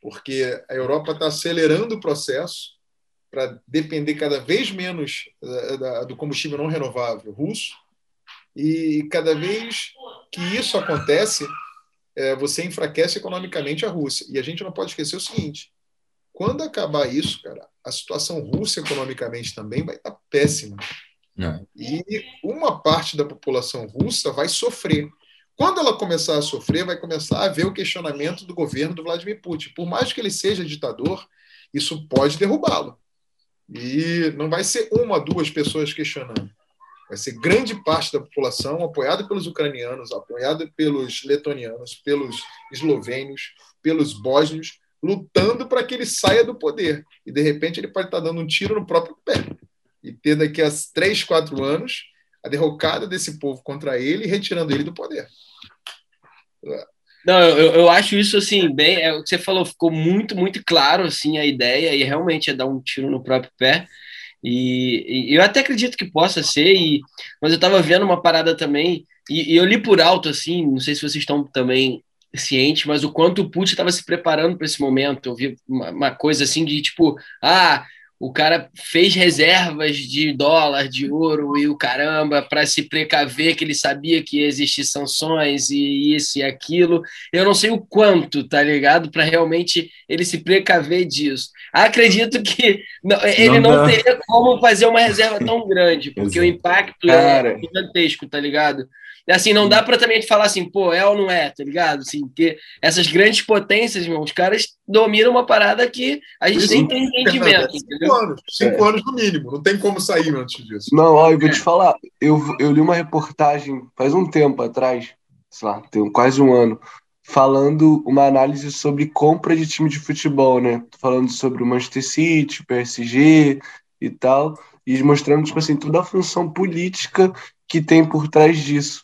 Porque 0.00 0.62
a 0.68 0.74
Europa 0.74 1.12
está 1.12 1.26
acelerando 1.26 1.94
o 1.94 2.00
processo 2.00 2.76
para 3.30 3.60
depender 3.66 4.14
cada 4.14 4.40
vez 4.40 4.70
menos 4.70 5.24
da, 5.42 5.76
da, 5.76 6.04
do 6.04 6.16
combustível 6.16 6.58
não 6.58 6.68
renovável 6.68 7.32
russo. 7.32 7.74
E 8.54 9.06
cada 9.10 9.34
vez 9.34 9.92
que 10.32 10.40
isso 10.56 10.78
acontece, 10.78 11.46
é, 12.16 12.34
você 12.34 12.64
enfraquece 12.64 13.18
economicamente 13.18 13.84
a 13.84 13.90
Rússia. 13.90 14.26
E 14.30 14.38
a 14.38 14.42
gente 14.42 14.62
não 14.62 14.72
pode 14.72 14.90
esquecer 14.90 15.16
o 15.16 15.20
seguinte: 15.20 15.70
quando 16.32 16.62
acabar 16.62 17.12
isso, 17.12 17.42
cara, 17.42 17.68
a 17.84 17.92
situação 17.92 18.40
russa 18.40 18.80
economicamente 18.80 19.54
também 19.54 19.84
vai 19.84 19.96
estar 19.96 20.16
péssima. 20.30 20.76
E 21.76 22.24
uma 22.42 22.80
parte 22.80 23.16
da 23.16 23.24
população 23.24 23.86
russa 23.86 24.32
vai 24.32 24.48
sofrer. 24.48 25.08
Quando 25.54 25.80
ela 25.80 25.96
começar 25.96 26.38
a 26.38 26.42
sofrer, 26.42 26.84
vai 26.84 26.98
começar 26.98 27.38
a 27.38 27.44
haver 27.44 27.66
o 27.66 27.72
questionamento 27.72 28.44
do 28.44 28.54
governo 28.54 28.94
do 28.94 29.02
Vladimir 29.02 29.40
Putin. 29.40 29.70
Por 29.74 29.86
mais 29.86 30.12
que 30.12 30.20
ele 30.20 30.30
seja 30.30 30.64
ditador, 30.64 31.26
isso 31.72 32.06
pode 32.08 32.38
derrubá-lo. 32.38 32.98
E 33.68 34.32
não 34.36 34.48
vai 34.48 34.62
ser 34.62 34.88
uma, 34.92 35.18
duas 35.18 35.50
pessoas 35.50 35.92
questionando. 35.92 36.50
Vai 37.08 37.16
ser 37.16 37.32
grande 37.40 37.82
parte 37.84 38.12
da 38.12 38.20
população 38.20 38.82
apoiada 38.82 39.26
pelos 39.26 39.46
ucranianos, 39.46 40.12
apoiada 40.12 40.70
pelos 40.76 41.22
letonianos, 41.24 41.94
pelos 41.94 42.42
eslovênios, 42.72 43.54
pelos 43.80 44.12
bósnios, 44.12 44.80
lutando 45.02 45.68
para 45.68 45.84
que 45.84 45.94
ele 45.94 46.06
saia 46.06 46.44
do 46.44 46.54
poder. 46.54 47.04
E, 47.24 47.30
de 47.30 47.40
repente, 47.40 47.78
ele 47.78 47.88
pode 47.88 48.08
estar 48.08 48.20
dando 48.20 48.40
um 48.40 48.46
tiro 48.46 48.74
no 48.74 48.86
próprio 48.86 49.16
pé. 49.24 49.34
E 50.06 50.12
ter 50.12 50.36
daqui 50.36 50.62
a 50.62 50.70
três, 50.94 51.24
quatro 51.24 51.62
anos 51.64 52.04
a 52.44 52.48
derrocada 52.48 53.06
desse 53.06 53.38
povo 53.40 53.60
contra 53.62 53.98
ele 53.98 54.24
e 54.24 54.28
retirando 54.28 54.72
ele 54.72 54.84
do 54.84 54.94
poder. 54.94 55.26
Não, 57.26 57.40
eu, 57.40 57.72
eu 57.72 57.90
acho 57.90 58.16
isso 58.16 58.36
assim, 58.36 58.72
bem. 58.72 59.02
É, 59.02 59.12
o 59.12 59.22
que 59.22 59.28
você 59.28 59.38
falou 59.38 59.64
ficou 59.64 59.90
muito, 59.90 60.36
muito 60.36 60.62
claro 60.64 61.04
assim, 61.04 61.38
a 61.38 61.44
ideia, 61.44 61.92
e 61.92 62.04
realmente 62.04 62.50
é 62.50 62.54
dar 62.54 62.66
um 62.66 62.80
tiro 62.80 63.10
no 63.10 63.22
próprio 63.22 63.50
pé. 63.58 63.86
E, 64.44 65.30
e 65.32 65.34
eu 65.34 65.42
até 65.42 65.60
acredito 65.60 65.96
que 65.96 66.04
possa 66.04 66.42
ser, 66.42 66.72
e, 66.72 67.00
mas 67.42 67.50
eu 67.50 67.56
estava 67.56 67.82
vendo 67.82 68.04
uma 68.04 68.22
parada 68.22 68.56
também, 68.56 69.04
e, 69.28 69.54
e, 69.54 69.56
eu 69.56 69.64
li 69.64 69.76
por 69.76 70.00
alto, 70.00 70.28
assim, 70.28 70.64
não 70.64 70.78
sei 70.78 70.94
se 70.94 71.00
vocês 71.00 71.16
estão 71.16 71.42
também 71.42 72.04
cientes, 72.32 72.84
mas 72.84 73.02
o 73.02 73.10
quanto 73.10 73.42
o 73.42 73.50
Putin 73.50 73.72
estava 73.72 73.90
se 73.90 74.04
preparando 74.04 74.56
para 74.56 74.66
esse 74.66 74.80
momento. 74.80 75.30
Eu 75.30 75.34
vi 75.34 75.56
uma, 75.68 75.90
uma 75.90 76.10
coisa 76.10 76.44
assim 76.44 76.64
de 76.64 76.80
tipo, 76.80 77.18
ah, 77.42 77.84
o 78.18 78.32
cara 78.32 78.70
fez 78.74 79.14
reservas 79.14 79.96
de 79.96 80.32
dólar, 80.32 80.88
de 80.88 81.10
ouro 81.10 81.56
e 81.58 81.68
o 81.68 81.76
caramba 81.76 82.40
para 82.40 82.64
se 82.64 82.82
precaver 82.82 83.54
que 83.54 83.62
ele 83.62 83.74
sabia 83.74 84.22
que 84.22 84.40
ia 84.40 84.46
existir 84.46 84.84
sanções 84.84 85.68
e 85.68 86.14
isso 86.14 86.38
e 86.38 86.42
aquilo. 86.42 87.02
Eu 87.30 87.44
não 87.44 87.54
sei 87.54 87.70
o 87.70 87.78
quanto, 87.78 88.48
tá 88.48 88.62
ligado? 88.62 89.10
Para 89.10 89.24
realmente 89.24 89.90
ele 90.08 90.24
se 90.24 90.38
precaver 90.38 91.04
disso. 91.04 91.50
Acredito 91.72 92.42
que 92.42 92.82
não, 93.04 93.22
ele 93.22 93.60
não, 93.60 93.84
não 93.84 93.86
teria 93.86 94.18
como 94.26 94.58
fazer 94.60 94.86
uma 94.86 95.00
reserva 95.00 95.38
tão 95.38 95.68
grande, 95.68 96.10
porque 96.16 96.40
o 96.40 96.44
impacto 96.44 97.10
é 97.10 97.58
gigantesco, 97.58 98.26
tá 98.26 98.40
ligado? 98.40 98.88
Assim, 99.32 99.52
não 99.52 99.68
dá 99.68 99.82
para 99.82 99.98
também 99.98 100.22
falar 100.22 100.44
assim, 100.44 100.68
pô, 100.68 100.92
é 100.92 101.04
ou 101.04 101.16
não 101.16 101.30
é, 101.30 101.50
tá 101.50 101.64
ligado? 101.64 102.00
Assim, 102.00 102.20
porque 102.20 102.58
essas 102.80 103.06
grandes 103.06 103.42
potências, 103.42 104.04
irmão, 104.04 104.22
os 104.22 104.32
caras 104.32 104.68
dominam 104.86 105.32
uma 105.32 105.44
parada 105.44 105.88
que 105.90 106.20
a 106.40 106.48
gente 106.48 106.68
nem 106.68 106.86
tem 106.86 107.04
entendimento. 107.04 107.72
Cinco 107.72 107.84
entendeu? 107.84 108.14
anos, 108.14 108.40
cinco 108.48 108.84
é. 108.84 108.88
anos 108.88 109.04
no 109.04 109.12
mínimo, 109.12 109.52
não 109.52 109.62
tem 109.62 109.78
como 109.78 110.00
sair 110.00 110.34
antes 110.34 110.64
disso. 110.64 110.90
Não, 110.92 111.14
ó, 111.14 111.30
eu 111.30 111.38
vou 111.38 111.50
te 111.50 111.58
falar, 111.58 111.94
eu, 112.20 112.40
eu 112.60 112.70
li 112.70 112.80
uma 112.80 112.94
reportagem 112.94 113.82
faz 113.96 114.14
um 114.14 114.28
tempo 114.28 114.62
atrás, 114.62 115.10
sei 115.50 115.68
lá, 115.68 115.80
tem 115.90 116.10
quase 116.12 116.40
um 116.40 116.54
ano, 116.54 116.80
falando 117.26 118.04
uma 118.06 118.26
análise 118.26 118.70
sobre 118.70 119.06
compra 119.06 119.56
de 119.56 119.66
time 119.66 119.88
de 119.88 119.98
futebol, 119.98 120.60
né? 120.60 120.84
Falando 121.00 121.30
sobre 121.30 121.62
o 121.62 121.66
Manchester 121.66 122.04
City, 122.04 122.62
o 122.62 122.66
PSG 122.66 123.58
e 124.00 124.10
tal, 124.10 124.56
e 124.86 125.02
mostrando, 125.02 125.44
tipo 125.44 125.58
assim, 125.58 125.76
toda 125.76 126.00
a 126.00 126.04
função 126.04 126.48
política 126.48 127.32
que 127.66 127.80
tem 127.80 128.04
por 128.04 128.28
trás 128.28 128.58
disso. 128.58 129.02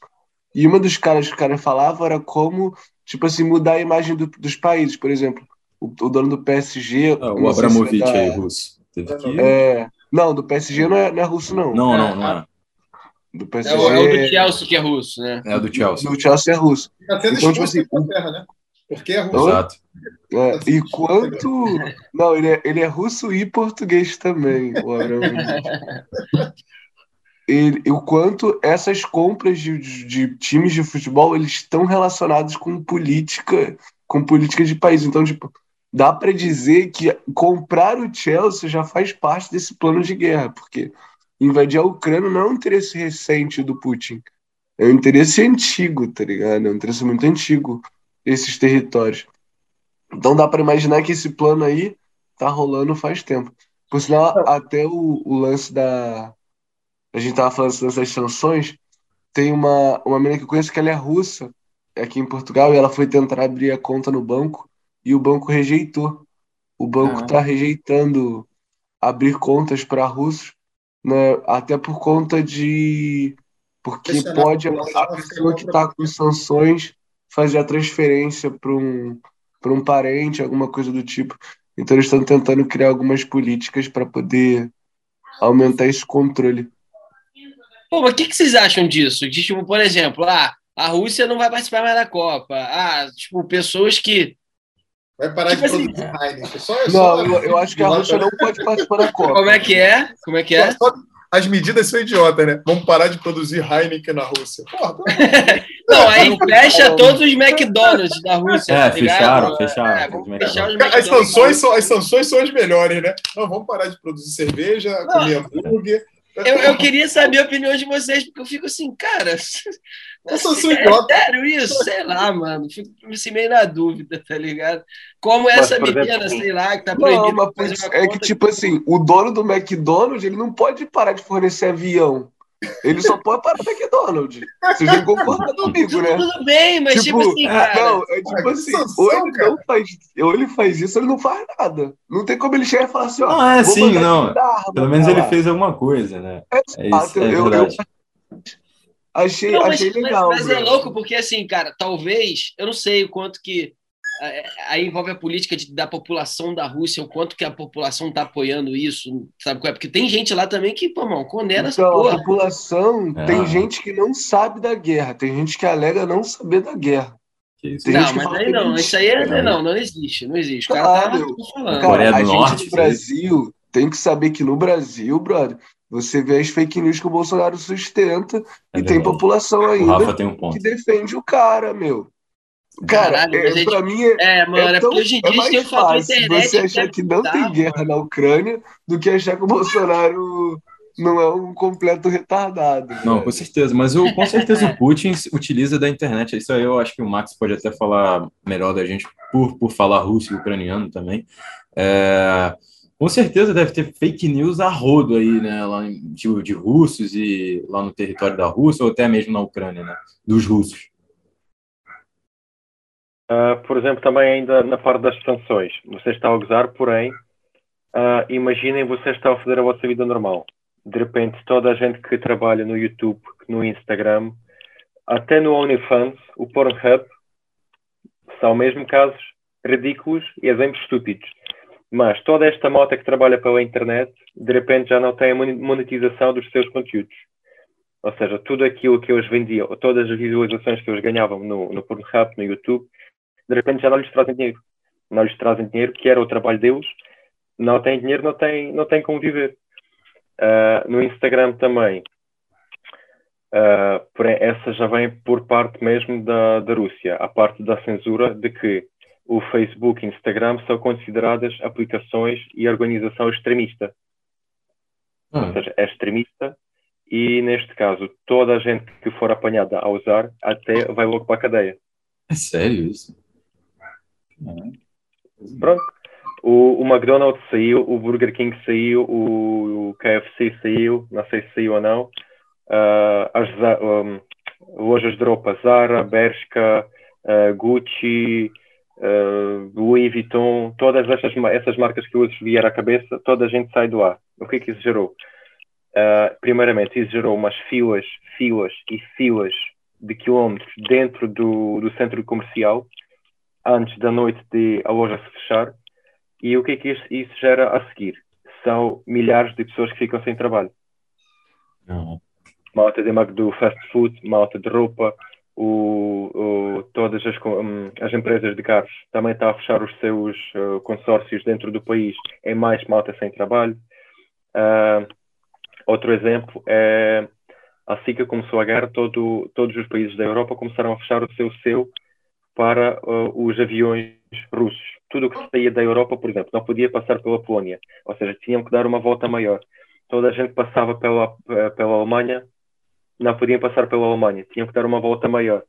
E 0.55 0.67
uma 0.67 0.79
dos 0.79 0.97
caras 0.97 1.29
que 1.29 1.35
o 1.35 1.37
cara 1.37 1.57
falava 1.57 2.05
era 2.05 2.21
como, 2.21 2.77
tipo 3.05 3.27
assim, 3.27 3.45
mudar 3.45 3.75
a 3.75 3.81
imagem 3.81 4.15
do, 4.15 4.27
dos 4.27 4.57
países. 4.57 4.97
Por 4.97 5.11
exemplo, 5.11 5.47
o, 5.81 5.87
o 5.87 6.09
dono 6.09 6.29
do 6.29 6.39
PSG. 6.39 7.19
Ah, 7.21 7.33
o 7.33 7.49
Abramovich 7.49 7.99
da... 7.99 8.13
aí, 8.13 8.31
russo. 8.31 8.81
Teve 8.95 9.15
que... 9.17 9.41
é... 9.41 9.89
Não, 10.11 10.35
do 10.35 10.45
PSG 10.45 10.87
não 10.87 10.97
é, 10.97 11.11
não 11.11 11.23
é 11.23 11.25
russo, 11.25 11.55
não. 11.55 11.75
Não, 11.75 11.97
não, 11.97 12.15
não 12.15 12.29
é. 12.29 12.45
Do 13.33 13.47
PSG... 13.47 13.75
É, 13.75 13.79
o, 13.79 13.91
é 13.91 14.01
o 14.01 14.11
do 14.11 14.29
Chelsea 14.29 14.69
que 14.69 14.77
é 14.77 14.79
russo, 14.79 15.23
né? 15.23 15.43
É 15.47 15.57
o 15.57 15.61
do 15.61 15.75
Chelsea. 15.75 16.11
Do 16.11 16.21
Chelsea 16.21 16.53
é 16.53 16.57
russo. 16.57 16.91
Tá 17.07 17.21
sendo 17.21 17.39
então, 17.39 17.53
tipo 17.53 17.65
assim, 17.65 17.85
terra, 18.09 18.31
né? 18.31 18.45
Porque 18.89 19.15
é 19.15 19.21
russo. 19.23 19.49
Exato. 19.49 19.75
É, 20.35 20.71
e 20.71 20.83
quanto. 20.91 21.67
Não, 22.13 22.37
ele 22.37 22.49
é, 22.49 22.63
ele 22.63 22.81
é 22.81 22.87
russo 22.87 23.33
e 23.33 23.47
português 23.47 24.19
também, 24.19 24.75
o 24.83 24.93
Abramovich. 24.93 25.63
ele, 27.47 27.83
o 27.91 28.01
quanto 28.01 28.59
essas 28.63 29.05
compras 29.05 29.59
de, 29.59 29.79
de, 29.79 30.05
de, 30.05 30.37
times 30.37 30.73
de 30.73 30.85
futebol 30.85 31.35
eles 31.35 31.53
estão 31.53 31.85
relacionados 31.85 32.57
com 32.57 32.83
política, 32.83 33.77
com 34.07 34.25
política 34.25 34.65
de 34.65 34.75
país. 34.75 35.03
Então, 35.03 35.25
tipo, 35.25 35.53
dá 35.93 36.13
para 36.13 36.33
dizer 36.33 36.91
que 36.91 37.17
comprar 37.35 37.99
o 37.99 38.13
Chelsea 38.13 38.69
já 38.69 38.85
faz 38.85 39.13
parte 39.13 39.51
desse 39.51 39.75
plano 39.75 40.03
de 40.03 40.15
guerra, 40.15 40.51
porque 40.51 40.93
invadir 41.41 41.79
a 41.79 41.85
Ucrânia 41.85 42.31
não 42.31 42.41
é 42.41 42.47
um 42.47 42.55
interesse 42.55 42.97
recente 42.97 43.63
do 43.63 43.79
Putin, 43.79 44.23
é 44.79 44.87
um 44.87 44.91
interesse 44.91 45.43
antigo, 45.43 46.09
tá 46.09 46.25
ligado? 46.25 46.67
É 46.67 46.71
um 46.71 46.75
interesse 46.75 47.05
muito 47.05 47.27
antigo 47.27 47.83
esses 48.25 48.57
territórios. 48.59 49.27
Então 50.13 50.37
dá 50.37 50.47
para 50.47 50.63
imaginar 50.63 51.03
que 51.03 51.13
esse 51.13 51.31
plano 51.31 51.65
aí 51.65 51.97
tá 52.39 52.49
rolando 52.49 52.95
faz 52.95 53.23
tempo. 53.23 53.53
Por 53.91 54.01
sinal, 54.01 54.49
até 54.49 54.87
o, 54.87 55.23
o 55.25 55.39
lance 55.39 55.73
da, 55.73 56.33
a 57.13 57.19
gente 57.19 57.35
tava 57.35 57.51
falando 57.51 57.79
dessas 57.81 58.09
sanções, 58.09 58.77
tem 59.33 59.53
uma, 59.53 60.03
uma 60.05 60.19
menina 60.19 60.39
que 60.39 60.45
eu 60.45 60.49
conheço 60.49 60.73
que 60.73 60.79
ela 60.79 60.91
é 60.91 60.95
russa, 60.95 61.51
aqui 61.97 62.19
em 62.21 62.27
Portugal, 62.27 62.73
e 62.73 62.77
ela 62.77 62.89
foi 62.89 63.07
tentar 63.07 63.41
abrir 63.41 63.71
a 63.71 63.79
conta 63.79 64.11
no 64.11 64.23
banco 64.23 64.69
e 65.05 65.15
o 65.15 65.21
banco 65.21 65.51
rejeitou. 65.51 66.27
O 66.79 66.87
banco 66.87 67.23
está 67.23 67.41
rejeitando 67.41 68.47
abrir 69.01 69.39
contas 69.39 69.85
para 69.85 70.07
russos, 70.07 70.53
né, 71.05 71.35
até 71.47 71.77
por 71.77 71.99
conta 71.99 72.43
de. 72.43 73.37
Porque 73.83 74.23
pode 74.35 74.69
a 74.69 75.07
pessoa 75.09 75.55
que 75.55 75.65
está 75.65 75.93
com 75.93 76.07
sanções 76.07 76.95
fazer 77.29 77.59
a 77.59 77.65
transferência 77.65 78.51
para 78.51 78.71
um, 78.71 79.19
um 79.67 79.85
parente, 79.85 80.43
alguma 80.43 80.71
coisa 80.71 80.93
do 80.93 81.03
tipo. 81.03 81.37
Então 81.77 81.97
eles 81.97 82.07
estão 82.07 82.23
tentando 82.23 82.65
criar 82.65 82.91
algumas 82.91 83.25
políticas 83.25 83.89
para 83.89 84.07
poder 84.07 84.71
aumentar 85.41 85.87
esse 85.87 86.07
controle. 86.07 86.71
Pô, 87.93 88.01
mas 88.01 88.13
o 88.13 88.15
que, 88.15 88.27
que 88.27 88.35
vocês 88.35 88.55
acham 88.55 88.89
disso? 88.89 89.29
De, 89.29 89.43
tipo, 89.43 89.67
por 89.67 89.79
exemplo, 89.79 90.25
ah, 90.25 90.55
a 90.75 90.87
Rússia 90.87 91.27
não 91.27 91.37
vai 91.37 91.51
participar 91.51 91.83
mais 91.83 91.95
da 91.95 92.07
Copa. 92.07 92.57
Ah, 92.57 93.07
tipo, 93.15 93.45
pessoas 93.45 93.99
que. 93.99 94.35
Vai 95.19 95.35
parar 95.35 95.51
tipo 95.51 95.61
de 95.61 95.67
assim, 95.67 95.93
produzir 95.93 96.23
Heineken. 96.23 96.59
Só, 96.59 96.75
não, 96.75 96.91
só... 96.91 97.23
Eu, 97.23 97.43
eu, 97.43 97.59
acho 97.59 97.77
que 97.77 97.83
a 97.83 97.89
Rússia 97.89 98.17
não 98.17 98.31
pode 98.31 98.65
participar 98.65 98.97
da 98.97 99.13
Copa. 99.13 99.35
Como 99.35 99.51
é 99.51 99.59
que 99.59 99.75
é? 99.75 100.09
Como 100.25 100.39
é 100.39 100.43
que 100.43 100.55
é? 100.55 100.71
Só, 100.73 100.91
as 101.31 101.47
medidas 101.47 101.87
são 101.89 102.01
idiotas, 102.01 102.47
né? 102.47 102.63
Vamos 102.65 102.87
parar 102.87 103.09
de 103.09 103.19
produzir 103.19 103.63
Heineken 103.63 104.15
na 104.15 104.25
Rússia. 104.25 104.65
Porra, 104.71 104.97
não, 105.87 106.09
aí 106.09 106.35
fecha 106.49 106.97
todos 106.97 107.21
os 107.21 107.33
McDonald's 107.35 108.23
da 108.23 108.37
Rússia. 108.37 108.73
É, 108.73 108.89
tá 108.89 108.93
fecharam, 108.93 109.57
fecharam. 109.59 110.35
É, 110.35 110.39
fechar 110.39 110.71
os 110.71 110.81
as, 110.81 111.05
sanções 111.05 111.57
são, 111.59 111.73
as 111.73 111.85
sanções 111.85 112.27
são 112.27 112.41
as 112.41 112.51
melhores, 112.51 113.03
né? 113.03 113.15
Não, 113.37 113.47
vamos 113.47 113.67
parar 113.67 113.89
de 113.89 114.01
produzir 114.01 114.31
cerveja, 114.31 114.99
não. 114.99 115.09
comer 115.09 115.37
hambúrguer. 115.37 116.07
Eu, 116.35 116.57
eu 116.59 116.77
queria 116.77 117.09
saber 117.09 117.39
a 117.39 117.43
opinião 117.43 117.77
de 117.77 117.85
vocês, 117.85 118.25
porque 118.25 118.41
eu 118.41 118.47
fico 118.47 118.67
assim, 118.67 118.95
cara. 118.95 119.37
Eu 120.25 120.39
sou 120.39 120.53
é 120.53 120.57
sério 120.57 121.45
isso? 121.45 121.83
Sei 121.83 122.05
lá, 122.05 122.33
mano. 122.33 122.71
Fico 122.71 122.91
assim, 123.11 123.33
meio 123.33 123.51
na 123.51 123.65
dúvida, 123.65 124.23
tá 124.25 124.39
ligado? 124.39 124.85
Como 125.21 125.51
essa 125.51 125.81
menina, 125.81 126.29
sei 126.29 126.53
lá, 126.53 126.79
que 126.79 126.85
tá 126.85 126.95
proibida. 126.95 127.33
Não, 127.33 127.53
mas 127.57 127.83
é 127.91 128.07
que, 128.07 128.21
tipo 128.21 128.49
assim, 128.49 128.81
o 128.87 129.01
dono 129.01 129.33
do 129.33 129.41
McDonald's, 129.41 130.23
ele 130.23 130.37
não 130.37 130.53
pode 130.53 130.87
parar 130.87 131.13
de 131.13 131.25
fornecer 131.25 131.71
avião. 131.71 132.31
Ele 132.85 133.03
só 133.03 133.17
pode 133.17 133.43
parar 133.43 133.59
no 133.59 133.71
McDonald's. 133.71 134.47
Vocês 134.63 134.93
não 134.93 135.05
concordam 135.05 135.55
comigo, 135.55 136.01
né? 136.01 136.17
Tudo 136.17 136.45
bem, 136.45 136.81
mas 136.81 137.03
tipo, 137.03 137.19
tipo 137.19 137.31
assim, 137.31 137.47
cara. 137.47 137.75
Não, 137.75 138.03
é 138.09 138.23
tipo 138.23 138.49
assim, 138.49 138.73
ou 138.99 139.13
ele, 139.13 139.39
não 139.39 139.59
faz, 139.67 139.89
ou 140.21 140.35
ele 140.35 140.47
faz 140.49 140.81
isso, 140.81 140.99
ou 140.99 141.05
ele 141.05 141.13
não 141.13 141.19
faz 141.19 141.47
nada. 141.59 141.95
Não 142.09 142.25
tem 142.25 142.39
como 142.39 142.55
ele 142.55 142.65
chegar 142.65 142.85
e 142.85 142.93
falar 142.93 143.07
assim, 143.07 143.23
ó. 143.23 143.29
Não, 143.29 143.51
é 143.51 143.59
assim, 143.61 143.93
não. 143.93 144.29
Arma, 144.29 144.73
Pelo 144.75 144.89
menos 144.89 145.09
ele 145.09 145.23
fez 145.25 145.47
alguma 145.47 145.73
coisa, 145.73 146.21
né? 146.21 146.43
É, 146.53 146.59
é 146.79 146.89
isso, 146.89 147.21
é 147.21 147.25
eu, 147.25 147.53
eu, 147.53 147.69
achei, 149.15 149.51
não, 149.51 149.61
mas, 149.63 149.75
achei 149.75 149.91
legal. 149.91 150.29
Mas, 150.29 150.47
mas 150.47 150.57
é 150.57 150.61
louco 150.61 150.93
porque, 150.93 151.15
assim, 151.15 151.47
cara, 151.47 151.75
talvez, 151.79 152.55
eu 152.59 152.67
não 152.67 152.73
sei 152.73 153.05
o 153.05 153.09
quanto 153.09 153.41
que 153.43 153.75
aí 154.69 154.87
envolve 154.87 155.11
a 155.11 155.15
política 155.15 155.57
de, 155.57 155.75
da 155.75 155.87
população 155.87 156.55
da 156.55 156.67
Rússia, 156.67 157.03
o 157.03 157.09
quanto 157.09 157.37
que 157.37 157.45
a 157.45 157.51
população 157.51 158.09
está 158.09 158.23
apoiando 158.23 158.77
isso, 158.77 159.29
sabe? 159.39 159.67
É? 159.67 159.73
Porque 159.73 159.89
tem 159.89 160.09
gente 160.09 160.35
lá 160.35 160.47
também 160.47 160.75
que, 160.75 160.89
pô, 160.89 161.05
mano, 161.07 161.25
condena 161.27 161.69
então, 161.69 161.85
essa 161.87 161.91
porra. 161.91 162.15
A 162.15 162.19
população 162.19 163.13
é. 163.17 163.25
tem 163.25 163.47
gente 163.47 163.83
que 163.83 163.93
não 163.93 164.15
sabe 164.15 164.61
da 164.61 164.75
guerra, 164.75 165.15
tem 165.15 165.35
gente 165.35 165.59
que 165.59 165.67
alega 165.67 166.07
não 166.07 166.23
saber 166.23 166.63
da 166.63 166.75
guerra. 166.75 167.17
Não, 167.87 168.15
mas 168.15 168.27
aí 168.33 168.51
não, 168.51 168.75
isso 168.75 168.97
aí 168.97 169.07
é, 169.07 169.43
não, 169.43 169.63
não 169.63 169.77
existe, 169.77 170.27
não 170.27 170.37
existe. 170.37 170.71
O 170.71 170.75
cara 170.75 170.89
tá 170.89 171.11
claro, 171.11 171.37
tá 171.37 171.45
falando. 171.55 171.81
Cara, 171.81 172.17
a 172.17 172.25
gente 172.25 172.65
no 172.65 172.71
Brasil 172.73 173.55
tem 173.71 173.89
que 173.89 173.97
saber 173.97 174.31
que 174.31 174.43
no 174.43 174.57
Brasil, 174.57 175.19
brother, 175.21 175.57
você 175.89 176.23
vê 176.23 176.41
as 176.41 176.49
fake 176.49 176.81
news 176.81 176.99
que 176.99 177.07
o 177.07 177.11
Bolsonaro 177.11 177.57
sustenta 177.57 178.39
é 178.39 178.41
e 178.41 178.45
verdade. 178.83 178.87
tem 178.87 179.03
população 179.03 179.65
ainda 179.67 180.13
tem 180.15 180.27
um 180.27 180.51
que 180.51 180.59
defende 180.59 181.15
o 181.15 181.23
cara, 181.23 181.73
meu. 181.73 182.12
Cara, 182.87 183.13
Caralho, 183.13 183.37
é, 183.37 183.53
gente... 183.53 183.65
pra 183.67 183.83
mim 183.83 184.03
é, 184.03 184.17
é, 184.19 184.47
mano, 184.47 184.77
é, 184.77 184.81
tão, 184.81 184.91
hoje 184.91 185.17
em 185.17 185.21
dia 185.21 185.31
é 185.33 185.37
mais 185.37 185.51
tem 185.51 185.65
fácil 185.65 186.17
internet 186.17 186.49
você 186.49 186.59
achar 186.59 186.89
que 186.89 187.03
não 187.03 187.23
tem 187.23 187.53
guerra 187.53 187.73
mano. 187.79 187.89
na 187.89 187.97
Ucrânia 187.97 188.61
do 188.89 188.99
que 188.99 189.11
achar 189.11 189.37
que 189.37 189.45
o 189.45 189.47
Bolsonaro 189.49 190.61
não 190.99 191.21
é 191.21 191.35
um 191.35 191.55
completo 191.55 192.09
retardado. 192.09 192.95
Não, 193.05 193.23
com 193.23 193.31
certeza. 193.31 193.75
Mas 193.75 193.95
eu, 193.95 194.13
com 194.15 194.27
certeza 194.27 194.67
o 194.67 194.77
Putin 194.77 195.13
utiliza 195.33 195.79
da 195.79 195.89
internet. 195.89 196.37
Isso 196.37 196.53
aí 196.53 196.63
eu 196.63 196.79
acho 196.79 196.95
que 196.95 197.03
o 197.03 197.09
Max 197.09 197.35
pode 197.35 197.55
até 197.55 197.73
falar 197.73 198.29
melhor 198.47 198.75
da 198.75 198.85
gente 198.85 199.07
por, 199.31 199.57
por 199.59 199.71
falar 199.71 200.01
russo 200.01 200.33
e 200.33 200.37
ucraniano 200.37 200.91
também. 200.91 201.27
É, 201.75 202.55
com 202.99 203.09
certeza 203.09 203.55
deve 203.55 203.73
ter 203.73 203.93
fake 203.95 204.29
news 204.29 204.61
a 204.61 204.69
rodo 204.69 205.17
aí, 205.17 205.41
né? 205.41 205.65
Lá 205.65 205.83
de, 205.91 206.43
de 206.43 206.53
russos 206.53 207.15
e 207.15 207.65
lá 207.69 207.83
no 207.83 207.93
território 207.93 208.37
da 208.37 208.47
Rússia 208.47 208.85
ou 208.85 208.91
até 208.91 209.09
mesmo 209.09 209.33
na 209.33 209.41
Ucrânia, 209.41 209.83
né? 209.83 209.97
Dos 210.27 210.47
russos. 210.47 210.92
Uh, 213.33 213.63
por 213.67 213.79
exemplo, 213.79 214.03
também 214.03 214.31
ainda 214.31 214.63
na 214.63 214.77
parte 214.77 215.01
das 215.01 215.19
sanções. 215.23 215.73
Você 215.87 216.11
está 216.11 216.29
a 216.29 216.37
gozar, 216.37 216.69
porém, 216.75 217.11
uh, 217.11 218.27
imaginem 218.29 218.85
você 218.85 219.11
está 219.11 219.33
a 219.33 219.37
fazer 219.39 219.59
a 219.59 219.63
vossa 219.63 219.87
vida 219.89 220.05
normal. 220.05 220.45
De 220.85 220.99
repente, 220.99 221.39
toda 221.47 221.71
a 221.71 221.75
gente 221.75 222.03
que 222.03 222.19
trabalha 222.19 222.67
no 222.67 222.77
YouTube, 222.77 223.21
no 223.49 223.65
Instagram, 223.65 224.33
até 225.07 225.41
no 225.41 225.55
OnlyFans, 225.55 226.17
o 226.37 226.47
Pornhub, 226.47 227.05
são 228.41 228.55
mesmo 228.55 228.87
casos 228.87 229.21
ridículos 229.65 230.25
e 230.43 230.49
exemplos 230.49 230.83
estúpidos. 230.83 231.29
Mas 231.91 232.23
toda 232.25 232.47
esta 232.47 232.69
moto 232.69 232.97
que 232.97 233.05
trabalha 233.05 233.41
pela 233.41 233.63
internet, 233.63 234.13
de 234.35 234.53
repente 234.53 234.89
já 234.89 234.99
não 234.99 235.15
tem 235.15 235.31
a 235.31 235.35
monetização 235.35 236.35
dos 236.35 236.51
seus 236.51 236.69
conteúdos. 236.71 237.15
Ou 238.03 238.13
seja, 238.15 238.39
tudo 238.41 238.65
aquilo 238.65 239.01
que 239.01 239.13
eles 239.13 239.29
vendiam, 239.31 239.69
todas 239.77 240.11
as 240.11 240.19
visualizações 240.19 240.83
que 240.83 240.91
eles 240.91 241.03
ganhavam 241.03 241.39
no, 241.39 241.73
no 241.73 241.83
Pornhub, 241.83 242.33
no 242.37 242.43
YouTube, 242.43 242.85
de 243.53 243.57
repente 243.57 243.83
já 243.83 243.91
não 243.91 243.99
lhes 243.99 244.11
trazem 244.11 244.35
dinheiro. 244.35 244.59
Não 245.11 245.23
lhes 245.23 245.37
trazem 245.37 245.69
dinheiro, 245.69 245.93
que 245.93 246.09
era 246.09 246.21
o 246.21 246.27
trabalho 246.27 246.59
deles. 246.59 246.87
Não 247.59 247.83
têm 247.83 248.01
dinheiro, 248.01 248.23
não 248.23 248.33
têm, 248.33 248.73
não 248.73 248.87
têm 248.87 249.03
como 249.03 249.21
viver. 249.21 249.57
Uh, 250.41 250.91
no 250.91 251.03
Instagram 251.03 251.53
também. 251.53 252.03
Uh, 253.53 254.01
essa 254.41 254.73
já 254.73 254.87
vem 254.87 255.11
por 255.11 255.47
parte 255.47 255.85
mesmo 255.85 256.25
da, 256.25 256.61
da 256.61 256.73
Rússia, 256.73 257.17
a 257.17 257.29
parte 257.29 257.63
da 257.63 257.81
censura 257.85 258.35
de 258.35 258.49
que 258.49 258.87
o 259.27 259.43
Facebook 259.51 260.03
e 260.03 260.09
Instagram 260.09 260.59
são 260.67 260.79
consideradas 260.79 261.53
aplicações 261.63 262.41
e 262.55 262.67
organização 262.67 263.29
extremista. 263.29 263.95
Ou 265.31 265.43
hum. 265.43 265.53
seja, 265.53 265.75
é 265.77 265.85
extremista 265.85 266.57
e, 267.07 267.43
neste 267.43 267.75
caso, 267.75 268.11
toda 268.27 268.55
a 268.55 268.59
gente 268.59 268.87
que 269.03 269.11
for 269.13 269.31
apanhada 269.31 269.79
a 269.79 269.89
usar 269.91 270.31
até 270.43 270.87
vai 270.87 271.05
logo 271.05 271.27
para 271.27 271.37
a 271.37 271.41
cadeia. 271.41 271.77
É 272.31 272.35
sério 272.35 272.87
isso? 272.87 273.22
Pronto. 275.59 275.83
O, 276.43 276.83
o, 276.83 276.87
McDonald's 276.87 277.41
saiu, 277.51 277.89
o 277.89 277.99
Burger 277.99 278.33
King 278.33 278.57
saiu, 278.65 279.05
o, 279.05 279.91
o 279.91 279.95
KFC 279.95 280.57
saiu, 280.61 281.07
não 281.11 281.25
sei 281.27 281.43
se 281.43 281.55
saiu 281.55 281.75
ou 281.75 281.81
não. 281.81 282.11
Uh, 282.69 283.31
as 283.33 283.49
um, 283.81 284.21
lojas 284.77 285.17
de 285.17 285.25
roupa 285.25 285.57
Zara, 285.63 286.03
Bershka, 286.03 286.87
uh, 287.25 287.55
Gucci, 287.55 288.51
uh, 288.99 289.71
Louis 289.75 290.13
Vuitton, 290.13 290.75
todas 290.79 291.09
essas, 291.09 291.33
essas 291.53 291.77
marcas 291.77 292.07
que 292.09 292.17
hoje 292.17 292.37
vier 292.43 292.67
à 292.67 292.73
cabeça, 292.73 293.21
toda 293.25 293.45
a 293.45 293.49
gente 293.49 293.71
sai 293.73 293.87
do 293.87 294.03
ar. 294.03 294.19
O 294.41 294.47
que 294.47 294.57
é 294.57 294.61
que 294.61 294.71
isso 294.73 294.83
gerou? 294.83 295.15
primeiramente, 296.41 296.99
isso 296.99 297.13
gerou 297.13 297.35
umas 297.35 297.55
filas, 297.69 298.07
filas 298.39 298.73
e 298.91 298.99
filas 299.15 299.53
de 300.01 300.15
quilómetros 300.15 300.73
dentro 300.89 301.29
do, 301.29 301.81
do 301.83 301.93
centro 301.99 302.25
comercial 302.25 302.87
antes 303.67 303.97
da 303.99 304.11
noite 304.11 304.41
de 304.53 304.83
a 304.85 304.93
loja 304.93 305.19
se 305.19 305.31
fechar. 305.31 305.75
E 306.43 306.57
o 306.57 306.65
que 306.65 306.73
é 306.73 306.77
que 306.77 306.91
isso, 307.11 307.35
gera 307.41 307.77
a 307.77 307.89
seguir? 307.89 308.15
São 308.65 309.03
milhares 309.07 309.55
de 309.55 309.65
pessoas 309.65 309.93
que 309.93 309.99
ficam 309.99 310.23
sem 310.23 310.35
trabalho. 310.35 310.71
Uhum. 311.89 312.21
Malta 312.75 313.03
de 313.03 313.13
do 313.33 313.53
fast 313.53 313.79
food, 313.91 314.19
malta 314.27 314.59
de 314.59 314.69
roupa, 314.69 315.15
o, 315.55 316.31
o, 316.35 316.83
todas 316.95 317.25
as, 317.27 317.37
um, 317.45 317.91
as 318.01 318.13
empresas 318.13 318.57
de 318.57 318.63
carros 318.63 318.91
também 319.13 319.33
estão 319.33 319.51
a 319.51 319.55
fechar 319.55 319.83
os 319.83 319.95
seus 320.01 320.37
uh, 320.55 320.81
consórcios 320.81 321.45
dentro 321.45 321.71
do 321.71 321.81
país. 321.81 322.17
É 322.43 322.55
mais 322.55 322.83
malta 322.87 323.15
sem 323.19 323.31
trabalho. 323.31 323.77
Uh, 324.57 325.07
outro 325.87 326.13
exemplo 326.13 326.63
é 326.67 327.29
assim 327.87 328.15
que 328.15 328.25
começou 328.25 328.61
a 328.61 328.65
guerra, 328.65 328.89
todo, 328.89 329.51
todos 329.55 329.77
os 329.77 329.87
países 329.89 330.17
da 330.17 330.25
Europa 330.25 330.57
começaram 330.57 330.93
a 330.93 330.99
fechar 330.99 331.23
o 331.23 331.33
seu 331.35 331.53
seu 331.63 331.89
para 332.55 333.01
uh, 333.05 333.47
os 333.47 333.59
aviões 333.59 334.15
russos. 334.53 334.81
Tudo 335.11 335.27
o 335.27 335.31
que 335.31 335.51
saía 335.51 335.71
da 335.71 335.83
Europa, 335.83 336.17
por 336.17 336.31
exemplo, 336.31 336.51
não 336.53 336.65
podia 336.65 336.91
passar 336.91 337.21
pela 337.21 337.43
Polónia, 337.43 337.79
ou 338.07 338.17
seja, 338.17 338.35
tinham 338.41 338.65
que 338.65 338.71
dar 338.71 338.87
uma 338.87 338.99
volta 338.99 339.29
maior. 339.29 339.61
Toda 340.09 340.29
a 340.29 340.33
gente 340.33 340.53
passava 340.53 340.95
pela, 340.95 341.33
uh, 341.33 341.77
pela 341.77 341.93
Alemanha, 341.93 342.45
não 343.19 343.37
podiam 343.37 343.61
passar 343.61 343.87
pela 343.89 344.07
Alemanha, 344.07 344.47
tinham 344.53 344.67
que 344.67 344.73
dar 344.73 344.87
uma 344.87 345.01
volta 345.01 345.29
maior. 345.29 345.63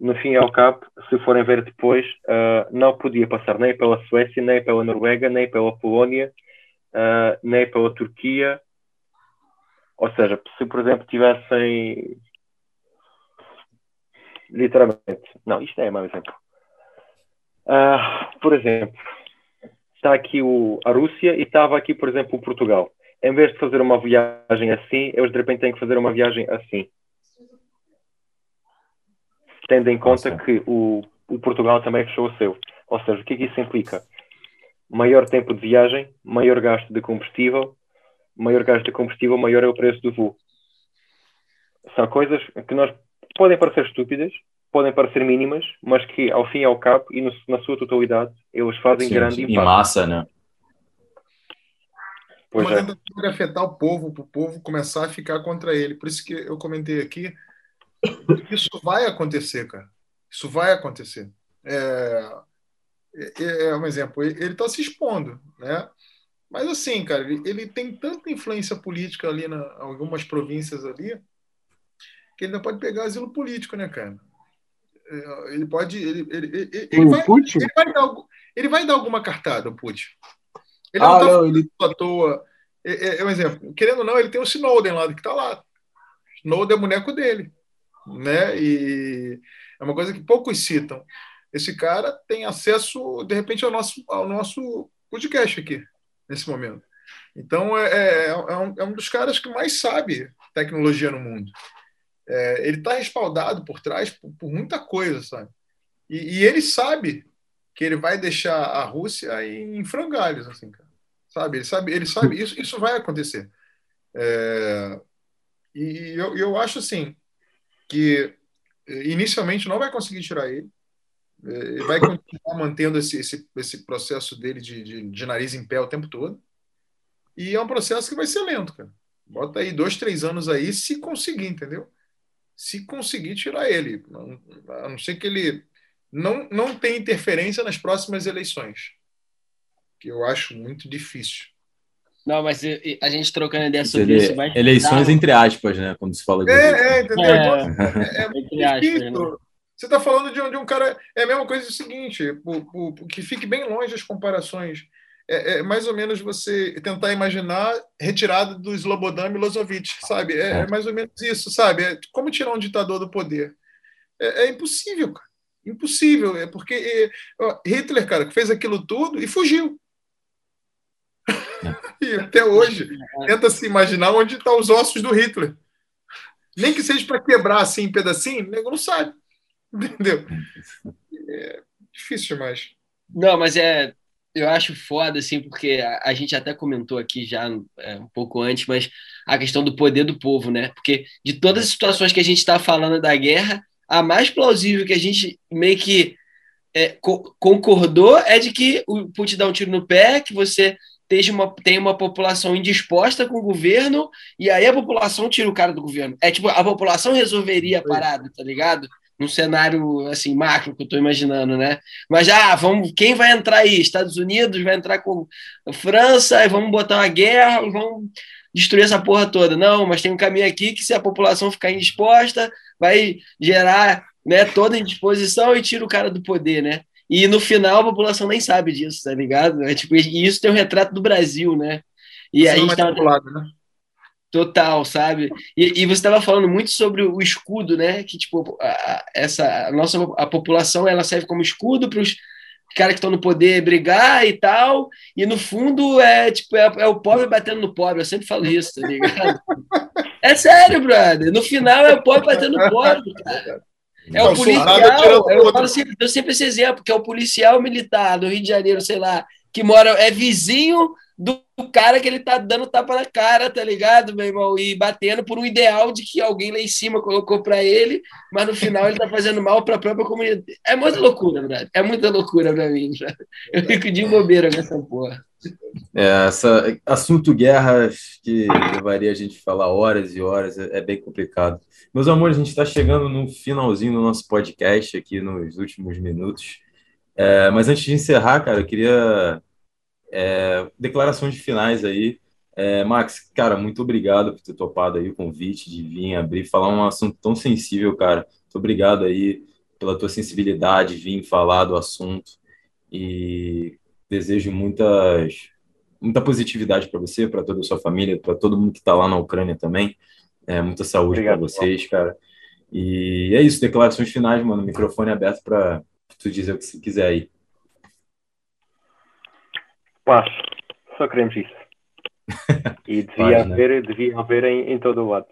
No 0.00 0.14
fim 0.16 0.30
e 0.30 0.36
ao 0.36 0.50
cabo, 0.52 0.80
se 1.08 1.18
forem 1.20 1.42
ver 1.42 1.64
depois, 1.64 2.06
uh, 2.28 2.68
não 2.70 2.96
podia 2.96 3.26
passar 3.26 3.58
nem 3.58 3.76
pela 3.76 4.00
Suécia, 4.06 4.42
nem 4.42 4.64
pela 4.64 4.84
Noruega, 4.84 5.28
nem 5.28 5.50
pela 5.50 5.76
Polónia, 5.76 6.32
uh, 6.94 7.38
nem 7.42 7.68
pela 7.68 7.92
Turquia. 7.94 8.60
Ou 9.96 10.10
seja, 10.12 10.40
se 10.56 10.64
por 10.66 10.80
exemplo 10.80 11.06
tivessem 11.08 12.16
literalmente. 14.50 15.30
Não, 15.46 15.62
isto 15.62 15.80
é 15.80 15.90
mau 15.90 16.04
exemplo. 16.04 16.32
Uh, 17.66 18.40
por 18.40 18.54
exemplo, 18.54 18.98
está 19.94 20.14
aqui 20.14 20.40
o, 20.40 20.80
a 20.84 20.90
Rússia 20.90 21.36
e 21.36 21.42
estava 21.42 21.76
aqui, 21.76 21.94
por 21.94 22.08
exemplo, 22.08 22.38
o 22.38 22.42
Portugal. 22.42 22.90
Em 23.22 23.34
vez 23.34 23.52
de 23.52 23.58
fazer 23.58 23.80
uma 23.80 24.00
viagem 24.00 24.70
assim, 24.70 25.12
eles 25.14 25.30
de 25.30 25.38
repente 25.38 25.60
têm 25.60 25.72
que 25.72 25.80
fazer 25.80 25.98
uma 25.98 26.12
viagem 26.12 26.48
assim. 26.48 26.88
Tendo 29.68 29.90
em 29.90 29.98
conta 29.98 30.30
Nossa. 30.30 30.44
que 30.44 30.62
o, 30.66 31.02
o 31.28 31.38
Portugal 31.38 31.82
também 31.82 32.06
fechou 32.06 32.28
o 32.28 32.36
seu. 32.36 32.56
Ou 32.88 33.00
seja, 33.00 33.20
o 33.20 33.24
que 33.24 33.34
é 33.34 33.36
que 33.36 33.44
isso 33.44 33.60
implica? 33.60 34.00
Maior 34.88 35.26
tempo 35.26 35.52
de 35.52 35.60
viagem, 35.60 36.08
maior 36.24 36.58
gasto 36.60 36.90
de 36.90 37.02
combustível, 37.02 37.76
maior 38.34 38.64
gasto 38.64 38.84
de 38.84 38.92
combustível, 38.92 39.36
maior 39.36 39.62
é 39.62 39.66
o 39.66 39.74
preço 39.74 40.00
do 40.00 40.12
voo. 40.12 40.36
São 41.94 42.06
coisas 42.06 42.40
que 42.66 42.74
nós 42.74 42.94
podem 43.38 43.56
parecer 43.56 43.86
estúpidas, 43.86 44.32
podem 44.70 44.92
parecer 44.92 45.24
mínimas, 45.24 45.64
mas 45.80 46.04
que 46.06 46.30
ao 46.30 46.50
fim 46.50 46.58
e 46.58 46.64
ao 46.64 46.78
cabo 46.78 47.06
e 47.12 47.22
no, 47.22 47.32
na 47.48 47.62
sua 47.62 47.78
totalidade 47.78 48.34
eles 48.52 48.76
fazem 48.78 49.08
sim, 49.08 49.14
grande 49.14 49.36
sim. 49.36 49.42
impacto. 49.42 49.60
Em 49.60 49.64
massa, 49.64 50.06
né? 50.06 50.26
Pois 52.50 52.64
mas 52.64 52.76
é. 52.76 52.80
ainda 52.80 52.98
pode 53.14 53.26
afetar 53.26 53.62
o 53.62 53.74
povo, 53.74 54.12
para 54.12 54.22
o 54.22 54.26
povo 54.26 54.60
começar 54.60 55.04
a 55.04 55.08
ficar 55.08 55.40
contra 55.40 55.74
ele. 55.74 55.94
Por 55.94 56.08
isso 56.08 56.24
que 56.24 56.34
eu 56.34 56.58
comentei 56.58 57.00
aqui, 57.00 57.32
isso 58.50 58.68
vai 58.82 59.06
acontecer, 59.06 59.66
cara. 59.68 59.88
Isso 60.30 60.48
vai 60.48 60.72
acontecer. 60.72 61.30
É, 61.64 62.32
é, 63.14 63.66
é 63.66 63.76
um 63.76 63.86
exemplo. 63.86 64.22
Ele 64.22 64.52
está 64.52 64.68
se 64.68 64.80
expondo, 64.80 65.40
né? 65.58 65.88
Mas 66.50 66.66
assim, 66.66 67.04
cara, 67.04 67.22
ele, 67.22 67.42
ele 67.48 67.66
tem 67.66 67.94
tanta 67.94 68.30
influência 68.30 68.74
política 68.74 69.28
ali 69.28 69.44
em 69.44 69.54
algumas 69.78 70.24
províncias 70.24 70.84
ali 70.84 71.20
que 72.38 72.44
ele 72.44 72.52
não 72.52 72.62
pode 72.62 72.78
pegar 72.78 73.02
asilo 73.02 73.32
político, 73.32 73.76
né, 73.76 73.88
cara? 73.88 74.16
É, 75.10 75.54
ele 75.54 75.66
pode. 75.66 75.98
Ele, 75.98 76.26
ele, 76.30 76.46
ele, 76.56 76.88
ele 76.92 77.06
vai, 77.06 77.24
Putin? 77.24 77.58
Ele 77.58 77.72
vai, 77.74 77.92
dar, 77.92 78.14
ele 78.54 78.68
vai 78.68 78.86
dar 78.86 78.94
alguma 78.94 79.20
cartada, 79.20 79.68
o 79.68 79.74
Putin. 79.74 80.06
Ele 80.94 81.04
ah, 81.04 81.08
não 81.18 81.46
está 81.46 81.58
ele... 81.58 81.70
à 81.82 81.94
toa. 81.94 82.44
É, 82.84 82.92
é, 82.92 83.18
é, 83.18 83.24
um 83.24 83.30
exemplo. 83.30 83.74
Querendo 83.74 83.98
ou 83.98 84.04
não, 84.04 84.18
ele 84.18 84.28
tem 84.28 84.40
o 84.40 84.44
Snowden 84.44 84.92
lá, 84.92 85.08
que 85.08 85.20
está 85.20 85.32
lá. 85.32 85.62
Snowden 86.44 86.76
é 86.76 86.80
boneco 86.80 87.12
dele. 87.12 87.52
Né? 88.06 88.56
E 88.56 89.40
é 89.80 89.84
uma 89.84 89.94
coisa 89.94 90.12
que 90.12 90.20
poucos 90.20 90.64
citam. 90.64 91.04
Esse 91.52 91.76
cara 91.76 92.12
tem 92.28 92.44
acesso, 92.44 93.24
de 93.24 93.34
repente, 93.34 93.64
ao 93.64 93.70
nosso, 93.70 94.04
ao 94.08 94.28
nosso 94.28 94.88
podcast 95.10 95.58
aqui, 95.58 95.82
nesse 96.28 96.48
momento. 96.48 96.86
Então, 97.34 97.76
é, 97.76 97.88
é, 97.90 98.28
é, 98.28 98.56
um, 98.56 98.74
é 98.78 98.84
um 98.84 98.92
dos 98.92 99.08
caras 99.08 99.38
que 99.38 99.48
mais 99.48 99.80
sabe 99.80 100.30
tecnologia 100.54 101.10
no 101.10 101.18
mundo 101.18 101.50
é, 102.28 102.68
ele 102.68 102.78
está 102.78 102.92
respaldado 102.92 103.64
por 103.64 103.80
trás 103.80 104.10
por, 104.10 104.30
por, 104.32 104.50
muita 104.50 104.78
coisa, 104.78 105.22
sabe? 105.22 105.50
E, 106.10 106.38
e, 106.38 106.44
ele 106.44 106.60
sabe 106.60 107.26
que 107.74 107.82
ele 107.82 107.96
vai 107.96 108.18
deixar 108.18 108.56
a 108.56 108.84
Rússia 108.84 109.46
em 109.46 109.82
frangalhos, 109.84 110.46
assim, 110.46 110.70
cara. 110.70 110.88
Sabe? 111.28 111.58
Ele 111.58 111.64
sabe, 111.64 111.92
ele 111.92 112.06
sabe 112.06 112.40
isso, 112.40 112.60
isso 112.60 112.78
vai 112.78 112.96
acontecer. 112.96 113.50
É, 114.14 115.00
e 115.74 116.14
eu, 116.16 116.36
eu 116.36 116.56
acho 116.56 116.78
assim 116.78 117.16
que 117.88 118.34
inicialmente 118.86 119.68
não 119.68 119.78
vai 119.78 119.90
conseguir 119.90 120.22
tirar 120.22 120.50
ele. 120.50 120.68
É, 121.44 121.50
ele 121.50 121.84
vai 121.84 122.00
continuar 122.00 122.58
mantendo 122.58 122.98
esse, 122.98 123.18
esse, 123.18 123.48
esse 123.56 123.86
processo 123.86 124.38
dele 124.38 124.60
de, 124.60 124.82
de, 124.82 125.10
de, 125.10 125.26
nariz 125.26 125.54
em 125.54 125.66
pé 125.66 125.80
o 125.80 125.86
tempo 125.86 126.08
todo. 126.08 126.42
E 127.36 127.54
é 127.54 127.60
um 127.60 127.66
processo 127.66 128.08
que 128.08 128.16
vai 128.16 128.26
ser 128.26 128.42
lento, 128.42 128.74
cara. 128.74 128.90
Bota 129.24 129.60
aí 129.60 129.72
dois, 129.72 129.96
três 129.96 130.24
anos 130.24 130.48
aí, 130.48 130.72
se 130.72 130.98
conseguir, 130.98 131.46
entendeu? 131.46 131.88
Se 132.58 132.84
conseguir 132.84 133.36
tirar 133.36 133.70
ele. 133.70 134.02
A 134.82 134.88
não 134.88 134.98
ser 134.98 135.14
que 135.14 135.28
ele 135.28 135.62
não, 136.12 136.48
não 136.50 136.76
tenha 136.76 136.98
interferência 136.98 137.62
nas 137.62 137.78
próximas 137.78 138.26
eleições. 138.26 138.94
Que 140.00 140.08
eu 140.08 140.24
acho 140.24 140.56
muito 140.56 140.90
difícil. 140.90 141.44
Não, 142.26 142.42
mas 142.42 142.62
a 143.00 143.08
gente 143.08 143.32
trocando 143.32 143.66
ideia 143.66 143.84
sobre 143.84 144.12
Ele, 144.12 144.22
isso 144.22 144.34
vai 144.34 144.52
Eleições 144.56 145.06
dar... 145.06 145.12
entre 145.12 145.30
aspas, 145.30 145.78
né? 145.78 145.96
Quando 145.98 146.14
se 146.14 146.24
fala 146.24 146.44
de. 146.44 146.50
É, 146.50 146.98
é 146.98 147.00
entendeu? 147.02 147.24
É, 147.24 148.16
é, 148.18 148.24
é 148.24 148.28
muito 148.28 148.48
difícil. 148.50 149.06
Aspas, 149.06 149.30
né? 149.30 149.36
Você 149.78 149.86
está 149.86 150.00
falando 150.00 150.34
de 150.34 150.40
um, 150.40 150.50
de 150.50 150.56
um 150.56 150.66
cara. 150.66 150.98
É 151.16 151.22
a 151.22 151.26
mesma 151.26 151.46
coisa 151.46 151.68
o 151.68 151.72
seguinte, 151.72 152.28
o, 152.44 152.56
o, 152.74 153.06
que 153.06 153.22
fique 153.22 153.46
bem 153.46 153.68
longe 153.68 153.94
as 153.94 154.02
comparações. 154.02 154.84
É, 155.30 155.58
é, 155.58 155.62
mais 155.62 155.86
ou 155.86 155.94
menos 155.94 156.20
você 156.20 156.74
tentar 156.80 157.12
imaginar 157.12 157.74
retirada 158.00 158.54
do 158.54 158.74
Slobodan 158.74 159.28
Milosevic, 159.28 159.88
sabe? 160.06 160.34
É, 160.34 160.60
é, 160.60 160.66
mais 160.66 160.86
ou 160.86 160.94
menos 160.94 161.20
isso, 161.20 161.50
sabe? 161.50 161.84
É 161.84 162.00
como 162.12 162.30
tirar 162.30 162.54
um 162.54 162.58
ditador 162.58 162.98
do 162.98 163.10
poder. 163.10 163.54
É, 164.18 164.44
é 164.44 164.48
impossível, 164.48 165.12
cara. 165.12 165.28
Impossível. 165.66 166.34
É 166.36 166.46
porque 166.46 166.74
é, 166.74 167.10
Hitler, 167.66 168.06
cara, 168.06 168.24
que 168.24 168.32
fez 168.32 168.50
aquilo 168.50 168.86
tudo 168.86 169.22
e 169.22 169.26
fugiu. 169.26 169.78
e 172.00 172.14
até 172.14 172.42
hoje 172.42 172.88
tenta 173.26 173.50
se 173.50 173.66
imaginar 173.66 174.12
onde 174.12 174.36
estão 174.36 174.54
tá 174.54 174.58
os 174.58 174.70
ossos 174.70 175.02
do 175.02 175.12
Hitler. 175.12 175.54
Nem 176.56 176.72
que 176.72 176.82
seja 176.82 177.06
para 177.06 177.20
quebrar 177.20 177.60
assim 177.60 177.82
em 177.82 177.92
pedacinho, 177.92 178.46
o 178.46 178.50
nego 178.50 178.70
não 178.70 178.78
sabe. 178.78 179.12
Entendeu? 179.72 180.26
É 181.28 181.62
difícil 181.92 182.36
demais. 182.36 182.70
Não, 183.08 183.38
mas 183.38 183.56
é. 183.56 183.94
Eu 184.38 184.48
acho 184.48 184.74
foda, 184.74 185.18
assim, 185.18 185.40
porque 185.40 185.80
a, 185.82 186.10
a 186.10 186.14
gente 186.14 186.34
até 186.34 186.54
comentou 186.54 186.98
aqui 186.98 187.24
já 187.24 187.50
é, 187.78 187.96
um 187.96 188.08
pouco 188.08 188.40
antes, 188.40 188.66
mas 188.66 188.90
a 189.26 189.38
questão 189.38 189.62
do 189.62 189.76
poder 189.76 190.04
do 190.04 190.18
povo, 190.18 190.50
né? 190.50 190.68
Porque 190.74 191.04
de 191.24 191.34
todas 191.34 191.64
as 191.64 191.70
situações 191.70 192.12
que 192.12 192.20
a 192.20 192.24
gente 192.24 192.38
está 192.38 192.58
falando 192.58 193.00
da 193.00 193.14
guerra, 193.16 193.62
a 193.88 194.02
mais 194.02 194.30
plausível 194.30 194.86
que 194.86 194.92
a 194.92 194.98
gente 194.98 195.38
meio 195.50 195.78
que 195.78 196.16
é, 196.74 196.90
co 197.00 197.34
concordou 197.38 198.18
é 198.18 198.38
de 198.38 198.52
que 198.52 198.84
o 198.86 199.08
Putin 199.08 199.36
dá 199.36 199.46
um 199.46 199.52
tiro 199.52 199.70
no 199.70 199.86
pé, 199.86 200.20
que 200.20 200.34
você 200.34 200.76
tem 201.08 201.30
uma, 201.30 201.54
tem 201.54 201.78
uma 201.78 201.96
população 201.96 202.54
indisposta 202.54 203.26
com 203.26 203.38
o 203.38 203.42
governo, 203.42 204.10
e 204.38 204.50
aí 204.50 204.66
a 204.66 204.72
população 204.72 205.28
tira 205.28 205.48
o 205.48 205.54
cara 205.54 205.72
do 205.72 205.80
governo. 205.80 206.16
É 206.20 206.30
tipo, 206.30 206.48
a 206.48 206.62
população 206.62 207.14
resolveria 207.14 207.78
a 207.78 207.82
parada, 207.82 208.30
tá 208.36 208.44
ligado? 208.44 208.86
Num 209.18 209.28
cenário 209.28 210.06
assim, 210.06 210.34
macro 210.34 210.76
que 210.76 210.84
eu 210.84 210.88
tô 210.88 210.96
imaginando, 210.96 211.56
né? 211.56 211.80
Mas 212.08 212.26
já, 212.26 212.52
ah, 212.52 212.56
vamos, 212.56 212.92
quem 212.96 213.14
vai 213.14 213.32
entrar 213.32 213.58
aí? 213.58 213.80
Estados 213.80 214.16
Unidos 214.16 214.62
vai 214.62 214.76
entrar 214.76 215.00
com 215.00 215.26
França, 215.72 216.44
e 216.44 216.48
vamos 216.48 216.70
botar 216.70 216.96
uma 216.98 217.08
guerra, 217.08 217.60
vamos 217.62 218.10
destruir 218.54 218.84
essa 218.84 219.00
porra 219.00 219.26
toda. 219.26 219.56
Não, 219.56 219.86
mas 219.86 220.02
tem 220.02 220.12
um 220.12 220.16
caminho 220.16 220.46
aqui 220.46 220.72
que 220.72 220.84
se 220.84 220.94
a 220.94 221.00
população 221.00 221.50
ficar 221.50 221.70
indisposta, 221.70 222.50
vai 222.78 223.18
gerar 223.40 224.04
né, 224.24 224.44
toda 224.44 224.78
indisposição 224.78 225.56
e 225.56 225.62
tira 225.62 225.84
o 225.84 225.88
cara 225.88 226.10
do 226.10 226.22
poder, 226.22 226.62
né? 226.62 226.82
E 227.10 227.26
no 227.26 227.40
final 227.40 227.80
a 227.80 227.84
população 227.84 228.28
nem 228.28 228.40
sabe 228.40 228.72
disso, 228.72 229.02
tá 229.02 229.14
ligado? 229.14 229.62
É, 229.62 229.74
tipo, 229.74 229.96
e 229.96 230.26
isso 230.26 230.40
tem 230.40 230.50
um 230.50 230.54
retrato 230.54 230.92
do 230.92 231.00
Brasil, 231.00 231.56
né? 231.56 231.80
E 232.32 232.42
Você 232.42 232.48
aí 232.48 232.66
está 232.66 232.90
né? 233.30 233.48
Total, 234.30 234.84
sabe? 234.84 235.30
E, 235.56 235.82
e 235.82 235.86
você 235.86 235.94
estava 235.94 236.20
falando 236.20 236.48
muito 236.48 236.70
sobre 236.70 237.02
o 237.02 237.18
escudo, 237.20 237.78
né? 237.78 238.02
Que 238.04 238.18
tipo 238.18 238.58
a, 238.60 239.04
essa 239.14 239.68
a 239.68 239.72
nossa 239.72 239.98
a 240.18 240.26
população 240.26 240.86
ela 240.86 241.02
serve 241.02 241.26
como 241.26 241.40
escudo 241.40 241.88
para 241.88 242.00
os 242.00 242.14
caras 242.76 242.92
que 242.92 242.98
estão 242.98 243.10
no 243.10 243.20
poder 243.20 243.62
brigar 243.62 244.26
e 244.26 244.34
tal. 244.34 244.90
E 245.16 245.24
no 245.24 245.38
fundo 245.38 245.98
é 245.98 246.30
tipo 246.30 246.56
é, 246.56 246.70
é, 246.78 246.86
o 246.86 247.00
pobre 247.00 247.26
batendo 247.26 247.62
no 247.62 247.74
pobre. 247.74 248.02
Eu 248.02 248.04
sempre 248.04 248.26
falo 248.26 248.44
isso, 248.44 248.78
tá 248.78 248.86
ligado? 248.86 249.40
é 250.22 250.34
sério, 250.34 250.82
brother. 250.82 251.32
No 251.32 251.42
final 251.42 251.86
é 251.86 251.94
o 251.94 252.02
pobre 252.02 252.26
batendo 252.26 252.58
no 252.58 252.70
pobre, 252.70 253.14
cara. 253.24 253.62
É 254.12 254.22
o 254.22 254.34
policial, 254.34 254.80
eu, 255.30 255.52
falo 255.52 255.68
sempre, 255.68 255.94
eu 256.00 256.08
sempre 256.08 256.32
esse 256.32 256.44
exemplo, 256.44 256.82
que 256.82 256.90
é 256.90 256.94
o 256.94 257.02
policial 257.02 257.60
militar 257.60 258.18
do 258.18 258.26
Rio 258.26 258.40
de 258.40 258.48
Janeiro, 258.48 258.80
sei 258.80 258.98
lá, 258.98 259.26
que 259.52 259.62
mora, 259.62 259.90
é 259.90 260.10
vizinho 260.10 260.94
do 261.18 261.42
cara 261.72 261.98
que 261.98 262.06
ele 262.06 262.20
tá 262.20 262.38
dando 262.38 262.66
tapa 262.66 262.94
na 262.94 263.04
cara, 263.04 263.50
tá 263.50 263.64
ligado, 263.64 264.14
meu 264.14 264.26
irmão? 264.26 264.56
E 264.56 264.76
batendo 264.76 265.24
por 265.24 265.36
um 265.36 265.44
ideal 265.44 265.90
de 265.90 266.04
que 266.04 266.20
alguém 266.20 266.52
lá 266.52 266.60
em 266.60 266.68
cima 266.68 267.02
colocou 267.02 267.42
para 267.42 267.62
ele, 267.62 268.00
mas 268.32 268.46
no 268.46 268.54
final 268.54 268.88
ele 268.88 268.98
tá 268.98 269.08
fazendo 269.08 269.42
mal 269.42 269.64
para 269.64 269.74
a 269.74 269.78
própria 269.78 270.06
comunidade. 270.06 270.44
É 270.64 270.76
muita 270.76 271.00
loucura, 271.00 271.40
verdade. 271.40 271.68
É 271.74 271.82
muita 271.82 272.08
loucura 272.08 272.54
para 272.54 272.70
mim. 272.70 272.94
Já. 272.94 273.12
Eu 273.52 273.64
fico 273.64 273.90
de 273.90 274.04
bobeira 274.06 274.48
nessa 274.48 274.78
porra. 274.78 275.24
É, 275.94 276.26
essa, 276.26 276.78
assunto 276.86 277.34
guerras 277.34 278.20
que 278.22 278.46
levaria 278.74 279.10
a 279.10 279.14
gente 279.14 279.38
a 279.38 279.42
falar 279.42 279.68
horas 279.68 280.14
e 280.14 280.20
horas, 280.20 280.56
é, 280.58 280.78
é 280.78 280.80
bem 280.80 281.00
complicado. 281.00 281.60
Meus 281.92 282.06
amores, 282.06 282.36
a 282.36 282.40
gente 282.40 282.50
está 282.50 282.64
chegando 282.64 283.08
no 283.08 283.28
finalzinho 283.28 283.92
do 283.92 284.02
nosso 284.02 284.26
podcast 284.28 284.96
aqui 284.96 285.20
nos 285.20 285.58
últimos 285.58 285.98
minutos. 285.98 286.60
É, 287.16 287.50
mas 287.50 287.68
antes 287.68 287.82
de 287.82 287.92
encerrar, 287.92 288.40
cara, 288.40 288.60
eu 288.60 288.66
queria 288.66 289.42
é, 290.12 290.70
declarações 290.78 291.34
de 291.34 291.40
finais 291.40 291.84
aí. 291.84 292.18
É, 292.56 292.82
Max, 292.84 293.30
cara, 293.34 293.56
muito 293.56 293.82
obrigado 293.82 294.32
por 294.32 294.40
ter 294.40 294.54
topado 294.54 294.98
aí 294.98 295.08
o 295.08 295.14
convite 295.14 295.70
de 295.70 295.82
vir 295.82 296.16
abrir, 296.16 296.44
falar 296.44 296.68
um 296.68 296.84
assunto 296.84 297.16
tão 297.20 297.36
sensível, 297.36 297.96
cara. 297.96 298.26
Muito 298.42 298.56
obrigado 298.56 299.04
aí 299.04 299.44
pela 299.78 299.96
tua 299.96 300.08
sensibilidade, 300.08 300.96
vir 300.96 301.22
falar 301.22 301.64
do 301.64 301.76
assunto 301.76 302.32
e 302.90 303.78
desejo 304.10 304.50
muitas, 304.50 305.50
muita 306.00 306.20
positividade 306.20 306.88
para 306.88 306.98
você, 306.98 307.28
para 307.28 307.44
toda 307.44 307.60
a 307.60 307.62
sua 307.62 307.78
família, 307.78 308.18
para 308.18 308.34
todo 308.34 308.58
mundo 308.58 308.72
que 308.72 308.78
está 308.78 308.94
lá 308.94 309.06
na 309.06 309.16
Ucrânia 309.16 309.56
também. 309.56 309.96
É, 310.46 310.60
muita 310.62 310.82
saúde 310.82 311.22
para 311.22 311.36
vocês, 311.36 311.86
cara. 311.86 312.16
E 312.72 313.34
é 313.34 313.42
isso, 313.42 313.60
declarações 313.60 314.10
finais, 314.10 314.44
mano. 314.44 314.62
Microfone 314.62 315.10
aberto 315.10 315.42
para 315.44 315.82
tu 316.18 316.30
dizer 316.30 316.54
o 316.54 316.58
que 316.58 316.64
você 316.64 316.80
quiser 316.80 317.06
aí. 317.06 317.30
Paz, 320.08 320.26
só 320.96 321.06
queremos 321.06 321.36
isso. 321.36 321.54
E 322.88 323.02
devia 323.02 323.14
Paz, 323.14 323.46
né? 323.46 323.52
haver, 323.52 323.86
devia 323.86 324.18
haver 324.18 324.44
em, 324.44 324.72
em, 324.72 324.78
todo 324.78 325.02
o 325.02 325.10
lado, 325.10 325.26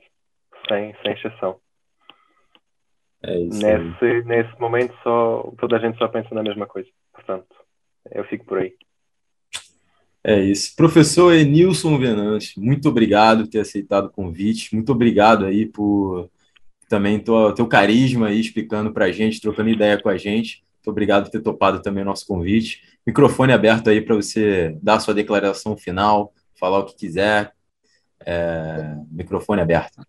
sem, 0.68 0.94
sem 1.02 1.12
exceção. 1.12 1.56
É 3.22 3.38
isso 3.38 3.66
nesse, 3.66 4.28
nesse 4.28 4.60
momento 4.60 4.94
só, 5.02 5.50
toda 5.58 5.76
a 5.76 5.78
gente 5.78 5.96
só 5.96 6.06
pensa 6.08 6.34
na 6.34 6.42
mesma 6.42 6.66
coisa. 6.66 6.90
Portanto, 7.14 7.46
eu 8.10 8.22
fico 8.24 8.44
por 8.44 8.58
aí. 8.58 8.74
É 10.22 10.38
isso. 10.40 10.76
Professor 10.76 11.32
Enilson 11.32 11.98
Venante, 11.98 12.60
muito 12.60 12.90
obrigado 12.90 13.44
por 13.44 13.48
ter 13.48 13.60
aceitado 13.60 14.08
o 14.08 14.12
convite. 14.12 14.74
Muito 14.74 14.92
obrigado 14.92 15.46
aí 15.46 15.64
por 15.64 16.28
também 16.86 17.24
o 17.26 17.52
teu 17.54 17.66
carisma 17.66 18.26
aí 18.26 18.38
explicando 18.38 18.92
para 18.92 19.06
a 19.06 19.12
gente, 19.12 19.40
trocando 19.40 19.70
ideia 19.70 19.98
com 19.98 20.10
a 20.10 20.18
gente. 20.18 20.62
Muito 20.74 20.90
obrigado 20.90 21.24
por 21.24 21.30
ter 21.30 21.40
topado 21.40 21.80
também 21.80 22.02
o 22.02 22.06
nosso 22.06 22.26
convite. 22.26 22.82
Microfone 23.06 23.52
aberto 23.52 23.88
aí 23.88 24.00
para 24.00 24.16
você 24.16 24.76
dar 24.82 24.96
a 24.96 25.00
sua 25.00 25.14
declaração 25.14 25.76
final, 25.76 26.34
falar 26.58 26.80
o 26.80 26.86
que 26.86 26.96
quiser. 26.96 27.54
É, 28.24 28.96
microfone 29.10 29.60
aberto. 29.60 30.04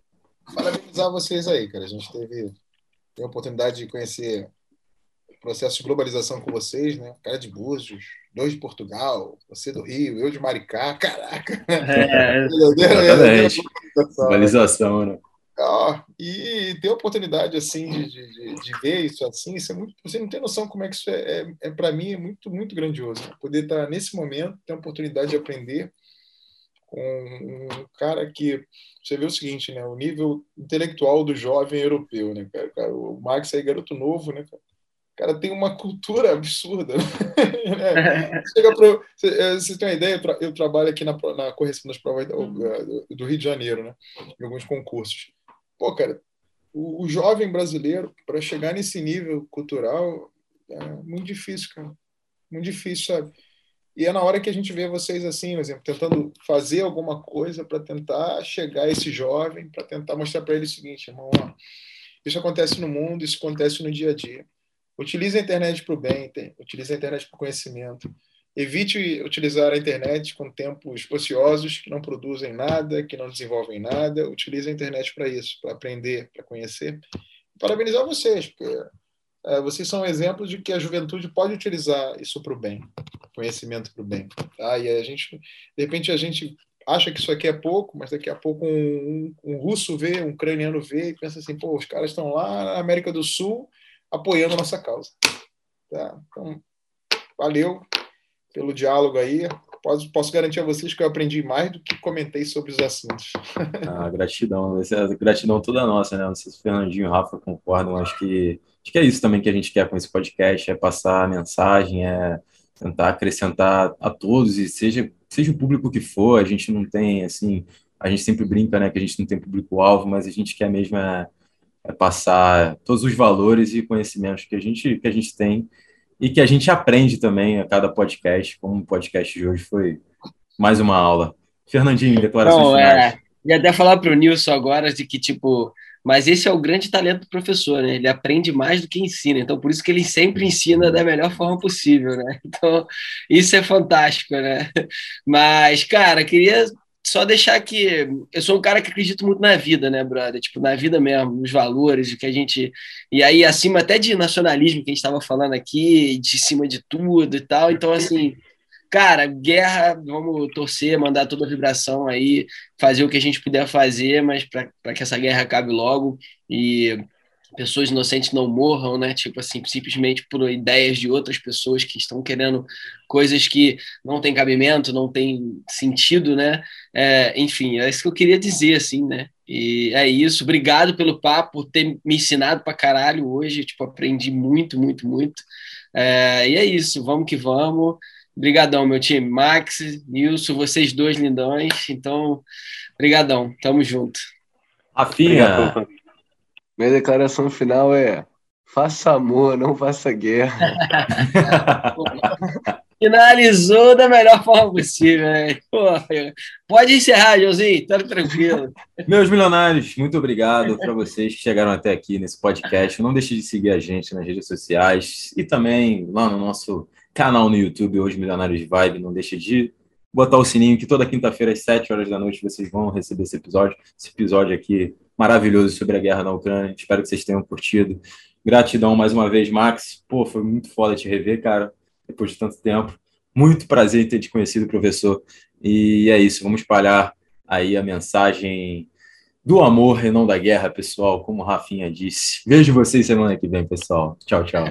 Parabenizar 0.55 1.11
vocês 1.11 1.47
aí, 1.47 1.67
cara. 1.67 1.83
A 1.83 1.87
gente 1.87 2.11
teve, 2.11 2.27
teve 3.13 3.23
a 3.23 3.25
oportunidade 3.25 3.77
de 3.77 3.87
conhecer 3.87 4.49
o 5.27 5.39
processo 5.39 5.77
de 5.77 5.83
globalização 5.83 6.41
com 6.41 6.51
vocês, 6.51 6.97
né? 6.97 7.13
Cara 7.21 7.37
de 7.37 7.49
Búzios, 7.49 8.05
dois 8.33 8.53
de 8.53 8.59
Portugal, 8.59 9.37
você 9.47 9.71
do 9.71 9.83
Rio, 9.83 10.17
eu 10.19 10.31
de 10.31 10.39
Maricá. 10.39 10.95
Caraca! 10.95 11.65
É, 11.67 12.47
globalização, 14.15 15.05
né? 15.05 15.19
Ah, 15.59 16.05
e 16.19 16.77
ter 16.81 16.89
a 16.89 16.93
oportunidade 16.93 17.57
assim 17.57 17.89
de, 17.89 18.09
de, 18.09 18.55
de, 18.55 18.79
ver 18.79 19.05
isso 19.05 19.25
assim, 19.25 19.55
isso 19.55 19.71
é 19.71 19.75
muito. 19.75 19.95
Você 20.03 20.19
não 20.19 20.29
tem 20.29 20.39
noção 20.39 20.67
como 20.67 20.83
é 20.83 20.89
que 20.89 20.95
isso 20.95 21.09
é, 21.09 21.41
é, 21.41 21.53
é 21.61 21.71
para 21.71 21.91
mim 21.91 22.13
é 22.13 22.17
muito 22.17 22.49
muito 22.51 22.75
grandioso. 22.75 23.21
Poder 23.41 23.63
estar 23.63 23.89
nesse 23.89 24.15
momento, 24.15 24.59
ter 24.65 24.73
a 24.73 24.77
oportunidade 24.77 25.31
de 25.31 25.35
aprender 25.35 25.91
com 26.85 27.01
um 27.01 27.85
cara 27.97 28.31
que 28.31 28.63
você 29.03 29.17
vê 29.17 29.25
o 29.25 29.31
seguinte, 29.31 29.73
né? 29.73 29.83
O 29.85 29.95
nível 29.95 30.45
intelectual 30.57 31.23
do 31.23 31.35
jovem 31.35 31.81
europeu, 31.81 32.33
né? 32.35 32.47
Cara, 32.75 32.93
o 32.93 33.19
Max 33.19 33.53
é 33.53 33.61
garoto 33.61 33.95
novo, 33.95 34.31
né? 34.31 34.45
Cara? 34.49 34.61
cara 35.17 35.39
tem 35.39 35.51
uma 35.51 35.75
cultura 35.75 36.33
absurda. 36.33 36.93
Né? 37.67 38.43
Chega 38.55 38.73
você, 38.73 39.27
é, 39.27 39.53
você 39.55 39.77
tem 39.77 39.89
uma 39.89 39.93
ideia? 39.93 40.21
Eu, 40.39 40.53
trabalho 40.53 40.87
aqui 40.87 41.03
na, 41.03 41.17
na 41.35 41.51
correção 41.51 41.89
das 41.89 41.97
provas 41.97 42.25
do, 42.25 43.05
do 43.09 43.25
Rio 43.25 43.37
de 43.37 43.43
Janeiro, 43.43 43.83
né? 43.83 43.93
Em 44.39 44.45
alguns 44.45 44.63
concursos. 44.63 45.33
Pô, 45.77 45.95
cara, 45.95 46.21
o, 46.73 47.03
o 47.03 47.09
jovem 47.09 47.51
brasileiro, 47.51 48.13
para 48.25 48.41
chegar 48.41 48.73
nesse 48.73 49.01
nível 49.01 49.47
cultural, 49.49 50.31
é 50.69 50.85
muito 51.03 51.25
difícil, 51.25 51.69
cara. 51.73 51.91
Muito 52.51 52.65
difícil, 52.65 53.15
sabe? 53.15 53.31
E 53.95 54.05
é 54.05 54.13
na 54.13 54.21
hora 54.21 54.39
que 54.39 54.49
a 54.49 54.53
gente 54.53 54.71
vê 54.71 54.87
vocês 54.87 55.25
assim, 55.25 55.55
por 55.55 55.61
exemplo, 55.61 55.83
tentando 55.83 56.31
fazer 56.45 56.81
alguma 56.81 57.21
coisa 57.23 57.65
para 57.65 57.79
tentar 57.79 58.43
chegar 58.43 58.83
a 58.83 58.89
esse 58.89 59.11
jovem, 59.11 59.69
para 59.69 59.83
tentar 59.83 60.15
mostrar 60.15 60.43
para 60.43 60.53
ele 60.53 60.65
o 60.65 60.69
seguinte, 60.69 61.07
irmão, 61.07 61.31
ó, 61.35 61.51
isso 62.23 62.37
acontece 62.37 62.79
no 62.79 62.87
mundo, 62.87 63.25
isso 63.25 63.37
acontece 63.37 63.81
no 63.81 63.91
dia 63.91 64.11
a 64.11 64.13
dia. 64.13 64.45
Utilize 64.99 65.37
a 65.37 65.41
internet 65.41 65.83
para 65.83 65.95
o 65.95 65.99
bem, 65.99 66.31
utilize 66.59 66.93
a 66.93 66.95
internet 66.95 67.27
para 67.27 67.35
o 67.35 67.39
conhecimento. 67.39 68.13
Evite 68.57 69.21
utilizar 69.21 69.71
a 69.71 69.77
internet 69.77 70.33
com 70.33 70.49
tempos 70.49 71.05
ociosos 71.11 71.77
que 71.77 71.91
não 71.91 72.01
produzem 72.01 72.53
nada, 72.53 73.03
que 73.03 73.15
não 73.15 73.29
desenvolvem 73.29 73.79
nada. 73.79 74.27
Utilize 74.27 74.67
a 74.67 74.73
internet 74.73 75.13
para 75.13 75.27
isso, 75.27 75.59
para 75.61 75.73
aprender, 75.73 76.31
para 76.33 76.43
conhecer. 76.43 76.99
Parabenizar 77.59 78.03
vocês, 78.03 78.47
porque 78.47 78.65
é, 79.45 79.61
vocês 79.61 79.87
são 79.87 80.03
exemplos 80.03 80.49
de 80.49 80.57
que 80.57 80.73
a 80.73 80.79
juventude 80.79 81.27
pode 81.27 81.53
utilizar 81.53 82.19
isso 82.19 82.41
para 82.41 82.51
o 82.51 82.59
bem, 82.59 82.81
conhecimento 83.35 83.93
para 83.93 84.01
o 84.01 84.05
bem. 84.07 84.27
Tá? 84.57 84.79
E 84.79 84.89
a 84.89 85.03
gente, 85.03 85.37
de 85.77 85.83
repente, 85.83 86.11
a 86.11 86.17
gente 86.17 86.57
acha 86.87 87.11
que 87.11 87.19
isso 87.19 87.31
aqui 87.31 87.47
é 87.47 87.53
pouco, 87.53 87.95
mas 87.95 88.09
daqui 88.09 88.27
a 88.27 88.35
pouco 88.35 88.65
um, 88.65 88.69
um, 88.69 89.35
um 89.53 89.57
russo 89.57 89.95
vê, 89.95 90.23
um 90.23 90.29
ucraniano 90.29 90.81
vê 90.81 91.09
e 91.09 91.15
pensa 91.15 91.37
assim, 91.37 91.55
pô, 91.55 91.77
os 91.77 91.85
caras 91.85 92.09
estão 92.09 92.29
lá 92.33 92.65
na 92.65 92.79
América 92.79 93.13
do 93.13 93.23
Sul 93.23 93.69
apoiando 94.09 94.55
a 94.55 94.57
nossa 94.57 94.81
causa. 94.81 95.11
Tá? 95.91 96.19
Então, 96.27 96.59
valeu 97.37 97.85
pelo 98.57 98.73
diálogo 98.73 99.19
aí. 99.19 99.47
Posso, 99.83 100.11
posso 100.11 100.31
garantir 100.31 100.59
a 100.59 100.65
vocês 100.65 100.91
que 100.91 101.03
eu 101.03 101.07
aprendi 101.07 101.43
mais 101.43 101.71
do 101.71 101.79
que 101.79 101.95
comentei 101.99 102.43
sobre 102.43 102.71
os 102.71 102.79
assuntos. 102.79 103.31
Ah, 103.87 104.09
gratidão. 104.09 104.81
Essa 104.81 104.95
é 104.95 105.15
gratidão 105.15 105.61
toda 105.61 105.85
nossa, 105.85 106.17
né? 106.17 106.25
Não 106.25 106.33
sei 106.33 106.51
se 106.51 106.57
o 106.57 106.61
Fernandinho 106.63 107.05
e 107.05 107.07
o 107.07 107.11
Rafa 107.11 107.37
concordam, 107.37 107.95
acho 107.97 108.17
que, 108.17 108.59
acho 108.83 108.91
que 108.91 108.97
é 108.97 109.03
isso 109.03 109.21
também 109.21 109.41
que 109.41 109.47
a 109.47 109.53
gente 109.53 109.71
quer 109.71 109.87
com 109.87 109.95
esse 109.95 110.11
podcast, 110.11 110.71
é 110.71 110.75
passar 110.75 111.23
a 111.23 111.27
mensagem, 111.27 112.03
é 112.03 112.39
tentar 112.79 113.09
acrescentar 113.09 113.93
a 113.99 114.09
todos, 114.09 114.57
e 114.57 114.67
seja, 114.67 115.11
seja 115.29 115.51
o 115.51 115.57
público 115.57 115.91
que 115.91 116.01
for, 116.01 116.41
a 116.41 116.43
gente 116.43 116.71
não 116.71 116.83
tem, 116.83 117.23
assim, 117.23 117.63
a 117.99 118.09
gente 118.09 118.23
sempre 118.23 118.43
brinca, 118.43 118.79
né, 118.79 118.89
que 118.89 118.97
a 118.97 119.01
gente 119.01 119.19
não 119.19 119.25
tem 119.27 119.39
público-alvo, 119.39 120.07
mas 120.07 120.25
a 120.25 120.31
gente 120.31 120.55
quer 120.55 120.69
mesmo 120.69 120.97
é, 120.97 121.27
é 121.83 121.93
passar 121.93 122.75
todos 122.77 123.03
os 123.03 123.13
valores 123.13 123.75
e 123.75 123.83
conhecimentos 123.83 124.45
que 124.45 124.55
a 124.55 124.59
gente, 124.59 124.97
que 124.97 125.07
a 125.07 125.11
gente 125.11 125.35
tem 125.35 125.69
e 126.19 126.29
que 126.29 126.41
a 126.41 126.45
gente 126.45 126.69
aprende 126.71 127.17
também 127.17 127.59
a 127.59 127.67
cada 127.67 127.89
podcast, 127.89 128.57
como 128.59 128.81
o 128.81 128.85
podcast 128.85 129.37
de 129.37 129.47
hoje 129.47 129.63
foi 129.63 129.99
mais 130.57 130.79
uma 130.79 130.95
aula. 130.95 131.35
Fernandinho, 131.69 132.21
declarações 132.21 132.63
Não, 132.63 132.75
finais. 132.75 133.13
É, 133.13 133.19
e 133.45 133.53
até 133.53 133.71
falar 133.71 133.97
para 133.97 134.11
o 134.11 134.15
Nilson 134.15 134.51
agora 134.51 134.91
de 134.91 135.05
que, 135.05 135.19
tipo, 135.19 135.73
mas 136.03 136.27
esse 136.27 136.47
é 136.47 136.51
o 136.51 136.59
grande 136.59 136.89
talento 136.89 137.21
do 137.21 137.29
professor, 137.29 137.83
né? 137.83 137.95
Ele 137.95 138.07
aprende 138.07 138.51
mais 138.51 138.81
do 138.81 138.87
que 138.87 138.99
ensina, 139.01 139.39
então 139.39 139.59
por 139.59 139.69
isso 139.69 139.83
que 139.83 139.91
ele 139.91 140.03
sempre 140.03 140.45
ensina 140.45 140.89
da 140.89 141.03
melhor 141.03 141.31
forma 141.31 141.59
possível, 141.59 142.15
né? 142.15 142.39
Então, 142.45 142.87
isso 143.29 143.55
é 143.55 143.61
fantástico, 143.61 144.33
né? 144.33 144.71
Mas, 145.25 145.83
cara, 145.83 146.23
queria 146.23 146.65
só 147.09 147.23
deixar 147.23 147.59
que 147.61 148.09
eu 148.33 148.41
sou 148.41 148.57
um 148.57 148.61
cara 148.61 148.81
que 148.81 148.89
acredito 148.89 149.25
muito 149.25 149.39
na 149.39 149.55
vida, 149.55 149.89
né, 149.89 150.03
brother? 150.03 150.41
Tipo, 150.41 150.59
na 150.59 150.75
vida 150.75 150.99
mesmo, 150.99 151.31
nos 151.31 151.51
valores, 151.51 152.11
o 152.11 152.17
que 152.17 152.25
a 152.25 152.31
gente. 152.31 152.71
E 153.09 153.23
aí, 153.23 153.45
acima 153.45 153.79
até 153.79 153.97
de 153.97 154.13
nacionalismo 154.13 154.83
que 154.83 154.91
a 154.91 154.93
gente 154.93 154.97
estava 154.97 155.21
falando 155.21 155.53
aqui, 155.53 156.17
de 156.19 156.37
cima 156.37 156.67
de 156.67 156.83
tudo 156.89 157.37
e 157.37 157.39
tal. 157.39 157.71
Então, 157.71 157.93
assim, 157.93 158.35
cara, 158.89 159.25
guerra, 159.25 159.93
vamos 160.05 160.49
torcer, 160.53 160.99
mandar 160.99 161.25
toda 161.27 161.45
a 161.45 161.49
vibração 161.49 162.07
aí, 162.07 162.45
fazer 162.79 163.05
o 163.05 163.09
que 163.09 163.17
a 163.17 163.21
gente 163.21 163.41
puder 163.41 163.67
fazer, 163.67 164.21
mas 164.21 164.43
para 164.45 164.93
que 164.93 165.03
essa 165.03 165.17
guerra 165.17 165.43
acabe 165.43 165.71
logo. 165.71 166.17
E 166.49 166.99
pessoas 167.57 167.89
inocentes 167.89 168.31
não 168.31 168.47
morram, 168.47 168.97
né? 168.97 169.13
Tipo 169.13 169.39
assim, 169.39 169.61
simplesmente 169.65 170.25
por 170.29 170.49
ideias 170.49 170.97
de 170.97 171.09
outras 171.09 171.39
pessoas 171.39 171.83
que 171.83 171.97
estão 171.97 172.21
querendo 172.21 172.65
coisas 173.07 173.47
que 173.47 173.77
não 174.05 174.21
têm 174.21 174.33
cabimento, 174.33 174.93
não 174.93 175.11
têm 175.11 175.61
sentido, 175.67 176.35
né? 176.35 176.63
É, 176.93 177.33
enfim, 177.39 177.79
é 177.79 177.89
isso 177.89 178.03
que 178.03 178.07
eu 178.07 178.13
queria 178.13 178.37
dizer, 178.37 178.75
assim, 178.75 179.03
né? 179.03 179.27
E 179.47 179.91
é 179.95 180.07
isso. 180.07 180.43
Obrigado 180.43 180.95
pelo 180.95 181.19
papo, 181.19 181.51
por 181.53 181.65
ter 181.65 181.97
me 182.05 182.15
ensinado 182.15 182.63
pra 182.63 182.73
caralho 182.73 183.27
hoje. 183.27 183.65
Tipo, 183.65 183.85
aprendi 183.85 184.29
muito, 184.29 184.79
muito, 184.79 185.07
muito. 185.07 185.41
É, 185.93 186.47
e 186.47 186.55
é 186.55 186.63
isso. 186.63 187.03
Vamos 187.03 187.27
que 187.27 187.35
vamos. 187.35 187.97
Obrigadão, 188.35 188.85
meu 188.85 188.99
time. 188.99 189.27
Max, 189.27 189.79
Nilson, 190.07 190.53
vocês 190.53 190.93
dois 190.93 191.17
lindões. 191.17 191.89
Então, 191.89 192.43
brigadão. 192.97 193.55
Tamo 193.61 193.83
junto. 193.83 194.19
Rafinha, 194.95 195.73
minha 196.77 196.91
declaração 196.91 197.49
final 197.49 197.93
é: 197.93 198.25
faça 198.65 199.11
amor, 199.11 199.57
não 199.57 199.75
faça 199.75 200.11
guerra. 200.11 200.57
Finalizou 202.99 203.95
da 203.95 204.09
melhor 204.09 204.43
forma 204.43 204.71
possível. 204.71 205.27
Né? 205.27 205.59
pode 206.67 206.95
encerrar, 206.95 207.39
Joãozinho, 207.39 207.85
tá 207.85 207.99
tranquilo. 207.99 208.73
Meus 209.07 209.29
milionários, 209.29 209.95
muito 209.97 210.17
obrigado 210.17 210.77
para 210.77 210.93
vocês 210.93 211.35
que 211.35 211.41
chegaram 211.41 211.71
até 211.71 211.91
aqui 211.91 212.17
nesse 212.17 212.41
podcast. 212.41 213.01
Não 213.01 213.13
deixe 213.13 213.35
de 213.35 213.43
seguir 213.43 213.69
a 213.69 213.79
gente 213.79 214.15
nas 214.15 214.25
redes 214.25 214.47
sociais 214.47 215.31
e 215.37 215.43
também 215.43 216.09
lá 216.11 216.27
no 216.27 216.39
nosso 216.39 216.87
canal 217.13 217.49
no 217.49 217.55
YouTube, 217.55 217.99
Hoje 217.99 218.17
Milionários 218.17 218.59
de 218.59 218.65
Vibe. 218.65 218.99
Não 218.99 219.13
deixe 219.13 219.37
de 219.37 219.71
botar 220.11 220.39
o 220.39 220.45
sininho, 220.45 220.77
que 220.77 220.87
toda 220.87 221.05
quinta-feira 221.05 221.53
às 221.53 221.63
7 221.63 221.93
horas 221.93 222.09
da 222.09 222.17
noite 222.17 222.41
vocês 222.41 222.71
vão 222.71 222.89
receber 222.89 223.23
esse 223.23 223.35
episódio. 223.35 223.77
Esse 223.95 224.09
episódio 224.09 224.55
aqui 224.55 224.95
maravilhoso 225.17 225.75
sobre 225.75 225.97
a 225.97 225.99
guerra 225.99 226.23
na 226.23 226.31
Ucrânia. 226.31 226.75
Espero 226.77 227.01
que 227.01 227.09
vocês 227.09 227.25
tenham 227.25 227.43
curtido. 227.43 227.99
Gratidão 228.45 228.95
mais 228.95 229.11
uma 229.11 229.29
vez, 229.29 229.49
Max. 229.49 230.03
Pô, 230.07 230.25
foi 230.25 230.43
muito 230.43 230.69
foda 230.69 230.95
te 230.95 231.09
rever, 231.09 231.41
cara, 231.41 231.73
depois 232.07 232.31
de 232.31 232.37
tanto 232.37 232.57
tempo. 232.61 232.97
Muito 233.35 233.67
prazer 233.67 234.05
em 234.05 234.07
ter 234.07 234.19
te 234.19 234.29
conhecido, 234.29 234.67
professor. 234.67 235.21
E 235.61 236.09
é 236.09 236.17
isso, 236.17 236.43
vamos 236.43 236.61
espalhar 236.61 237.13
aí 237.47 237.75
a 237.75 237.83
mensagem 237.83 238.89
do 239.43 239.61
amor 239.61 240.03
e 240.03 240.11
não 240.11 240.27
da 240.27 240.37
guerra, 240.37 240.69
pessoal, 240.69 241.23
como 241.23 241.41
o 241.41 241.45
Rafinha 241.45 241.89
disse. 241.89 242.41
Vejo 242.45 242.73
vocês 242.73 243.05
semana 243.05 243.37
que 243.37 243.47
vem, 243.47 243.65
pessoal. 243.65 244.17
Tchau, 244.25 244.43
tchau. 244.43 244.67